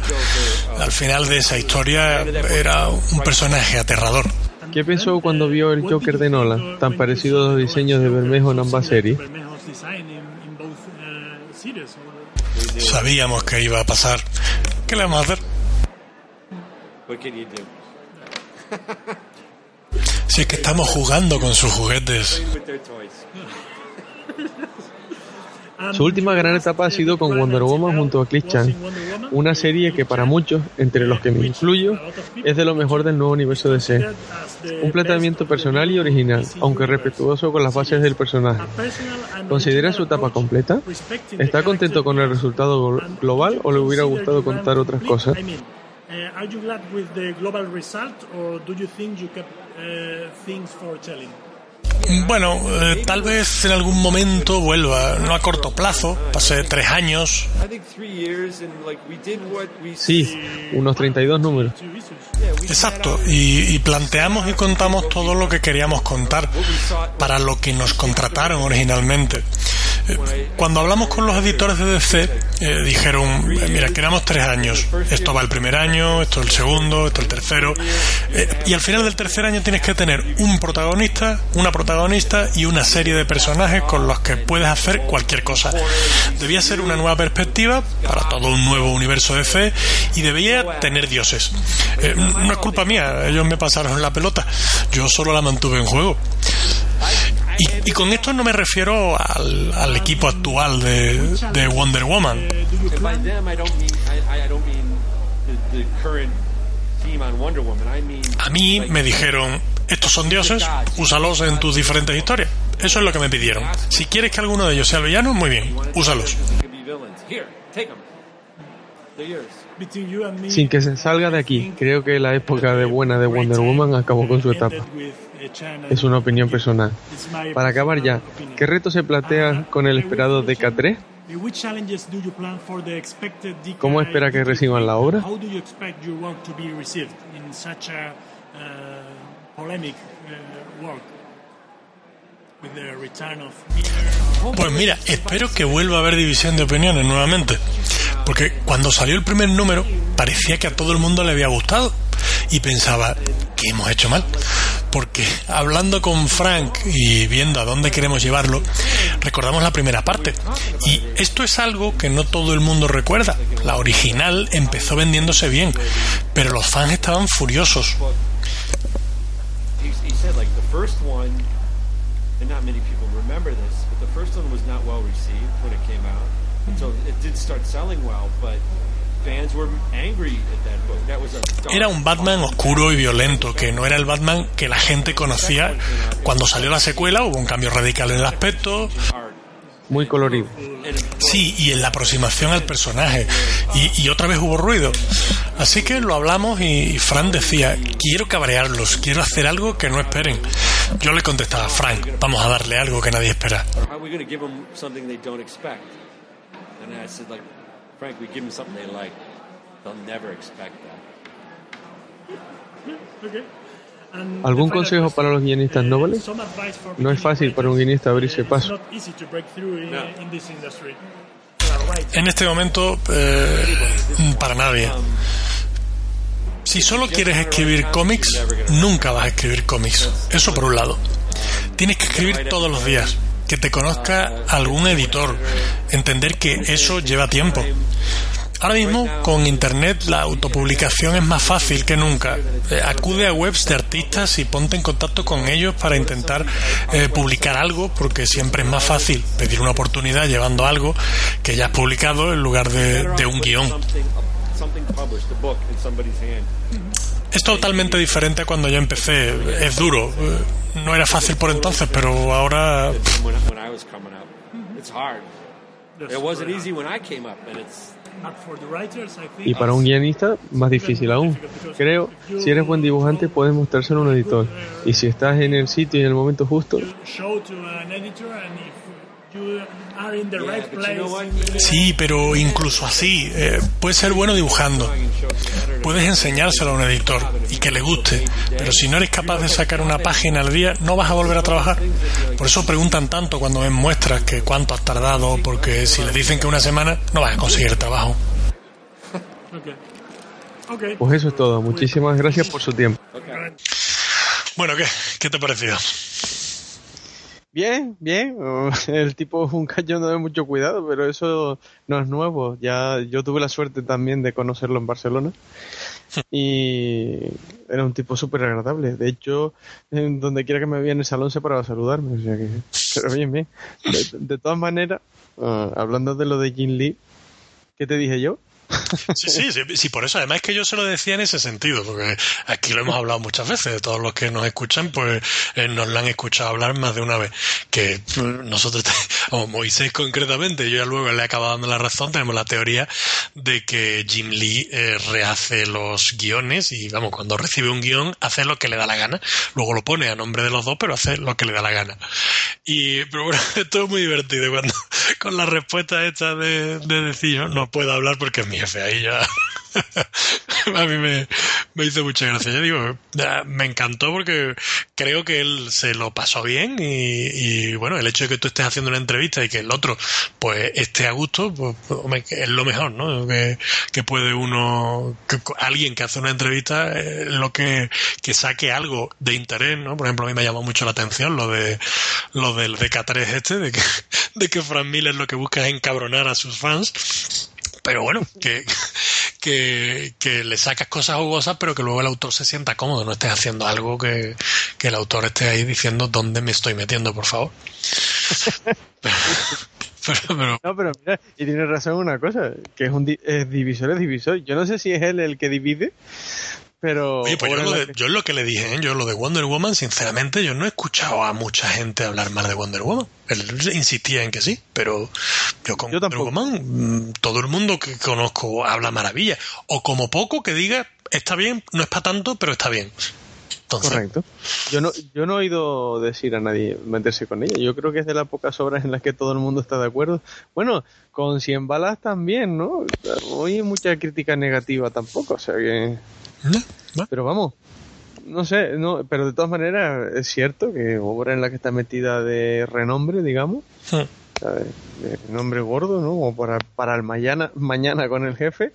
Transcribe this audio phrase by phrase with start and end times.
[0.79, 4.27] Al final de esa historia era un personaje aterrador.
[4.73, 8.53] ¿Qué pensó cuando vio el Joker de Nolan, tan parecido a los diseños de Bermejo
[8.53, 9.19] en ambas series?
[12.79, 14.21] Sabíamos que iba a pasar.
[14.87, 15.39] ¿Qué le vamos a hacer?
[20.29, 22.43] Si es que estamos jugando con sus juguetes.
[25.93, 28.75] Su última gran etapa ha sido con Wonder Woman junto a Chris Chan,
[29.31, 31.99] una serie que para muchos, entre los que me incluyo,
[32.45, 34.07] es de lo mejor del nuevo universo DC.
[34.83, 38.61] Un planteamiento personal y original, aunque respetuoso con las bases del personaje.
[39.49, 40.81] ¿Considera su etapa completa?
[41.39, 45.37] ¿Está contento con el resultado glo- global o le hubiera gustado contar otras cosas?
[47.41, 51.29] Global result or do you think you kept uh, things for telling?
[52.27, 57.47] Bueno, eh, tal vez en algún momento vuelva, no a corto plazo, pasé tres años.
[59.97, 60.41] Sí,
[60.73, 61.73] unos 32 números.
[62.63, 66.49] Exacto, y, y planteamos y contamos todo lo que queríamos contar
[67.19, 69.43] para lo que nos contrataron originalmente.
[70.57, 72.23] Cuando hablamos con los editores de DC,
[72.61, 74.87] eh, dijeron, eh, mira, queremos tres años.
[75.11, 77.75] Esto va el primer año, esto el segundo, esto el tercero.
[78.33, 82.65] Eh, y al final del tercer año tienes que tener un protagonista, una protagonista y
[82.65, 85.73] una serie de personajes con los que puedes hacer cualquier cosa.
[86.39, 89.73] Debía ser una nueva perspectiva para todo un nuevo universo DC
[90.17, 91.53] y debía tener dioses.
[91.99, 94.47] Eh, no es culpa mía, ellos me pasaron la pelota.
[94.93, 96.17] Yo solo la mantuve en juego.
[97.61, 102.49] Y, y con esto no me refiero al, al equipo actual de, de Wonder Woman.
[108.39, 112.49] A mí me dijeron, estos son dioses, úsalos en tus diferentes historias.
[112.79, 113.65] Eso es lo que me pidieron.
[113.89, 116.37] Si quieres que alguno de ellos sea el villano, muy bien, úsalos.
[120.33, 123.61] me, Sin que se salga de aquí, creo que la época de buena de Wonder
[123.61, 124.77] Woman acabó con su etapa.
[125.91, 126.93] Es una opinión personal.
[127.55, 128.57] Para acabar ya, opinion.
[128.57, 130.99] ¿qué reto se plantea con el esperado DK3?
[130.99, 134.97] Uh, Which challenges do you plan for the expected DK ¿Cómo espera que reciban la
[134.97, 135.21] obra?
[135.21, 135.35] Uh,
[144.45, 144.53] uh?
[144.57, 147.59] Pues mira, espero que vuelva a haber división de opiniones nuevamente.
[148.27, 149.87] Porque cuando salió el primer número,
[150.17, 151.93] parecía que a todo el mundo le había gustado.
[152.51, 153.17] Y pensaba,
[153.57, 154.25] ¿qué hemos hecho mal?
[154.91, 158.63] Porque hablando con Frank y viendo a dónde queremos llevarlo,
[159.21, 160.35] recordamos la primera parte.
[160.87, 163.37] Y esto es algo que no todo el mundo recuerda.
[163.65, 165.73] La original empezó vendiéndose bien,
[166.35, 167.97] pero los fans estaban furiosos.
[181.71, 185.75] Era un Batman oscuro y violento, que no era el Batman que la gente conocía.
[186.23, 188.89] Cuando salió la secuela hubo un cambio radical en el aspecto.
[189.89, 190.47] Muy colorido.
[191.19, 193.27] sí, y en la aproximación al personaje.
[193.75, 194.93] Y, y otra vez hubo ruido.
[195.59, 200.41] Así que lo hablamos y Frank decía, quiero cabrearlos, quiero hacer algo que no esperen.
[201.01, 203.65] Yo le contestaba, Frank, vamos a darle algo que nadie espera.
[208.01, 209.13] Frank, we give them something they like.
[209.85, 210.99] They'll never expect that.
[213.29, 213.45] Okay.
[214.43, 216.29] ¿Algún consejo para los guionistas eh, nobles?
[216.99, 218.81] No es fácil para un guionista abrirse Eh, paso.
[221.89, 222.19] Writer.
[222.19, 223.77] En este momento, eh,
[224.39, 224.91] para nadie.
[226.65, 228.43] Si solo quieres escribir cómics,
[228.81, 230.09] nunca vas a escribir cómics.
[230.31, 230.97] Eso por un lado.
[231.77, 233.17] Tienes que escribir todos los días.
[233.51, 235.37] Que te conozca algún editor.
[235.91, 237.65] Entender que eso lleva tiempo.
[238.61, 242.39] Ahora mismo, con Internet, la autopublicación es más fácil que nunca.
[242.71, 246.47] Eh, acude a webs de artistas y ponte en contacto con ellos para intentar
[246.93, 250.95] eh, publicar algo, porque siempre es más fácil pedir una oportunidad llevando algo
[251.43, 253.69] que ya has publicado en lugar de, de un guion.
[254.61, 256.45] Something, something published, a book in somebody's hand.
[257.33, 259.31] Es totalmente diferente a cuando yo empecé.
[259.65, 260.11] Es duro.
[260.85, 262.91] No era fácil por entonces, pero ahora
[263.25, 264.27] When, when I was coming up,
[264.79, 265.23] it's hard.
[265.99, 267.93] Yes, It wasn't very easy when I came up, and it's
[268.23, 269.49] hard for the writers, I think.
[269.49, 271.39] Y para un guionista, más difícil aún.
[271.77, 274.47] Creo, si eres buen dibujante, puedes mostrárselo a un editor.
[274.85, 276.79] Y si estás en el sitio y en el momento justo,
[281.59, 284.93] sí, pero incluso así, eh, puedes ser bueno dibujando.
[285.83, 288.25] Puedes enseñárselo a un editor y que le guste,
[288.57, 291.39] pero si no eres capaz de sacar una página al día, no vas a volver
[291.39, 291.79] a trabajar.
[292.37, 296.41] Por eso preguntan tanto cuando ven muestras que cuánto has tardado, porque si le dicen
[296.41, 298.17] que una semana, no vas a conseguir trabajo.
[300.99, 301.63] Pues eso es todo.
[301.63, 303.01] Muchísimas gracias por su tiempo.
[304.57, 304.85] Bueno, ¿qué?
[305.19, 305.77] ¿Qué te ha parecido?
[307.53, 308.37] Bien, bien.
[308.87, 312.57] El tipo es un cañón de mucho cuidado, pero eso no es nuevo.
[312.61, 315.33] Ya yo tuve la suerte también de conocerlo en Barcelona
[316.31, 317.19] y
[317.69, 318.97] era un tipo súper agradable.
[318.97, 319.53] De hecho,
[319.91, 322.17] en donde quiera que me veía en el salón se paraba a saludarme.
[322.17, 322.49] O sea que,
[322.95, 323.47] pero bien, bien.
[323.85, 325.01] De, de todas maneras,
[325.39, 326.97] ah, hablando de lo de Jin Lee,
[327.77, 328.39] ¿qué te dije yo?
[329.15, 330.19] Sí, sí, sí, sí, por eso.
[330.19, 332.17] Además es que yo se lo decía en ese sentido, porque
[332.47, 333.73] aquí lo hemos hablado muchas veces.
[333.73, 335.23] De todos los que nos escuchan, pues
[335.55, 337.33] eh, nos lo han escuchado hablar más de una vez.
[337.71, 338.85] Que nosotros,
[339.31, 342.89] o Moisés concretamente, yo ya luego le he acabado dando la razón, tenemos la teoría
[343.35, 348.45] de que Jim Lee eh, rehace los guiones y, vamos, cuando recibe un guion, hace
[348.45, 349.21] lo que le da la gana.
[349.55, 351.71] Luego lo pone a nombre de los dos, pero hace lo que le da la
[351.73, 351.99] gana.
[352.65, 354.75] Y, pero bueno, esto es muy divertido cuando,
[355.19, 359.03] con la respuesta esta de, de decir, no puedo hablar porque es mi jefe ahí
[359.03, 359.21] ya.
[360.75, 361.27] a mí me,
[361.75, 362.53] me hizo mucha gracia.
[362.53, 364.55] Yo digo, ya, me encantó porque
[364.95, 368.49] creo que él se lo pasó bien y, y, bueno, el hecho de que tú
[368.49, 369.97] estés haciendo una entrevista y que el otro
[370.39, 373.27] pues esté a gusto, pues, pues, es lo mejor, ¿no?
[373.27, 373.59] Que,
[373.93, 375.17] que puede uno,
[375.59, 377.91] alguien que hace una entrevista, eh, lo que,
[378.23, 379.97] que saque algo de interés, ¿no?
[379.97, 381.79] Por ejemplo, a mí me llamó mucho la atención lo de
[382.33, 383.81] lo del DK3 este, de que,
[384.35, 387.50] de que Frank Miller lo que busca es encabronar a sus fans.
[387.91, 388.65] Pero bueno, que,
[389.41, 393.13] que, que le sacas cosas jugosas, pero que luego el autor se sienta cómodo, no
[393.13, 394.37] estés haciendo algo que,
[394.79, 397.51] que el autor esté ahí diciendo dónde me estoy metiendo, por favor.
[399.03, 399.17] Pero,
[400.07, 403.49] pero, pero- No, pero mira, y tiene razón una cosa, que es un di- es
[403.51, 404.39] divisor, es divisor.
[404.45, 405.93] Yo no sé si es él el que divide,
[406.81, 407.21] pero...
[407.23, 408.79] Oye, pues yo lo, de, que- yo lo que le dije, ¿eh?
[408.81, 412.49] yo lo de Wonder Woman, sinceramente, yo no he escuchado a mucha gente hablar mal
[412.49, 413.07] de Wonder Woman.
[413.29, 413.43] Él
[413.75, 415.09] insistía en que sí, pero
[415.65, 416.19] yo con Yo Wonder.
[416.19, 419.39] Woman, mm, todo el mundo que conozco habla maravilla.
[419.67, 422.91] O como poco que diga, está bien, no es para tanto, pero está bien.
[423.63, 424.25] Entonces, Correcto.
[424.73, 427.55] Yo no, yo no he oído decir a nadie meterse con ella.
[427.57, 429.79] Yo creo que es de las pocas obras en las que todo el mundo está
[429.79, 430.21] de acuerdo.
[430.57, 432.85] Bueno, con 100 balas también, ¿no?
[433.05, 435.99] No hay mucha crítica negativa tampoco, o sea que...
[437.09, 437.55] Pero vamos,
[438.25, 441.71] no sé, no, pero de todas maneras es cierto que obra en la que está
[441.71, 443.65] metida de renombre, digamos.
[444.41, 444.67] ¿sabes?
[445.03, 446.09] de nombre gordo, ¿no?
[446.09, 448.73] Como para, para el mañana, mañana con el jefe,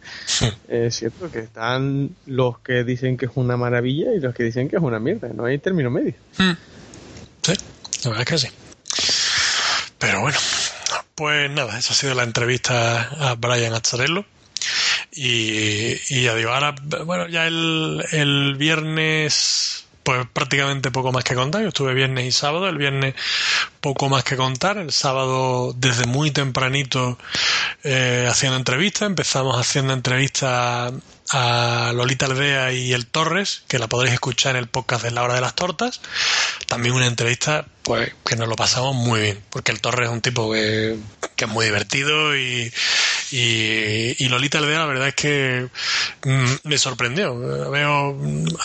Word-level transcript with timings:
es 0.67 0.95
cierto 0.95 1.31
que 1.31 1.39
están 1.39 2.15
los 2.25 2.59
que 2.59 2.83
dicen 2.83 3.17
que 3.17 3.25
es 3.25 3.31
una 3.35 3.57
maravilla 3.57 4.13
y 4.13 4.19
los 4.19 4.33
que 4.33 4.43
dicen 4.43 4.69
que 4.69 4.75
es 4.77 4.81
una 4.81 4.99
mierda, 4.99 5.29
no 5.29 5.45
hay 5.45 5.57
término 5.57 5.89
medio. 5.89 6.13
Mm. 6.37 6.51
Sí, 7.41 7.53
la 8.03 8.09
verdad 8.09 8.21
es 8.21 8.27
que 8.27 8.37
sí. 8.37 8.53
Pero 9.99 10.21
bueno, 10.21 10.37
pues 11.15 11.49
nada, 11.51 11.77
esa 11.77 11.93
ha 11.93 11.95
sido 11.95 12.13
la 12.15 12.23
entrevista 12.23 13.01
a 13.19 13.35
Brian 13.35 13.73
Azzarello. 13.73 14.25
Y, 15.15 16.23
ya 16.23 16.35
digo, 16.35 16.51
ahora, 16.51 16.75
bueno, 17.05 17.27
ya 17.27 17.47
el, 17.47 18.03
el 18.11 18.55
viernes, 18.55 19.85
pues 20.03 20.27
prácticamente 20.31 20.91
poco 20.91 21.11
más 21.11 21.23
que 21.23 21.35
contar. 21.35 21.61
Yo 21.61 21.69
estuve 21.69 21.93
viernes 21.93 22.25
y 22.25 22.31
sábado. 22.31 22.67
El 22.67 22.77
viernes 22.77 23.15
poco 23.79 24.09
más 24.09 24.23
que 24.23 24.35
contar. 24.35 24.77
El 24.77 24.91
sábado 24.91 25.73
desde 25.77 26.05
muy 26.05 26.31
tempranito 26.31 27.17
eh, 27.83 28.27
haciendo 28.29 28.57
entrevistas. 28.57 29.07
Empezamos 29.07 29.57
haciendo 29.57 29.93
entrevistas 29.93 30.93
a 31.31 31.91
Lolita 31.95 32.25
Aldea 32.25 32.73
y 32.73 32.93
el 32.93 33.07
Torres, 33.07 33.63
que 33.67 33.79
la 33.79 33.87
podréis 33.87 34.13
escuchar 34.15 34.55
en 34.55 34.63
el 34.63 34.67
podcast 34.67 35.03
de 35.03 35.11
La 35.11 35.23
Hora 35.23 35.35
de 35.35 35.41
las 35.41 35.55
Tortas. 35.55 36.01
También 36.67 36.93
una 36.93 37.07
entrevista 37.07 37.65
pues 37.85 38.11
que 38.25 38.35
nos 38.35 38.49
lo 38.49 38.55
pasamos 38.55 38.95
muy 38.95 39.21
bien, 39.21 39.43
porque 39.49 39.71
el 39.71 39.79
Torres 39.79 40.07
es 40.09 40.13
un 40.13 40.21
tipo 40.21 40.51
que, 40.51 40.97
que 41.37 41.45
es 41.45 41.51
muy 41.51 41.65
divertido 41.65 42.35
y, 42.35 42.71
Y, 43.31 44.15
y 44.23 44.29
Lolita 44.29 44.59
Aldea, 44.59 44.79
la 44.79 44.85
verdad 44.85 45.07
es 45.09 45.15
que 45.15 45.67
mm, 46.23 46.67
me 46.69 46.77
sorprendió. 46.77 47.37
Veo, 47.71 48.13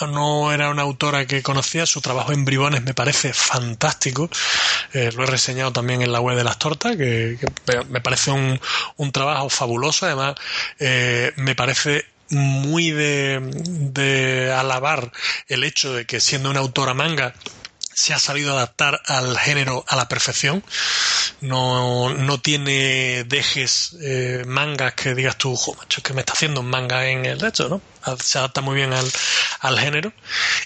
no 0.07 0.51
era 0.51 0.69
una 0.69 0.83
autora 0.83 1.25
que 1.25 1.41
conocía, 1.41 1.85
su 1.85 1.99
trabajo 2.01 2.31
en 2.31 2.45
Bribones 2.45 2.83
me 2.83 2.93
parece 2.93 3.33
fantástico. 3.33 4.29
Eh, 4.93 5.11
lo 5.15 5.23
he 5.23 5.27
reseñado 5.27 5.71
también 5.71 6.01
en 6.01 6.11
la 6.11 6.21
web 6.21 6.37
de 6.37 6.43
las 6.43 6.59
tortas, 6.59 6.95
que, 6.95 7.37
que 7.39 7.79
me 7.89 8.01
parece 8.01 8.31
un, 8.31 8.59
un 8.97 9.11
trabajo 9.11 9.49
fabuloso. 9.49 10.05
Además, 10.05 10.35
eh, 10.79 11.33
me 11.37 11.55
parece 11.55 12.05
muy 12.29 12.91
de, 12.91 13.39
de 13.41 14.53
alabar 14.53 15.11
el 15.47 15.63
hecho 15.63 15.93
de 15.93 16.05
que 16.05 16.19
siendo 16.21 16.49
una 16.49 16.59
autora 16.61 16.93
manga 16.93 17.33
se 17.93 18.13
ha 18.13 18.19
sabido 18.19 18.53
adaptar 18.53 19.01
al 19.05 19.37
género 19.37 19.85
a 19.87 19.95
la 19.95 20.07
perfección. 20.07 20.63
No, 21.41 22.13
no 22.13 22.39
tiene 22.39 23.23
dejes 23.25 23.95
eh, 24.01 24.43
mangas 24.45 24.93
que 24.93 25.15
digas 25.15 25.37
tú, 25.37 25.55
jo, 25.55 25.73
macho, 25.75 26.01
que 26.03 26.13
me 26.13 26.21
está 26.21 26.33
haciendo 26.33 26.61
un 26.61 26.69
manga 26.69 27.07
en 27.07 27.25
el 27.25 27.43
hecho, 27.43 27.69
¿no? 27.69 27.81
Se 28.21 28.37
adapta 28.37 28.61
muy 28.61 28.75
bien 28.75 28.93
al, 28.93 29.11
al 29.59 29.79
género. 29.79 30.13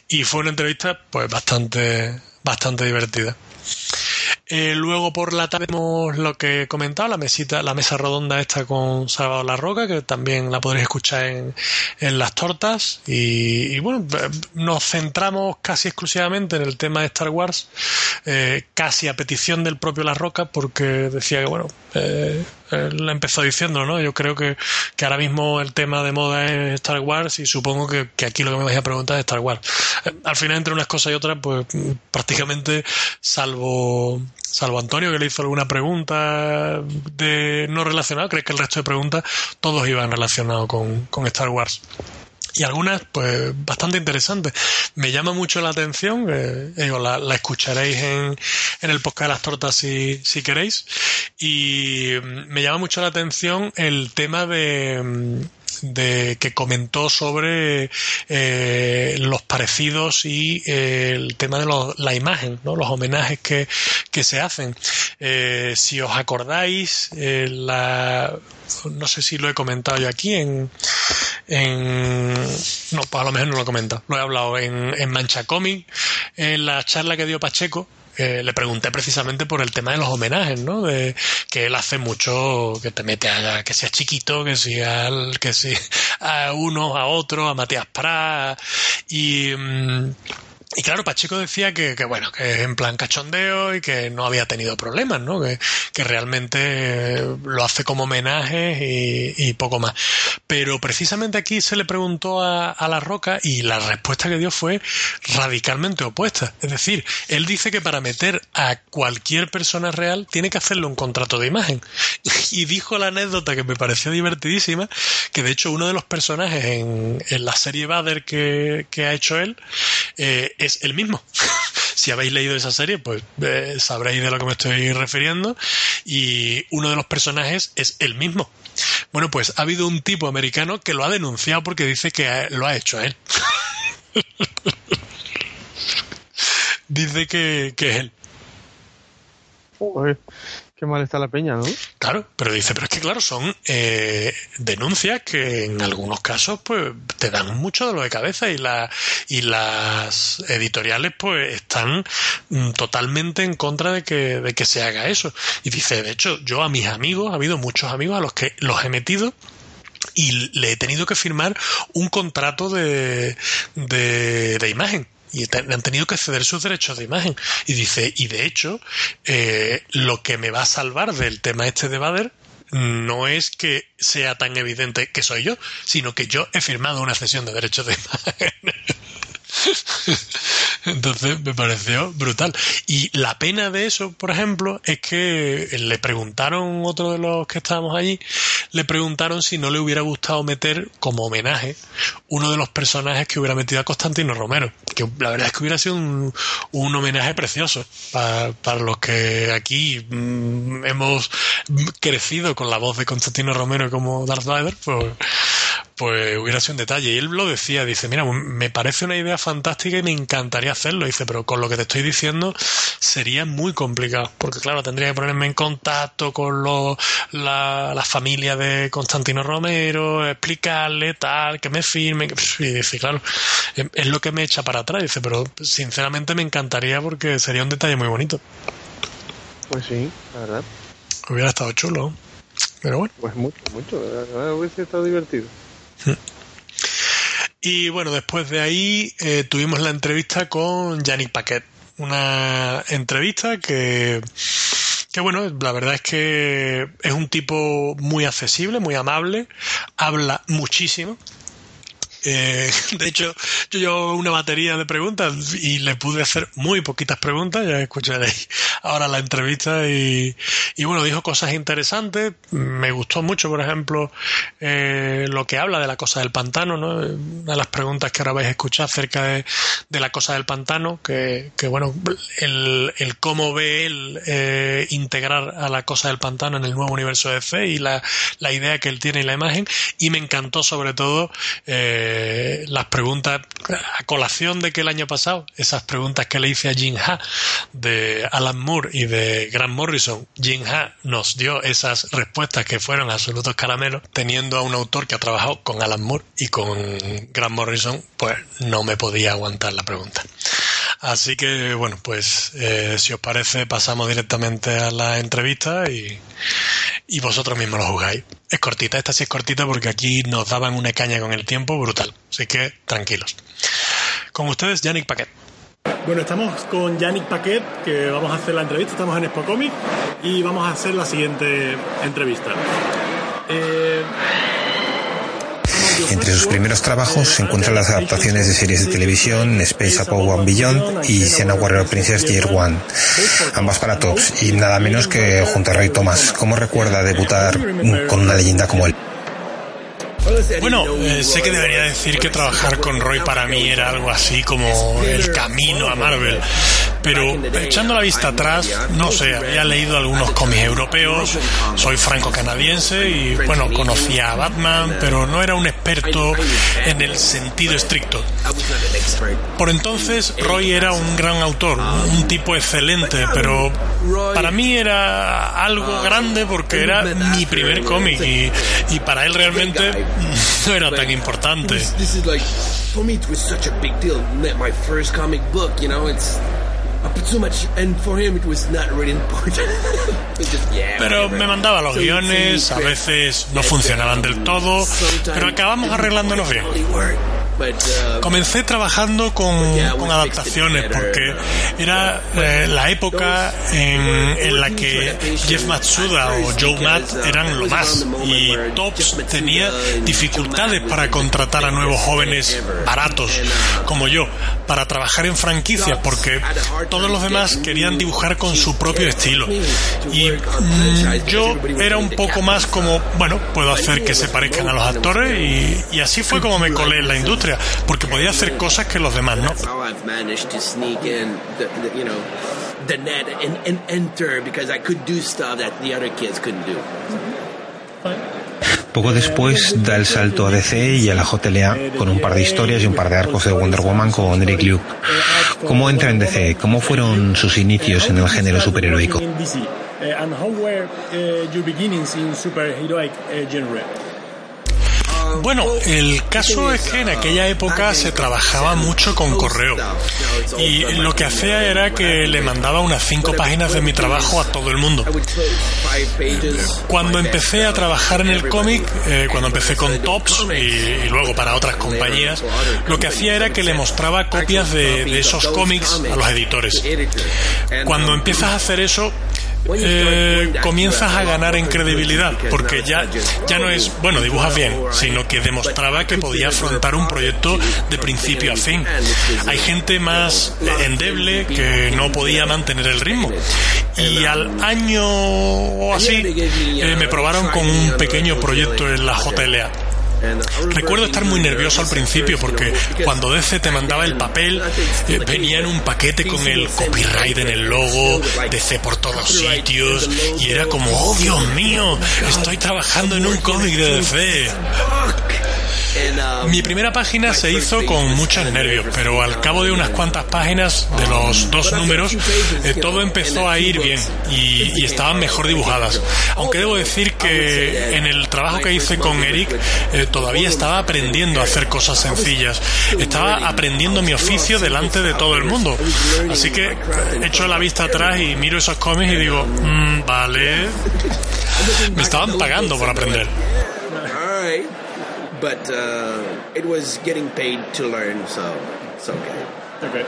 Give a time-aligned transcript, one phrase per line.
[0.08, 3.36] Y fue una entrevista, pues, bastante, bastante divertida.
[4.48, 8.40] Eh, luego por la tarde vemos lo que he comentado, la mesita, la mesa redonda
[8.40, 11.56] esta con Salvador La Roca, que también la podréis escuchar en,
[12.00, 13.02] en las tortas.
[13.08, 14.06] Y, y, bueno,
[14.54, 17.70] nos centramos casi exclusivamente en el tema de Star Wars,
[18.26, 23.42] eh, casi a petición del propio La Roca, porque decía que bueno, eh, él empezó
[23.42, 24.02] diciendo, ¿no?
[24.02, 24.58] Yo creo que,
[24.96, 28.44] que, ahora mismo el tema de moda es Star Wars y supongo que, que aquí
[28.44, 29.60] lo que me vais a preguntar es Star Wars.
[30.06, 31.66] Eh, al final, entre unas cosas y otras, pues
[32.12, 32.84] prácticamente,
[33.20, 34.22] salvo
[34.56, 38.84] salvo Antonio que le hizo alguna pregunta de no relacionada, creo que el resto de
[38.86, 39.24] preguntas
[39.60, 41.82] todos iban relacionados con, con Star Wars
[42.56, 44.54] y algunas pues bastante interesantes.
[44.96, 48.36] Me llama mucho la atención, eh, digo, la, escucharéis en,
[48.82, 50.86] en el podcast de las tortas si, si queréis,
[51.38, 55.46] y me llama mucho la atención el tema de
[55.82, 57.90] de que comentó sobre
[58.30, 61.66] eh, los parecidos y eh, el tema de
[61.98, 62.76] la imagen, ¿no?
[62.76, 63.68] los homenajes que,
[64.12, 64.76] que se hacen.
[65.20, 68.38] Eh, si os acordáis, eh, la,
[68.92, 70.70] no sé si lo he comentado yo aquí en,
[71.48, 75.10] en no, pues a lo mejor no lo he comentado, lo he hablado en, en
[75.10, 75.46] Mancha
[76.38, 77.88] en la charla que dio Pacheco,
[78.18, 80.84] eh, le pregunté precisamente por el tema de los homenajes, ¿no?
[80.84, 81.16] De
[81.50, 85.10] que él hace mucho, que te mete a que sea chiquito, que sea
[85.40, 85.80] que sea
[86.20, 88.60] a uno, a otro, a Matías Prat
[89.10, 90.12] y mmm,
[90.76, 94.46] y claro, Pacheco decía que, que, bueno, que en plan cachondeo y que no había
[94.48, 95.42] tenido problemas, ¿no?
[95.42, 95.60] Que,
[96.04, 99.94] realmente lo hace como homenaje y, y, poco más.
[100.46, 104.52] Pero precisamente aquí se le preguntó a, a, La Roca y la respuesta que dio
[104.52, 104.82] fue
[105.34, 106.54] radicalmente opuesta.
[106.62, 110.96] Es decir, él dice que para meter a cualquier persona real tiene que hacerle un
[110.96, 111.82] contrato de imagen.
[112.52, 114.90] Y dijo la anécdota que me pareció divertidísima,
[115.32, 119.14] que de hecho uno de los personajes en, en la serie Bader que, que ha
[119.14, 119.58] hecho él,
[120.18, 121.24] eh, es el mismo.
[121.96, 125.58] si habéis leído esa serie, pues eh, sabréis de lo que me estoy refiriendo.
[126.04, 128.50] Y uno de los personajes es el mismo.
[129.12, 132.68] Bueno, pues ha habido un tipo americano que lo ha denunciado porque dice que lo
[132.68, 133.16] ha hecho a él.
[136.88, 138.12] dice que, que es él.
[140.86, 141.66] Mal está la peña, ¿no?
[142.00, 146.94] Claro, pero dice, pero es que claro, son eh, denuncias que en algunos casos pues
[147.18, 148.90] te dan mucho de lo de cabeza y la
[149.28, 152.04] y las editoriales pues están
[152.50, 155.34] mm, totalmente en contra de que de que se haga eso.
[155.64, 158.54] Y dice, de hecho, yo a mis amigos, ha habido muchos amigos a los que
[158.60, 159.34] los he metido
[160.14, 161.58] y le he tenido que firmar
[161.94, 163.36] un contrato de,
[163.76, 167.36] de imagen y han tenido que ceder sus derechos de imagen.
[167.68, 168.80] Y dice, y de hecho,
[169.26, 172.32] eh, lo que me va a salvar del tema este de Bader
[172.72, 177.16] no es que sea tan evidente que soy yo, sino que yo he firmado una
[177.16, 178.54] cesión de derechos de imagen.
[180.86, 182.54] Entonces me pareció brutal.
[182.86, 187.58] Y la pena de eso, por ejemplo, es que le preguntaron, otro de los que
[187.58, 188.20] estábamos allí,
[188.72, 191.76] le preguntaron si no le hubiera gustado meter como homenaje
[192.28, 194.72] uno de los personajes que hubiera metido a Constantino Romero.
[194.96, 196.34] Que la verdad es que hubiera sido un,
[196.72, 201.30] homenaje precioso para, los que aquí mmm, hemos
[202.00, 205.06] crecido con la voz de Constantino Romero como Darth Vader, pues
[205.98, 207.12] pues hubiera sido un detalle.
[207.12, 211.06] Y él lo decía, dice, mira, me parece una idea fantástica y me encantaría hacerlo.
[211.06, 212.54] Dice, pero con lo que te estoy diciendo
[213.00, 216.98] sería muy complicado, porque claro, tendría que ponerme en contacto con lo,
[217.32, 222.28] la, la familia de Constantino Romero, explicarle tal, que me firme.
[222.60, 223.22] Y dice, claro,
[223.76, 225.02] es lo que me echa para atrás.
[225.02, 228.40] Dice, pero sinceramente me encantaría porque sería un detalle muy bonito.
[229.70, 230.64] Pues sí, la verdad.
[231.30, 232.14] Hubiera estado chulo.
[232.82, 233.14] Pero bueno.
[233.20, 233.98] Pues mucho, mucho.
[234.58, 235.46] Hubiese estado divertido.
[237.62, 241.64] Y bueno, después de ahí eh, tuvimos la entrevista con Yannick Paquet.
[241.98, 244.22] Una entrevista que,
[245.12, 249.48] que, bueno, la verdad es que es un tipo muy accesible, muy amable,
[249.98, 251.18] habla muchísimo.
[252.26, 253.34] Eh, de hecho,
[253.70, 258.50] yo llevo una batería de preguntas y le pude hacer muy poquitas preguntas, ya escucharéis
[258.82, 260.36] ahora la entrevista y,
[260.76, 264.12] y bueno, dijo cosas interesantes, me gustó mucho, por ejemplo,
[264.60, 266.96] eh, lo que habla de la cosa del pantano, ¿no?
[266.96, 269.46] Una de las preguntas que ahora vais a escuchar acerca de,
[269.90, 271.94] de la cosa del pantano, que, que bueno,
[272.40, 276.92] el, el cómo ve él eh, integrar a la cosa del pantano en el nuevo
[276.92, 278.02] universo de fe y la,
[278.40, 279.68] la idea que él tiene y la imagen,
[280.00, 281.32] y me encantó sobre todo
[281.68, 282.15] eh,
[282.68, 286.74] las preguntas a colación de que el año pasado, esas preguntas que le hice a
[286.74, 287.20] Jim Ha
[287.74, 293.10] de Alan Moore y de Grant Morrison, Jim Ha nos dio esas respuestas que fueron
[293.10, 296.78] absolutos caramelos, teniendo a un autor que ha trabajado con Alan Moore y con
[297.34, 300.24] Grant Morrison, pues no me podía aguantar la pregunta.
[301.00, 306.20] Así que, bueno, pues eh, si os parece, pasamos directamente a la entrevista y,
[307.08, 308.24] y vosotros mismos lo jugáis.
[308.50, 311.80] Es cortita, esta sí es cortita porque aquí nos daban una caña con el tiempo
[311.80, 312.14] brutal.
[312.30, 313.36] Así que tranquilos.
[314.32, 315.30] Con ustedes, Yannick Paquet.
[316.06, 319.72] Bueno, estamos con Yannick Paquet, que vamos a hacer la entrevista, estamos en Expo Comic
[320.24, 322.52] y vamos a hacer la siguiente entrevista.
[323.50, 324.04] Eh,
[326.10, 330.46] Entre sus primeros trabajos se encuentran las adaptaciones de series de televisión Space Up One
[330.46, 332.78] Beyond y Xena Warrior Princess Year One,
[333.54, 336.34] ambas para tops y nada menos que junto a Ray Thomas.
[336.34, 337.58] ¿Cómo recuerda debutar
[338.08, 338.96] con una leyenda como él?
[340.60, 344.44] Bueno, eh, sé que debería decir que trabajar con Roy para mí era algo así
[344.44, 346.40] como el camino a Marvel,
[347.04, 351.38] pero echando la vista atrás, no sé, había leído algunos cómics europeos,
[351.76, 356.34] soy franco-canadiense y bueno, conocía a Batman, pero no era un experto
[356.86, 358.24] en el sentido estricto.
[359.58, 363.72] Por entonces, Roy era un gran autor, un tipo excelente, pero
[364.34, 368.52] para mí era algo grande porque era mi primer cómic y,
[368.90, 369.92] y para él realmente
[370.68, 371.76] no era tan importante.
[371.76, 372.44] This is like
[372.94, 374.20] for me it was such a big deal.
[374.58, 376.40] My first comic book, you know, it's
[377.26, 379.68] so much, and for him it was not really important.
[380.38, 384.86] Just, yeah, Pero me mandaba los So guiones, a veces no funcionaban del todo,
[385.26, 386.66] pero acabamos arreglándonos bien.
[387.58, 389.56] Uh, Comencé trabajando con,
[389.98, 391.34] con adaptaciones porque
[391.80, 394.02] era eh, la época en,
[394.38, 399.72] en la que Jeff Matsuda o Joe Matt eran lo más y Tops tenía
[400.04, 403.32] dificultades para contratar a nuevos jóvenes baratos
[403.86, 404.28] como yo
[404.68, 406.42] para trabajar en franquicias porque
[406.90, 409.48] todos los demás querían dibujar con su propio estilo.
[410.12, 414.74] y mm, yo era un poco más como bueno puedo hacer que se parezcan a
[414.74, 417.45] los actores y, y así fue como me colé en la industria
[417.88, 419.54] porque podía hacer cosas que los demás no
[422.88, 426.66] the net and, and enter because I could do stuff that the other kids couldn't
[426.66, 426.78] do.
[428.94, 432.44] Poco después da el salto a DC y a la JLA con un par de
[432.44, 434.86] historias y un par de arcos de Wonder Woman con Eric Luke.
[435.68, 436.56] ¿Cómo entra en DC?
[436.56, 439.20] ¿Cómo fueron sus inicios en el género superheroico?
[445.42, 449.76] Bueno, el caso es que en aquella época se trabajaba mucho con correo
[450.58, 454.46] y lo que hacía era que le mandaba unas cinco páginas de mi trabajo a
[454.46, 455.06] todo el mundo.
[456.88, 461.36] Cuando empecé a trabajar en el cómic, eh, cuando empecé con Tops y, y luego
[461.36, 462.44] para otras compañías,
[462.88, 466.84] lo que hacía era que le mostraba copias de, de esos cómics a los editores.
[467.86, 469.12] Cuando empiezas a hacer eso,
[469.74, 473.06] eh, comienzas a ganar en credibilidad, porque ya,
[473.48, 477.58] ya no es, bueno, dibujas bien, sino que demostraba que podía afrontar un proyecto
[477.90, 478.86] de principio a fin.
[479.48, 483.32] Hay gente más endeble que no podía mantener el ritmo.
[483.98, 489.95] Y al año o así, eh, me probaron con un pequeño proyecto en la JLA.
[490.70, 492.74] Recuerdo estar muy nervioso al principio porque
[493.04, 494.62] cuando DC te mandaba el papel
[495.08, 500.10] eh, venía en un paquete con el copyright en el logo, DC por todos sitios
[500.40, 501.98] y era como, oh Dios mío,
[502.28, 504.52] estoy trabajando en un cómic de DC.
[506.50, 510.88] Mi primera página se hizo con muchos nervios, pero al cabo de unas cuantas páginas
[510.98, 512.16] de los dos números,
[512.64, 516.02] eh, todo empezó a ir bien y, y estaban mejor dibujadas.
[516.36, 519.50] Aunque debo decir que en el trabajo que hice con Eric
[519.94, 522.62] eh, todavía estaba aprendiendo a hacer cosas sencillas.
[523.00, 525.78] Estaba aprendiendo mi oficio delante de todo el mundo.
[526.32, 526.76] Así que
[527.24, 530.68] echo la vista atrás y miro esos cómics y digo, "Mm, vale,
[531.96, 533.28] me estaban pagando por aprender.
[535.42, 536.24] But uh,
[536.56, 538.42] it was getting paid to learn, so
[538.96, 539.46] it's okay.
[539.84, 540.06] Okay.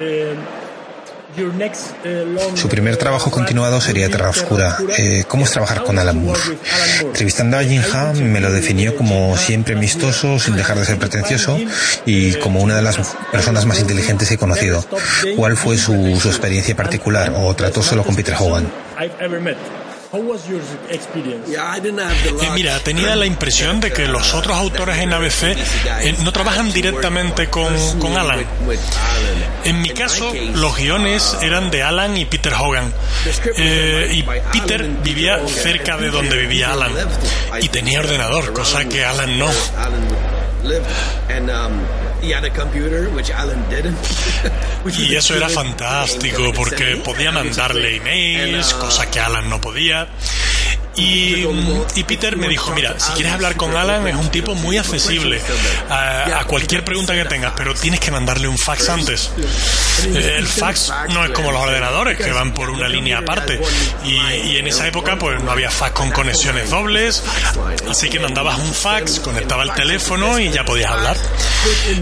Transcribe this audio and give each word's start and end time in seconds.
Eh, 0.00 0.36
Su 2.54 2.68
primer 2.68 2.96
trabajo 2.96 3.30
continuado 3.30 3.80
sería 3.80 4.08
Terra 4.08 4.30
Oscura. 4.30 4.78
Eh, 4.96 5.24
¿Cómo 5.28 5.44
es 5.44 5.50
trabajar 5.50 5.82
con 5.82 5.98
Alan 5.98 6.22
Moore? 6.24 6.40
Entrevistando 7.00 7.58
a 7.58 7.62
Jim 7.64 7.82
Ham 7.92 8.16
me 8.20 8.40
lo 8.40 8.50
definió 8.50 8.96
como 8.96 9.36
siempre 9.36 9.74
amistoso, 9.74 10.38
sin 10.38 10.56
dejar 10.56 10.78
de 10.78 10.86
ser 10.86 10.98
pretencioso 10.98 11.58
y 12.06 12.34
como 12.36 12.60
una 12.60 12.76
de 12.76 12.82
las 12.82 12.96
personas 13.30 13.66
más 13.66 13.80
inteligentes 13.80 14.28
que 14.28 14.34
he 14.34 14.38
conocido. 14.38 14.82
¿Cuál 15.36 15.56
fue 15.56 15.76
su, 15.76 16.18
su 16.20 16.28
experiencia 16.28 16.74
particular 16.74 17.32
o 17.36 17.54
trató 17.54 17.82
solo 17.82 18.02
con 18.02 18.14
Peter 18.16 18.34
Hogan? 18.38 18.70
Eh, 22.24 22.50
mira, 22.54 22.78
tenía 22.80 23.16
la 23.16 23.26
impresión 23.26 23.80
de 23.80 23.92
que 23.92 24.06
los 24.06 24.34
otros 24.34 24.56
autores 24.56 24.98
en 24.98 25.12
ABC 25.12 25.42
eh, 25.44 26.14
no 26.22 26.32
trabajan 26.32 26.72
directamente 26.72 27.48
con, 27.48 27.74
con, 27.98 28.16
Alan. 28.16 28.44
En 29.64 29.82
mi 29.82 29.90
caso, 29.90 30.32
los 30.54 30.76
guiones 30.76 31.36
eran 31.42 31.70
de 31.70 31.82
Alan 31.82 32.16
y 32.16 32.24
Peter 32.24 32.54
Hogan. 32.54 32.92
Eh, 33.56 34.10
y 34.12 34.22
Peter 34.52 34.86
vivía 35.02 35.40
cerca 35.48 35.96
de 35.96 36.10
donde 36.10 36.36
vivía 36.36 36.72
Alan. 36.72 36.92
Y 37.60 37.68
tenía 37.68 38.00
ordenador, 38.00 38.52
cosa 38.52 38.84
que 38.84 39.04
Alan 39.04 39.38
no. 39.38 39.50
Y 44.98 45.14
eso 45.16 45.34
era 45.34 45.48
fantástico 45.48 46.52
porque 46.54 46.96
podía 46.96 47.32
mandarle 47.32 47.96
emails, 47.96 48.74
cosa 48.74 49.10
que 49.10 49.20
Alan 49.20 49.48
no 49.48 49.60
podía. 49.60 50.08
Y, 50.96 52.04
Peter 52.04 52.36
me 52.36 52.48
dijo, 52.48 52.72
mira, 52.72 52.98
si 52.98 53.12
quieres 53.12 53.32
hablar 53.32 53.56
con 53.56 53.76
Alan 53.76 54.06
es 54.06 54.14
un 54.14 54.30
tipo 54.30 54.54
muy 54.54 54.78
accesible 54.78 55.42
a, 55.90 56.44
cualquier 56.46 56.84
pregunta 56.84 57.14
que 57.14 57.24
tengas, 57.24 57.52
pero 57.56 57.74
tienes 57.74 58.00
que 58.00 58.10
mandarle 58.10 58.48
un 58.48 58.56
fax 58.56 58.88
antes. 58.88 59.30
El 60.14 60.46
fax 60.46 60.92
no 61.10 61.24
es 61.24 61.32
como 61.32 61.50
los 61.50 61.60
ordenadores 61.60 62.16
que 62.16 62.30
van 62.30 62.54
por 62.54 62.70
una 62.70 62.88
línea 62.88 63.18
aparte. 63.18 63.60
Y, 64.04 64.56
en 64.56 64.66
esa 64.66 64.86
época 64.86 65.18
pues 65.18 65.42
no 65.42 65.50
había 65.50 65.70
fax 65.70 65.92
con 65.92 66.10
conexiones 66.10 66.70
dobles, 66.70 67.22
así 67.90 68.08
que 68.08 68.18
mandabas 68.18 68.58
un 68.58 68.72
fax, 68.72 69.20
conectaba 69.20 69.64
el 69.64 69.72
teléfono 69.72 70.38
y 70.38 70.50
ya 70.50 70.64
podías 70.64 70.92
hablar. 70.92 71.16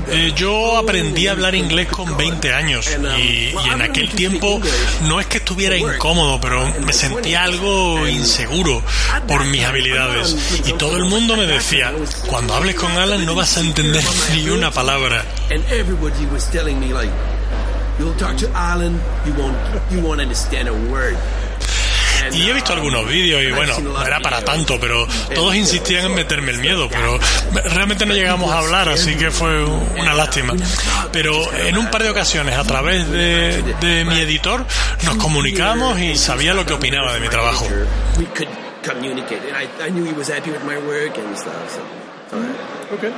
Eh, 0.08 0.32
yo 0.36 0.76
aprendí 0.76 1.26
a 1.26 1.32
hablar 1.32 1.54
inglés 1.54 1.88
con 1.88 2.16
20 2.16 2.52
años 2.52 2.88
y, 3.18 3.20
y 3.20 3.68
en 3.72 3.82
aquel 3.82 4.10
tiempo 4.10 4.60
no 5.02 5.20
es 5.20 5.26
que 5.26 5.38
estuviera 5.38 5.76
incómodo, 5.76 6.40
pero 6.40 6.72
me 6.80 6.92
sentía 6.92 7.44
algo 7.44 8.06
inseguro 8.06 8.83
por 9.26 9.44
mis 9.46 9.64
habilidades. 9.64 10.36
Y 10.66 10.72
todo 10.74 10.96
el 10.96 11.04
mundo 11.04 11.36
me 11.36 11.46
decía, 11.46 11.92
cuando 12.26 12.54
hables 12.54 12.74
con 12.74 12.92
Alan 12.92 13.24
no 13.24 13.34
vas 13.34 13.56
a 13.56 13.60
entender 13.60 14.02
ni 14.32 14.48
una 14.48 14.70
palabra. 14.70 15.24
Y 22.32 22.48
he 22.48 22.52
visto 22.52 22.72
algunos 22.72 23.06
vídeos 23.06 23.42
y 23.42 23.50
bueno, 23.50 23.78
no 23.80 24.04
era 24.04 24.18
para 24.20 24.42
tanto, 24.42 24.78
pero 24.80 25.06
todos 25.34 25.54
insistían 25.54 26.06
en 26.06 26.14
meterme 26.14 26.52
el 26.52 26.58
miedo, 26.58 26.88
pero 26.88 27.18
realmente 27.52 28.06
no 28.06 28.14
llegamos 28.14 28.50
a 28.50 28.58
hablar, 28.58 28.88
así 28.88 29.14
que 29.14 29.30
fue 29.30 29.64
una 29.64 30.14
lástima. 30.14 30.54
Pero 31.12 31.52
en 31.54 31.76
un 31.76 31.90
par 31.90 32.02
de 32.02 32.10
ocasiones, 32.10 32.56
a 32.56 32.64
través 32.64 33.10
de, 33.10 33.62
de 33.80 34.04
mi 34.04 34.20
editor, 34.20 34.64
nos 35.04 35.16
comunicamos 35.16 35.98
y 36.00 36.16
sabía 36.16 36.54
lo 36.54 36.64
que 36.64 36.72
opinaba 36.72 37.12
de 37.14 37.20
mi 37.20 37.28
trabajo 37.28 37.66
communicate. 38.84 39.42
And 39.48 39.56
I, 39.56 39.86
I 39.86 39.90
knew 39.90 40.04
he 40.04 40.12
was 40.12 40.28
happy 40.28 40.50
with 40.50 40.64
my 40.64 40.78
work 40.78 41.18
and 41.18 41.36
stuff. 41.36 41.80
So, 42.30 42.36
okay. 42.96 43.12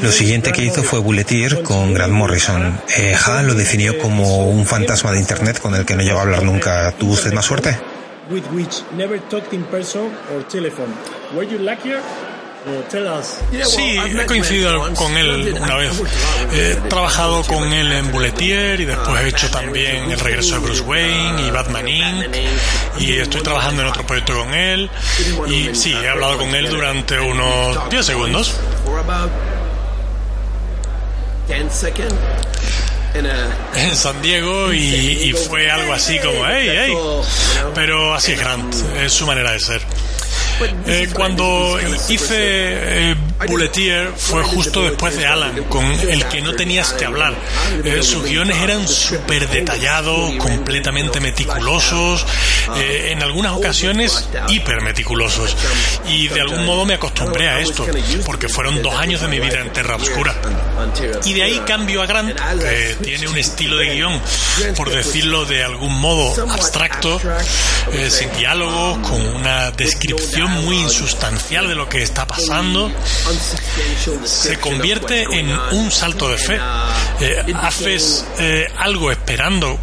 Lo 0.00 0.12
siguiente 0.12 0.52
que 0.52 0.64
hizo 0.64 0.82
fue 0.82 1.00
Bulleteer 1.00 1.62
con 1.62 1.92
Grant 1.92 2.12
Morrison. 2.12 2.80
Eh, 2.96 3.14
ha 3.14 3.42
lo 3.42 3.54
definió 3.54 3.98
como 3.98 4.46
un 4.48 4.64
fantasma 4.64 5.12
de 5.12 5.18
Internet 5.18 5.60
con 5.60 5.74
el 5.74 5.84
que 5.84 5.94
no 5.94 6.02
llegó 6.02 6.18
a 6.18 6.22
hablar 6.22 6.44
nunca. 6.44 6.92
¿Tuvo 6.92 7.12
usted 7.12 7.32
más 7.32 7.44
suerte? 7.44 7.76
Sí, 13.64 13.98
he 13.98 14.26
coincidido 14.26 14.92
con 14.94 15.16
él 15.16 15.56
una 15.60 15.76
vez. 15.76 15.92
He 16.52 16.74
trabajado 16.88 17.42
con 17.44 17.72
él 17.72 17.92
en 17.92 18.10
Bulletier 18.12 18.80
y 18.80 18.84
después 18.84 19.22
he 19.22 19.28
hecho 19.28 19.50
también 19.50 20.10
El 20.10 20.20
regreso 20.20 20.54
de 20.54 20.60
Bruce 20.60 20.82
Wayne 20.82 21.46
y 21.46 21.50
Batman 21.50 21.88
Inc. 21.88 22.36
Y 22.98 23.18
estoy 23.18 23.42
trabajando 23.42 23.82
en 23.82 23.88
otro 23.88 24.06
proyecto 24.06 24.38
con 24.38 24.52
él. 24.54 24.90
Y 25.48 25.74
sí, 25.74 25.92
he 25.92 26.08
hablado 26.08 26.38
con 26.38 26.54
él 26.54 26.68
durante 26.68 27.18
unos 27.18 27.90
10 27.90 28.04
segundos. 28.06 28.54
En 33.74 33.96
San 33.96 34.20
Diego 34.20 34.72
y, 34.72 35.34
fue 35.48 35.70
algo 35.70 35.92
así 35.92 36.18
como, 36.18 36.46
hey, 36.46 36.68
hey. 36.70 36.96
Pero 37.74 38.14
así 38.14 38.32
es 38.32 38.40
Grant, 38.40 38.74
es 39.00 39.12
su 39.12 39.26
manera 39.26 39.52
de 39.52 39.60
ser. 39.60 39.82
Eh, 40.86 41.08
cuando 41.14 41.78
hice 42.08 43.10
eh, 43.10 43.14
Bulletier 43.46 44.12
fue 44.16 44.42
justo 44.42 44.82
después 44.82 45.16
de 45.16 45.26
Alan, 45.26 45.64
con 45.64 45.84
el 45.84 46.24
que 46.26 46.40
no 46.42 46.54
tenías 46.54 46.92
que 46.92 47.04
hablar. 47.04 47.34
Eh, 47.84 48.02
sus 48.02 48.24
guiones 48.24 48.56
eran 48.58 48.86
súper 48.88 49.48
detallados, 49.48 50.34
completamente 50.36 51.20
meticulosos, 51.20 52.26
eh, 52.76 53.10
en 53.12 53.22
algunas 53.22 53.52
ocasiones 53.52 54.28
hiper 54.48 54.82
meticulosos. 54.82 55.56
Y 56.08 56.28
de 56.28 56.40
algún 56.40 56.64
modo 56.66 56.84
me 56.84 56.94
acostumbré 56.94 57.48
a 57.48 57.60
esto, 57.60 57.86
porque 58.26 58.48
fueron 58.48 58.82
dos 58.82 58.94
años 58.94 59.20
de 59.20 59.28
mi 59.28 59.38
vida 59.38 59.60
en 59.60 59.72
Terra 59.72 59.96
Oscura. 59.96 60.34
Y 61.24 61.34
de 61.34 61.42
ahí 61.42 61.62
cambio 61.66 62.02
a 62.02 62.06
Grant, 62.06 62.38
que 62.58 62.96
tiene 63.02 63.28
un 63.28 63.36
estilo 63.36 63.76
de 63.76 63.94
guion, 63.94 64.20
por 64.76 64.90
decirlo 64.90 65.44
de 65.44 65.62
algún 65.62 65.98
modo, 66.00 66.50
abstracto, 66.50 67.20
sin 68.10 68.32
diálogo, 68.36 69.00
con 69.02 69.20
una 69.36 69.70
descripción 69.70 70.50
muy 70.64 70.78
insustancial 70.78 71.68
de 71.68 71.74
lo 71.74 71.88
que 71.88 72.02
está 72.02 72.26
pasando, 72.26 72.90
se 74.24 74.58
convierte 74.58 75.22
en 75.22 75.50
un 75.72 75.90
salto 75.90 76.28
de 76.28 76.38
fe. 76.38 76.58
Eh, 77.20 77.52
haces 77.54 78.24
eh, 78.38 78.66
algo 78.76 79.10
esperando 79.10 79.78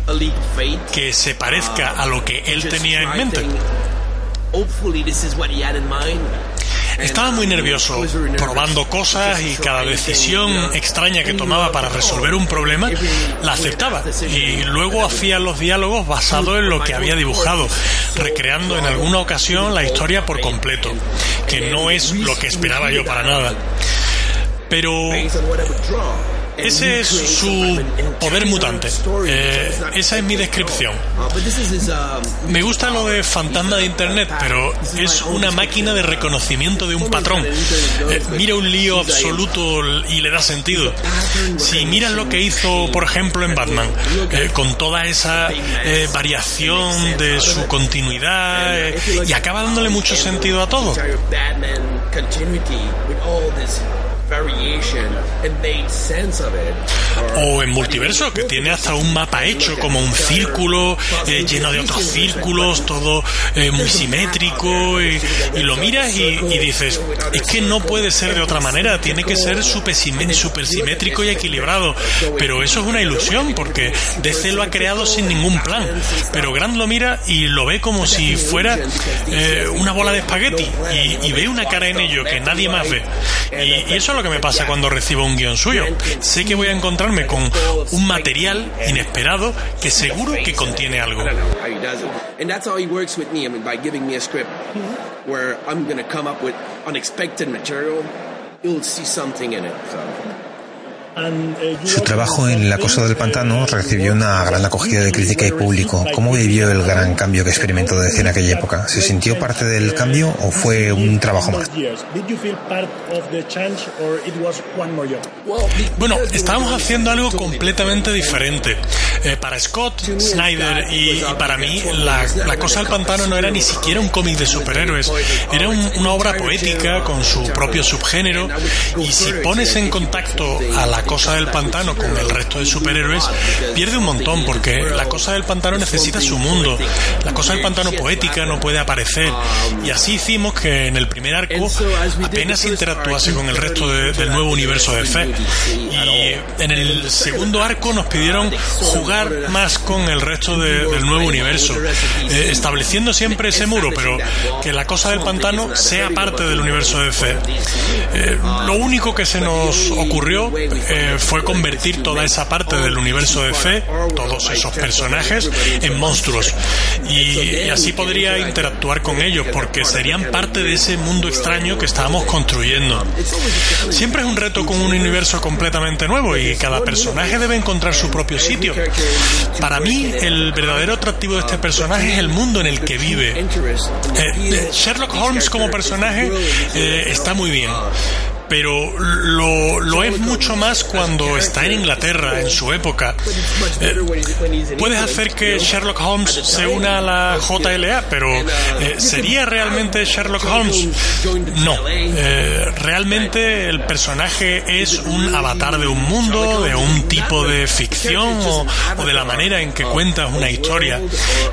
que 0.93 1.13
se 1.13 1.35
parezca 1.35 1.91
a 1.91 2.05
lo 2.05 2.23
que 2.23 2.39
él 2.45 2.67
tenía 2.67 3.01
en 3.01 3.09
mente. 3.17 3.45
Estaba 6.99 7.31
muy 7.31 7.47
nervioso, 7.47 8.01
probando 8.37 8.87
cosas 8.89 9.41
y 9.41 9.55
cada 9.55 9.83
decisión 9.83 10.51
extraña 10.73 11.23
que 11.23 11.33
tomaba 11.33 11.71
para 11.71 11.89
resolver 11.89 12.33
un 12.33 12.47
problema 12.47 12.89
la 13.41 13.53
aceptaba 13.53 14.03
y 14.29 14.63
luego 14.63 15.05
hacía 15.05 15.39
los 15.39 15.59
diálogos 15.59 16.07
basados 16.07 16.59
en 16.59 16.69
lo 16.69 16.83
que 16.83 16.93
había 16.93 17.15
dibujado, 17.15 17.67
recreando 18.15 18.77
en 18.77 18.85
alguna 18.85 19.19
ocasión 19.19 19.73
la 19.73 19.83
historia 19.83 20.25
por 20.25 20.39
completo, 20.39 20.91
que 21.47 21.69
no 21.69 21.89
es 21.89 22.11
lo 22.11 22.37
que 22.37 22.47
esperaba 22.47 22.91
yo 22.91 23.03
para 23.03 23.23
nada. 23.23 23.53
Pero 24.69 25.11
ese 26.57 27.01
es 27.01 27.07
su 27.07 27.81
poder 28.19 28.45
mutante. 28.45 28.89
Eh, 29.27 29.71
esa 29.95 30.17
es 30.17 30.23
mi 30.23 30.35
descripción. 30.35 30.93
Me 32.49 32.61
gusta 32.61 32.89
lo 32.89 33.07
de 33.07 33.23
fantasma 33.23 33.77
de 33.77 33.85
Internet, 33.85 34.29
pero 34.39 34.73
es 34.97 35.21
una 35.23 35.51
máquina 35.51 35.93
de 35.93 36.01
reconocimiento 36.01 36.87
de 36.87 36.95
un 36.95 37.09
patrón. 37.09 37.45
Eh, 37.45 38.21
mira 38.31 38.55
un 38.55 38.69
lío 38.71 38.99
absoluto 38.99 39.81
y 40.09 40.21
le 40.21 40.29
da 40.29 40.39
sentido. 40.39 40.93
Si 41.57 41.85
miras 41.85 42.11
lo 42.11 42.29
que 42.29 42.41
hizo, 42.41 42.89
por 42.91 43.03
ejemplo, 43.03 43.45
en 43.45 43.55
Batman, 43.55 43.87
eh, 44.31 44.49
con 44.53 44.77
toda 44.77 45.05
esa 45.05 45.49
variación 46.13 47.17
de 47.17 47.39
su 47.41 47.65
continuidad, 47.67 48.93
y 49.25 49.33
acaba 49.33 49.63
dándole 49.63 49.89
mucho 49.89 50.15
sentido 50.15 50.61
a 50.61 50.69
todo. 50.69 50.93
O 57.37 57.61
en 57.61 57.69
multiverso, 57.69 58.33
que 58.33 58.43
tiene 58.43 58.71
hasta 58.71 58.95
un 58.95 59.13
mapa 59.13 59.45
hecho 59.45 59.77
como 59.77 59.99
un 59.99 60.13
círculo 60.13 60.97
eh, 61.27 61.45
lleno 61.47 61.71
de 61.71 61.79
otros 61.79 62.03
círculos, 62.03 62.85
todo 62.85 63.23
eh, 63.55 63.69
muy 63.71 63.87
simétrico, 63.87 64.99
y, 64.99 65.21
lo 65.61 65.77
miras 65.77 66.15
y, 66.15 66.37
dices, 66.57 66.99
es 67.33 67.41
que 67.43 67.61
no 67.61 67.79
puede 67.79 68.09
ser 68.09 68.33
de 68.33 68.41
otra 68.41 68.59
manera, 68.59 68.99
tiene 68.99 69.23
que 69.23 69.35
ser 69.35 69.63
súper 69.63 69.95
simétrico 69.95 71.23
y 71.23 71.29
equilibrado. 71.29 71.95
Pero 72.37 72.63
eso 72.63 72.81
es 72.81 72.87
una 72.87 73.01
ilusión, 73.01 73.53
porque 73.53 73.93
DC 74.23 74.51
lo 74.53 74.63
ha 74.63 74.69
creado 74.69 75.05
sin 75.05 75.27
ningún 75.27 75.61
plan. 75.61 75.87
Pero 76.31 76.51
Grant 76.51 76.75
lo 76.75 76.87
mira 76.87 77.19
y 77.27 77.47
lo 77.47 77.65
ve 77.65 77.79
como 77.79 78.07
si 78.07 78.35
fuera 78.35 78.79
eh, 79.27 79.67
una 79.75 79.91
bola 79.91 80.11
de 80.11 80.19
espagueti, 80.19 80.67
y, 81.21 81.31
ve 81.31 81.47
una 81.47 81.65
cara 81.65 81.89
en 81.89 81.99
ello 81.99 82.23
que 82.23 82.39
nadie 82.39 82.69
más 82.69 82.89
ve. 82.89 83.03
y 83.51 83.93
eso 83.93 84.14
lo 84.15 84.23
que 84.23 84.29
me 84.29 84.39
pasa 84.39 84.65
cuando 84.65 84.89
recibo 84.89 85.25
un 85.25 85.35
guion 85.35 85.57
suyo. 85.57 85.85
Sé 86.19 86.45
que 86.45 86.55
voy 86.55 86.67
a 86.67 86.71
encontrarme 86.71 87.25
con 87.27 87.49
un 87.91 88.07
material 88.07 88.71
inesperado 88.87 89.53
que 89.81 89.91
seguro 89.91 90.33
que 90.43 90.53
contiene 90.53 90.99
algo. 91.01 91.23
Where 95.27 95.57
I'm 95.67 95.85
going 95.85 95.97
to 95.97 96.03
come 96.03 96.27
up 96.27 96.43
with 96.43 96.53
unexpected 96.85 97.49
material, 97.49 98.03
you'll 98.61 98.83
see 98.83 99.03
something 99.03 99.53
in 99.53 99.65
it. 99.65 99.73
So. 99.89 100.34
Su 101.85 102.01
trabajo 102.01 102.49
en 102.49 102.69
La 102.69 102.77
Cosa 102.77 103.05
del 103.05 103.15
Pantano 103.15 103.65
recibió 103.65 104.11
una 104.11 104.43
gran 104.43 104.65
acogida 104.65 105.01
de 105.01 105.13
crítica 105.13 105.47
y 105.47 105.51
público. 105.51 106.05
¿Cómo 106.13 106.33
vivió 106.33 106.69
el 106.69 106.83
gran 106.83 107.15
cambio 107.15 107.45
que 107.45 107.51
experimentó 107.51 107.97
DC 107.97 108.19
en 108.19 108.27
aquella 108.27 108.53
época? 108.53 108.85
¿Se 108.89 109.01
sintió 109.01 109.39
parte 109.39 109.63
del 109.63 109.93
cambio 109.93 110.35
o 110.41 110.51
fue 110.51 110.91
un 110.91 111.17
trabajo 111.19 111.51
más? 111.51 111.71
Bueno, 115.97 116.17
estábamos 116.33 116.73
haciendo 116.73 117.11
algo 117.11 117.31
completamente 117.31 118.11
diferente. 118.11 118.75
Eh, 119.23 119.37
para 119.37 119.57
Scott, 119.57 120.01
Snyder 120.19 120.91
y, 120.91 121.23
para 121.39 121.57
mí, 121.57 121.81
la, 121.93 122.25
Cosa 122.57 122.79
del 122.79 122.89
Pantano 122.89 123.27
no 123.27 123.37
era 123.37 123.49
ni 123.51 123.61
siquiera 123.61 124.01
un 124.01 124.09
cómic 124.09 124.37
de 124.37 124.45
superhéroes. 124.45 125.09
Era 125.53 125.69
un, 125.69 125.79
una 125.97 126.11
obra 126.11 126.35
poética 126.35 127.03
con 127.03 127.23
su 127.23 127.43
propio 127.53 127.83
subgénero. 127.83 128.49
Y 128.97 129.11
si 129.11 129.31
pones 129.43 129.75
en 129.77 129.89
contacto 129.89 130.59
a 130.75 130.85
la 130.85 131.04
Cosa 131.05 131.35
del 131.35 131.47
Pantano 131.47 131.95
con 131.95 132.17
el 132.17 132.29
resto 132.29 132.59
de 132.59 132.65
superhéroes, 132.65 133.23
pierde 133.73 133.97
un 133.97 134.05
montón 134.05 134.45
porque 134.45 134.75
la 134.75 135.05
Cosa 135.05 135.33
del 135.33 135.43
Pantano 135.43 135.77
necesita 135.77 136.19
su 136.21 136.37
mundo. 136.37 136.77
La 137.23 137.33
Cosa 137.33 137.53
del 137.53 137.61
Pantano 137.61 137.91
poética 137.91 138.45
no 138.45 138.59
puede 138.59 138.79
aparecer. 138.79 139.31
Y 139.83 139.89
así 139.89 140.13
hicimos 140.13 140.53
que 140.53 140.87
en 140.87 140.97
el 140.97 141.07
primer 141.07 141.35
arco 141.35 141.69
apenas 142.23 142.65
interactuase 142.65 143.33
con 143.33 143.47
el 143.49 143.55
resto 143.55 143.87
de, 143.87 144.13
del 144.13 144.31
nuevo 144.31 144.49
universo 144.49 144.95
de 144.95 145.05
fe. 145.05 145.31
Y 145.75 146.61
en 146.61 146.71
el 146.71 147.09
segundo 147.09 147.63
arco 147.63 147.93
nos 147.93 148.05
pidieron 148.07 148.51
jugar 148.79 149.49
más 149.49 149.79
con 149.79 150.01
el 150.09 150.21
resto 150.21 150.57
de, 150.59 150.85
del 150.85 151.05
nuevo 151.05 151.25
universo, 151.25 151.75
eh, 152.29 152.49
estableciendo 152.51 153.13
siempre 153.13 153.49
ese 153.49 153.65
muro, 153.65 153.89
pero 153.95 154.17
que 154.61 154.73
la 154.73 154.85
cosa 154.85 155.11
del 155.11 155.21
pantano 155.21 155.75
sea 155.75 156.09
parte 156.09 156.43
del 156.43 156.59
universo 156.59 156.99
de 156.99 157.11
fe. 157.11 157.35
Eh, 158.13 158.37
lo 158.65 158.75
único 158.75 159.13
que 159.13 159.25
se 159.25 159.41
nos 159.41 159.91
ocurrió 159.91 160.51
eh, 160.97 161.19
fue 161.19 161.43
convertir 161.43 162.01
toda 162.01 162.23
esa 162.23 162.47
parte 162.47 162.77
del 162.77 162.97
universo 162.97 163.43
de 163.43 163.53
fe, 163.53 163.83
todos 164.15 164.49
esos 164.49 164.71
personajes, 164.73 165.49
en 165.81 165.99
monstruos. 165.99 166.53
Y, 167.09 167.69
así 167.69 167.91
podría 167.91 168.39
interactuar 168.39 169.01
con 169.01 169.21
ellos, 169.21 169.45
porque 169.51 169.83
serían 169.83 170.31
parte 170.31 170.63
de 170.63 170.73
ese 170.73 170.95
mundo 170.95 171.27
extraño 171.27 171.77
que 171.77 171.85
estábamos 171.85 172.23
construyendo. 172.23 173.05
Siempre 173.89 174.21
es 174.21 174.27
un 174.27 174.37
reto 174.37 174.65
con 174.65 174.79
un 174.79 174.93
universo 174.93 175.41
completamente 175.41 176.07
nuevo 176.07 176.37
y 176.37 176.55
cada 176.55 176.81
personaje 176.81 177.37
debe 177.37 177.57
encontrar 177.57 177.93
su 177.93 178.09
propio 178.09 178.39
sitio. 178.39 178.73
Para 179.59 179.81
mí, 179.81 180.13
el 180.21 180.53
verdadero 180.53 180.93
atractivo 180.93 181.33
de 181.33 181.41
este 181.41 181.57
personaje 181.57 182.13
es 182.13 182.19
el 182.19 182.29
mundo 182.29 182.61
en 182.61 182.67
el 182.67 182.79
que 182.79 182.97
vive. 182.97 183.37
Eh, 183.37 184.69
Sherlock 184.71 185.13
Holmes 185.13 185.49
como 185.49 185.69
personaje 185.69 186.31
eh, 186.73 187.03
está 187.07 187.33
muy 187.33 187.51
bien 187.51 187.71
pero 188.49 188.97
lo, 188.99 189.79
lo, 189.79 190.03
es 190.03 190.19
mucho 190.19 190.55
más 190.55 190.83
cuando 190.83 191.37
está 191.37 191.65
en 191.65 191.73
Inglaterra, 191.73 192.39
en 192.41 192.49
su 192.49 192.71
época. 192.73 193.15
Eh, 193.81 193.95
puedes 194.77 194.99
hacer 194.99 195.33
que 195.33 195.59
Sherlock 195.59 195.99
Holmes 196.01 196.31
se 196.31 196.67
una 196.67 196.99
a 196.99 197.01
la 197.01 197.37
JLA, 197.39 198.05
pero 198.09 198.27
eh, 198.33 198.95
¿sería 198.97 199.45
realmente 199.45 200.05
Sherlock 200.05 200.45
Holmes? 200.45 200.87
No. 201.57 201.75
Eh, 201.87 202.65
realmente 202.77 203.69
el 203.69 203.81
personaje 203.81 204.81
es 204.81 204.99
un 204.99 205.33
avatar 205.33 205.77
de 205.79 205.87
un 205.87 206.01
mundo, 206.03 206.61
de 206.63 206.75
un 206.75 207.07
tipo 207.07 207.47
de 207.47 207.67
ficción 207.67 208.39
o, 208.97 209.05
de 209.05 209.13
la 209.13 209.25
manera 209.25 209.61
en 209.61 209.71
que 209.73 209.83
cuentas 209.83 210.31
una 210.33 210.49
historia. 210.49 211.01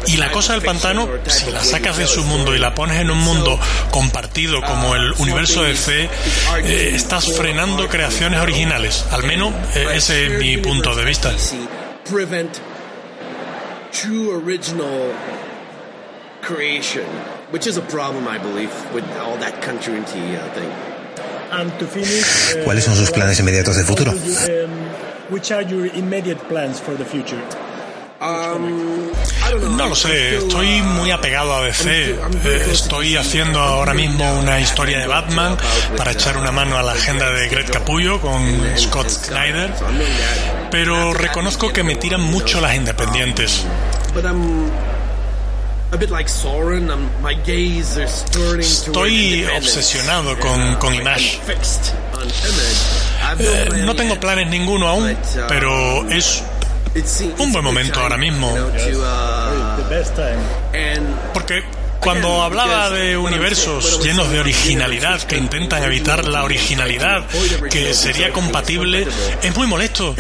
Y 0.07 0.17
la 0.17 0.31
cosa 0.31 0.53
del 0.53 0.63
pantano, 0.63 1.09
si 1.27 1.51
la 1.51 1.65
sacas 1.65 1.97
de 1.97 2.07
su 2.07 2.25
mundo 2.25 2.55
y 2.55 2.59
la 2.59 2.75
pones 2.75 3.01
en 3.01 3.11
un 3.11 3.19
mundo 3.19 3.59
compartido 3.91 4.61
como 4.63 4.95
el 4.95 5.13
universo 5.19 5.63
de 5.63 5.73
estás 6.89 7.37
frenando 7.37 7.89
creaciones 7.89 8.41
originales. 8.41 9.05
Al 9.11 9.23
menos 9.25 9.53
eh, 9.75 9.87
ese 9.95 10.27
es 10.27 10.39
mi 10.39 10.57
punto 10.59 10.95
de 10.95 11.05
vista. 11.05 11.33
¿Cuáles 22.65 22.85
son 22.85 22.97
sus 22.97 23.11
planes 23.11 23.39
inmediatos 23.39 23.77
de 23.77 23.85
futuro? 23.85 24.13
No 28.23 29.89
lo 29.89 29.97
sé, 29.97 30.37
estoy 30.37 30.81
muy 30.83 31.11
apegado 31.11 31.55
a 31.55 31.63
DC. 31.63 32.11
Eh, 32.11 32.69
estoy 32.71 33.17
haciendo 33.17 33.59
ahora 33.59 33.95
mismo 33.95 34.39
una 34.39 34.61
historia 34.61 35.01
de 35.01 35.09
Batman 35.09 35.57
para 35.97 36.13
echar 36.13 36.37
una 36.37 36.53
mano 36.53 36.79
a 36.79 36.85
la 36.85 36.93
agenda 36.93 37.33
de 37.33 37.49
Greg 37.49 37.69
Capullo 37.69 38.21
con 38.21 38.41
Scott 38.79 39.09
Snyder, 39.09 39.75
pero 40.71 41.13
reconozco 41.15 41.73
que 41.73 41.83
me 41.83 41.97
tiran 41.97 42.21
mucho 42.21 42.61
las 42.61 42.77
independientes. 42.77 43.65
Estoy 48.61 49.45
obsesionado 49.59 50.39
con, 50.39 50.77
con 50.77 50.95
Image. 50.95 51.41
Eh, 53.41 53.69
no 53.85 53.97
tengo 53.97 54.19
planes 54.21 54.47
ninguno 54.47 54.87
aún, 54.89 55.17
pero 55.49 56.09
es 56.09 56.45
un 57.39 57.53
buen 57.53 57.65
momento 57.65 58.01
ahora 58.01 58.17
mismo. 58.17 58.55
Porque 61.33 61.63
cuando 62.01 62.43
hablaba 62.43 62.91
de 62.91 63.17
universos 63.17 64.03
llenos 64.03 64.31
de 64.31 64.41
originalidad, 64.41 65.23
que 65.23 65.37
intentan 65.37 65.85
evitar 65.85 66.27
la 66.27 66.43
originalidad, 66.45 67.25
que 67.71 67.95
sería 67.95 68.33
compatible, 68.33 69.07
es 69.43 69.57
muy 69.57 69.67
molesto. 69.67 70.15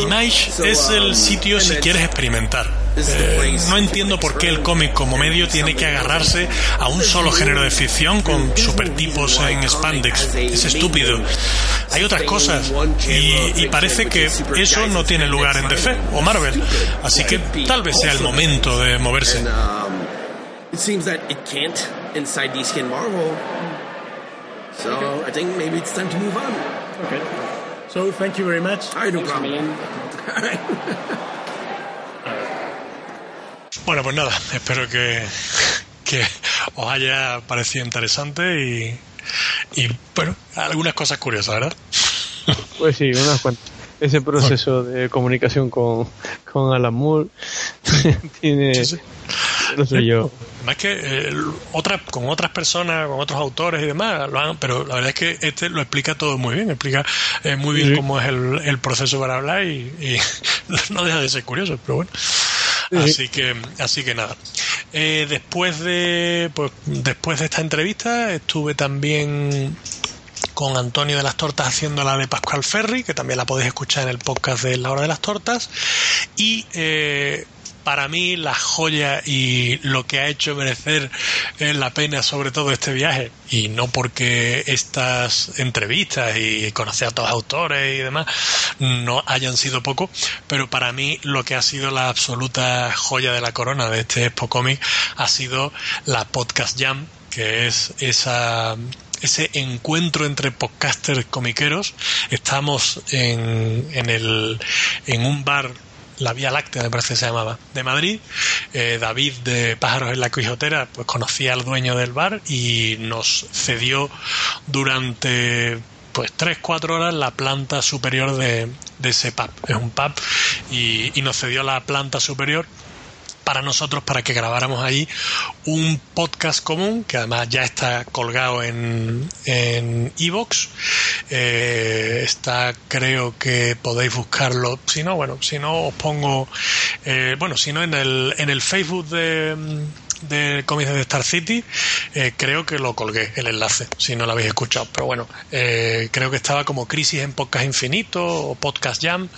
Image 0.00 0.50
es 0.64 0.88
el 0.90 1.14
sitio 1.14 1.60
si 1.60 1.76
quieres 1.76 2.02
experimentar. 2.02 2.77
Eh, 2.98 3.56
no 3.68 3.76
entiendo 3.76 4.18
por 4.18 4.38
qué 4.38 4.48
el 4.48 4.62
cómic 4.62 4.92
como 4.92 5.16
medio 5.16 5.46
tiene 5.48 5.74
que 5.74 5.86
agarrarse 5.86 6.48
a 6.78 6.88
un 6.88 7.02
solo 7.02 7.30
género 7.30 7.62
de 7.62 7.70
ficción 7.70 8.22
con 8.22 8.56
supertipos 8.56 9.40
en 9.40 9.68
spandex. 9.68 10.34
Es 10.34 10.64
estúpido. 10.64 11.20
Hay 11.92 12.02
otras 12.02 12.22
cosas 12.22 12.72
y, 13.08 13.62
y 13.62 13.68
parece 13.68 14.06
que 14.06 14.26
eso 14.26 14.86
no 14.88 15.04
tiene 15.04 15.26
lugar 15.26 15.56
en 15.56 15.68
DC 15.68 15.96
o 16.12 16.20
Marvel. 16.22 16.62
Así 17.02 17.24
que 17.24 17.38
tal 17.66 17.82
vez 17.82 17.98
sea 18.00 18.12
el 18.12 18.20
momento 18.20 18.78
de 18.80 18.98
moverse. 18.98 19.44
It 20.70 20.78
seems 20.78 21.06
that 21.06 21.30
it 21.30 21.38
can't 21.46 21.78
inside 22.14 22.52
DC 22.52 22.78
and 22.78 22.90
Marvel. 22.90 23.34
So 24.76 25.24
I 25.26 25.30
think 25.30 25.56
maybe 25.56 25.78
it's 25.78 25.92
time 25.94 26.10
to 26.10 26.18
move 26.18 26.36
on. 26.36 26.52
Okay. 27.06 27.20
So 27.88 28.12
thank 28.12 28.38
you 28.38 28.44
very 28.44 28.60
much. 28.60 28.94
All 28.94 29.02
right, 29.02 29.12
no 29.12 29.22
problem. 29.22 29.74
Bueno, 33.88 34.02
pues 34.02 34.14
nada, 34.14 34.30
espero 34.52 34.86
que, 34.86 35.22
que 36.04 36.22
os 36.74 36.92
haya 36.92 37.40
parecido 37.46 37.86
interesante 37.86 38.62
y, 38.62 39.80
y, 39.80 39.88
bueno, 40.14 40.36
algunas 40.56 40.92
cosas 40.92 41.16
curiosas, 41.16 41.54
¿verdad? 41.54 41.72
Pues 42.78 42.98
sí, 42.98 43.10
unas 43.14 43.40
cuantas. 43.40 43.64
Ese 43.98 44.20
proceso 44.20 44.84
de 44.84 45.08
comunicación 45.08 45.70
con, 45.70 46.06
con 46.52 46.74
Alan 46.74 46.92
Moore 46.92 47.28
tiene... 48.42 48.74
Sí, 48.74 48.84
sí. 48.84 48.96
No 49.76 49.86
sé 49.86 50.04
yo. 50.04 50.30
Más 50.66 50.76
que 50.76 50.92
eh, 50.92 51.34
otra, 51.72 51.98
con 52.10 52.28
otras 52.28 52.50
personas, 52.50 53.08
con 53.08 53.20
otros 53.20 53.40
autores 53.40 53.82
y 53.82 53.86
demás, 53.86 54.30
lo 54.30 54.38
han, 54.38 54.58
pero 54.58 54.86
la 54.86 54.96
verdad 54.96 55.10
es 55.10 55.14
que 55.14 55.38
este 55.46 55.70
lo 55.70 55.80
explica 55.80 56.14
todo 56.14 56.36
muy 56.36 56.54
bien, 56.54 56.70
explica 56.70 57.04
eh, 57.42 57.56
muy 57.56 57.74
bien 57.74 57.88
sí. 57.88 57.96
cómo 57.96 58.20
es 58.20 58.28
el, 58.28 58.60
el, 58.64 58.78
proceso 58.78 59.18
para 59.18 59.36
hablar 59.36 59.64
y, 59.64 59.92
y, 60.00 60.18
no 60.90 61.04
deja 61.04 61.20
de 61.20 61.28
ser 61.28 61.44
curioso, 61.44 61.78
pero 61.84 61.96
bueno. 61.96 62.10
Sí. 62.90 62.96
Así 62.96 63.28
que, 63.28 63.54
así 63.78 64.04
que 64.04 64.14
nada. 64.14 64.36
Eh, 64.92 65.26
después 65.28 65.80
de, 65.80 66.50
pues, 66.54 66.72
después 66.86 67.38
de 67.38 67.44
esta 67.46 67.60
entrevista 67.60 68.32
estuve 68.32 68.74
también 68.74 69.76
con 70.54 70.76
Antonio 70.76 71.16
de 71.16 71.22
las 71.22 71.36
Tortas 71.36 71.68
haciendo 71.68 72.02
la 72.02 72.16
de 72.16 72.26
Pascual 72.26 72.64
Ferry, 72.64 73.04
que 73.04 73.14
también 73.14 73.36
la 73.36 73.46
podéis 73.46 73.68
escuchar 73.68 74.04
en 74.04 74.08
el 74.10 74.18
podcast 74.18 74.64
de 74.64 74.76
La 74.76 74.90
Hora 74.90 75.02
de 75.02 75.08
las 75.08 75.20
Tortas. 75.20 75.70
Y 76.36 76.66
eh, 76.72 77.46
para 77.88 78.06
mí 78.06 78.36
la 78.36 78.54
joya 78.54 79.22
y 79.24 79.78
lo 79.78 80.06
que 80.06 80.20
ha 80.20 80.28
hecho 80.28 80.54
merecer 80.54 81.10
eh, 81.58 81.72
la 81.72 81.88
pena 81.94 82.22
sobre 82.22 82.50
todo 82.50 82.70
este 82.70 82.92
viaje 82.92 83.32
y 83.48 83.68
no 83.68 83.88
porque 83.88 84.62
estas 84.66 85.58
entrevistas 85.58 86.36
y 86.36 86.70
conocer 86.72 87.08
a 87.08 87.12
todos 87.12 87.30
los 87.30 87.34
autores 87.34 87.98
y 87.98 88.02
demás 88.02 88.26
no 88.78 89.24
hayan 89.24 89.56
sido 89.56 89.82
poco 89.82 90.10
pero 90.48 90.68
para 90.68 90.92
mí 90.92 91.18
lo 91.22 91.46
que 91.46 91.54
ha 91.54 91.62
sido 91.62 91.90
la 91.90 92.10
absoluta 92.10 92.92
joya 92.94 93.32
de 93.32 93.40
la 93.40 93.52
corona 93.52 93.88
de 93.88 94.00
este 94.00 94.26
Expo 94.26 94.50
Comic 94.50 94.84
ha 95.16 95.26
sido 95.26 95.72
la 96.04 96.26
Podcast 96.26 96.78
Jam 96.78 97.06
que 97.30 97.68
es 97.68 97.94
esa 98.00 98.76
ese 99.22 99.50
encuentro 99.54 100.26
entre 100.26 100.52
podcasters 100.52 101.26
comiqueros. 101.26 101.94
Estamos 102.30 103.00
en, 103.10 103.88
en, 103.92 104.10
el, 104.10 104.60
en 105.08 105.26
un 105.26 105.44
bar 105.44 105.72
la 106.18 106.32
Vía 106.32 106.50
Láctea, 106.50 106.82
me 106.82 106.90
parece 106.90 107.14
que 107.14 107.16
se 107.16 107.26
llamaba, 107.26 107.58
de 107.74 107.82
Madrid. 107.82 108.20
Eh, 108.72 108.98
David 109.00 109.34
de 109.44 109.76
Pájaros 109.76 110.12
en 110.12 110.20
la 110.20 110.30
Quijotera, 110.30 110.88
pues 110.92 111.06
conocía 111.06 111.52
al 111.52 111.64
dueño 111.64 111.96
del 111.96 112.12
bar 112.12 112.40
y 112.48 112.96
nos 113.00 113.46
cedió 113.52 114.10
durante 114.66 115.78
pues 116.12 116.32
3-4 116.36 116.90
horas 116.90 117.14
la 117.14 117.30
planta 117.30 117.82
superior 117.82 118.36
de, 118.36 118.68
de 118.98 119.08
ese 119.08 119.32
pub. 119.32 119.50
Es 119.66 119.76
un 119.76 119.90
pub 119.90 120.12
y, 120.70 121.12
y 121.18 121.22
nos 121.22 121.36
cedió 121.36 121.62
la 121.62 121.80
planta 121.80 122.20
superior 122.20 122.66
para 123.48 123.62
nosotros 123.62 124.02
para 124.02 124.20
que 124.20 124.34
grabáramos 124.34 124.84
allí 124.84 125.08
un 125.64 125.98
podcast 126.12 126.62
común 126.62 127.02
que 127.02 127.16
además 127.16 127.48
ya 127.48 127.62
está 127.62 128.04
colgado 128.04 128.62
en 128.62 129.26
en 129.46 130.12
Evox 130.18 130.68
eh, 131.30 132.20
está 132.24 132.74
creo 132.88 133.38
que 133.38 133.74
podéis 133.80 134.14
buscarlo. 134.14 134.78
Si 134.84 135.02
no 135.02 135.16
bueno 135.16 135.38
si 135.40 135.58
no 135.58 135.86
os 135.86 135.94
pongo 135.94 136.46
eh, 137.06 137.36
bueno 137.38 137.56
si 137.56 137.72
no 137.72 137.82
en 137.82 137.94
el 137.94 138.34
en 138.36 138.50
el 138.50 138.60
Facebook 138.60 139.06
de 139.08 139.56
de 140.22 140.62
cómics 140.66 140.90
de 140.90 141.00
Star 141.00 141.24
City, 141.24 141.64
eh, 142.14 142.32
creo 142.36 142.66
que 142.66 142.78
lo 142.78 142.94
colgué 142.94 143.32
el 143.36 143.46
enlace, 143.46 143.86
si 143.96 144.16
no 144.16 144.26
lo 144.26 144.32
habéis 144.32 144.48
escuchado. 144.48 144.86
Pero 144.92 145.06
bueno, 145.06 145.28
eh, 145.52 146.08
creo 146.10 146.30
que 146.30 146.36
estaba 146.36 146.64
como 146.64 146.86
Crisis 146.86 147.20
en 147.20 147.32
Podcast 147.32 147.64
Infinito 147.64 148.24
o 148.24 148.54
Podcast 148.54 149.02
Jam 149.02 149.28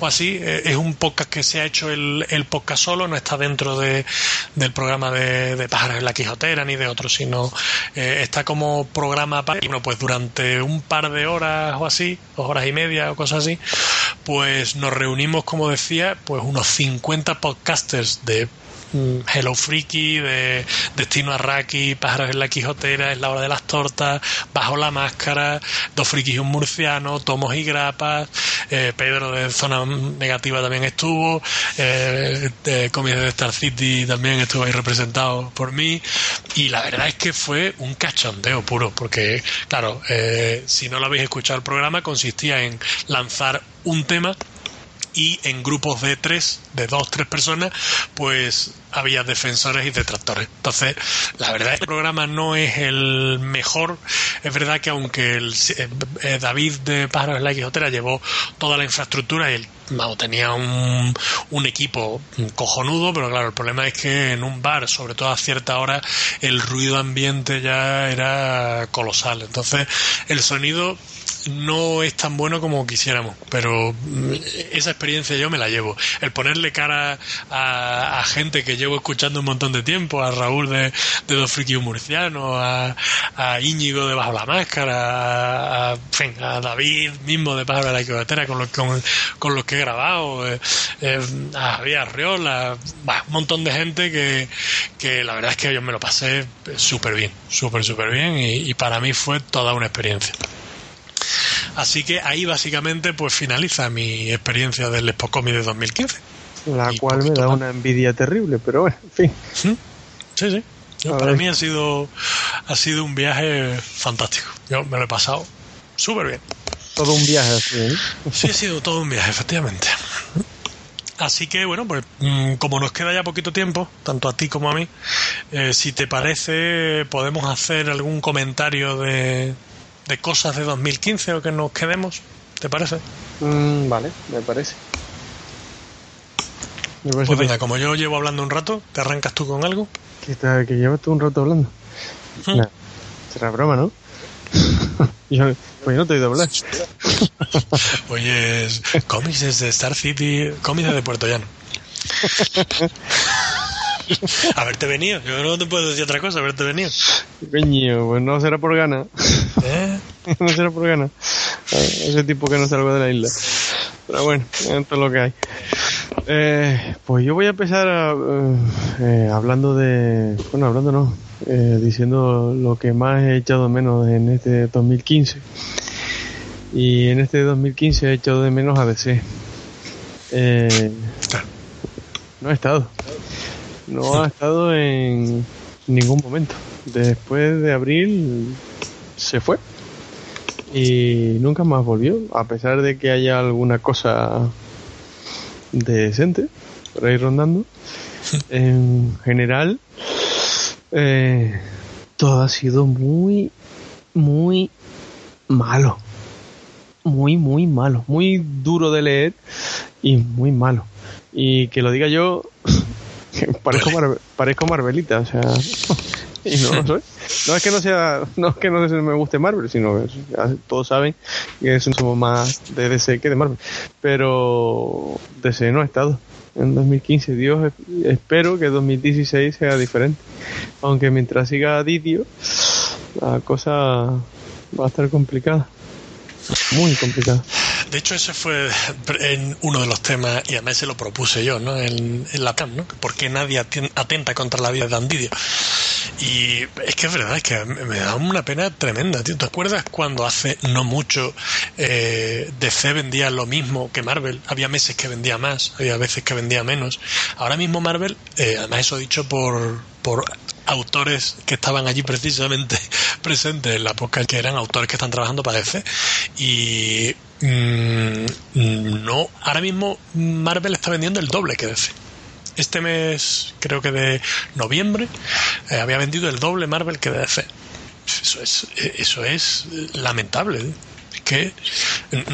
o 0.00 0.06
así. 0.06 0.38
Eh, 0.40 0.62
es 0.66 0.76
un 0.76 0.94
podcast 0.94 1.30
que 1.30 1.42
se 1.42 1.60
ha 1.60 1.64
hecho 1.64 1.90
el, 1.90 2.26
el 2.30 2.44
podcast 2.44 2.84
solo, 2.84 3.08
no 3.08 3.16
está 3.16 3.36
dentro 3.36 3.78
de, 3.78 4.04
del 4.54 4.72
programa 4.72 5.10
de, 5.10 5.68
Pájaros 5.68 5.98
en 5.98 6.04
la 6.04 6.14
Quijotera 6.14 6.64
ni 6.64 6.76
de 6.76 6.86
otro, 6.86 7.08
sino 7.08 7.52
está 7.94 8.44
como 8.44 8.86
programa 8.86 9.44
para. 9.44 9.60
Bueno, 9.60 9.82
pues 9.82 9.98
durante 9.98 10.62
un 10.62 10.80
par 10.80 11.10
de 11.10 11.26
horas 11.26 11.76
o 11.78 11.84
así, 11.84 12.18
dos 12.36 12.48
horas 12.48 12.66
y 12.66 12.72
media 12.72 13.12
o 13.12 13.16
cosas 13.16 13.40
así, 13.40 13.58
pues 14.24 14.76
nos 14.76 14.92
reunimos, 14.92 15.44
como 15.44 15.68
decía, 15.68 16.16
pues 16.24 16.42
unos 16.42 16.66
50 16.68 17.40
podcasters 17.40 18.24
de 18.24 18.48
Hello 18.92 19.54
Freaky, 19.54 20.18
de 20.18 20.66
Destino 20.96 21.32
Arraki, 21.32 21.94
Pájaros 21.94 22.30
en 22.30 22.38
la 22.38 22.48
Quijotera, 22.48 23.12
Es 23.12 23.18
la 23.18 23.30
hora 23.30 23.42
de 23.42 23.48
las 23.48 23.62
tortas, 23.62 24.20
Bajo 24.54 24.76
la 24.76 24.90
máscara, 24.90 25.60
Dos 25.94 26.08
Frikis 26.08 26.34
y 26.34 26.38
un 26.38 26.48
murciano, 26.48 27.20
Tomos 27.20 27.54
y 27.54 27.64
grapas, 27.64 28.28
eh, 28.70 28.92
Pedro 28.96 29.32
de 29.32 29.50
Zona 29.50 29.84
Negativa 29.84 30.62
también 30.62 30.84
estuvo, 30.84 31.42
eh, 31.76 32.50
de 32.64 32.90
cómics 32.90 33.16
de 33.16 33.28
Star 33.28 33.52
City 33.52 34.06
también 34.06 34.40
estuvo 34.40 34.64
ahí 34.64 34.72
representado 34.72 35.50
por 35.50 35.72
mí, 35.72 36.00
y 36.54 36.68
la 36.68 36.82
verdad 36.82 37.08
es 37.08 37.14
que 37.14 37.32
fue 37.32 37.74
un 37.78 37.94
cachondeo 37.94 38.62
puro, 38.62 38.92
porque 38.94 39.42
claro, 39.68 40.00
eh, 40.08 40.64
si 40.66 40.88
no 40.88 40.98
lo 40.98 41.06
habéis 41.06 41.24
escuchado 41.24 41.58
el 41.58 41.62
programa, 41.62 42.02
consistía 42.02 42.62
en 42.62 42.78
lanzar 43.06 43.62
un 43.84 44.04
tema 44.04 44.36
y 45.18 45.40
en 45.42 45.64
grupos 45.64 46.00
de 46.00 46.16
tres, 46.16 46.60
de 46.74 46.86
dos, 46.86 47.10
tres 47.10 47.26
personas, 47.26 47.72
pues 48.14 48.70
había 48.92 49.24
defensores 49.24 49.84
y 49.84 49.90
detractores. 49.90 50.46
Entonces, 50.58 50.94
la 51.38 51.50
verdad, 51.50 51.74
el 51.74 51.80
programa 51.84 52.28
no 52.28 52.54
es 52.54 52.78
el 52.78 53.40
mejor. 53.40 53.98
Es 54.44 54.54
verdad 54.54 54.80
que 54.80 54.90
aunque 54.90 55.32
el, 55.34 55.52
eh, 56.22 56.38
David 56.40 56.74
de 56.84 57.08
Pájaros 57.08 57.42
la 57.42 57.52
Quijotera 57.52 57.88
llevó 57.90 58.22
toda 58.58 58.76
la 58.76 58.84
infraestructura 58.84 59.52
y 59.52 59.66
vamos, 59.90 60.18
tenía 60.18 60.52
un, 60.52 61.12
un 61.50 61.66
equipo 61.66 62.20
cojonudo, 62.54 63.12
pero 63.12 63.28
claro, 63.28 63.48
el 63.48 63.54
problema 63.54 63.88
es 63.88 63.94
que 63.94 64.34
en 64.34 64.44
un 64.44 64.62
bar, 64.62 64.88
sobre 64.88 65.16
todo 65.16 65.30
a 65.30 65.36
cierta 65.36 65.78
hora, 65.78 66.00
el 66.42 66.60
ruido 66.60 66.96
ambiente 66.96 67.60
ya 67.60 68.08
era 68.08 68.86
colosal. 68.92 69.42
Entonces, 69.42 69.88
el 70.28 70.40
sonido 70.40 70.96
no 71.48 72.02
es 72.02 72.14
tan 72.14 72.36
bueno 72.36 72.60
como 72.60 72.86
quisiéramos, 72.86 73.34
pero 73.50 73.92
mm, 73.92 74.32
esa 74.72 74.90
experiencia 74.90 75.36
yo 75.36 75.50
me 75.50 75.58
la 75.58 75.68
llevo. 75.68 75.96
El 76.20 76.30
ponerle 76.32 76.72
cara 76.72 77.18
a, 77.50 78.20
a 78.20 78.24
gente 78.24 78.64
que 78.64 78.76
llevo 78.76 78.96
escuchando 78.96 79.40
un 79.40 79.46
montón 79.46 79.72
de 79.72 79.82
tiempo, 79.82 80.22
a 80.22 80.30
Raúl 80.30 80.68
de, 80.68 80.92
de 81.26 81.34
Dos 81.34 81.50
Friki 81.52 81.72
y 81.72 81.76
un 81.76 81.84
Murciano, 81.84 82.58
a, 82.58 82.96
a 83.36 83.60
Íñigo 83.60 84.06
de 84.06 84.14
Bajo 84.14 84.32
la 84.32 84.46
Máscara, 84.46 85.92
a, 85.92 85.92
a 85.92 86.60
David 86.60 87.12
mismo 87.26 87.56
de 87.56 87.64
Pájaro 87.66 87.88
de 87.88 87.92
la 87.92 88.04
Quijotera 88.04 88.46
con 88.46 88.58
los, 88.58 88.68
con, 89.38 89.54
los 89.54 89.64
que 89.64 89.76
he 89.76 89.80
grabado, 89.80 90.46
eh, 90.46 90.60
eh, 91.00 91.20
a 91.54 91.76
Javier 91.76 91.98
Arriola, 91.98 92.76
un 93.26 93.32
montón 93.32 93.64
de 93.64 93.72
gente 93.72 94.10
que, 94.10 94.48
que 94.98 95.24
la 95.24 95.34
verdad 95.34 95.52
es 95.52 95.56
que 95.56 95.72
yo 95.72 95.82
me 95.82 95.92
lo 95.92 96.00
pasé 96.00 96.46
súper 96.76 97.14
bien, 97.14 97.32
súper, 97.48 97.84
súper 97.84 98.10
bien 98.10 98.38
y, 98.38 98.70
y 98.70 98.74
para 98.74 99.00
mí 99.00 99.12
fue 99.12 99.40
toda 99.40 99.74
una 99.74 99.86
experiencia. 99.86 100.34
Así 101.78 102.02
que 102.02 102.20
ahí 102.20 102.44
básicamente 102.44 103.12
pues 103.14 103.34
finaliza 103.34 103.88
mi 103.88 104.32
experiencia 104.32 104.90
del 104.90 105.08
Expo 105.08 105.28
Comic 105.28 105.54
de 105.54 105.62
2015. 105.62 106.16
La 106.66 106.92
Y 106.92 106.98
cual 106.98 107.22
me 107.22 107.30
da 107.30 107.46
más. 107.46 107.56
una 107.56 107.70
envidia 107.70 108.12
terrible, 108.12 108.58
pero 108.58 108.82
bueno, 108.82 108.96
en 109.04 109.10
fin. 109.12 109.32
¿Mm? 109.70 109.76
Sí, 110.34 110.50
sí. 110.50 110.62
Yo, 111.04 111.14
A 111.14 111.18
para 111.18 111.32
mí 111.34 111.46
ha 111.46 111.54
sido 111.54 112.08
ha 112.66 112.74
sido 112.76 113.04
un 113.04 113.14
viaje 113.14 113.78
fantástico. 113.80 114.48
Yo 114.68 114.84
me 114.84 114.98
lo 114.98 115.04
he 115.04 115.08
pasado 115.08 115.46
súper 115.96 116.26
bien. 116.26 116.40
Todo 116.94 117.12
un 117.12 117.24
viaje 117.24 117.52
así, 117.52 117.78
¿eh? 117.78 117.92
Sí, 118.32 118.50
ha 118.50 118.54
sido 118.54 118.80
todo 118.80 119.00
un 119.02 119.08
viaje, 119.08 119.30
efectivamente. 119.30 119.86
Así 121.18 121.46
que, 121.46 121.64
bueno, 121.64 121.86
pues 121.86 122.04
mm, 122.18 122.54
como 122.54 122.80
nos 122.80 122.92
queda 122.92 123.12
ya 123.12 123.22
poquito 123.22 123.52
tiempo, 123.52 123.88
tanto 124.02 124.28
a 124.28 124.32
ti 124.36 124.48
como 124.48 124.70
a 124.70 124.74
mí, 124.74 124.88
eh, 125.52 125.72
si 125.74 125.92
te 125.92 126.06
parece, 126.08 127.06
podemos 127.10 127.44
hacer 127.44 127.88
algún 127.90 128.20
comentario 128.20 128.98
de, 128.98 129.54
de 130.08 130.18
cosas 130.18 130.56
de 130.56 130.64
2015 130.64 131.34
o 131.34 131.42
que 131.42 131.52
nos 131.52 131.70
quedemos. 131.72 132.22
¿Te 132.58 132.68
parece? 132.68 132.98
Mm, 133.40 133.88
vale, 133.88 134.10
me 134.32 134.40
parece. 134.40 134.74
Me 137.04 137.12
parece 137.12 137.26
Pues 137.26 137.38
venga, 137.38 137.58
como 137.58 137.76
yo 137.76 137.94
llevo 137.94 138.16
hablando 138.16 138.42
un 138.42 138.50
rato, 138.50 138.82
¿te 138.92 139.02
arrancas 139.02 139.34
tú 139.34 139.46
con 139.46 139.64
algo? 139.64 139.86
que, 140.26 140.74
llevas 140.74 141.00
tú 141.00 141.12
un 141.12 141.20
rato 141.20 141.42
hablando. 141.42 141.70
¿Mm? 142.46 142.56
Nah, 142.56 142.68
será 143.32 143.50
broma, 143.50 143.76
¿no? 143.76 143.92
yo, 145.30 145.54
pues 145.84 145.96
yo 145.96 146.02
no 146.02 146.06
te 146.06 146.14
he 146.14 146.16
oído 146.16 146.26
hablar. 146.28 146.48
Oye, 148.08 148.66
es 148.66 148.82
cómics 149.06 149.40
desde 149.40 149.68
Star 149.68 149.94
City, 149.94 150.50
cómics 150.62 150.88
desde 150.88 151.02
Puerto 151.02 151.26
Llano. 151.26 151.44
Haberte 154.56 154.86
venido, 154.86 155.20
yo 155.22 155.42
no 155.42 155.58
te 155.58 155.66
puedo 155.66 155.88
decir 155.88 156.04
otra 156.04 156.20
cosa, 156.20 156.38
haberte 156.40 156.64
venido. 156.64 156.90
Coño, 157.50 158.06
pues 158.08 158.22
no 158.22 158.40
será 158.40 158.58
por 158.58 158.76
gana. 158.76 159.04
¿Eh? 159.64 159.98
no 160.40 160.48
será 160.48 160.70
por 160.70 160.86
gana. 160.86 161.10
Ese 161.70 162.24
tipo 162.24 162.46
que 162.46 162.58
no 162.58 162.66
salga 162.68 162.94
de 162.94 163.00
la 163.00 163.10
isla. 163.12 163.28
Pero 164.06 164.24
bueno, 164.24 164.44
esto 164.52 164.76
es 164.94 164.98
lo 164.98 165.10
que 165.10 165.18
hay. 165.18 165.32
Eh, 166.26 166.94
pues 167.06 167.24
yo 167.24 167.34
voy 167.34 167.46
a 167.46 167.50
empezar 167.50 167.88
a, 167.88 168.14
eh, 169.00 169.30
hablando 169.32 169.74
de. 169.74 170.36
Bueno, 170.50 170.66
hablando 170.66 170.92
no. 170.92 171.14
eh, 171.46 171.78
diciendo 171.82 172.54
lo 172.54 172.76
que 172.76 172.92
más 172.92 173.22
he 173.22 173.36
echado 173.36 173.64
de 173.64 173.68
menos 173.68 174.08
en 174.08 174.30
este 174.30 174.66
2015. 174.68 175.38
Y 176.74 177.08
en 177.08 177.20
este 177.20 177.42
2015 177.42 178.08
he 178.08 178.12
echado 178.14 178.42
de 178.42 178.50
menos 178.50 178.78
a 178.78 178.86
DC. 178.86 179.20
Eh, 180.32 180.90
no 182.40 182.50
ha 182.50 182.52
estado. 182.52 182.90
No 183.90 184.22
ha 184.22 184.26
estado 184.26 184.74
en 184.74 185.44
ningún 185.86 186.20
momento. 186.22 186.54
Después 186.84 187.60
de 187.62 187.72
abril 187.72 188.54
se 189.16 189.40
fue. 189.40 189.58
Y 190.74 191.38
nunca 191.40 191.64
más 191.64 191.84
volvió. 191.84 192.18
A 192.32 192.44
pesar 192.44 192.82
de 192.82 192.98
que 192.98 193.10
haya 193.10 193.38
alguna 193.40 193.78
cosa 193.78 194.48
decente 195.72 196.48
por 196.94 197.06
ahí 197.06 197.16
rondando. 197.16 197.64
En 198.50 199.16
general, 199.24 199.78
eh, 200.90 201.58
todo 202.16 202.42
ha 202.42 202.48
sido 202.48 202.84
muy, 202.84 203.50
muy 204.12 204.70
malo. 205.46 205.96
Muy, 207.04 207.38
muy 207.38 207.66
malo. 207.66 208.04
Muy 208.06 208.44
duro 208.62 208.90
de 208.90 209.02
leer 209.02 209.32
y 210.02 210.16
muy 210.16 210.52
malo. 210.52 210.84
Y 211.32 211.68
que 211.68 211.80
lo 211.80 211.90
diga 211.90 212.08
yo, 212.08 212.42
parezco, 213.62 213.90
Mar- 213.90 214.20
parezco 214.36 214.66
Marvelita, 214.66 215.20
o 215.20 215.26
sea, 215.26 215.40
y 216.44 216.56
no 216.56 216.72
lo 216.74 216.86
soy. 216.86 217.00
No 217.46 217.56
es 217.56 217.62
que 217.62 217.70
no 217.70 217.80
sea, 217.80 218.22
no 218.36 218.48
es 218.48 218.56
que 218.56 218.70
no 218.70 218.80
me 218.88 219.14
guste 219.14 219.38
Marvel, 219.38 219.68
sino 219.68 220.02
que 220.04 220.10
todos 220.66 220.88
saben 220.88 221.14
que 221.60 221.78
somos 221.80 222.16
más 222.16 222.62
de 222.68 222.88
DC 222.88 223.20
que 223.20 223.28
de 223.28 223.36
Marvel. 223.36 223.58
Pero 224.00 225.20
DC 225.42 225.72
no 225.72 225.80
ha 225.80 225.84
estado 225.84 226.20
en 226.54 226.74
2015. 226.74 227.34
Dios, 227.34 227.72
espero 228.04 228.58
que 228.58 228.66
2016 228.66 229.54
sea 229.56 229.76
diferente. 229.76 230.22
Aunque 230.80 231.10
mientras 231.10 231.48
siga 231.48 231.82
Didio, 231.84 232.26
la 233.20 233.40
cosa 233.40 233.72
va 234.78 234.84
a 234.84 234.88
estar 234.88 235.08
complicada. 235.10 235.68
Muy 236.72 236.94
complicada. 236.96 237.42
De 237.90 237.98
hecho, 237.98 238.14
ese 238.14 238.34
fue 238.34 238.70
en 239.20 239.56
uno 239.62 239.80
de 239.80 239.86
los 239.86 240.00
temas, 240.02 240.42
y 240.48 240.54
además 240.54 240.76
se 240.76 240.86
lo 240.86 240.96
propuse 240.96 241.42
yo, 241.44 241.58
¿no? 241.58 241.76
En, 241.78 242.26
la 242.34 242.54
CAM, 242.54 242.76
¿no? 242.76 242.84
¿Por 242.84 243.14
qué 243.14 243.28
nadie 243.30 243.60
aten- 243.60 243.90
atenta 243.94 244.34
contra 244.34 244.60
la 244.60 244.70
vida 244.70 244.84
de 244.84 244.90
Dandidio? 244.90 245.30
Y 246.20 246.62
es 246.84 246.94
que 246.96 247.06
es 247.06 247.12
verdad, 247.12 247.36
es 247.36 247.42
que 247.42 247.64
me 247.64 247.84
me 247.84 247.98
da 247.98 248.14
una 248.16 248.44
pena 248.44 248.70
tremenda, 248.70 249.22
tío. 249.22 249.36
¿Te 249.36 249.46
acuerdas 249.46 249.84
cuando 249.90 250.26
hace 250.26 250.58
no 250.68 250.84
mucho 250.84 251.34
eh, 251.78 252.50
DC 252.60 252.92
vendía 252.92 253.30
lo 253.30 253.46
mismo 253.46 253.90
que 253.92 254.02
Marvel? 254.02 254.40
Había 254.46 254.68
meses 254.68 254.94
que 254.96 255.08
vendía 255.08 255.38
más, 255.38 255.72
había 255.78 255.96
veces 255.96 256.22
que 256.24 256.34
vendía 256.34 256.64
menos. 256.64 257.00
Ahora 257.36 257.56
mismo 257.56 257.80
Marvel, 257.80 258.16
eh, 258.36 258.56
además 258.58 258.80
eso 258.80 258.96
dicho 258.98 259.24
por, 259.28 259.80
por 260.02 260.24
autores 260.66 261.36
que 261.46 261.54
estaban 261.54 261.86
allí 261.86 262.02
precisamente 262.02 262.78
presentes 263.22 263.76
en 263.76 263.84
la 263.84 263.94
podcast 263.94 264.28
que 264.28 264.38
eran 264.38 264.56
autores 264.56 264.88
que 264.88 264.96
están 264.96 265.10
trabajando 265.10 265.42
para 265.42 265.58
DC 265.58 265.82
y 266.36 267.14
mm, 267.40 269.04
no, 269.04 269.28
ahora 269.42 269.60
mismo 269.60 269.98
Marvel 270.14 270.74
está 270.74 270.90
vendiendo 270.90 271.20
el 271.20 271.28
doble 271.28 271.56
que 271.56 271.66
DC. 271.66 271.92
Este 272.56 272.80
mes, 272.80 273.54
creo 273.60 273.80
que 273.80 273.92
de 273.92 274.20
noviembre, 274.56 275.08
eh, 275.70 275.80
había 275.80 275.98
vendido 275.98 276.28
el 276.28 276.38
doble 276.38 276.66
Marvel 276.66 276.98
que 276.98 277.10
DC. 277.10 277.44
Eso 278.06 278.42
es, 278.42 278.66
eso 278.76 279.24
es 279.24 279.66
lamentable. 279.92 280.60
¿eh? 280.60 280.72
Es 281.14 281.20
que 281.20 281.52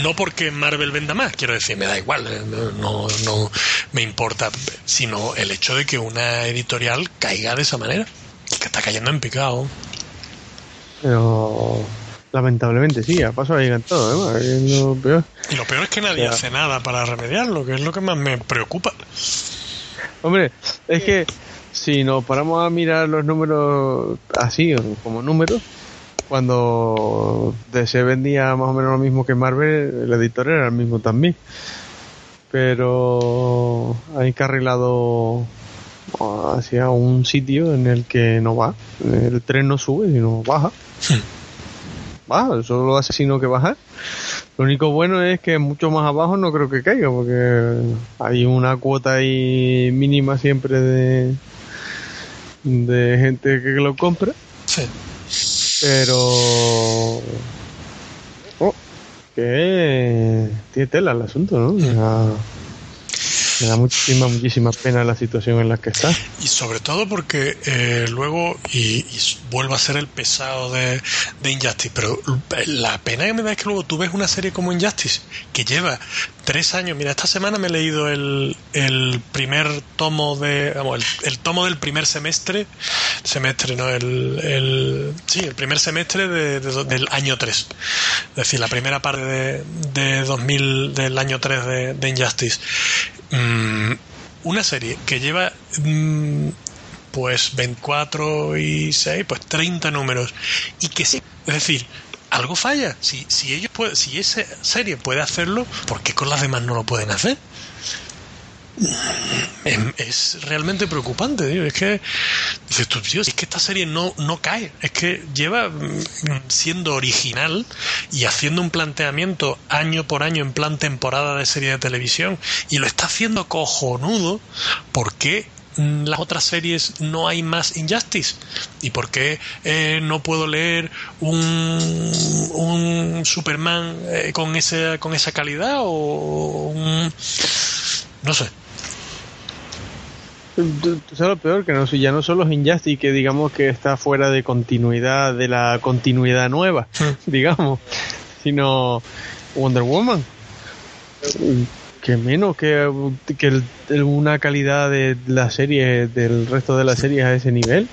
no 0.03 0.17
porque 0.17 0.51
Marvel 0.51 0.91
venda 0.93 1.15
más, 1.15 1.33
quiero 1.37 1.53
decir, 1.53 1.77
me 1.77 1.87
da 1.87 1.99
igual, 1.99 2.27
eh, 2.27 2.41
no, 2.79 3.07
no 3.25 3.51
me 3.93 4.03
importa, 4.03 4.51
sino 4.85 5.35
el 5.37 5.51
hecho 5.51 5.75
de 5.75 5.85
que 5.85 5.99
una 5.99 6.47
editorial 6.47 7.11
caiga 7.19 7.55
de 7.55 7.63
esa 7.63 7.77
manera, 7.77 8.07
que 8.59 8.67
está 8.67 8.81
cayendo 8.81 9.11
en 9.11 9.21
picado. 9.21 9.67
Pero 11.03 11.85
lamentablemente 12.35 13.05
sí, 13.05 13.23
a 13.23 13.31
paso 13.31 13.57
llegan 13.57 13.83
todo, 13.83 14.37
¿eh? 14.37 14.41
Es 14.41 14.81
lo 14.81 14.97
peor. 14.97 15.23
Y 15.51 15.55
lo 15.55 15.65
peor 15.65 15.85
es 15.85 15.89
que 15.89 16.01
nadie 16.01 16.27
hace 16.27 16.51
nada 16.51 16.81
para 16.81 17.05
remediarlo, 17.05 17.65
que 17.65 17.75
es 17.75 17.81
lo 17.81 17.93
que 17.93 18.01
más 18.01 18.17
me 18.17 18.39
preocupa. 18.39 18.93
Hombre, 20.21 20.51
es 20.89 21.05
que 21.05 21.27
si 21.71 22.03
nos 22.03 22.25
paramos 22.25 22.67
a 22.67 22.71
mirar 22.71 23.09
los 23.09 23.25
números 23.25 24.19
así, 24.37 24.75
como 25.05 25.23
números, 25.23 25.63
cuando 26.29 27.55
DC 27.73 28.03
vendía 28.03 28.57
más 28.57 28.71
o 28.71 28.73
menos 28.73 28.91
lo 28.91 28.99
mismo 28.99 29.25
que 29.25 29.37
Marvel, 29.37 30.03
el 30.03 30.13
editor 30.15 30.49
era 30.49 30.67
el 30.67 30.73
mismo 30.73 30.99
también. 30.99 31.37
Pero 32.51 33.97
ha 34.17 34.27
encarrilado 34.27 35.47
hacia 36.57 36.91
un 36.91 37.25
sitio 37.25 37.75
en 37.75 37.87
el 37.87 38.07
que 38.07 38.41
no 38.41 38.57
va. 38.57 38.75
El 39.05 39.41
tren 39.43 39.69
no 39.69 39.79
sube, 39.79 40.09
sino 40.09 40.43
baja. 40.43 40.73
Baja, 42.27 42.63
solo 42.63 42.87
lo 42.87 42.97
hace 42.97 43.13
sino 43.13 43.39
que 43.39 43.47
bajar. 43.47 43.77
Lo 44.57 44.65
único 44.65 44.91
bueno 44.91 45.23
es 45.23 45.41
que 45.41 45.59
mucho 45.59 45.91
más 45.91 46.07
abajo 46.07 46.37
no 46.37 46.53
creo 46.53 46.71
que 46.71 46.83
caiga, 46.83 47.11
porque 47.11 47.97
hay 48.19 48.45
una 48.47 48.77
cuota 48.77 49.15
ahí 49.15 49.91
mínima 49.93 50.39
siempre 50.39 50.81
de, 50.81 51.35
de 52.63 53.19
gente 53.19 53.61
que 53.63 53.71
lo 53.73 53.95
compra, 53.95 54.33
Sí. 54.67 54.89
pero... 55.83 57.21
Oh, 58.59 58.75
que 59.35 60.49
tiene 60.73 60.87
tela 60.87 61.13
el 61.13 61.23
asunto, 61.23 61.59
¿no? 61.59 61.75
Me 63.65 63.71
da 63.71 63.77
muchísima, 63.77 64.29
muchísima 64.29 64.71
pena 64.73 65.05
la 65.05 65.17
situación 65.17 65.59
en 65.61 65.69
la 65.71 65.79
que 65.79 65.91
está. 65.91 66.13
Y 66.43 66.49
sobre 66.49 66.81
todo 66.81 67.09
porque 67.09 67.57
eh, 67.65 68.07
luego, 68.11 68.59
y, 68.73 68.79
y 68.79 69.39
vuelvo 69.51 69.75
a 69.75 69.79
ser 69.79 69.97
el 69.97 70.07
pesado 70.07 70.71
de, 70.71 71.01
de 71.41 71.51
Injustice, 71.51 71.91
pero 71.95 72.21
la 72.67 72.99
pena 72.99 73.25
que 73.25 73.33
me 73.33 73.43
da 73.43 73.53
es 73.53 73.57
que 73.57 73.65
luego 73.65 73.83
tú 73.83 73.97
ves 73.97 74.11
una 74.13 74.29
serie 74.29 74.53
como 74.53 74.73
Injustice, 74.73 75.21
que 75.53 75.65
lleva 75.65 75.99
tres 76.45 76.75
años, 76.75 76.97
mira, 76.97 77.11
esta 77.11 77.27
semana 77.27 77.59
me 77.59 77.69
he 77.69 77.71
leído 77.71 78.09
el, 78.09 78.57
el 78.73 79.21
primer 79.33 79.81
tomo 79.97 80.37
de, 80.37 80.75
el, 81.25 81.39
tomo 81.39 81.65
del 81.65 81.77
primer 81.79 82.07
semestre, 82.07 82.67
semestre, 83.23 83.77
no, 83.77 83.89
el, 83.89 84.41
el 84.43 85.15
sí, 85.27 85.41
el 85.41 85.55
primer 85.55 85.79
semestre 85.79 86.29
de- 86.29 86.61
de- 86.61 86.85
del 86.85 87.07
año 87.11 87.37
3, 87.39 87.67
es 88.31 88.35
decir, 88.37 88.61
la 88.61 88.69
primera 88.69 89.01
parte 89.01 89.23
de, 89.25 89.65
de 89.95 90.23
2000, 90.25 90.95
del 90.95 91.19
año 91.19 91.41
3 91.41 91.65
de, 91.67 91.95
de 91.95 92.09
Injustice. 92.09 92.59
Mm, 93.31 93.93
una 94.45 94.63
serie 94.63 94.99
que 95.07 95.21
lleva 95.21 95.53
mm, 95.79 96.49
pues 97.13 97.55
24 97.57 98.57
y 98.59 98.93
6, 98.93 99.25
pues 99.27 99.41
30 99.43 99.91
números 99.91 100.35
y 100.81 100.89
que 100.89 101.05
sí, 101.05 101.23
es 101.47 101.55
decir, 101.55 101.87
algo 102.35 102.57
falla. 102.57 102.97
Si, 103.01 103.25
si 103.29 103.55
ellos 103.55 103.71
pueden, 103.73 103.97
si 103.97 104.19
esa 104.19 104.45
serie 104.63 104.97
puede 104.97 105.21
hacerlo, 105.23 105.67
¿por 105.87 106.03
qué 106.03 106.15
con 106.15 106.29
las 106.29 106.41
demás 106.41 106.63
no 106.63 106.75
lo 106.75 106.85
pueden 106.85 107.11
hacer? 107.11 107.39
Es, 109.97 110.39
realmente 110.43 110.89
preocupante, 110.89 111.49
tío. 111.49 111.65
Es 111.65 111.73
que 111.73 112.01
dices 112.69 112.89
tú, 112.89 113.01
tío, 113.01 113.23
es 113.23 113.33
que 113.33 113.45
esta 113.45 113.61
serie 113.61 113.87
no, 113.87 114.13
no 114.19 114.41
cae. 114.41 114.73
Es 114.81 114.91
que 114.91 115.23
lleva 115.33 115.69
mm, 115.69 116.03
siendo 116.49 116.95
original 116.97 117.65
y 118.11 118.25
haciendo 118.25 118.63
un 118.63 118.71
planteamiento 118.71 119.57
año 119.69 120.05
por 120.05 120.25
año 120.25 120.43
en 120.43 120.53
plan 120.53 120.79
temporada 120.79 121.37
de 121.37 121.47
serie 121.47 121.71
de 121.71 121.79
televisión 121.79 122.37
y 122.69 122.79
lo 122.79 122.87
está 122.87 123.07
haciendo 123.07 123.47
cojonudo. 123.49 124.41
¿Por 124.91 125.15
qué 125.15 125.47
las 125.77 126.21
otras 126.21 126.45
series 126.45 127.01
no 127.01 127.29
hay 127.29 127.43
más 127.43 127.77
Injustice? 127.77 128.37
¿Y 128.83 128.91
por 128.91 129.11
qué 129.11 129.39
eh, 129.65 130.01
no 130.03 130.23
puedo 130.23 130.47
leer 130.47 130.91
un, 131.21 131.39
un 132.53 133.23
Superman 133.25 133.97
eh, 134.07 134.33
con, 134.33 134.57
esa, 134.57 134.99
con 134.99 135.15
esa 135.15 135.33
calidad 135.33 135.79
o 135.79 136.73
un... 136.75 137.13
no 138.23 138.35
sé. 138.35 138.47
Sabes 140.57 141.19
lo 141.19 141.37
peor, 141.37 141.65
que 141.65 141.73
no, 141.73 141.85
ya 141.85 142.13
no 142.13 142.23
solo 142.23 142.45
es 142.45 142.53
Injustice, 142.53 142.97
que 142.97 143.11
digamos 143.11 143.51
que 143.51 143.69
está 143.69 143.97
fuera 143.97 144.31
de 144.31 144.45
continuidad, 144.45 145.35
de 145.35 145.49
la 145.49 145.79
continuidad 145.81 146.49
nueva, 146.49 146.87
digamos, 147.27 147.81
sino 148.43 149.03
Wonder 149.57 149.83
Woman. 149.83 150.25
Que 152.05 152.19
menos 152.19 152.55
que, 152.55 152.89
que 153.39 153.47
el- 153.47 153.65
el- 153.89 154.03
una 154.03 154.39
calidad 154.39 154.91
de 154.91 155.17
la 155.27 155.49
serie, 155.51 156.07
del 156.07 156.47
resto 156.47 156.77
de 156.77 156.85
las 156.85 156.99
series 156.99 157.25
a 157.25 157.35
ese 157.35 157.51
nivel. 157.51 157.89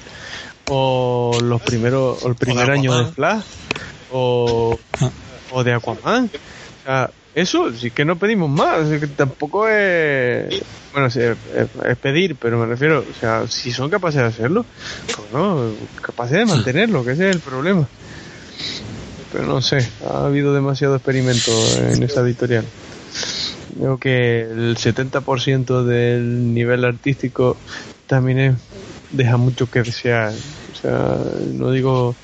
O 0.68 1.38
los 1.42 1.62
primeros, 1.62 2.22
o 2.24 2.28
el 2.28 2.36
primer 2.36 2.70
año 2.70 2.94
de. 2.98 3.06
Flash, 3.14 3.44
o, 4.12 4.78
o 5.52 5.64
de 5.64 5.74
Aquaman. 5.74 6.26
O 6.26 6.84
sea, 6.84 7.10
eso 7.36 7.74
sí 7.74 7.90
que 7.92 8.04
no 8.04 8.18
pedimos 8.18 8.50
más, 8.50 8.90
que 9.00 9.08
tampoco 9.08 9.68
es... 9.70 10.62
Bueno, 10.92 11.08
es, 11.08 11.16
es 11.16 11.98
pedir, 12.02 12.36
pero 12.36 12.58
me 12.58 12.66
refiero, 12.66 13.06
o 13.10 13.14
sea, 13.14 13.48
si 13.48 13.72
son 13.72 13.90
capaces 13.90 14.20
de 14.22 14.28
hacerlo, 14.28 14.66
pues 15.06 15.32
no, 15.32 15.74
capaces 16.02 16.38
de 16.38 16.46
mantenerlo, 16.46 17.06
que 17.06 17.14
ese 17.14 17.30
es 17.30 17.36
el 17.36 17.42
problema. 17.42 17.88
Pero 19.32 19.46
no 19.46 19.62
sé, 19.62 19.88
ha 20.06 20.26
habido 20.26 20.54
demasiado 20.54 20.96
experimento 20.96 21.50
en 21.94 22.04
esa 22.04 22.20
editorial. 22.22 22.66
Creo 23.82 23.98
que 23.98 24.41
el 24.41 24.78
70% 24.78 25.84
del 25.84 26.53
nivel 26.53 26.86
artístico 26.86 27.58
también 28.06 28.38
es, 28.38 28.53
deja 29.10 29.38
mucho 29.38 29.66
que 29.72 29.82
desear. 29.82 30.34
O 30.72 30.76
sea, 30.76 31.18
no 31.48 31.72
digo, 31.72 32.16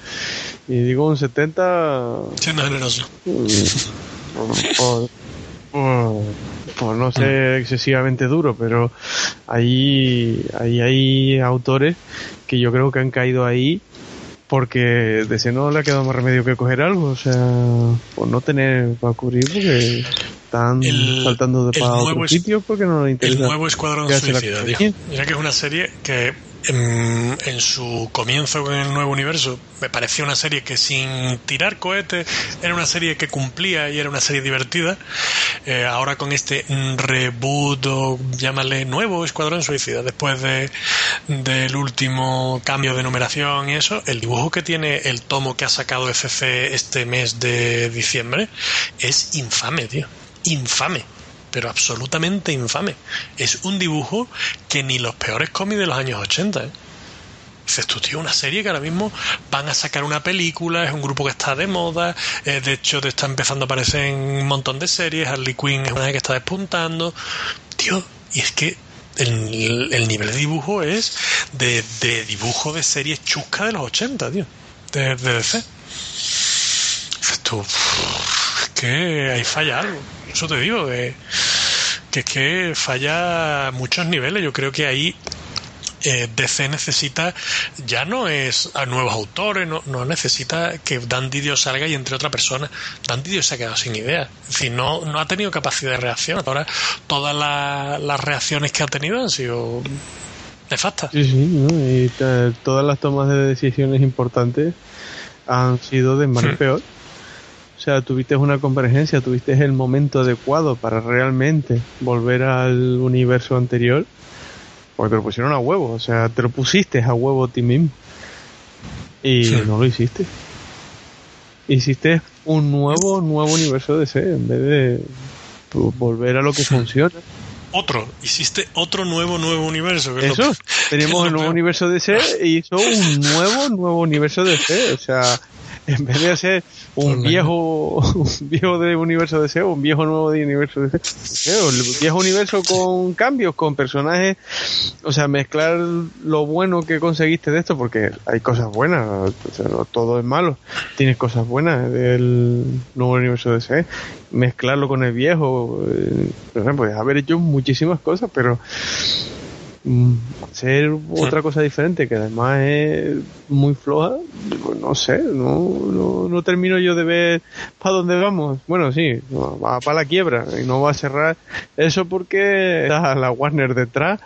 y 0.67 0.83
digo 0.83 1.07
un 1.07 1.17
70 1.17 2.13
Siendo 2.39 2.61
generoso. 2.61 3.07
por, 4.33 5.09
por- 5.71 6.35
por 6.77 6.95
no 6.95 7.11
ser 7.11 7.55
excesivamente 7.55 8.25
duro, 8.27 8.55
pero 8.55 8.91
ahí, 9.47 10.45
ahí 10.59 10.79
hay 10.79 11.39
autores 11.39 11.97
que 12.45 12.59
yo 12.59 12.71
creo 12.71 12.91
que 12.91 12.99
han 12.99 13.09
caído 13.09 13.45
ahí 13.47 13.81
porque 14.47 14.79
de 14.79 15.35
ese 15.35 15.51
no 15.51 15.71
le 15.71 15.79
ha 15.79 15.83
quedado 15.83 16.03
más 16.03 16.15
remedio 16.15 16.45
que 16.45 16.55
coger 16.55 16.81
algo, 16.81 17.07
o 17.07 17.15
sea, 17.15 17.33
por 18.13 18.27
no 18.27 18.41
tener 18.41 18.95
para 18.99 19.13
cubrir 19.15 19.43
porque 19.51 20.03
están 20.47 20.79
El- 20.83 21.23
saltando 21.23 21.65
de 21.69 21.77
el 21.77 21.81
para 21.83 21.93
nuevo 22.01 22.09
otro 22.21 22.27
sitio 22.27 22.61
porque 22.61 22.85
no 22.85 23.01
les 23.01 23.07
El 23.07 23.11
interesa. 23.13 23.39
nuevo 23.39 23.67
Escuadrón 23.67 24.09
Suicida, 24.19 24.63
tío. 24.63 24.93
Mira 25.09 25.25
que 25.25 25.33
es 25.33 25.39
una 25.39 25.51
serie 25.51 25.91
que 26.03 26.33
en, 26.69 27.37
en 27.45 27.61
su 27.61 28.09
comienzo 28.11 28.63
con 28.63 28.73
el 28.73 28.91
nuevo 28.93 29.11
universo 29.11 29.59
me 29.79 29.89
parecía 29.89 30.25
una 30.25 30.35
serie 30.35 30.63
que 30.63 30.75
sin 30.75 31.37
tirar 31.45 31.77
cohetes 31.77 32.27
era 32.63 32.73
una 32.73 32.85
serie 32.87 33.15
que 33.15 33.27
cumplía 33.27 33.89
y 33.89 33.99
era 33.99 34.09
una 34.09 34.19
serie 34.21 34.41
divertida. 34.41 34.97
Eh, 35.65 35.85
ahora 35.85 36.15
con 36.15 36.31
este 36.31 36.65
reboot 36.97 37.85
o 37.85 38.19
llámale 38.37 38.85
nuevo 38.85 39.23
Escuadrón 39.23 39.61
Suicida, 39.63 40.01
después 40.01 40.41
de 40.41 40.69
del 41.27 41.75
último 41.75 42.61
cambio 42.65 42.95
de 42.95 43.03
numeración 43.03 43.69
y 43.69 43.73
eso, 43.75 44.01
el 44.07 44.19
dibujo 44.21 44.49
que 44.49 44.61
tiene 44.63 44.97
el 45.05 45.21
tomo 45.21 45.55
que 45.55 45.65
ha 45.65 45.69
sacado 45.69 46.09
FC 46.09 46.73
este 46.73 47.05
mes 47.05 47.39
de 47.39 47.89
diciembre 47.89 48.47
es 48.99 49.35
infame, 49.35 49.87
tío. 49.87 50.07
Infame 50.47 51.17
pero 51.51 51.69
absolutamente 51.69 52.51
infame. 52.51 52.95
Es 53.37 53.59
un 53.63 53.79
dibujo 53.79 54.27
que 54.69 54.83
ni 54.83 54.99
los 54.99 55.15
peores 55.15 55.49
cómics 55.49 55.79
de 55.79 55.87
los 55.87 55.97
años 55.97 56.21
80. 56.21 56.63
¿eh? 56.63 56.69
Dices 57.65 57.87
tú, 57.87 57.99
tío, 57.99 58.19
una 58.19 58.31
serie 58.31 58.61
que 58.61 58.69
ahora 58.69 58.79
mismo 58.79 59.11
van 59.49 59.67
a 59.67 59.73
sacar 59.73 60.03
una 60.03 60.21
película, 60.21 60.83
es 60.85 60.93
un 60.93 61.01
grupo 61.01 61.25
que 61.25 61.31
está 61.31 61.55
de 61.55 61.67
moda, 61.67 62.15
eh, 62.45 62.61
de 62.61 62.73
hecho 62.73 63.01
te 63.01 63.07
está 63.07 63.25
empezando 63.25 63.63
a 63.63 63.65
aparecer 63.65 64.05
en 64.05 64.15
un 64.15 64.47
montón 64.47 64.77
de 64.79 64.87
series, 64.87 65.27
Harley 65.27 65.53
Quinn 65.53 65.85
es 65.85 65.91
una 65.91 66.11
que 66.11 66.17
está 66.17 66.33
despuntando. 66.33 67.13
Tío, 67.75 68.03
y 68.33 68.39
es 68.39 68.51
que 68.51 68.77
el, 69.17 69.91
el 69.91 70.07
nivel 70.07 70.31
de 70.31 70.37
dibujo 70.37 70.83
es 70.83 71.17
de, 71.53 71.83
dibujo 72.27 72.71
de 72.71 72.83
series 72.83 73.23
chusca 73.23 73.65
de 73.65 73.73
los 73.73 73.81
80, 73.81 74.31
tío, 74.31 74.45
de, 74.91 75.15
de 75.15 75.33
DC. 75.33 75.63
Dices 77.19 77.39
tú, 77.41 77.65
que 78.75 79.31
ahí 79.31 79.43
falla 79.43 79.79
algo. 79.79 79.99
Eso 80.37 80.47
te 80.47 80.59
digo, 80.59 80.85
que, 80.85 81.15
que 82.11 82.19
es 82.19 82.25
que 82.25 82.71
falla 82.75 83.69
a 83.69 83.71
muchos 83.71 84.05
niveles. 84.05 84.43
Yo 84.43 84.53
creo 84.53 84.71
que 84.71 84.85
ahí 84.85 85.15
eh, 86.03 86.29
DC 86.35 86.69
necesita, 86.69 87.33
ya 87.87 88.05
no 88.05 88.27
es 88.27 88.69
a 88.75 88.85
nuevos 88.85 89.11
autores, 89.13 89.67
no, 89.67 89.81
no 89.87 90.05
necesita 90.05 90.77
que 90.77 90.99
Dan 90.99 91.31
Didio 91.31 91.57
salga 91.57 91.87
y 91.87 91.95
entre 91.95 92.15
otra 92.15 92.29
persona. 92.29 92.69
Dan 93.07 93.23
Didio 93.23 93.41
se 93.41 93.55
ha 93.55 93.57
quedado 93.57 93.75
sin 93.75 93.95
idea. 93.95 94.29
Es 94.43 94.47
decir, 94.49 94.71
no, 94.73 95.03
no 95.05 95.19
ha 95.19 95.25
tenido 95.25 95.49
capacidad 95.49 95.89
de 95.93 95.97
reacción. 95.97 96.39
Ahora 96.45 96.67
todas 97.07 97.35
la- 97.35 97.97
las 97.99 98.19
reacciones 98.23 98.71
que 98.71 98.83
ha 98.83 98.87
tenido 98.87 99.19
han 99.19 99.31
sido 99.31 99.81
nefastas. 100.69 101.09
Sí, 101.13 101.23
sí, 101.23 101.35
¿no? 101.35 101.67
y 101.89 102.09
ta- 102.11 102.53
todas 102.61 102.85
las 102.85 102.99
tomas 102.99 103.27
de 103.29 103.37
decisiones 103.47 104.01
importantes 104.01 104.75
han 105.47 105.81
sido 105.81 106.15
de 106.19 106.27
mal 106.27 106.45
en 106.45 106.53
Hmm. 106.53 106.57
peor. 106.57 106.83
O 107.77 107.79
sea, 107.79 108.01
tuviste 108.01 108.35
una 108.35 108.59
convergencia, 108.59 109.21
tuviste 109.21 109.53
el 109.53 109.71
momento 109.71 110.21
adecuado 110.21 110.77
para 110.77 110.99
realmente 110.99 111.83
volver 111.99 112.41
al 112.41 112.97
universo 112.99 113.55
anterior, 113.55 114.07
porque 114.95 115.11
te 115.11 115.15
lo 115.17 115.23
pusieron 115.23 115.53
a 115.53 115.59
huevo, 115.59 115.93
o 115.93 115.99
sea, 115.99 116.27
te 116.29 116.41
lo 116.41 116.49
pusiste 116.49 117.03
a 117.03 117.13
huevo 117.13 117.45
a 117.45 117.51
ti 117.51 117.61
mismo. 117.61 117.89
Y 119.21 119.43
Sí. 119.43 119.55
no 119.67 119.77
lo 119.77 119.85
hiciste. 119.85 120.27
Hiciste 121.67 122.21
un 122.45 122.71
nuevo, 122.71 123.21
nuevo 123.21 123.53
universo 123.53 123.97
de 123.99 124.05
C 124.05 124.19
en 124.19 124.47
vez 124.47 124.59
de 124.61 124.99
pues, 125.69 125.95
volver 125.97 126.37
a 126.37 126.41
lo 126.41 126.53
que 126.53 126.63
funciona. 126.63 127.21
Otro, 127.73 128.07
hiciste 128.21 128.65
otro 128.73 129.05
nuevo, 129.05 129.37
nuevo 129.37 129.67
universo. 129.67 130.15
que 130.15 130.25
es 130.27 130.31
Eso, 130.33 130.43
lo- 130.91 131.25
el 131.25 131.33
nuevo 131.33 131.49
universo 131.51 131.89
de 131.89 131.99
C 131.99 132.17
y 132.41 132.57
hizo 132.57 132.77
un 132.77 133.19
nuevo, 133.21 133.69
nuevo 133.69 133.99
universo 133.99 134.43
de 134.45 134.57
C. 134.57 134.93
O 134.93 134.97
sea, 134.97 135.39
en 135.87 136.05
vez 136.05 136.21
de 136.21 136.31
hacer 136.31 136.63
un 136.95 137.21
viejo, 137.21 137.95
un 138.15 138.49
viejo 138.49 138.77
de 138.77 138.95
universo 138.95 139.41
de 139.41 139.47
C, 139.47 139.63
un 139.63 139.81
viejo 139.81 140.05
nuevo 140.05 140.31
de 140.31 140.43
universo 140.43 140.81
de. 140.81 140.87
El 140.87 141.99
viejo 142.01 142.17
universo 142.17 142.61
con 142.63 143.13
cambios, 143.13 143.55
con 143.55 143.75
personajes. 143.75 144.37
O 145.03 145.11
sea, 145.11 145.27
mezclar 145.27 145.79
lo 146.23 146.45
bueno 146.45 146.83
que 146.83 146.99
conseguiste 146.99 147.51
de 147.51 147.59
esto, 147.59 147.77
porque 147.77 148.11
hay 148.25 148.41
cosas 148.41 148.69
buenas, 148.71 149.07
o 149.07 149.53
sea, 149.53 149.67
no 149.69 149.85
todo 149.85 150.19
es 150.19 150.25
malo. 150.25 150.57
Tienes 150.97 151.17
cosas 151.17 151.47
buenas 151.47 151.91
del 151.91 152.65
nuevo 152.95 153.13
universo 153.13 153.51
de 153.51 153.61
C. 153.61 153.85
Mezclarlo 154.31 154.89
con 154.89 155.03
el 155.03 155.13
viejo, 155.13 155.85
eh, 155.89 156.31
pues 156.75 156.95
haber 156.95 157.17
hecho 157.17 157.39
muchísimas 157.39 157.99
cosas, 158.01 158.29
pero 158.33 158.59
ser 160.51 160.91
otra 161.11 161.41
cosa 161.41 161.61
diferente 161.61 162.07
que 162.07 162.15
además 162.15 162.59
es 162.65 163.17
muy 163.47 163.73
floja 163.75 164.15
pues 164.63 164.79
no 164.79 164.93
sé 164.95 165.19
no, 165.19 165.69
no, 165.91 166.27
no 166.29 166.41
termino 166.43 166.77
yo 166.79 166.93
de 166.95 167.03
ver 167.03 167.41
para 167.79 167.95
dónde 167.95 168.19
vamos 168.19 168.59
bueno 168.67 168.91
sí 168.91 169.19
va 169.31 169.79
para 169.79 170.01
la 170.01 170.05
quiebra 170.05 170.45
y 170.61 170.65
no 170.65 170.81
va 170.81 170.91
a 170.91 170.93
cerrar 170.93 171.37
eso 171.77 172.05
porque 172.05 172.83
está 172.83 173.15
la 173.15 173.31
Warner 173.31 173.73
detrás 173.75 174.19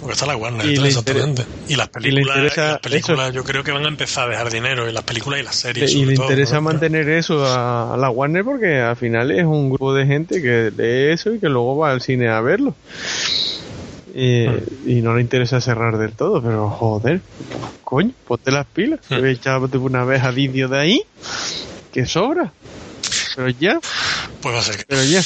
Porque 0.00 0.12
está 0.14 0.26
la 0.26 0.36
Warner, 0.36 0.64
Y 0.66 0.70
detrás, 0.70 0.88
exactamente. 0.88 1.44
Y 1.68 1.76
las 1.76 1.88
y 1.88 1.90
le 1.90 2.00
películas, 2.00 2.36
interesa 2.36 2.64
y 2.64 2.68
las 2.72 2.80
películas 2.80 3.32
yo 3.34 3.44
creo 3.44 3.62
que 3.64 3.72
van 3.72 3.84
a 3.84 3.88
empezar 3.88 4.26
a 4.28 4.30
dejar 4.30 4.50
dinero, 4.50 4.88
y 4.88 4.92
las 4.92 5.04
películas 5.04 5.40
y 5.40 5.42
las 5.42 5.56
series. 5.56 5.90
y 5.90 5.94
sobre 5.94 6.06
le 6.06 6.14
todo, 6.14 6.24
interesa 6.26 6.54
¿no? 6.56 6.62
mantener 6.62 7.08
eso 7.08 7.44
a, 7.44 7.94
a 7.94 7.96
la 7.96 8.10
Warner 8.10 8.44
porque 8.44 8.78
al 8.80 8.96
final 8.96 9.30
es 9.30 9.44
un 9.44 9.68
grupo 9.70 9.94
de 9.94 10.06
gente 10.06 10.40
que 10.42 10.72
lee 10.76 11.12
eso 11.12 11.32
y 11.34 11.38
que 11.38 11.48
luego 11.48 11.76
va 11.76 11.90
al 11.92 12.00
cine 12.00 12.28
a 12.28 12.40
verlo 12.40 12.74
y, 14.18 14.44
y 14.98 15.00
no 15.00 15.14
le 15.14 15.22
interesa 15.22 15.60
cerrar 15.60 15.96
del 15.98 16.12
todo 16.12 16.42
pero 16.42 16.68
joder 16.68 17.20
coño 17.84 18.12
ponte 18.26 18.50
las 18.50 18.66
pilas. 18.66 19.00
Hmm. 19.08 19.24
echate 19.24 19.78
una 19.78 20.04
vez 20.04 20.22
a 20.24 20.30
vídeo 20.30 20.68
de 20.68 20.78
ahí 20.78 21.02
que 21.92 22.04
sobra. 22.04 22.52
Pero 23.34 23.48
ya. 23.50 23.78
Pues 24.40 24.54
va 24.54 24.58
a 24.58 24.62
ser 24.62 24.76
que- 24.76 24.84
pero 24.86 25.02
ya. 25.04 25.22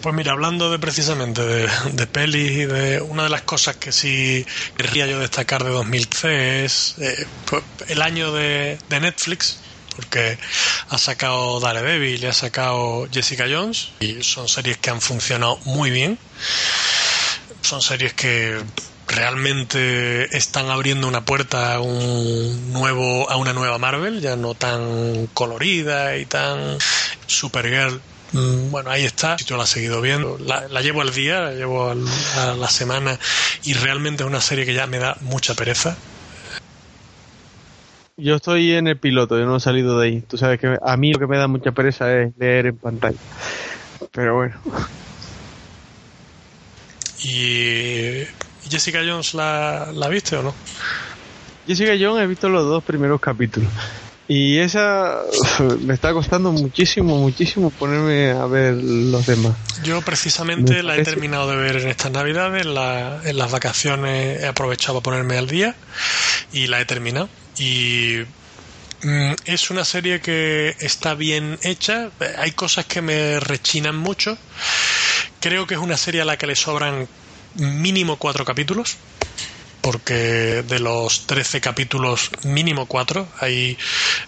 Pues 0.00 0.14
mira, 0.16 0.32
hablando 0.32 0.68
de 0.70 0.80
precisamente 0.80 1.42
de, 1.46 1.68
de 1.92 2.06
pelis 2.08 2.50
y 2.50 2.64
de 2.66 3.00
una 3.00 3.22
de 3.22 3.28
las 3.28 3.42
cosas 3.42 3.76
que 3.76 3.92
sí 3.92 4.44
querría 4.76 5.06
yo 5.06 5.20
destacar 5.20 5.62
de 5.62 5.70
2013 5.70 6.64
es 6.64 6.94
eh, 6.98 7.26
pues, 7.48 7.62
el 7.86 8.02
año 8.02 8.32
de, 8.32 8.78
de 8.88 9.00
Netflix, 9.00 9.60
porque 9.96 10.38
ha 10.88 10.98
sacado 10.98 11.60
Daredevil 11.60 12.22
y 12.22 12.26
ha 12.26 12.32
sacado 12.32 13.06
Jessica 13.12 13.44
Jones 13.50 13.90
y 14.00 14.22
son 14.22 14.48
series 14.48 14.78
que 14.78 14.90
han 14.90 15.00
funcionado 15.00 15.58
muy 15.64 15.90
bien. 15.90 16.18
Son 17.62 17.80
series 17.82 18.12
que 18.14 18.60
realmente 19.06 20.36
están 20.36 20.70
abriendo 20.70 21.06
una 21.06 21.24
puerta 21.24 21.74
a 21.74 21.80
un 21.80 22.72
nuevo 22.72 23.30
a 23.30 23.36
una 23.36 23.52
nueva 23.52 23.78
Marvel, 23.78 24.20
ya 24.20 24.36
no 24.36 24.54
tan 24.54 25.28
colorida 25.34 26.16
y 26.16 26.26
tan 26.26 26.78
Supergirl 27.26 28.00
Mm, 28.34 28.70
Bueno, 28.70 28.90
ahí 28.90 29.04
está. 29.04 29.36
Yo 29.44 29.58
la 29.58 29.64
he 29.64 29.66
seguido 29.66 30.00
viendo. 30.00 30.38
La, 30.38 30.66
la 30.66 30.80
llevo 30.80 31.02
al 31.02 31.12
día, 31.12 31.40
la 31.42 31.52
llevo 31.52 31.90
al- 31.90 32.08
a 32.38 32.54
la 32.54 32.70
semana 32.70 33.18
y 33.62 33.74
realmente 33.74 34.22
es 34.22 34.26
una 34.26 34.40
serie 34.40 34.64
que 34.64 34.72
ya 34.72 34.86
me 34.86 34.98
da 34.98 35.18
mucha 35.20 35.52
pereza. 35.52 35.98
Yo 38.22 38.36
estoy 38.36 38.72
en 38.72 38.86
el 38.86 38.98
piloto 38.98 39.38
yo 39.38 39.46
no 39.46 39.56
he 39.56 39.60
salido 39.60 39.98
de 39.98 40.06
ahí 40.08 40.20
tú 40.22 40.36
sabes 40.38 40.58
que 40.60 40.76
a 40.80 40.96
mí 40.96 41.12
lo 41.12 41.18
que 41.18 41.26
me 41.26 41.38
da 41.38 41.48
mucha 41.48 41.72
pereza 41.72 42.12
es 42.20 42.32
leer 42.38 42.66
en 42.66 42.78
pantalla 42.78 43.18
pero 44.12 44.36
bueno 44.36 44.60
Y 47.24 48.24
Jessica 48.68 49.00
Jones 49.06 49.34
la, 49.34 49.90
la 49.92 50.08
viste 50.08 50.36
o 50.36 50.42
no? 50.42 50.54
Jessica 51.66 51.92
Jones 51.98 52.24
he 52.24 52.26
visto 52.26 52.48
los 52.48 52.64
dos 52.64 52.82
primeros 52.82 53.20
capítulos. 53.20 53.72
Y 54.26 54.58
esa 54.58 55.20
me 55.80 55.94
está 55.94 56.12
costando 56.12 56.52
muchísimo, 56.52 57.16
muchísimo 57.18 57.70
ponerme 57.70 58.30
a 58.30 58.46
ver 58.46 58.74
los 58.74 59.26
demás. 59.26 59.56
Yo 59.84 60.00
precisamente 60.00 60.74
Me 60.74 60.82
la 60.82 60.96
he 60.96 61.02
terminado 61.02 61.50
de 61.50 61.56
ver 61.56 61.76
en 61.76 61.88
estas 61.88 62.10
navidades, 62.12 62.64
en, 62.64 62.74
la- 62.74 63.20
en 63.24 63.36
las 63.36 63.50
vacaciones 63.50 64.42
he 64.42 64.46
aprovechado 64.46 65.00
para 65.02 65.16
ponerme 65.16 65.38
al 65.38 65.48
día 65.48 65.76
y 66.52 66.66
la 66.66 66.80
he 66.80 66.84
terminado. 66.84 67.28
Y 67.56 68.18
mm, 69.02 69.32
es 69.44 69.70
una 69.70 69.84
serie 69.84 70.20
que 70.20 70.74
está 70.80 71.14
bien 71.14 71.58
hecha, 71.62 72.12
hay 72.38 72.52
cosas 72.52 72.86
que 72.86 73.02
me 73.02 73.40
rechinan 73.40 73.96
mucho. 73.96 74.38
Creo 75.40 75.66
que 75.66 75.74
es 75.74 75.80
una 75.80 75.96
serie 75.96 76.22
a 76.22 76.24
la 76.24 76.36
que 76.36 76.46
le 76.46 76.56
sobran 76.56 77.08
mínimo 77.54 78.16
cuatro 78.18 78.44
capítulos 78.44 78.98
porque 79.80 80.62
de 80.64 80.80
los 80.80 81.26
13 81.26 81.60
capítulos 81.60 82.30
mínimo 82.44 82.86
cuatro 82.86 83.32
hay 83.40 83.78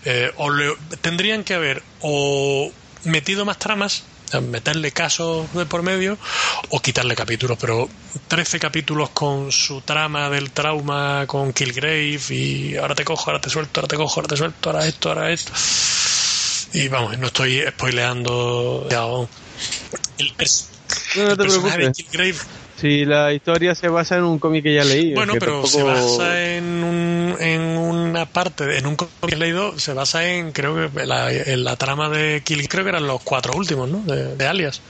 eh, 0.04 0.30
o 0.36 0.50
le- 0.50 0.76
tendrían 1.02 1.44
que 1.44 1.54
haber 1.54 1.84
o 2.00 2.72
metido 3.04 3.44
más 3.44 3.58
tramas 3.58 4.13
meterle 4.40 4.92
casos 4.92 5.52
de 5.52 5.66
por 5.66 5.82
medio 5.82 6.18
o 6.70 6.80
quitarle 6.80 7.14
capítulos 7.14 7.58
pero 7.60 7.88
13 8.28 8.58
capítulos 8.58 9.10
con 9.10 9.50
su 9.52 9.80
trama 9.82 10.30
del 10.30 10.50
trauma 10.50 11.24
con 11.26 11.52
Killgrave 11.52 12.20
y 12.30 12.76
ahora 12.76 12.94
te 12.94 13.04
cojo, 13.04 13.30
ahora 13.30 13.40
te 13.40 13.50
suelto, 13.50 13.80
ahora 13.80 13.88
te 13.88 13.96
cojo, 13.96 14.20
ahora 14.20 14.28
te 14.28 14.36
suelto, 14.36 14.70
ahora 14.70 14.86
esto, 14.86 15.08
ahora 15.08 15.30
esto 15.32 15.52
y 16.72 16.88
vamos, 16.88 17.16
no 17.18 17.28
estoy 17.28 17.62
spoileando 17.70 18.86
ya, 18.90 19.04
el, 20.18 20.36
pers- 20.36 20.66
No, 21.16 21.22
no 21.22 21.30
el 21.30 21.36
te 21.36 21.42
personaje 21.42 21.78
de. 21.78 21.92
Killgrave 21.92 22.36
Si 22.84 23.06
la 23.06 23.32
historia 23.32 23.74
se 23.74 23.88
basa 23.88 24.18
en 24.18 24.24
un 24.24 24.38
cómic 24.38 24.62
que 24.62 24.74
ya 24.74 24.84
leí. 24.84 25.14
Bueno, 25.14 25.32
pero 25.40 25.62
tampoco- 25.62 25.68
se 25.68 25.82
basa 25.82 26.50
en, 26.54 26.84
un, 26.84 27.34
en 27.40 27.62
una 27.62 28.26
parte, 28.26 28.76
en 28.76 28.86
un 28.86 28.94
cómic 28.94 29.14
que 29.26 29.34
he 29.36 29.38
leído, 29.38 29.78
se 29.78 29.94
basa 29.94 30.28
en, 30.28 30.52
creo 30.52 30.92
que, 30.92 31.06
la, 31.06 31.32
en 31.32 31.64
la 31.64 31.76
trama 31.76 32.10
de 32.10 32.42
Kill, 32.44 32.68
creo 32.68 32.84
que 32.84 32.90
eran 32.90 33.06
los 33.06 33.22
cuatro 33.22 33.54
últimos, 33.56 33.88
¿no? 33.88 34.00
De, 34.02 34.36
de 34.36 34.46
Alias. 34.46 34.82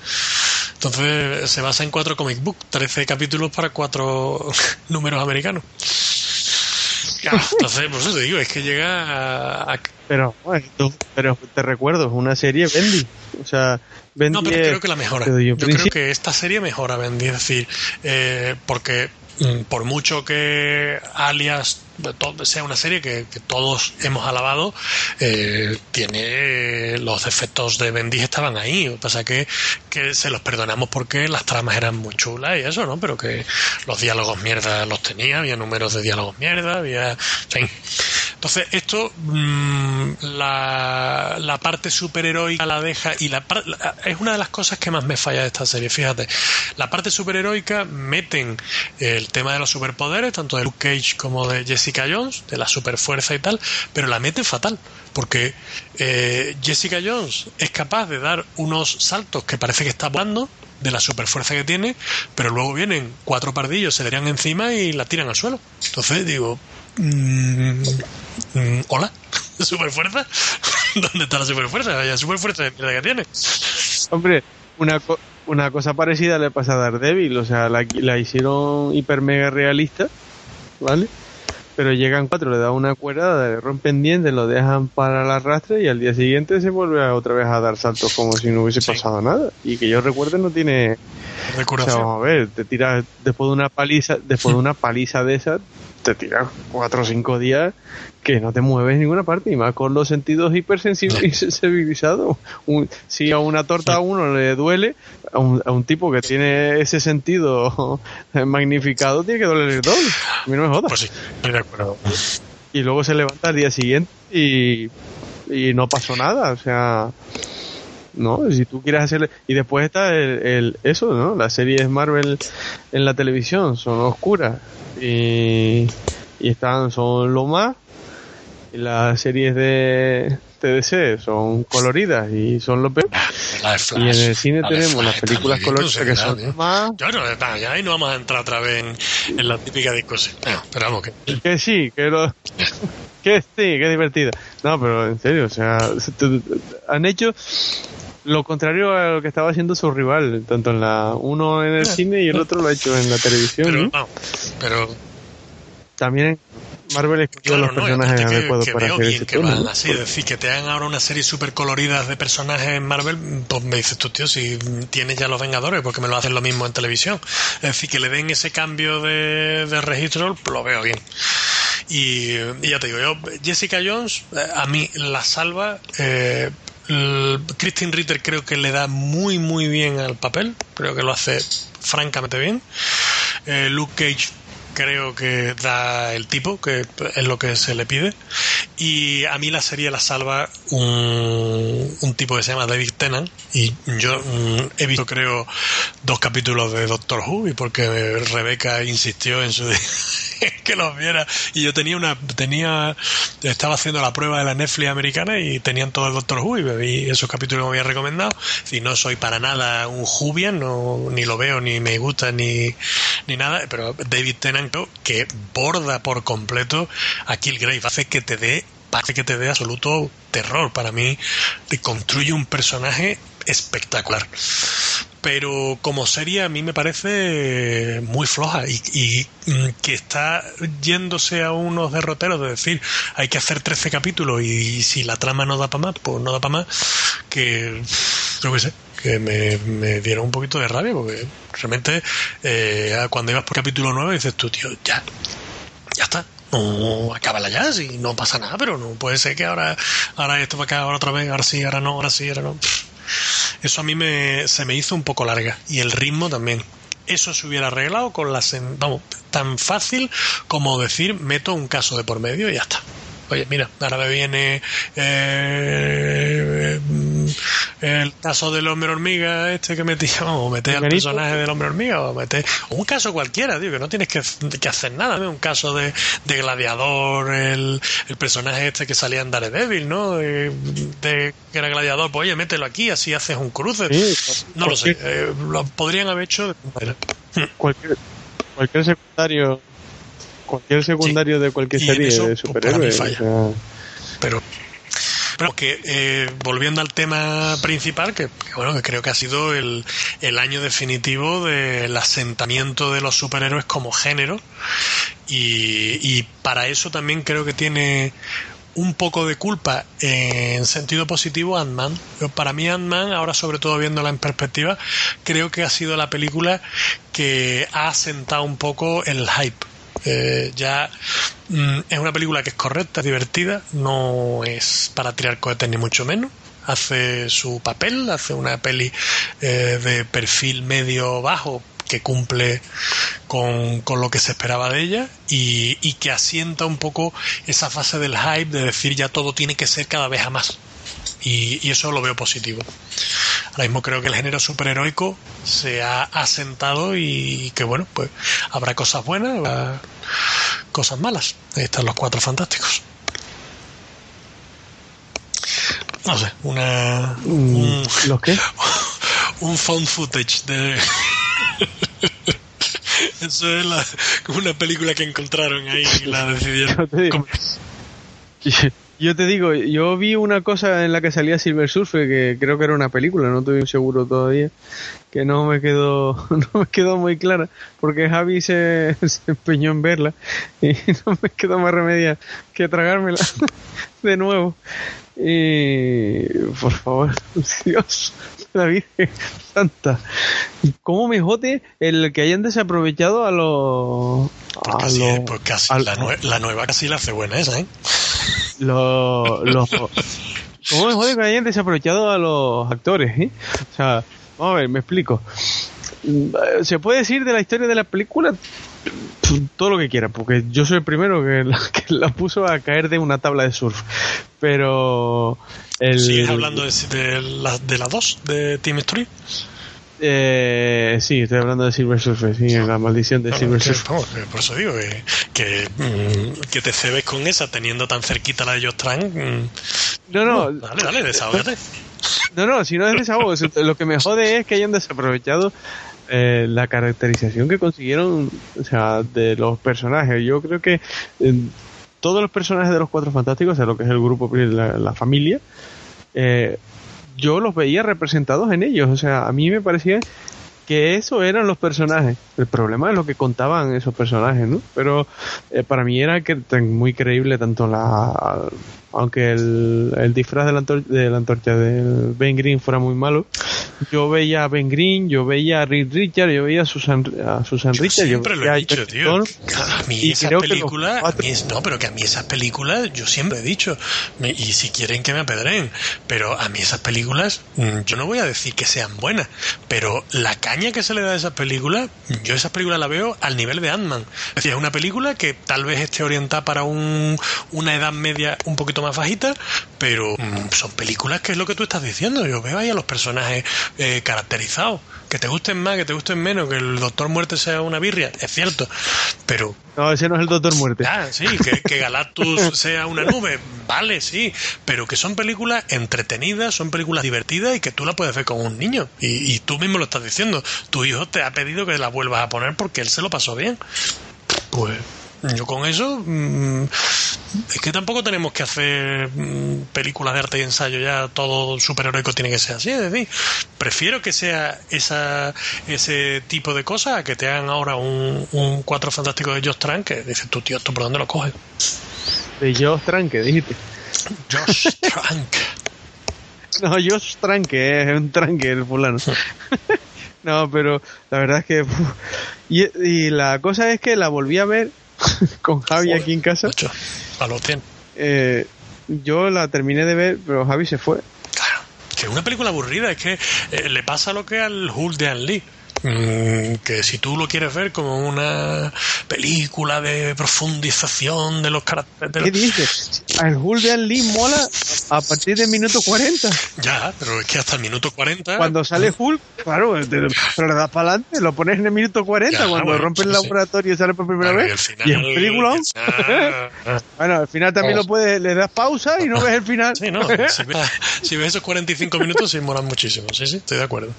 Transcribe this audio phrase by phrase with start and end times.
[0.74, 4.44] Entonces, se basa en cuatro comic book, 13 capítulos para cuatro
[4.88, 5.62] números americanos.
[7.30, 10.36] Claro, entonces, por eso te digo, es que llega a, Pero,
[11.14, 13.08] pero te recuerdo, es una serie Bendy.
[13.40, 13.80] O sea,
[14.14, 15.26] Bendy No, pero es- creo que la mejora.
[15.26, 17.26] Yo creo que esta serie mejora, Bendy.
[17.26, 17.68] Es decir,
[18.02, 19.10] eh, porque
[19.40, 21.83] mm, por mucho que Alias
[22.44, 24.74] sea una serie que, que todos hemos alabado,
[25.20, 28.86] eh, tiene los defectos de Bendy estaban ahí.
[28.86, 29.46] Lo que pasa que,
[29.90, 32.98] que se los perdonamos porque las tramas eran muy chulas y eso, ¿no?
[32.98, 33.44] Pero que
[33.86, 37.16] los diálogos mierda los tenía, había números de diálogos mierda, había...
[37.16, 37.68] Fin.
[38.34, 44.38] Entonces, esto, mm, la, la parte superheroica la deja y la, la- es una de
[44.38, 46.28] las cosas que más me falla de esta serie, fíjate.
[46.76, 48.56] La parte superheroica meten
[48.98, 52.66] el tema de los superpoderes, tanto de Luke Cage como de Jessica Jones, de la
[52.66, 53.60] superfuerza y tal,
[53.92, 54.78] pero la meten fatal,
[55.12, 55.52] porque
[55.98, 60.48] eh, Jessica Jones es capaz de dar unos saltos que parece que está volando,
[60.80, 61.94] de la superfuerza que tiene,
[62.34, 65.60] pero luego vienen cuatro pardillos, se le tiran encima y la tiran al suelo.
[65.86, 66.58] Entonces digo,
[66.96, 67.82] mm,
[68.54, 69.12] mm, hola,
[69.60, 70.26] superfuerza,
[70.94, 71.94] ¿dónde está la superfuerza?
[71.94, 73.24] Vaya superfuerza de que tiene.
[74.10, 74.42] Hombre,
[74.78, 75.02] una,
[75.46, 80.08] una cosa parecida le pasa a Daredevil, o sea, la, la hicieron hiper mega realista,
[80.80, 81.08] ¿vale?
[81.76, 85.82] Pero llegan cuatro, le dan una cuerda, le rompen dientes, lo dejan para el arrastre
[85.82, 88.62] y al día siguiente se vuelve a- otra vez a dar saltos como si no
[88.62, 88.92] hubiese Sí.
[88.92, 89.50] pasado nada.
[89.62, 90.92] Y que yo recuerde no tiene...
[90.92, 91.98] O sea, Recuración.
[91.98, 95.60] vamos a ver, te tiras después de una paliza, después de una paliza de esas,
[96.04, 97.74] te tiras cuatro o cinco días
[98.22, 102.36] que no te mueves en ninguna parte y más con los sentidos hipersensibilizados.
[102.66, 104.94] Un- si a una torta a uno le duele,
[105.32, 108.00] a un, a un tipo que tiene ese sentido
[108.32, 110.08] magnificado tiene que dolerle el doble.
[110.46, 110.84] A mí no me jodas.
[110.88, 111.06] Pues sí,
[111.36, 111.98] estoy de acuerdo.
[112.72, 114.88] Y luego se levanta al día siguiente y,
[115.46, 117.10] y no pasó nada, o sea,
[118.16, 121.34] no, si tú quieres hacerle y después está el, el- eso, ¿no?
[121.36, 122.38] Las series Marvel
[122.92, 124.60] en la televisión son oscuras
[124.96, 125.84] y,
[126.38, 127.76] y están son lo más
[128.72, 133.08] y las series de TDC son coloridas y son lo peor.
[133.62, 136.52] La Flash, y en el cine la tenemos Flash las películas coloridas que son tío.
[136.54, 139.58] más Ya no, está, ya ahí no vamos a entrar otra vez en, en la
[139.58, 140.34] típica discusión.
[140.46, 142.32] No, pero vamos, que Que sí, que lo...
[143.22, 144.32] que sí, que divertida.
[144.62, 145.90] No, pero en serio, o sea,
[146.88, 147.32] han hecho
[148.24, 151.86] lo contrario a lo que estaba haciendo su rival, tanto en la uno en el
[151.86, 153.90] cine y el otro lo ha hecho en la televisión.
[153.90, 154.08] pero,
[154.60, 154.88] pero
[155.96, 156.38] También
[156.92, 159.68] Marvel escogió Claro, los no, y personajes que, adecuados para veo hacer bien ese que
[159.70, 163.16] así, es decir, que te hagan ahora una serie súper coloridas de personajes en Marvel,
[163.48, 164.58] pues me dices tú, tío, si
[164.90, 167.20] tienes ya los Vengadores, porque me lo hacen lo mismo en televisión.
[167.56, 170.98] Es decir, que le den ese cambio de, de registro, lo veo bien.
[171.88, 175.78] Y, y ya te digo, yo, Jessica Jones, eh, a mí la salva.
[175.98, 176.50] Eh,
[177.56, 181.38] Christine Ritter creo que le da muy, muy bien al papel, creo que lo hace
[181.80, 182.62] francamente bien.
[183.46, 184.28] Eh, Luke Cage
[184.74, 186.84] creo que da el tipo, que
[187.14, 188.12] es lo que se le pide.
[188.76, 193.30] Y a mí la serie la salva un, un tipo que se llama David Tennant.
[193.52, 195.46] Y yo mm, he visto, creo,
[196.02, 199.64] dos capítulos de Doctor Who, y porque Rebeca insistió en su
[200.64, 201.26] que los viera.
[201.52, 202.96] Y yo tenía una, tenía,
[203.42, 206.62] estaba haciendo la prueba de la Netflix americana y tenían todo el Doctor Who y
[206.62, 208.30] vi esos capítulos que me había recomendado.
[208.64, 212.74] Si no soy para nada un Whovian, no, ni lo veo, ni me gusta, ni,
[213.26, 216.88] ni nada, pero David Tennant que borda por completo
[217.26, 220.72] a Killgrave, hace que te dé parece que te dé absoluto terror.
[220.72, 221.18] Para mí,
[221.68, 224.24] te construye un personaje espectacular.
[225.24, 230.44] Pero como serie a mí me parece muy floja y, y, mm, que está
[230.82, 232.82] yéndose a unos derroteros de decir
[233.14, 236.30] hay que hacer 13 capítulos y, si la trama no da para más, pues no
[236.30, 236.66] da para más,
[237.30, 237.80] que
[238.42, 238.72] yo qué sé,
[239.02, 242.02] que me, me dieron un poquito de rabia porque realmente
[242.42, 245.02] eh, cuando ibas por capítulo 9 dices tú, tío, ya,
[245.96, 246.26] ya está.
[246.52, 249.76] No, acábala ya, si no pasa nada, pero no puede ser que ahora,
[250.16, 252.58] ahora esto va a acabar otra vez, ahora sí, ahora no, ahora sí, ahora no.
[253.62, 255.58] Eso a mí me, se me hizo un poco larga.
[255.66, 256.64] Y el ritmo también.
[257.06, 258.40] Eso se hubiera arreglado con la...
[258.40, 260.10] sen- Vamos, tan fácil
[260.48, 262.82] como decir, meto un caso de por medio y ya está.
[263.30, 264.60] Oye, mira, ahora me viene
[264.96, 267.26] eh, mm,
[267.80, 272.02] el caso del hombre hormiga, este que metí, vamos, meter al personaje del hombre hormiga,
[272.02, 274.20] o meter o un caso cualquiera, tío, que no tienes que,
[274.60, 275.30] que hacer nada, ¿no?
[275.30, 275.92] un caso de,
[276.24, 280.16] de gladiador, el, el personaje este que salía en Daredevil, ¿no?
[280.16, 280.50] De,
[281.00, 283.88] de- que era gladiador, pues oye, mételo aquí, así haces un cruce.
[283.92, 284.14] Sí,
[284.56, 286.96] no lo sé, eh, lo podrían haber hecho de manera.
[287.56, 287.94] cualquier,
[288.54, 289.62] cualquier secundario
[290.44, 293.18] cualquier secundario de cualquier serie eso, de pues, superhéroes falla.
[293.22, 293.60] o sea,
[294.20, 294.42] pero
[295.36, 299.54] pero que eh, volviendo al tema principal que, que, bueno que creo que ha sido
[299.54, 299.84] el,
[300.20, 304.40] el año definitivo del asentamiento de los superhéroes como género
[305.26, 308.12] y, y para eso también creo que tiene
[308.74, 311.96] un poco de culpa en sentido positivo Ant-Man.
[312.34, 314.78] Para mí Ant-Man, ahora sobre todo viéndola en perspectiva,
[315.22, 316.60] creo que ha sido la película
[317.12, 319.66] que ha asentado un poco el hype.
[320.04, 320.90] Eh, ya
[321.48, 326.04] mm, es una película que es correcta, divertida, no es para tirar cohetes ni mucho
[326.04, 326.30] menos.
[326.66, 328.90] Hace su papel, hace una peli
[329.42, 332.62] eh, de perfil medio bajo que cumple
[333.26, 337.12] con, con lo que se esperaba de ella y, y que asienta un poco
[337.46, 340.58] esa fase del hype de decir ya todo tiene que ser cada vez a más.
[341.24, 342.62] Y, y eso lo veo positivo.
[343.52, 348.10] Ahora mismo creo que el género superheroico se ha asentado y que bueno, pues
[348.50, 349.80] habrá cosas buenas, habrá
[350.72, 351.36] cosas malas.
[351.56, 352.82] Ahí están los cuatro fantásticos.
[356.04, 357.16] No sé, una.
[357.24, 358.36] Un, ¿Los qué?
[359.40, 360.76] un found footage de.
[363.20, 363.84] Eso es la,
[364.28, 366.88] una película que encontraron ahí y la decidieron.
[368.98, 369.52] Yo te digo.
[369.54, 372.88] Yo vi una cosa en la que salía Silver Surfer que creo que era una
[372.88, 374.50] película, no estoy seguro todavía,
[375.10, 377.48] que no me quedó, no me quedó muy clara,
[377.80, 380.14] porque Javi se, se empeñó en verla
[380.60, 380.68] y
[381.06, 382.16] no me quedó más remedio
[382.52, 383.18] que tragármela
[384.02, 384.54] de nuevo.
[385.16, 386.26] Y
[386.60, 387.14] por favor,
[387.64, 388.12] Dios,
[388.52, 389.08] la Virgen
[389.54, 390.00] Santa.
[390.82, 394.30] ¿Cómo me jode el que hayan desaprovechado a los...
[394.60, 397.66] Pues a los- pues al- la, nue- la nueva casi la hace buena esa, ¿eh?
[398.60, 399.70] Los, los
[400.70, 403.30] ¿Cómo me jode que hayan desaprovechado a los actores?
[403.72, 404.04] O sea,
[404.38, 405.20] vamos a ver, me explico.
[406.62, 408.34] Se puede decir de la historia de la película
[409.56, 412.58] todo lo que quiera, porque yo soy el primero que la, que la puso a
[412.60, 413.82] caer de una tabla de surf.
[414.40, 415.38] Pero
[415.80, 419.06] el, ¿Sigues hablando de, de la, de la 2 de Team Story?
[419.98, 423.84] Eh, sí, estoy hablando de Silver Surfer, sí, la maldición de Silver que, Surfer.
[423.92, 428.02] vamos, que por eso digo que, que, mm, que te cebes con esa teniendo tan
[428.02, 429.14] cerquita la de Josh Trank.
[429.14, 429.48] mm,
[430.08, 431.54] No, no, Dale, dale, desahógate.
[432.34, 435.52] No, no, si no es desahogo, es- lo que me jode es que hayan desaprovechado
[436.08, 440.22] eh, la caracterización que consiguieron, o sea, de los personajes.
[440.22, 440.74] Yo creo que
[441.20, 441.34] eh,
[442.00, 444.76] todos los personajes de los Cuatro Fantásticos, o sea, lo que es el grupo, la,
[444.76, 445.40] la familia,
[446.12, 446.58] eh,
[447.16, 448.88] yo los veía representados en ellos.
[448.90, 450.00] O sea, a mí me parecía
[450.66, 452.16] que eso eran los personajes.
[452.36, 454.62] El problema es lo que contaban esos personajes, ¿no?
[454.74, 455.06] Pero
[455.50, 458.48] eh, para mí era que muy creíble tanto la...
[458.96, 462.94] Aunque el, el disfraz de la, antor- de la antorcha de Ben Green fuera muy
[462.94, 463.26] malo,
[463.90, 467.44] yo veía a Ben Green, yo veía a Reed Richard, yo veía a Susan, a
[467.44, 469.16] Susan Yo Richard, yo siempre lo he a dicho, Jack tío.
[469.56, 471.14] A mí esas películas, a
[471.48, 473.76] no, pero que a mí esas películas, yo siempre he dicho,
[474.18, 475.70] me- y si quieren que me apedreen,
[476.06, 479.28] pero a mí esas películas, mm, yo no voy a decir que sean buenas,
[479.68, 481.88] pero la caña que se le da a esas películas,
[482.22, 484.04] yo esas películas la veo al nivel de Ant-Man.
[484.30, 487.16] Es decir, es una película que tal vez esté orientada para un,
[487.50, 489.34] una edad media un poquito más bajita,
[489.78, 492.26] pero mm, son películas que es lo que tú estás diciendo.
[492.26, 493.44] Yo veo ahí a los personajes
[493.78, 494.80] eh, caracterizados.
[495.08, 498.10] Que te gusten más, que te gusten menos, que el Doctor Muerte sea una birria,
[498.20, 498.68] es cierto.
[499.26, 500.84] Pero No, ese no es el Doctor Muerte.
[500.88, 503.38] Ah, sí, que, que Galactus sea una nube,
[503.68, 504.32] vale, sí,
[504.64, 508.40] pero que son películas entretenidas, son películas divertidas y que tú la puedes ver con
[508.40, 508.88] un niño.
[508.98, 512.22] Y, y tú mismo lo estás diciendo, tu hijo te ha pedido que la vuelvas
[512.22, 513.56] a poner porque él se lo pasó bien.
[514.50, 514.76] Pues
[515.32, 516.64] yo con eso, mm,
[517.54, 522.12] es que tampoco tenemos que hacer mm, películas de arte y ensayo, ya todo superheroico
[522.12, 523.08] tiene que ser así, es decir,
[523.56, 525.34] prefiero que sea esa,
[525.66, 529.56] ese tipo de cosas a que te hagan ahora un, un cuatro fantástico de Josh
[529.56, 531.32] Trank que dices tú, tío, ¿esto por dónde lo coges?
[532.40, 533.54] De Josh Tranque, dijiste.
[534.30, 535.28] Josh Trank.
[536.62, 538.98] No, Josh Tranque, es un tranque el fulano.
[540.22, 540.80] no, pero
[541.10, 541.66] la verdad es que...
[542.48, 544.70] y la cosa es que la volví a ver
[545.42, 546.50] con Javi aquí en casa.
[547.20, 547.62] A los 100.
[547.96, 548.46] Eh,
[548.88, 551.00] yo la terminé de ver, pero Javi se fue.
[551.32, 551.60] Claro,
[551.96, 553.18] que es una película aburrida, es que
[553.52, 555.42] eh, le pasa lo que al Hulk de An Lee.
[555.86, 558.72] Mm, que si tú lo quieres ver como una
[559.06, 563.04] película de profundización de los caracteres de ¿Qué los- dices?
[563.22, 564.48] El Hulk de An Lee mola
[564.90, 566.30] a partir del minuto 40.
[566.62, 570.06] ya, pero es que hasta el minuto 40 Cuando sale Hulk, claro, te-
[570.36, 573.02] pero le das para adelante, lo pones en el minuto 40 Ya, cuando bueno, rompe
[573.02, 574.52] el sí, laboratorio y sale por primera y vez.
[574.52, 575.54] al final- y es película.
[576.96, 577.86] Bueno, al final también Vamos.
[577.86, 579.74] lo puedes, le das pausa y no ves el final.
[579.76, 580.42] sí, no, si ves,
[581.02, 583.94] si ves esos 45 minutos sí molan muchísimo, sí, sí, estoy de acuerdo.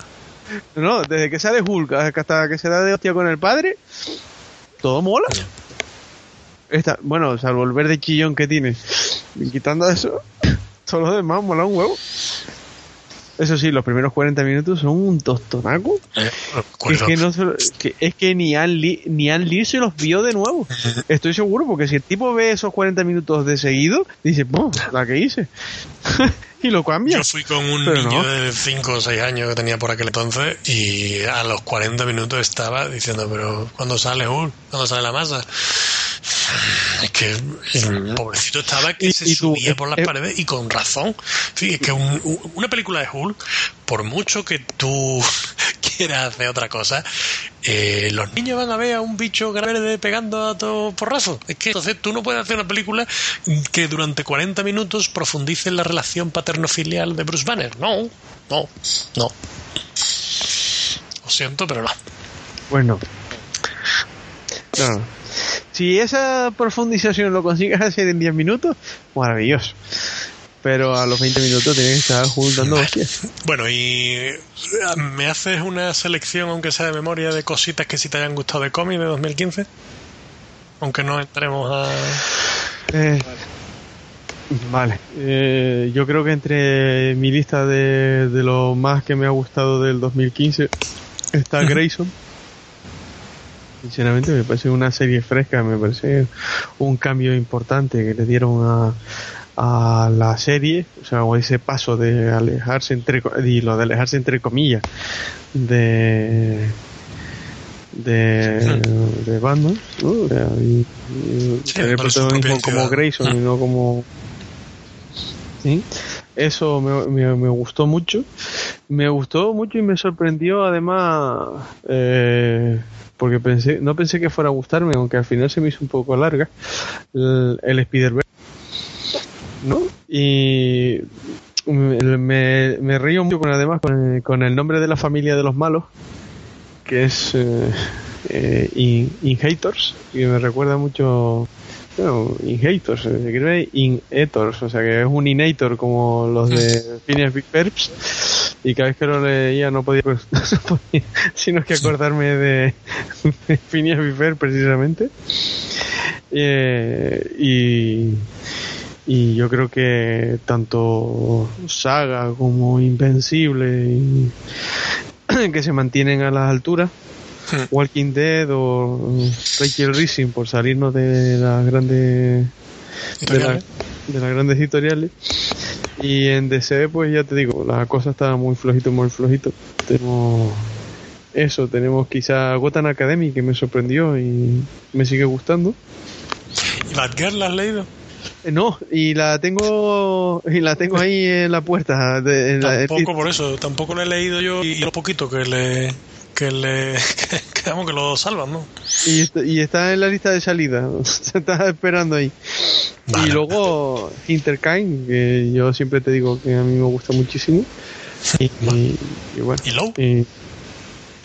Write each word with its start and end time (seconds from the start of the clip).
No, 0.75 1.01
desde 1.01 1.29
que 1.29 1.39
sale 1.39 1.61
Hulk 1.61 1.93
hasta 1.93 2.47
que 2.47 2.57
se 2.57 2.69
da 2.69 2.81
de 2.81 2.93
hostia 2.93 3.13
con 3.13 3.27
el 3.27 3.37
padre, 3.37 3.77
todo 4.81 5.01
mola. 5.01 5.27
Esta, 6.69 6.97
bueno, 7.01 7.37
salvo 7.37 7.63
el 7.63 7.73
verde 7.73 7.99
chillón 7.99 8.35
que 8.35 8.47
tiene. 8.47 8.75
Y 9.35 9.49
quitando 9.49 9.89
eso, 9.89 10.21
todos 10.85 11.07
los 11.07 11.15
demás 11.15 11.43
mola 11.43 11.65
un 11.65 11.77
huevo. 11.77 11.97
Eso 13.37 13.57
sí, 13.57 13.69
los 13.71 13.83
primeros 13.83 14.13
40 14.13 14.43
minutos 14.43 14.79
son 14.79 14.91
un 14.91 15.19
tostonaco. 15.19 15.99
Eh, 16.15 16.29
Es 16.89 17.03
que, 17.03 17.17
no 17.17 17.33
se 17.33 17.43
lo- 17.43 17.55
que- 17.77 17.93
es 17.99 18.15
que 18.15 18.33
ni 18.33 18.55
Ann, 18.55 18.79
Lee, 18.79 19.01
ni 19.07 19.29
Ann 19.29 19.45
Lee 19.47 19.65
se 19.65 19.77
los 19.79 19.95
vio 19.95 20.23
de 20.23 20.31
nuevo. 20.33 20.65
Estoy 21.09 21.33
seguro, 21.33 21.65
porque 21.67 21.87
si 21.87 21.95
el 21.95 22.01
tipo 22.03 22.33
ve 22.33 22.51
esos 22.51 22.71
40 22.73 23.03
minutos 23.03 23.45
de 23.45 23.57
seguido, 23.57 24.07
dice, 24.23 24.45
¡pum! 24.45 24.71
La 24.93 25.05
que 25.05 25.17
hice. 25.17 25.47
y 26.63 26.69
lo 26.69 26.83
cambia. 26.83 27.17
Yo 27.17 27.23
fui 27.23 27.43
con 27.43 27.57
un 27.65 27.83
Pero 27.85 28.03
niño 28.03 28.23
no. 28.23 28.27
de 28.27 28.51
5 28.53 28.93
o 28.93 29.01
6 29.01 29.21
años 29.21 29.49
que 29.49 29.55
tenía 29.55 29.77
por 29.77 29.91
aquel 29.91 30.07
entonces 30.07 30.57
y 30.67 31.21
a 31.23 31.43
los 31.43 31.61
40 31.61 32.05
minutos 32.05 32.39
estaba 32.39 32.87
diciendo, 32.87 33.27
pero 33.31 33.69
¿cuándo 33.75 33.97
sale 33.97 34.27
Hulk? 34.27 34.53
¿Cuándo 34.71 34.87
sale 34.87 35.01
la 35.03 35.11
masa? 35.11 35.45
Es 37.03 37.11
que 37.11 37.31
el 37.31 38.13
pobrecito 38.15 38.59
estaba 38.59 38.93
que 38.93 39.07
Y- 39.07 39.13
se 39.13 39.27
y 39.29 39.35
tú, 39.35 39.55
subía 39.55 39.75
por 39.75 39.89
las 39.89 39.97
eh, 39.97 40.01
eh, 40.01 40.05
paredes 40.05 40.39
y 40.39 40.45
con 40.45 40.69
razón. 40.69 41.15
Sí, 41.53 41.73
es 41.73 41.79
que 41.79 41.91
un- 41.91 42.21
un- 42.23 42.51
una 42.55 42.67
película 42.67 42.99
de 43.01 43.07
Hulk, 43.11 43.43
por 43.85 44.03
mucho 44.03 44.43
que 44.45 44.59
tú 44.59 45.23
quieras 45.97 46.33
hacer 46.33 46.47
otra 46.47 46.69
cosa, 46.69 47.03
eh, 47.63 48.09
los 48.13 48.31
niños 48.33 48.57
van 48.57 48.71
a 48.71 48.77
ver 48.77 48.95
a 48.95 49.01
un 49.01 49.17
bicho 49.17 49.51
verde 49.51 49.97
pegando 49.97 50.49
a 50.49 50.57
todo 50.57 50.91
porrazo. 50.91 51.39
Es 51.47 51.55
que 51.57 51.69
entonces 51.69 51.97
tú 52.01 52.13
no 52.13 52.21
puedes 52.23 52.41
hacer 52.41 52.55
una 52.57 52.67
película 52.67 53.07
que 53.71 53.87
durante 53.87 54.23
40 54.23 54.63
minutos 54.63 55.09
profundice 55.09 55.69
en 55.69 55.75
la 55.77 55.83
relación 55.83 56.31
paterno-filial 56.31 57.15
de 57.15 57.23
Bruce 57.23 57.43
Banner. 57.45 57.77
No, 57.79 58.09
no, 58.49 58.69
no. 59.15 59.31
Lo 61.23 61.29
siento, 61.31 61.65
pero 61.65 61.81
no. 61.81 61.89
Bueno. 62.69 62.99
No. 64.77 65.01
Si 65.75 65.99
esa 65.99 66.53
profundización 66.57 67.33
lo 67.33 67.43
consigues 67.43 67.81
hacer 67.81 68.07
en 68.07 68.17
10 68.17 68.33
minutos, 68.33 68.77
maravilloso. 69.13 69.73
Pero 70.63 70.97
a 70.97 71.05
los 71.05 71.19
20 71.19 71.41
minutos 71.41 71.75
tienes 71.75 71.93
que 71.93 71.99
estar 71.99 72.25
juntando 72.27 72.77
hostias. 72.77 73.27
Bueno, 73.45 73.67
y 73.69 74.13
eh, 74.13 74.39
¿me 74.95 75.27
haces 75.27 75.61
una 75.61 75.93
selección, 75.93 76.49
aunque 76.49 76.71
sea 76.71 76.85
de 76.85 76.93
memoria, 76.93 77.33
de 77.33 77.43
cositas 77.43 77.85
que 77.87 77.97
sí 77.97 78.07
te 78.07 78.17
hayan 78.17 78.35
gustado 78.35 78.63
de 78.63 78.71
cómic 78.71 78.99
de 78.99 79.05
2015? 79.05 79.65
Aunque 80.79 81.03
no 81.03 81.19
entremos 81.19 81.69
a... 81.69 81.91
Eh, 82.93 83.19
vale. 84.71 84.97
Eh, 85.17 85.91
yo 85.93 86.07
creo 86.07 86.23
que 86.23 86.31
entre 86.31 87.15
mi 87.15 87.31
lista 87.31 87.65
de, 87.65 88.29
de 88.29 88.43
lo 88.43 88.75
más 88.75 89.03
que 89.03 89.15
me 89.17 89.25
ha 89.25 89.31
gustado 89.31 89.83
del 89.83 89.99
2015 89.99 90.69
está 91.33 91.63
Grayson. 91.63 92.09
Sinceramente 93.85 94.31
me 94.31 94.43
parece 94.43 94.69
una 94.71 94.89
serie 94.89 95.21
fresca, 95.21 95.63
me 95.63 95.77
parece 95.77 96.27
un 96.79 96.97
cambio 96.97 97.35
importante 97.35 98.03
que 98.03 98.15
le 98.15 98.25
dieron 98.25 98.65
a, 98.65 98.97
a 99.55 100.09
la 100.09 100.35
serie, 100.37 100.87
o 100.99 101.03
sea, 101.03 101.23
o 101.23 101.35
ese 101.35 101.59
paso 101.59 101.95
de 101.95 102.31
alejarse 102.31 102.95
entre 102.95 103.21
y 103.45 103.61
lo 103.61 103.77
de 103.77 103.83
alejarse 103.83 104.17
entre 104.17 104.41
comillas 104.41 104.83
de 105.53 106.73
de, 107.91 108.11
de 109.23 109.39
Batman, 109.39 109.81
¿no? 110.01 110.09
O 110.25 110.27
sea, 110.27 110.49
y, 110.61 110.87
y 111.07 111.61
Sí, 111.63 111.73
tener 111.73 111.97
protagonismo 111.97 112.61
como. 112.61 112.89
Grayson 112.89 113.35
y 113.35 113.39
no 113.39 113.57
como 113.59 114.05
¿Sí? 115.57 115.87
Eso 116.35 116.81
me, 116.81 117.07
me, 117.07 117.35
me 117.35 117.49
gustó 117.49 117.87
mucho. 117.87 118.25
Me 118.87 119.09
gustó 119.09 119.53
mucho 119.53 119.77
y 119.77 119.81
me 119.81 119.97
sorprendió 119.97 120.63
además 120.63 121.77
eh, 121.87 122.83
porque 123.17 123.39
pensé 123.39 123.79
no 123.81 123.95
pensé 123.95 124.19
que 124.19 124.29
fuera 124.29 124.49
a 124.49 124.53
gustarme, 124.53 124.93
aunque 124.95 125.17
al 125.17 125.25
final 125.25 125.49
se 125.49 125.61
me 125.61 125.69
hizo 125.69 125.79
un 125.81 125.87
poco 125.87 126.15
larga 126.15 126.49
el, 127.13 127.59
el 127.63 127.79
Spider-Verse. 127.79 128.25
¿No? 129.61 129.81
Y 130.07 131.01
me, 131.67 132.99
río 132.99 133.23
mucho 133.23 133.39
con 133.39 133.51
además 133.51 133.81
con 133.81 134.15
el, 134.15 134.23
con 134.23 134.43
el 134.43 134.55
nombre 134.55 134.79
de 134.79 134.87
la 134.87 134.95
familia 134.95 135.35
de 135.35 135.43
los 135.43 135.55
malos, 135.55 135.83
que 136.83 137.05
es 137.05 137.33
eh, 137.33 137.71
eh, 138.29 138.69
In- 138.75 139.09
Inhators, 139.23 139.95
y 140.13 140.25
me 140.25 140.37
recuerda 140.39 140.77
mucho 140.77 141.47
bueno, 141.97 142.35
Inhators, 142.43 143.03
se 143.03 143.09
escribe 143.09 143.69
Inhators, 143.73 144.61
o 144.63 144.69
sea 144.69 144.81
que 144.81 145.01
es 145.01 145.07
un 145.07 145.27
Inator 145.27 145.77
como 145.77 146.27
los 146.27 146.49
de 146.49 146.99
Phineas 147.05 147.33
Big 147.33 147.45
Perbs 147.45 147.91
y 148.65 148.73
cada 148.73 148.89
vez 148.89 148.97
que 148.97 149.05
lo 149.05 149.21
leía 149.21 149.69
no 149.71 149.83
podía, 149.83 150.01
pues, 150.01 150.27
no 150.31 150.59
podía 150.59 151.03
sino 151.35 151.63
que 151.63 151.75
acordarme 151.75 152.25
de, 152.25 152.73
de 153.47 153.57
Phineas 153.57 153.99
Big 153.99 154.15
Ferb 154.15 154.37
precisamente 154.37 155.09
Eh, 156.31 157.35
y 157.39 158.15
y 159.07 159.35
yo 159.35 159.49
creo 159.49 159.69
que 159.69 160.39
tanto 160.45 161.47
Saga 161.67 162.33
como 162.35 162.81
Invencible 162.81 163.83
y 163.87 164.31
que 165.53 165.61
se 165.61 165.71
mantienen 165.71 166.23
a 166.23 166.31
las 166.31 166.49
alturas 166.49 166.89
Walking 167.69 168.13
Dead 168.13 168.47
o 168.49 169.29
Rachel 169.59 169.93
Rising 169.93 170.29
por 170.29 170.47
salirnos 170.47 170.93
de 170.93 171.37
las 171.37 171.65
grandes 171.65 172.47
de, 173.21 173.39
la-. 173.39 173.59
De 174.07 174.19
las 174.19 174.29
grandes 174.29 174.57
editoriales. 174.57 175.11
Y 175.97 176.27
en 176.27 176.49
DC 176.49 176.89
pues 176.89 177.13
ya 177.13 177.23
te 177.23 177.35
digo 177.35 177.63
la 177.65 177.85
cosa 177.85 178.11
está 178.11 178.35
muy 178.35 178.55
flojito 178.55 178.91
muy 178.91 179.09
flojito. 179.09 179.51
Tenemos 179.87 180.57
eso 181.33 181.67
tenemos 181.67 182.07
quizá 182.07 182.55
Gotham 182.55 182.87
Academy 182.87 183.31
que 183.31 183.41
me 183.41 183.53
sorprendió 183.53 184.17
y 184.17 184.63
me 184.93 185.05
sigue 185.05 185.25
gustando. 185.25 185.73
¿Y 186.89 186.93
Batgirl 186.95 187.39
la 187.39 187.47
has 187.47 187.53
leído? 187.53 187.85
Eh, 188.43 188.51
no 188.51 188.77
y 188.91 189.13
la 189.13 189.39
tengo 189.39 190.41
y 190.49 190.59
la 190.61 190.75
tengo 190.75 190.97
ahí 190.97 191.25
en 191.25 191.51
la 191.51 191.61
puerta 191.61 192.21
de, 192.21 192.55
en 192.55 192.61
la- 192.61 192.85
Tampoco 192.87 193.13
por 193.15 193.27
eso, 193.27 193.55
tampoco 193.57 193.95
lo 193.95 194.01
he 194.01 194.05
leído 194.05 194.41
yo 194.41 194.63
y 194.63 194.75
lo 194.79 194.91
poquito 194.91 195.29
que 195.29 195.45
le 195.45 195.93
que 196.35 196.51
le 196.51 196.93
que, 197.29 197.61
que, 197.63 197.69
vamos, 197.69 197.85
que 197.87 197.93
lo 197.93 198.15
salvan, 198.17 198.51
¿no? 198.51 198.67
y, 199.07 199.21
está, 199.21 199.43
y 199.45 199.59
está 199.59 199.93
en 199.93 199.99
la 200.01 200.07
lista 200.09 200.31
de 200.31 200.41
salida 200.41 200.87
se 201.03 201.39
está 201.39 201.67
esperando 201.69 202.15
ahí 202.15 202.31
Vale. 203.07 203.27
y 203.27 203.31
luego 203.31 204.11
Interkind 204.27 205.07
que 205.07 205.51
yo 205.53 205.73
siempre 205.73 206.01
te 206.01 206.11
digo 206.11 206.41
que 206.41 206.53
a 206.53 206.63
mí 206.63 206.75
me 206.77 206.85
gusta 206.85 207.13
muchísimo 207.13 207.65
y, 208.39 208.45
y- 208.59 208.97
y 209.33 209.41
bueno 209.41 209.61
¿Y 209.65 209.71
Low? 209.71 209.93
y, 209.97 210.27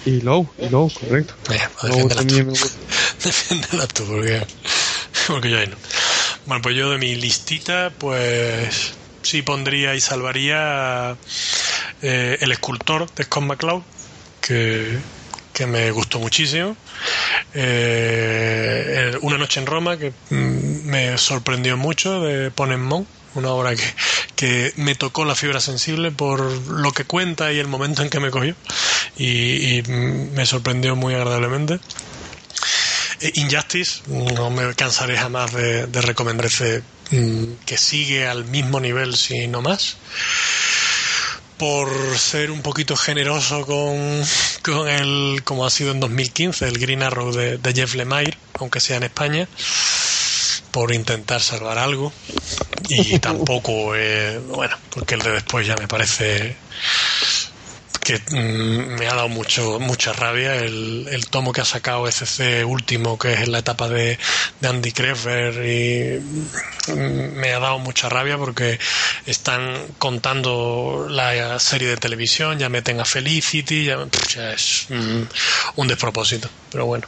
y 0.04 0.20
Low 0.20 0.52
y 0.58 0.68
Low 0.68 0.90
correcto 0.92 1.34
pues 1.80 1.90
Low 1.90 2.08
también 2.08 2.46
tú. 2.46 2.52
me 2.52 2.58
gusta. 2.58 2.78
Defiéndela 3.24 3.86
tú, 3.88 4.04
porque, 4.06 4.46
porque 5.28 5.50
yo 5.50 5.58
ahí 5.58 5.66
no. 5.66 5.76
Bueno, 6.46 6.62
pues 6.62 6.76
yo 6.76 6.90
de 6.90 6.98
mi 6.98 7.14
listita, 7.16 7.90
pues 7.98 8.94
sí 9.22 9.42
pondría 9.42 9.94
y 9.94 10.00
salvaría 10.00 11.16
eh, 12.02 12.38
El 12.40 12.52
escultor 12.52 13.12
de 13.14 13.24
Scott 13.24 13.44
McCloud, 13.44 13.82
que, 14.40 14.98
que 15.52 15.66
me 15.66 15.90
gustó 15.90 16.18
muchísimo. 16.18 16.76
Eh, 17.54 19.16
Una 19.22 19.38
noche 19.38 19.60
en 19.60 19.66
Roma, 19.66 19.96
que 19.96 20.12
mm, 20.30 20.86
me 20.88 21.18
sorprendió 21.18 21.76
mucho, 21.76 22.20
de 22.20 22.50
Ponemon, 22.50 23.06
una 23.34 23.50
obra 23.50 23.74
que, 23.76 23.84
que 24.36 24.72
me 24.76 24.94
tocó 24.94 25.24
la 25.24 25.34
fibra 25.34 25.60
sensible 25.60 26.10
por 26.10 26.40
lo 26.68 26.92
que 26.92 27.04
cuenta 27.04 27.52
y 27.52 27.58
el 27.58 27.68
momento 27.68 28.02
en 28.02 28.10
que 28.10 28.20
me 28.20 28.30
cogió. 28.30 28.54
Y, 29.16 29.82
mm, 29.86 30.32
me 30.34 30.46
sorprendió 30.46 30.96
muy 30.96 31.14
agradablemente. 31.14 31.78
Eh, 33.20 33.32
Injustice, 33.34 34.00
no 34.06 34.50
me 34.50 34.74
cansaré 34.74 35.16
jamás 35.16 35.52
de, 35.52 35.86
de 35.86 36.00
recomendar 36.00 36.46
ese 36.46 36.82
mm, 37.10 37.44
que 37.66 37.76
sigue 37.76 38.26
al 38.26 38.44
mismo 38.46 38.80
nivel, 38.80 39.16
si 39.16 39.46
no 39.46 39.60
más. 39.62 39.96
Por 41.60 42.18
ser 42.18 42.50
un 42.50 42.62
poquito 42.62 42.96
generoso 42.96 43.64
con, 43.64 44.22
con 44.62 44.88
el, 44.88 45.42
como 45.44 45.64
ha 45.64 45.70
sido 45.70 45.92
en 45.92 46.00
2015, 46.00 46.66
el 46.66 46.78
Green 46.78 47.02
Arrow 47.02 47.30
de, 47.32 47.58
de 47.58 47.72
Jeff 47.72 47.94
Lemire, 47.94 48.36
aunque 48.58 48.80
sea 48.80 48.96
en 48.96 49.04
España, 49.04 49.46
por 50.70 50.92
intentar 50.92 51.40
salvar 51.40 51.78
algo. 51.78 52.12
Y 52.88 53.18
tampoco, 53.20 53.94
eh, 53.94 54.40
bueno, 54.48 54.76
porque 54.90 55.14
el 55.14 55.22
de 55.22 55.32
después 55.32 55.66
ya 55.66 55.76
me 55.76 55.86
parece 55.86 56.56
mm, 58.18 58.98
me 58.98 59.06
ha 59.06 59.14
dado 59.14 59.28
mucho 59.28 59.78
mucha 59.80 60.12
rabia 60.12 60.56
el, 60.56 61.06
el 61.10 61.26
tomo 61.26 61.52
que 61.52 61.60
ha 61.60 61.64
sacado 61.64 62.06
SC 62.10 62.64
último 62.64 63.18
que 63.18 63.34
es 63.34 63.40
en 63.40 63.52
la 63.52 63.58
etapa 63.58 63.88
de, 63.88 64.18
de 64.60 64.68
Andy 64.68 64.92
Kreffer 64.92 65.54
y 65.66 66.18
mm, 66.92 67.38
me 67.38 67.52
ha 67.52 67.60
dado 67.60 67.78
mucha 67.78 68.08
rabia 68.08 68.38
porque 68.38 68.78
están 69.26 69.88
contando 69.98 71.06
la 71.08 71.58
serie 71.58 71.88
de 71.88 71.96
televisión 71.96 72.58
ya 72.58 72.68
meten 72.68 73.00
a 73.00 73.04
Felicity 73.04 73.84
ya, 73.84 74.06
es 74.54 74.86
mm, 74.88 75.22
un 75.76 75.88
despropósito 75.88 76.48
pero 76.70 76.86
bueno. 76.86 77.06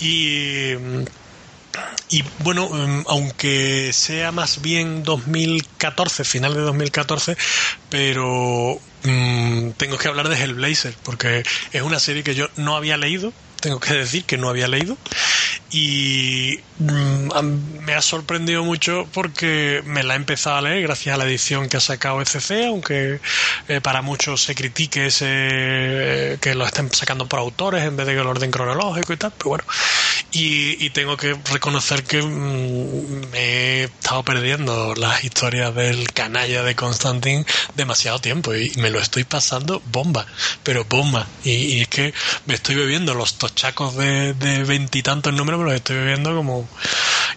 Y 0.00 0.74
y 2.10 2.22
bueno, 2.38 2.70
aunque 3.08 3.92
sea 3.92 4.30
más 4.30 4.60
bien 4.62 5.02
2014, 5.02 6.24
final 6.24 6.54
de 6.54 6.60
2014, 6.60 7.36
pero 7.88 8.80
mm, 9.04 9.70
tengo 9.76 9.98
que 9.98 10.08
hablar 10.08 10.28
de 10.28 10.36
Hellblazer, 10.36 10.94
porque 11.02 11.42
es 11.72 11.82
una 11.82 11.98
serie 11.98 12.22
que 12.22 12.34
yo 12.34 12.48
no 12.56 12.76
había 12.76 12.96
leído, 12.96 13.32
tengo 13.64 13.80
que 13.80 13.94
decir 13.94 14.24
que 14.26 14.36
no 14.36 14.50
había 14.50 14.68
leído, 14.68 14.98
y 15.70 16.60
mm, 16.78 17.82
me 17.84 17.94
ha 17.94 18.02
sorprendido 18.02 18.62
mucho 18.62 19.08
porque 19.12 19.82
me 19.86 20.02
la 20.02 20.14
he 20.14 20.16
empezado 20.16 20.56
a 20.56 20.60
leer 20.60 20.82
gracias 20.82 21.14
a 21.14 21.18
la 21.18 21.24
edición 21.24 21.68
que 21.68 21.78
ha 21.78 21.80
sacado 21.80 22.20
ECC, 22.20 22.66
aunque 22.68 23.20
eh, 23.68 23.80
para 23.80 24.02
muchos 24.02 24.42
se 24.42 24.54
critique 24.54 25.06
ese 25.06 25.26
eh, 25.26 26.38
que 26.40 26.54
lo 26.54 26.66
estén 26.66 26.92
sacando 26.92 27.26
por 27.26 27.40
autores 27.40 27.82
en 27.84 27.96
vez 27.96 28.06
de 28.06 28.14
que 28.14 28.20
el 28.20 28.26
orden 28.26 28.50
cronológico 28.50 29.14
y 29.14 29.16
tal, 29.16 29.32
pero 29.36 29.48
bueno. 29.48 29.64
Y, 30.32 30.84
y 30.84 30.90
tengo 30.90 31.16
que 31.16 31.34
reconocer 31.50 32.04
que 32.04 32.20
mm, 32.22 33.30
me 33.30 33.38
he 33.38 33.84
estado 33.84 34.22
perdiendo 34.22 34.94
las 34.94 35.24
historias 35.24 35.74
del 35.74 36.12
canalla 36.12 36.62
de 36.62 36.74
Constantine 36.74 37.46
demasiado 37.74 38.20
tiempo 38.20 38.54
y 38.54 38.70
me 38.76 38.90
lo 38.90 39.00
estoy 39.00 39.24
pasando 39.24 39.82
bomba, 39.86 40.26
pero 40.62 40.84
bomba. 40.84 41.26
Y, 41.44 41.50
y 41.50 41.80
es 41.80 41.88
que 41.88 42.14
me 42.46 42.54
estoy 42.54 42.74
bebiendo 42.74 43.14
los, 43.14 43.38
chacos 43.54 43.96
de 43.96 44.64
veintitantos 44.66 45.32
números 45.32 45.60
me 45.60 45.66
los 45.66 45.74
estoy 45.74 46.04
viendo 46.04 46.34
como 46.34 46.68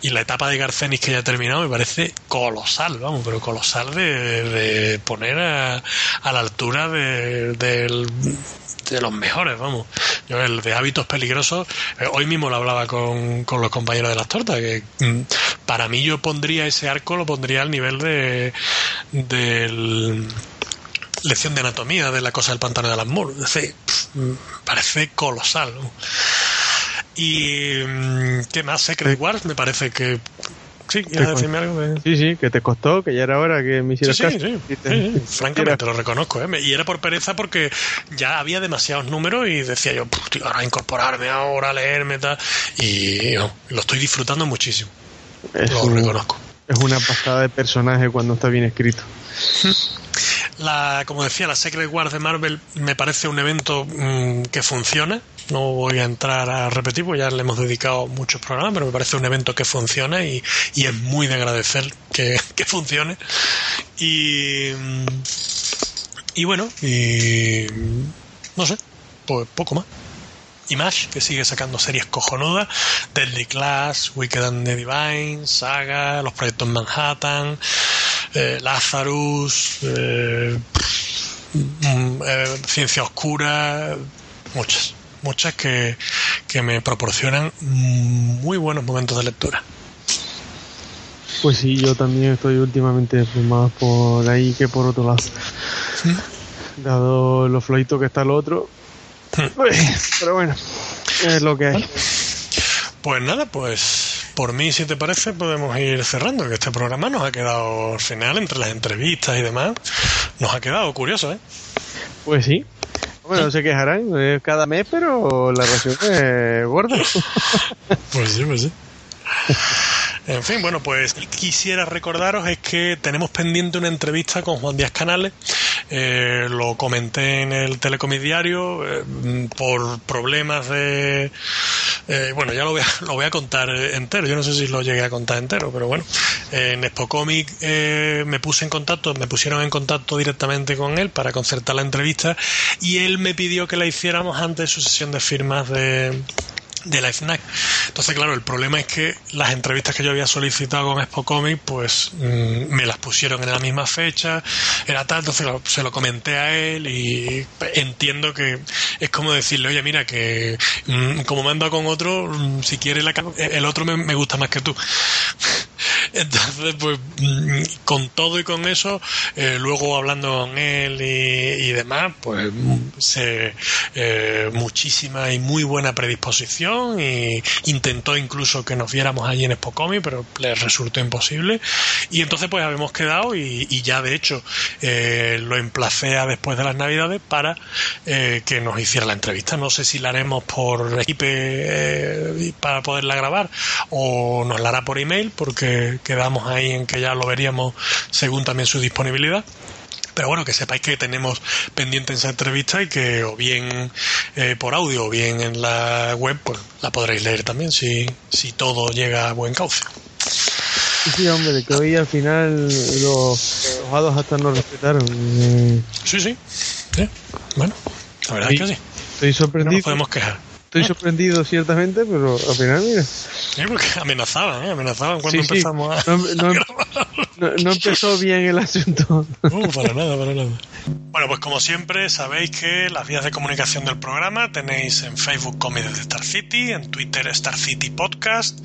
y 0.02 0.10
la 0.10 0.22
etapa 0.22 0.49
de 0.49 0.57
Garcenis 0.57 0.99
que 0.99 1.11
ya 1.11 1.19
ha 1.19 1.23
terminado 1.23 1.61
me 1.61 1.69
parece 1.69 2.14
colosal, 2.27 2.99
vamos, 2.99 3.22
pero 3.23 3.39
colosal 3.39 3.94
de, 3.94 4.99
poner 5.03 5.38
a, 5.39 5.81
la 6.23 6.39
altura 6.39 6.89
de, 6.89 7.53
de 7.53 9.02
los 9.02 9.11
mejores, 9.11 9.57
vamos. 9.57 9.88
Yo 10.30 10.41
el 10.41 10.61
de 10.61 10.73
hábitos 10.73 11.06
peligrosos, 11.06 11.68
eh, 11.99 12.07
hoy 12.11 12.26
mismo 12.26 12.49
lo 12.49 12.57
hablaba 12.57 12.85
con, 12.88 13.44
con, 13.44 13.61
los 13.61 13.69
compañeros 13.69 14.10
de 14.10 14.15
las 14.15 14.27
tortas, 14.27 14.57
que 14.57 14.84
mm, 14.99 15.22
para 15.65 15.88
mí 15.88 16.03
yo 16.03 16.19
pondría 16.19 16.68
ese 16.68 16.89
arco, 16.89 17.18
lo 17.18 17.26
pondría 17.26 17.61
al 17.61 17.72
nivel 17.72 17.98
de 17.99 18.53
del 19.11 20.27
lección 21.23 21.56
de 21.56 21.61
anatomía 21.61 22.11
de 22.11 22.22
la 22.22 22.31
cosa 22.31 22.52
del 22.52 22.60
pantano 22.60 22.89
de 22.89 22.95
las 22.95 23.07
Es 23.07 23.53
decir, 23.53 23.76
mm, 24.14 24.31
parece 24.65 25.10
colosal. 25.15 25.73
Y 27.15 27.84
mm, 27.85 28.41
¿qué 28.52 28.64
más? 28.64 28.81
Secret 28.81 29.19
Wars, 29.19 29.45
me 29.45 29.56
parece 29.56 29.89
que 29.89 30.19
Sí, 30.89 31.03
¿quieres 31.03 31.30
decirme 31.30 31.57
algo? 31.57 31.81
De... 31.81 31.99
Sí, 32.02 32.15
sí, 32.15 32.38
que 32.38 32.49
te 32.49 32.61
costó, 32.61 33.03
que 33.03 33.14
ya 33.14 33.23
era 33.23 33.39
hora 33.39 33.61
que 33.61 33.81
me 33.84 33.95
hicieras 33.95 34.15
sí, 34.15 34.23
caso. 34.23 34.39
Sí, 34.39 34.57
sí, 34.68 34.77
sí, 34.85 35.22
francamente 35.27 35.85
lo 35.85 35.94
reconozco. 35.94 36.41
¿eh? 36.41 36.48
Y 36.61 36.73
era 36.73 36.85
por 36.85 36.99
pereza 36.99 37.35
porque 37.35 37.69
ya 38.15 38.39
había 38.39 38.61
demasiados 38.61 39.06
números 39.07 39.48
y 39.49 39.61
decía 39.64 39.91
yo, 39.91 40.07
tío, 40.30 40.45
ahora 40.45 40.64
incorporarme, 40.64 41.30
ahora 41.30 41.73
leerme, 41.73 42.19
tal. 42.19 42.38
Y 42.77 43.34
lo 43.34 43.52
estoy 43.69 43.99
disfrutando 43.99 44.45
muchísimo. 44.45 44.89
lo 45.53 45.89
reconozco. 45.89 46.39
Es 46.68 46.77
una 46.80 46.99
pasada 46.99 47.41
de 47.41 47.49
personaje 47.49 48.10
cuando 48.10 48.35
está 48.35 48.49
bien 48.49 48.65
escrito. 48.65 49.03
La, 50.60 51.04
como 51.06 51.24
decía, 51.24 51.46
la 51.48 51.56
Secret 51.56 51.90
Wars 51.92 52.12
de 52.12 52.20
Marvel 52.20 52.60
me 52.76 52.96
parece 52.96 53.28
un 53.28 53.38
evento 53.38 53.86
mm, 53.86 54.44
que 54.44 54.64
funciona. 54.64 55.22
No 55.50 55.74
voy 55.74 56.00
a 56.00 56.04
entrar 56.04 56.50
a 56.50 56.70
repetir, 56.70 57.06
porque 57.06 57.20
ya 57.20 57.30
le 57.30 57.42
hemos 57.42 57.58
dedicado 57.58 58.08
muchos 58.08 58.42
programas, 58.42 58.74
pero 58.74 58.86
me 58.88 58.92
parece 58.92 59.16
un 59.18 59.26
evento 59.26 59.56
que 59.56 59.66
funciona 59.66 60.26
y, 60.26 60.44
es 60.76 60.94
muy 60.94 61.28
de 61.28 61.36
agradecer 61.36 61.94
que, 62.12 62.40
funcione. 62.66 63.18
Y, 64.00 64.72
y 66.36 66.44
bueno, 66.44 66.68
y 66.82 67.68
no 68.56 68.66
sé, 68.66 68.78
pues 69.26 69.48
poco 69.54 69.76
más. 69.76 69.86
Image, 70.70 71.08
que 71.10 71.22
sigue 71.22 71.46
sacando 71.46 71.80
series 71.80 72.06
cojonudas, 72.08 72.68
Deadly 73.14 73.46
Class, 73.46 74.12
Wicked 74.16 74.44
and 74.44 74.66
the 74.66 74.76
Divine, 74.76 75.48
Saga, 75.48 76.22
los 76.22 76.34
proyectos 76.34 76.68
Manhattan, 76.68 77.58
eh, 78.38 78.59
Lazarus, 78.61 79.80
eh, 79.81 80.59
mm, 81.53 82.22
eh, 82.23 82.57
Ciencia 82.68 83.01
Oscura, 83.01 83.97
muchas, 84.53 84.93
muchas 85.23 85.55
que, 85.55 85.97
que 86.47 86.61
me 86.61 86.80
proporcionan 86.81 87.51
muy 87.61 88.57
buenos 88.57 88.84
momentos 88.84 89.18
de 89.18 89.23
lectura. 89.23 89.64
Pues 91.41 91.57
sí, 91.57 91.77
yo 91.77 91.95
también 91.95 92.34
estoy 92.34 92.57
últimamente 92.57 93.26
más 93.49 93.72
por 93.73 94.30
ahí 94.30 94.53
que 94.53 94.68
por 94.68 94.85
otro 94.85 95.03
lado. 95.03 95.23
Dado 96.77 97.47
lo 97.47 97.59
floito 97.59 97.99
que 97.99 98.05
está 98.05 98.22
el 98.22 98.30
otro. 98.30 98.69
Pero 100.19 100.34
bueno, 100.35 100.55
es 101.26 101.41
lo 101.41 101.57
que 101.57 101.65
hay. 101.65 101.85
Pues 103.01 103.22
nada, 103.23 103.47
pues 103.47 104.07
por 104.38 104.53
mí, 104.53 104.72
si 104.72 104.85
te 104.85 104.95
parece, 104.95 105.34
podemos 105.34 105.76
ir 105.80 106.05
cerrando, 106.05 106.47
que 106.47 106.53
este 106.53 106.69
programa 106.69 107.09
nos 107.09 107.23
ha 107.23 107.31
quedado 107.31 107.93
al 107.93 107.99
final, 107.99 108.38
entre 108.38 108.59
las 108.59 108.69
entrevistas 108.69 109.35
y 109.35 109.41
demás, 109.41 109.73
nos 110.39 110.53
ha 110.53 110.61
quedado 110.61 110.93
curioso, 110.93 111.34
¿eh? 111.34 111.39
Pues 112.23 112.45
sí. 112.45 112.64
Bueno, 113.23 113.45
no 113.45 113.51
se 113.51 113.64
quejarán 113.64 114.39
cada 114.43 114.68
mes, 114.68 114.85
pero 114.91 115.51
la 115.51 115.65
ración 115.65 115.97
es 116.03 116.68
gorda. 116.68 116.97
pues 118.14 118.31
sí, 118.31 118.45
pues 118.45 118.61
sí. 118.61 118.72
En 120.28 120.44
fin, 120.44 120.62
bueno, 120.62 120.84
pues 120.84 121.14
quisiera 121.14 121.86
recordaros 121.86 122.45
es 122.49 122.58
que 122.58 122.98
tenemos 123.02 123.30
pendiente 123.30 123.78
una 123.78 123.88
entrevista 123.88 124.41
con 124.41 124.58
Juan 124.58 124.76
Díaz 124.76 124.91
Canales. 124.91 125.32
Eh, 125.90 126.48
lo 126.49 126.76
comenté 126.76 127.44
en 127.44 127.54
el 127.54 127.80
Telecomic 127.80 128.20
Diario 128.20 128.86
eh, 128.86 129.06
por 129.56 130.02
problemas 130.02 130.68
de... 130.68 131.32
Eh, 132.10 132.34
bueno, 132.36 132.52
ya 132.52 132.66
lo 132.66 132.72
voy, 132.72 132.82
a, 132.82 132.86
lo 133.06 133.14
voy 133.14 133.24
a 133.24 133.30
contar 133.30 133.70
entero. 133.70 134.28
Yo 134.28 134.36
no 134.36 134.44
sé 134.44 134.54
si 134.54 134.68
lo 134.68 134.82
llegué 134.82 135.02
a 135.02 135.10
contar 135.10 135.38
entero, 135.38 135.72
pero 135.72 135.88
bueno. 135.88 136.04
en 136.52 136.84
Expo 136.84 137.08
Comic 137.08 137.62
me 137.62 138.40
puse 138.41 138.66
en 138.66 138.70
contacto, 138.70 139.14
me 139.14 139.28
pusieron 139.28 139.62
en 139.62 139.70
contacto 139.70 140.18
directamente 140.18 140.76
con 140.76 140.98
él 140.98 141.10
para 141.10 141.32
concertar 141.32 141.78
la 141.78 141.84
entrevista 141.84 142.36
y 142.82 142.98
él 142.98 143.18
me 143.18 143.34
pidió 143.34 143.66
que 143.66 143.78
la 143.78 143.86
hiciéramos 143.86 144.41
antes 144.41 144.58
de 144.58 144.68
su 144.68 144.82
sesión 144.82 145.12
de 145.12 145.22
firmas 145.22 145.70
de 145.70 146.22
de 146.89 147.01
la 147.01 147.11
FNAC. 147.11 147.41
Entonces, 147.88 148.15
claro, 148.15 148.34
el 148.34 148.41
problema 148.41 148.80
es 148.80 148.88
que 148.88 149.15
las 149.31 149.51
entrevistas 149.51 149.95
que 149.95 150.03
yo 150.03 150.11
había 150.11 150.27
solicitado 150.27 150.93
con 150.93 151.01
Expo 151.01 151.23
Comic, 151.23 151.59
pues 151.64 152.11
mm, 152.14 152.73
me 152.73 152.85
las 152.85 152.97
pusieron 152.97 153.43
en 153.43 153.51
la 153.51 153.59
misma 153.59 153.85
fecha, 153.85 154.43
era 154.85 155.05
tal, 155.05 155.19
entonces 155.19 155.47
se 155.65 155.84
lo 155.84 155.91
comenté 155.91 156.38
a 156.38 156.55
él 156.57 156.88
y 156.88 157.45
entiendo 157.76 158.34
que 158.34 158.59
es 158.99 159.09
como 159.09 159.34
decirle, 159.34 159.69
oye, 159.69 159.84
mira, 159.84 160.05
que 160.05 160.57
mm, 160.85 161.22
como 161.22 161.43
me 161.43 161.51
ando 161.51 161.69
con 161.69 161.85
otro, 161.88 162.27
mm, 162.27 162.64
si 162.64 162.77
quiere 162.77 163.03
la, 163.03 163.14
el 163.38 163.65
otro 163.65 163.85
me, 163.85 164.15
gusta 164.15 164.38
más 164.38 164.49
que 164.49 164.61
tú. 164.61 164.76
Entonces, 166.14 166.76
pues 166.80 166.99
con 167.85 168.09
todo 168.09 168.39
y 168.39 168.43
con 168.43 168.68
eso, 168.68 169.01
eh, 169.35 169.57
luego 169.59 169.97
hablando 169.97 170.41
con 170.41 170.57
él 170.57 171.01
y, 171.01 171.72
demás, 171.72 172.14
pues 172.22 172.51
se, 172.97 173.53
eh, 173.95 174.49
muchísima 174.53 175.31
y 175.31 175.39
muy 175.39 175.64
buena 175.64 175.93
predisposición 175.93 176.99
y 176.99 177.41
intentó 177.65 178.18
incluso 178.18 178.64
que 178.65 178.76
nos 178.76 178.91
viéramos 178.91 179.27
allí 179.27 179.45
en 179.45 179.51
Expocomi, 179.51 179.99
pero 179.99 180.26
le 180.39 180.55
resultó 180.55 180.99
imposible. 180.99 181.61
Y 182.11 182.22
entonces 182.22 182.49
pues 182.49 182.64
habíamos 182.64 182.91
quedado 182.91 183.35
y, 183.35 183.65
ya 183.81 184.01
de 184.01 184.15
hecho 184.15 184.43
eh, 184.81 185.39
lo 185.41 185.55
emplacé 185.55 186.18
a 186.18 186.26
después 186.26 186.57
de 186.57 186.64
las 186.64 186.76
navidades 186.76 187.22
para 187.26 187.55
eh, 188.05 188.41
que 188.45 188.59
nos 188.61 188.80
hiciera 188.80 189.05
la 189.05 189.14
entrevista. 189.14 189.57
No 189.57 189.69
sé 189.69 189.85
si 189.85 189.99
la 189.99 190.09
haremos 190.09 190.43
por 190.43 190.99
equipo 191.01 191.26
para 192.59 192.81
poderla 192.81 193.15
grabar 193.15 193.49
o 193.89 194.43
nos 194.45 194.59
la 194.59 194.69
hará 194.69 194.84
por 194.84 194.99
email 194.99 195.31
porque 195.35 195.77
quedamos 196.04 196.48
ahí 196.48 196.72
en 196.72 196.86
que 196.86 197.02
ya 197.02 197.14
lo 197.16 197.26
veríamos 197.26 197.74
según 198.12 198.44
también 198.44 198.68
su 198.68 198.80
disponibilidad. 198.80 199.44
Pero 200.14 200.30
bueno, 200.30 200.44
que 200.44 200.54
sepáis 200.54 200.82
que 200.82 200.98
tenemos 200.98 201.41
pendiente 201.76 202.14
esa 202.14 202.30
entrevista 202.30 202.82
y 202.82 202.88
que 202.88 203.24
o 203.24 203.36
bien 203.36 203.91
eh, 204.36 204.56
por 204.58 204.74
audio 204.74 205.06
o 205.06 205.10
bien 205.10 205.41
en 205.41 205.62
la 205.62 206.16
web, 206.18 206.38
pues 206.44 206.58
la 206.82 206.90
podréis 206.91 207.24
leer 207.24 207.44
también 207.44 207.72
si, 207.72 208.10
si 208.30 208.52
todo 208.52 208.90
llega 208.90 209.30
a 209.30 209.34
buen 209.34 209.54
cauce. 209.54 209.84
Sí, 211.16 211.28
hombre, 211.28 211.64
que 211.64 211.74
hoy 211.76 211.95
al 211.95 212.08
final 212.08 212.66
los, 212.66 213.80
los 213.91 214.18
hasta 214.18 214.38
nos 214.38 214.58
respetaron. 214.58 215.06
Sí, 216.04 216.20
sí. 216.20 216.36
Bueno, 217.56 217.76
la 218.28 218.34
verdad 218.34 218.52
es 218.52 218.60
que 218.60 218.68
sí. 218.68 218.78
Estoy 219.14 219.34
sorprendido. 219.34 219.72
No 219.72 219.78
nos 219.78 219.84
podemos 219.84 220.10
quejar. 220.10 220.47
Estoy 220.80 220.95
sorprendido 220.95 221.44
ciertamente, 221.44 222.06
pero 222.06 222.36
al 222.36 222.56
final, 222.56 222.84
mira. 222.84 223.04
Sí, 223.04 223.62
porque 223.68 223.86
amenazaban, 223.99 224.64
¿eh? 224.64 224.72
amenazaban 224.72 225.20
cuando 225.22 225.41
empezamos 225.41 226.08
a, 226.08 226.12
no, 226.36 226.54
no, 227.64 227.72
empezó 227.72 228.18
bien 228.18 228.45
el 228.45 228.60
asunto. 228.60 229.26
Uh, 229.48 229.72
para 229.72 229.94
nada, 229.94 230.18
para 230.18 230.34
nada. 230.34 230.49
Bueno, 231.12 231.28
pues 231.28 231.40
como 231.40 231.60
siempre, 231.60 232.10
sabéis 232.10 232.49
que 232.52 232.90
las 232.90 233.06
vías 233.08 233.24
de 233.24 233.30
comunicación 233.32 233.86
del 233.86 233.98
programa 233.98 234.52
tenéis 234.52 235.02
en 235.04 235.18
Facebook 235.18 235.58
Comics 235.58 235.95
de 235.95 236.02
Star 236.02 236.24
City, 236.24 236.72
en 236.72 236.91
Twitter 236.91 237.28
Star 237.30 237.58
City 237.58 237.90
Podcast, 237.90 238.60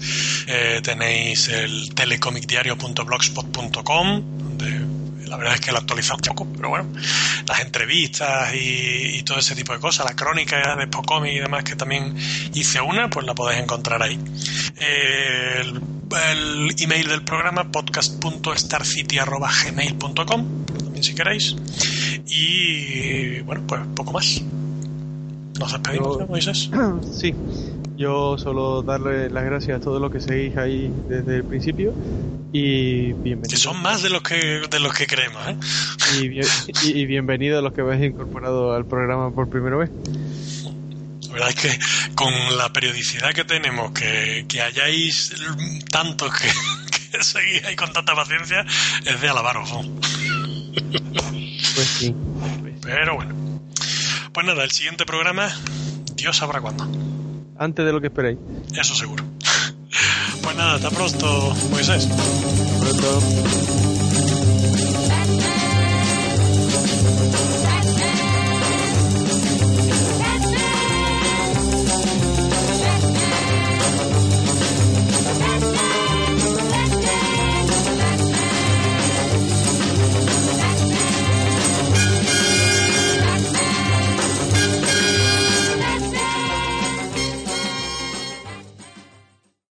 eh, 0.48 0.80
tenéis 0.82 1.48
el 1.48 1.94
telecomicdiario.blogspot.com, 1.94 4.22
donde 4.38 4.80
la 5.32 5.38
verdad 5.38 5.54
es 5.54 5.60
que 5.62 5.72
lo 5.72 5.78
actualizamos 5.78 6.20
poco, 6.28 6.46
pero 6.54 6.68
bueno, 6.68 6.92
las 7.48 7.60
entrevistas 7.60 8.54
y, 8.54 9.22
todo 9.22 9.38
ese 9.38 9.54
tipo 9.54 9.72
de 9.72 9.78
cosas, 9.78 10.04
la 10.04 10.14
crónica 10.14 10.76
de 10.76 10.84
Spocomi 10.84 11.30
y 11.30 11.38
demás, 11.38 11.64
que 11.64 11.74
también 11.74 12.14
hice 12.52 12.82
una, 12.82 13.08
pues 13.08 13.24
la 13.24 13.34
podéis 13.34 13.62
encontrar 13.62 14.02
ahí. 14.02 14.18
el, 14.76 15.80
email 16.78 17.08
del 17.08 17.22
programa 17.22 17.72
podcast.starcity.gmail.com 17.72 20.66
también 20.66 21.02
si 21.02 21.14
queréis. 21.14 21.56
Y 22.26 23.40
bueno, 23.40 23.66
pues 23.66 23.80
poco 23.94 24.12
más. 24.12 24.42
Nos 25.58 25.72
despedimos, 25.72 26.28
Moisés? 26.28 26.70
Sí. 27.12 27.34
Yo 27.96 28.36
solo 28.38 28.82
darle 28.82 29.30
las 29.30 29.44
gracias 29.44 29.76
a 29.76 29.80
todos 29.80 30.00
los 30.00 30.10
que 30.10 30.20
seguís 30.20 30.56
ahí 30.56 30.92
desde 31.08 31.36
el 31.36 31.44
principio 31.44 31.92
y 32.52 33.12
bienvenidos. 33.12 33.48
Que 33.48 33.56
son 33.56 33.80
más 33.80 34.02
de 34.02 34.10
los 34.10 34.22
que, 34.22 34.62
de 34.68 34.80
los 34.80 34.92
que 34.94 35.06
creemos, 35.06 35.40
¿eh? 35.46 35.56
Y, 36.84 37.06
bienvenidos 37.06 37.58
a 37.58 37.62
los 37.62 37.72
que 37.72 37.82
habéis 37.82 38.02
incorporado 38.02 38.74
al 38.74 38.86
programa 38.86 39.32
por 39.32 39.48
primera 39.48 39.76
vez. 39.76 39.90
La 41.28 41.32
verdad 41.32 41.48
es 41.50 41.54
que 41.54 41.78
con 42.14 42.32
la 42.56 42.72
periodicidad 42.72 43.32
que 43.32 43.44
tenemos, 43.44 43.92
que, 43.92 44.46
que 44.48 44.60
hayáis 44.60 45.32
tanto 45.90 46.28
que, 46.30 46.48
que 47.10 47.22
seguís 47.22 47.62
ahí 47.64 47.76
con 47.76 47.92
tanta 47.92 48.14
paciencia, 48.14 48.66
es 49.04 49.20
de 49.20 49.28
alabaros. 49.28 49.70
Pues 51.74 51.86
sí. 51.86 52.14
Pero 52.82 53.14
bueno. 53.16 53.51
Pues 54.32 54.46
nada, 54.46 54.64
el 54.64 54.70
siguiente 54.70 55.04
programa, 55.04 55.50
Dios 56.14 56.36
sabrá 56.36 56.60
cuándo. 56.60 56.84
antes 57.58 57.84
de 57.84 57.92
lo 57.92 58.00
que 58.00 58.06
esperáis. 58.08 58.38
Eso 58.76 58.94
seguro. 58.94 59.24
Pues 60.42 60.56
nada, 60.56 60.74
hasta 60.74 60.90
pronto, 60.90 61.54
Moisés. 61.70 62.08
Hasta 62.08 62.78
pronto. 62.80 63.22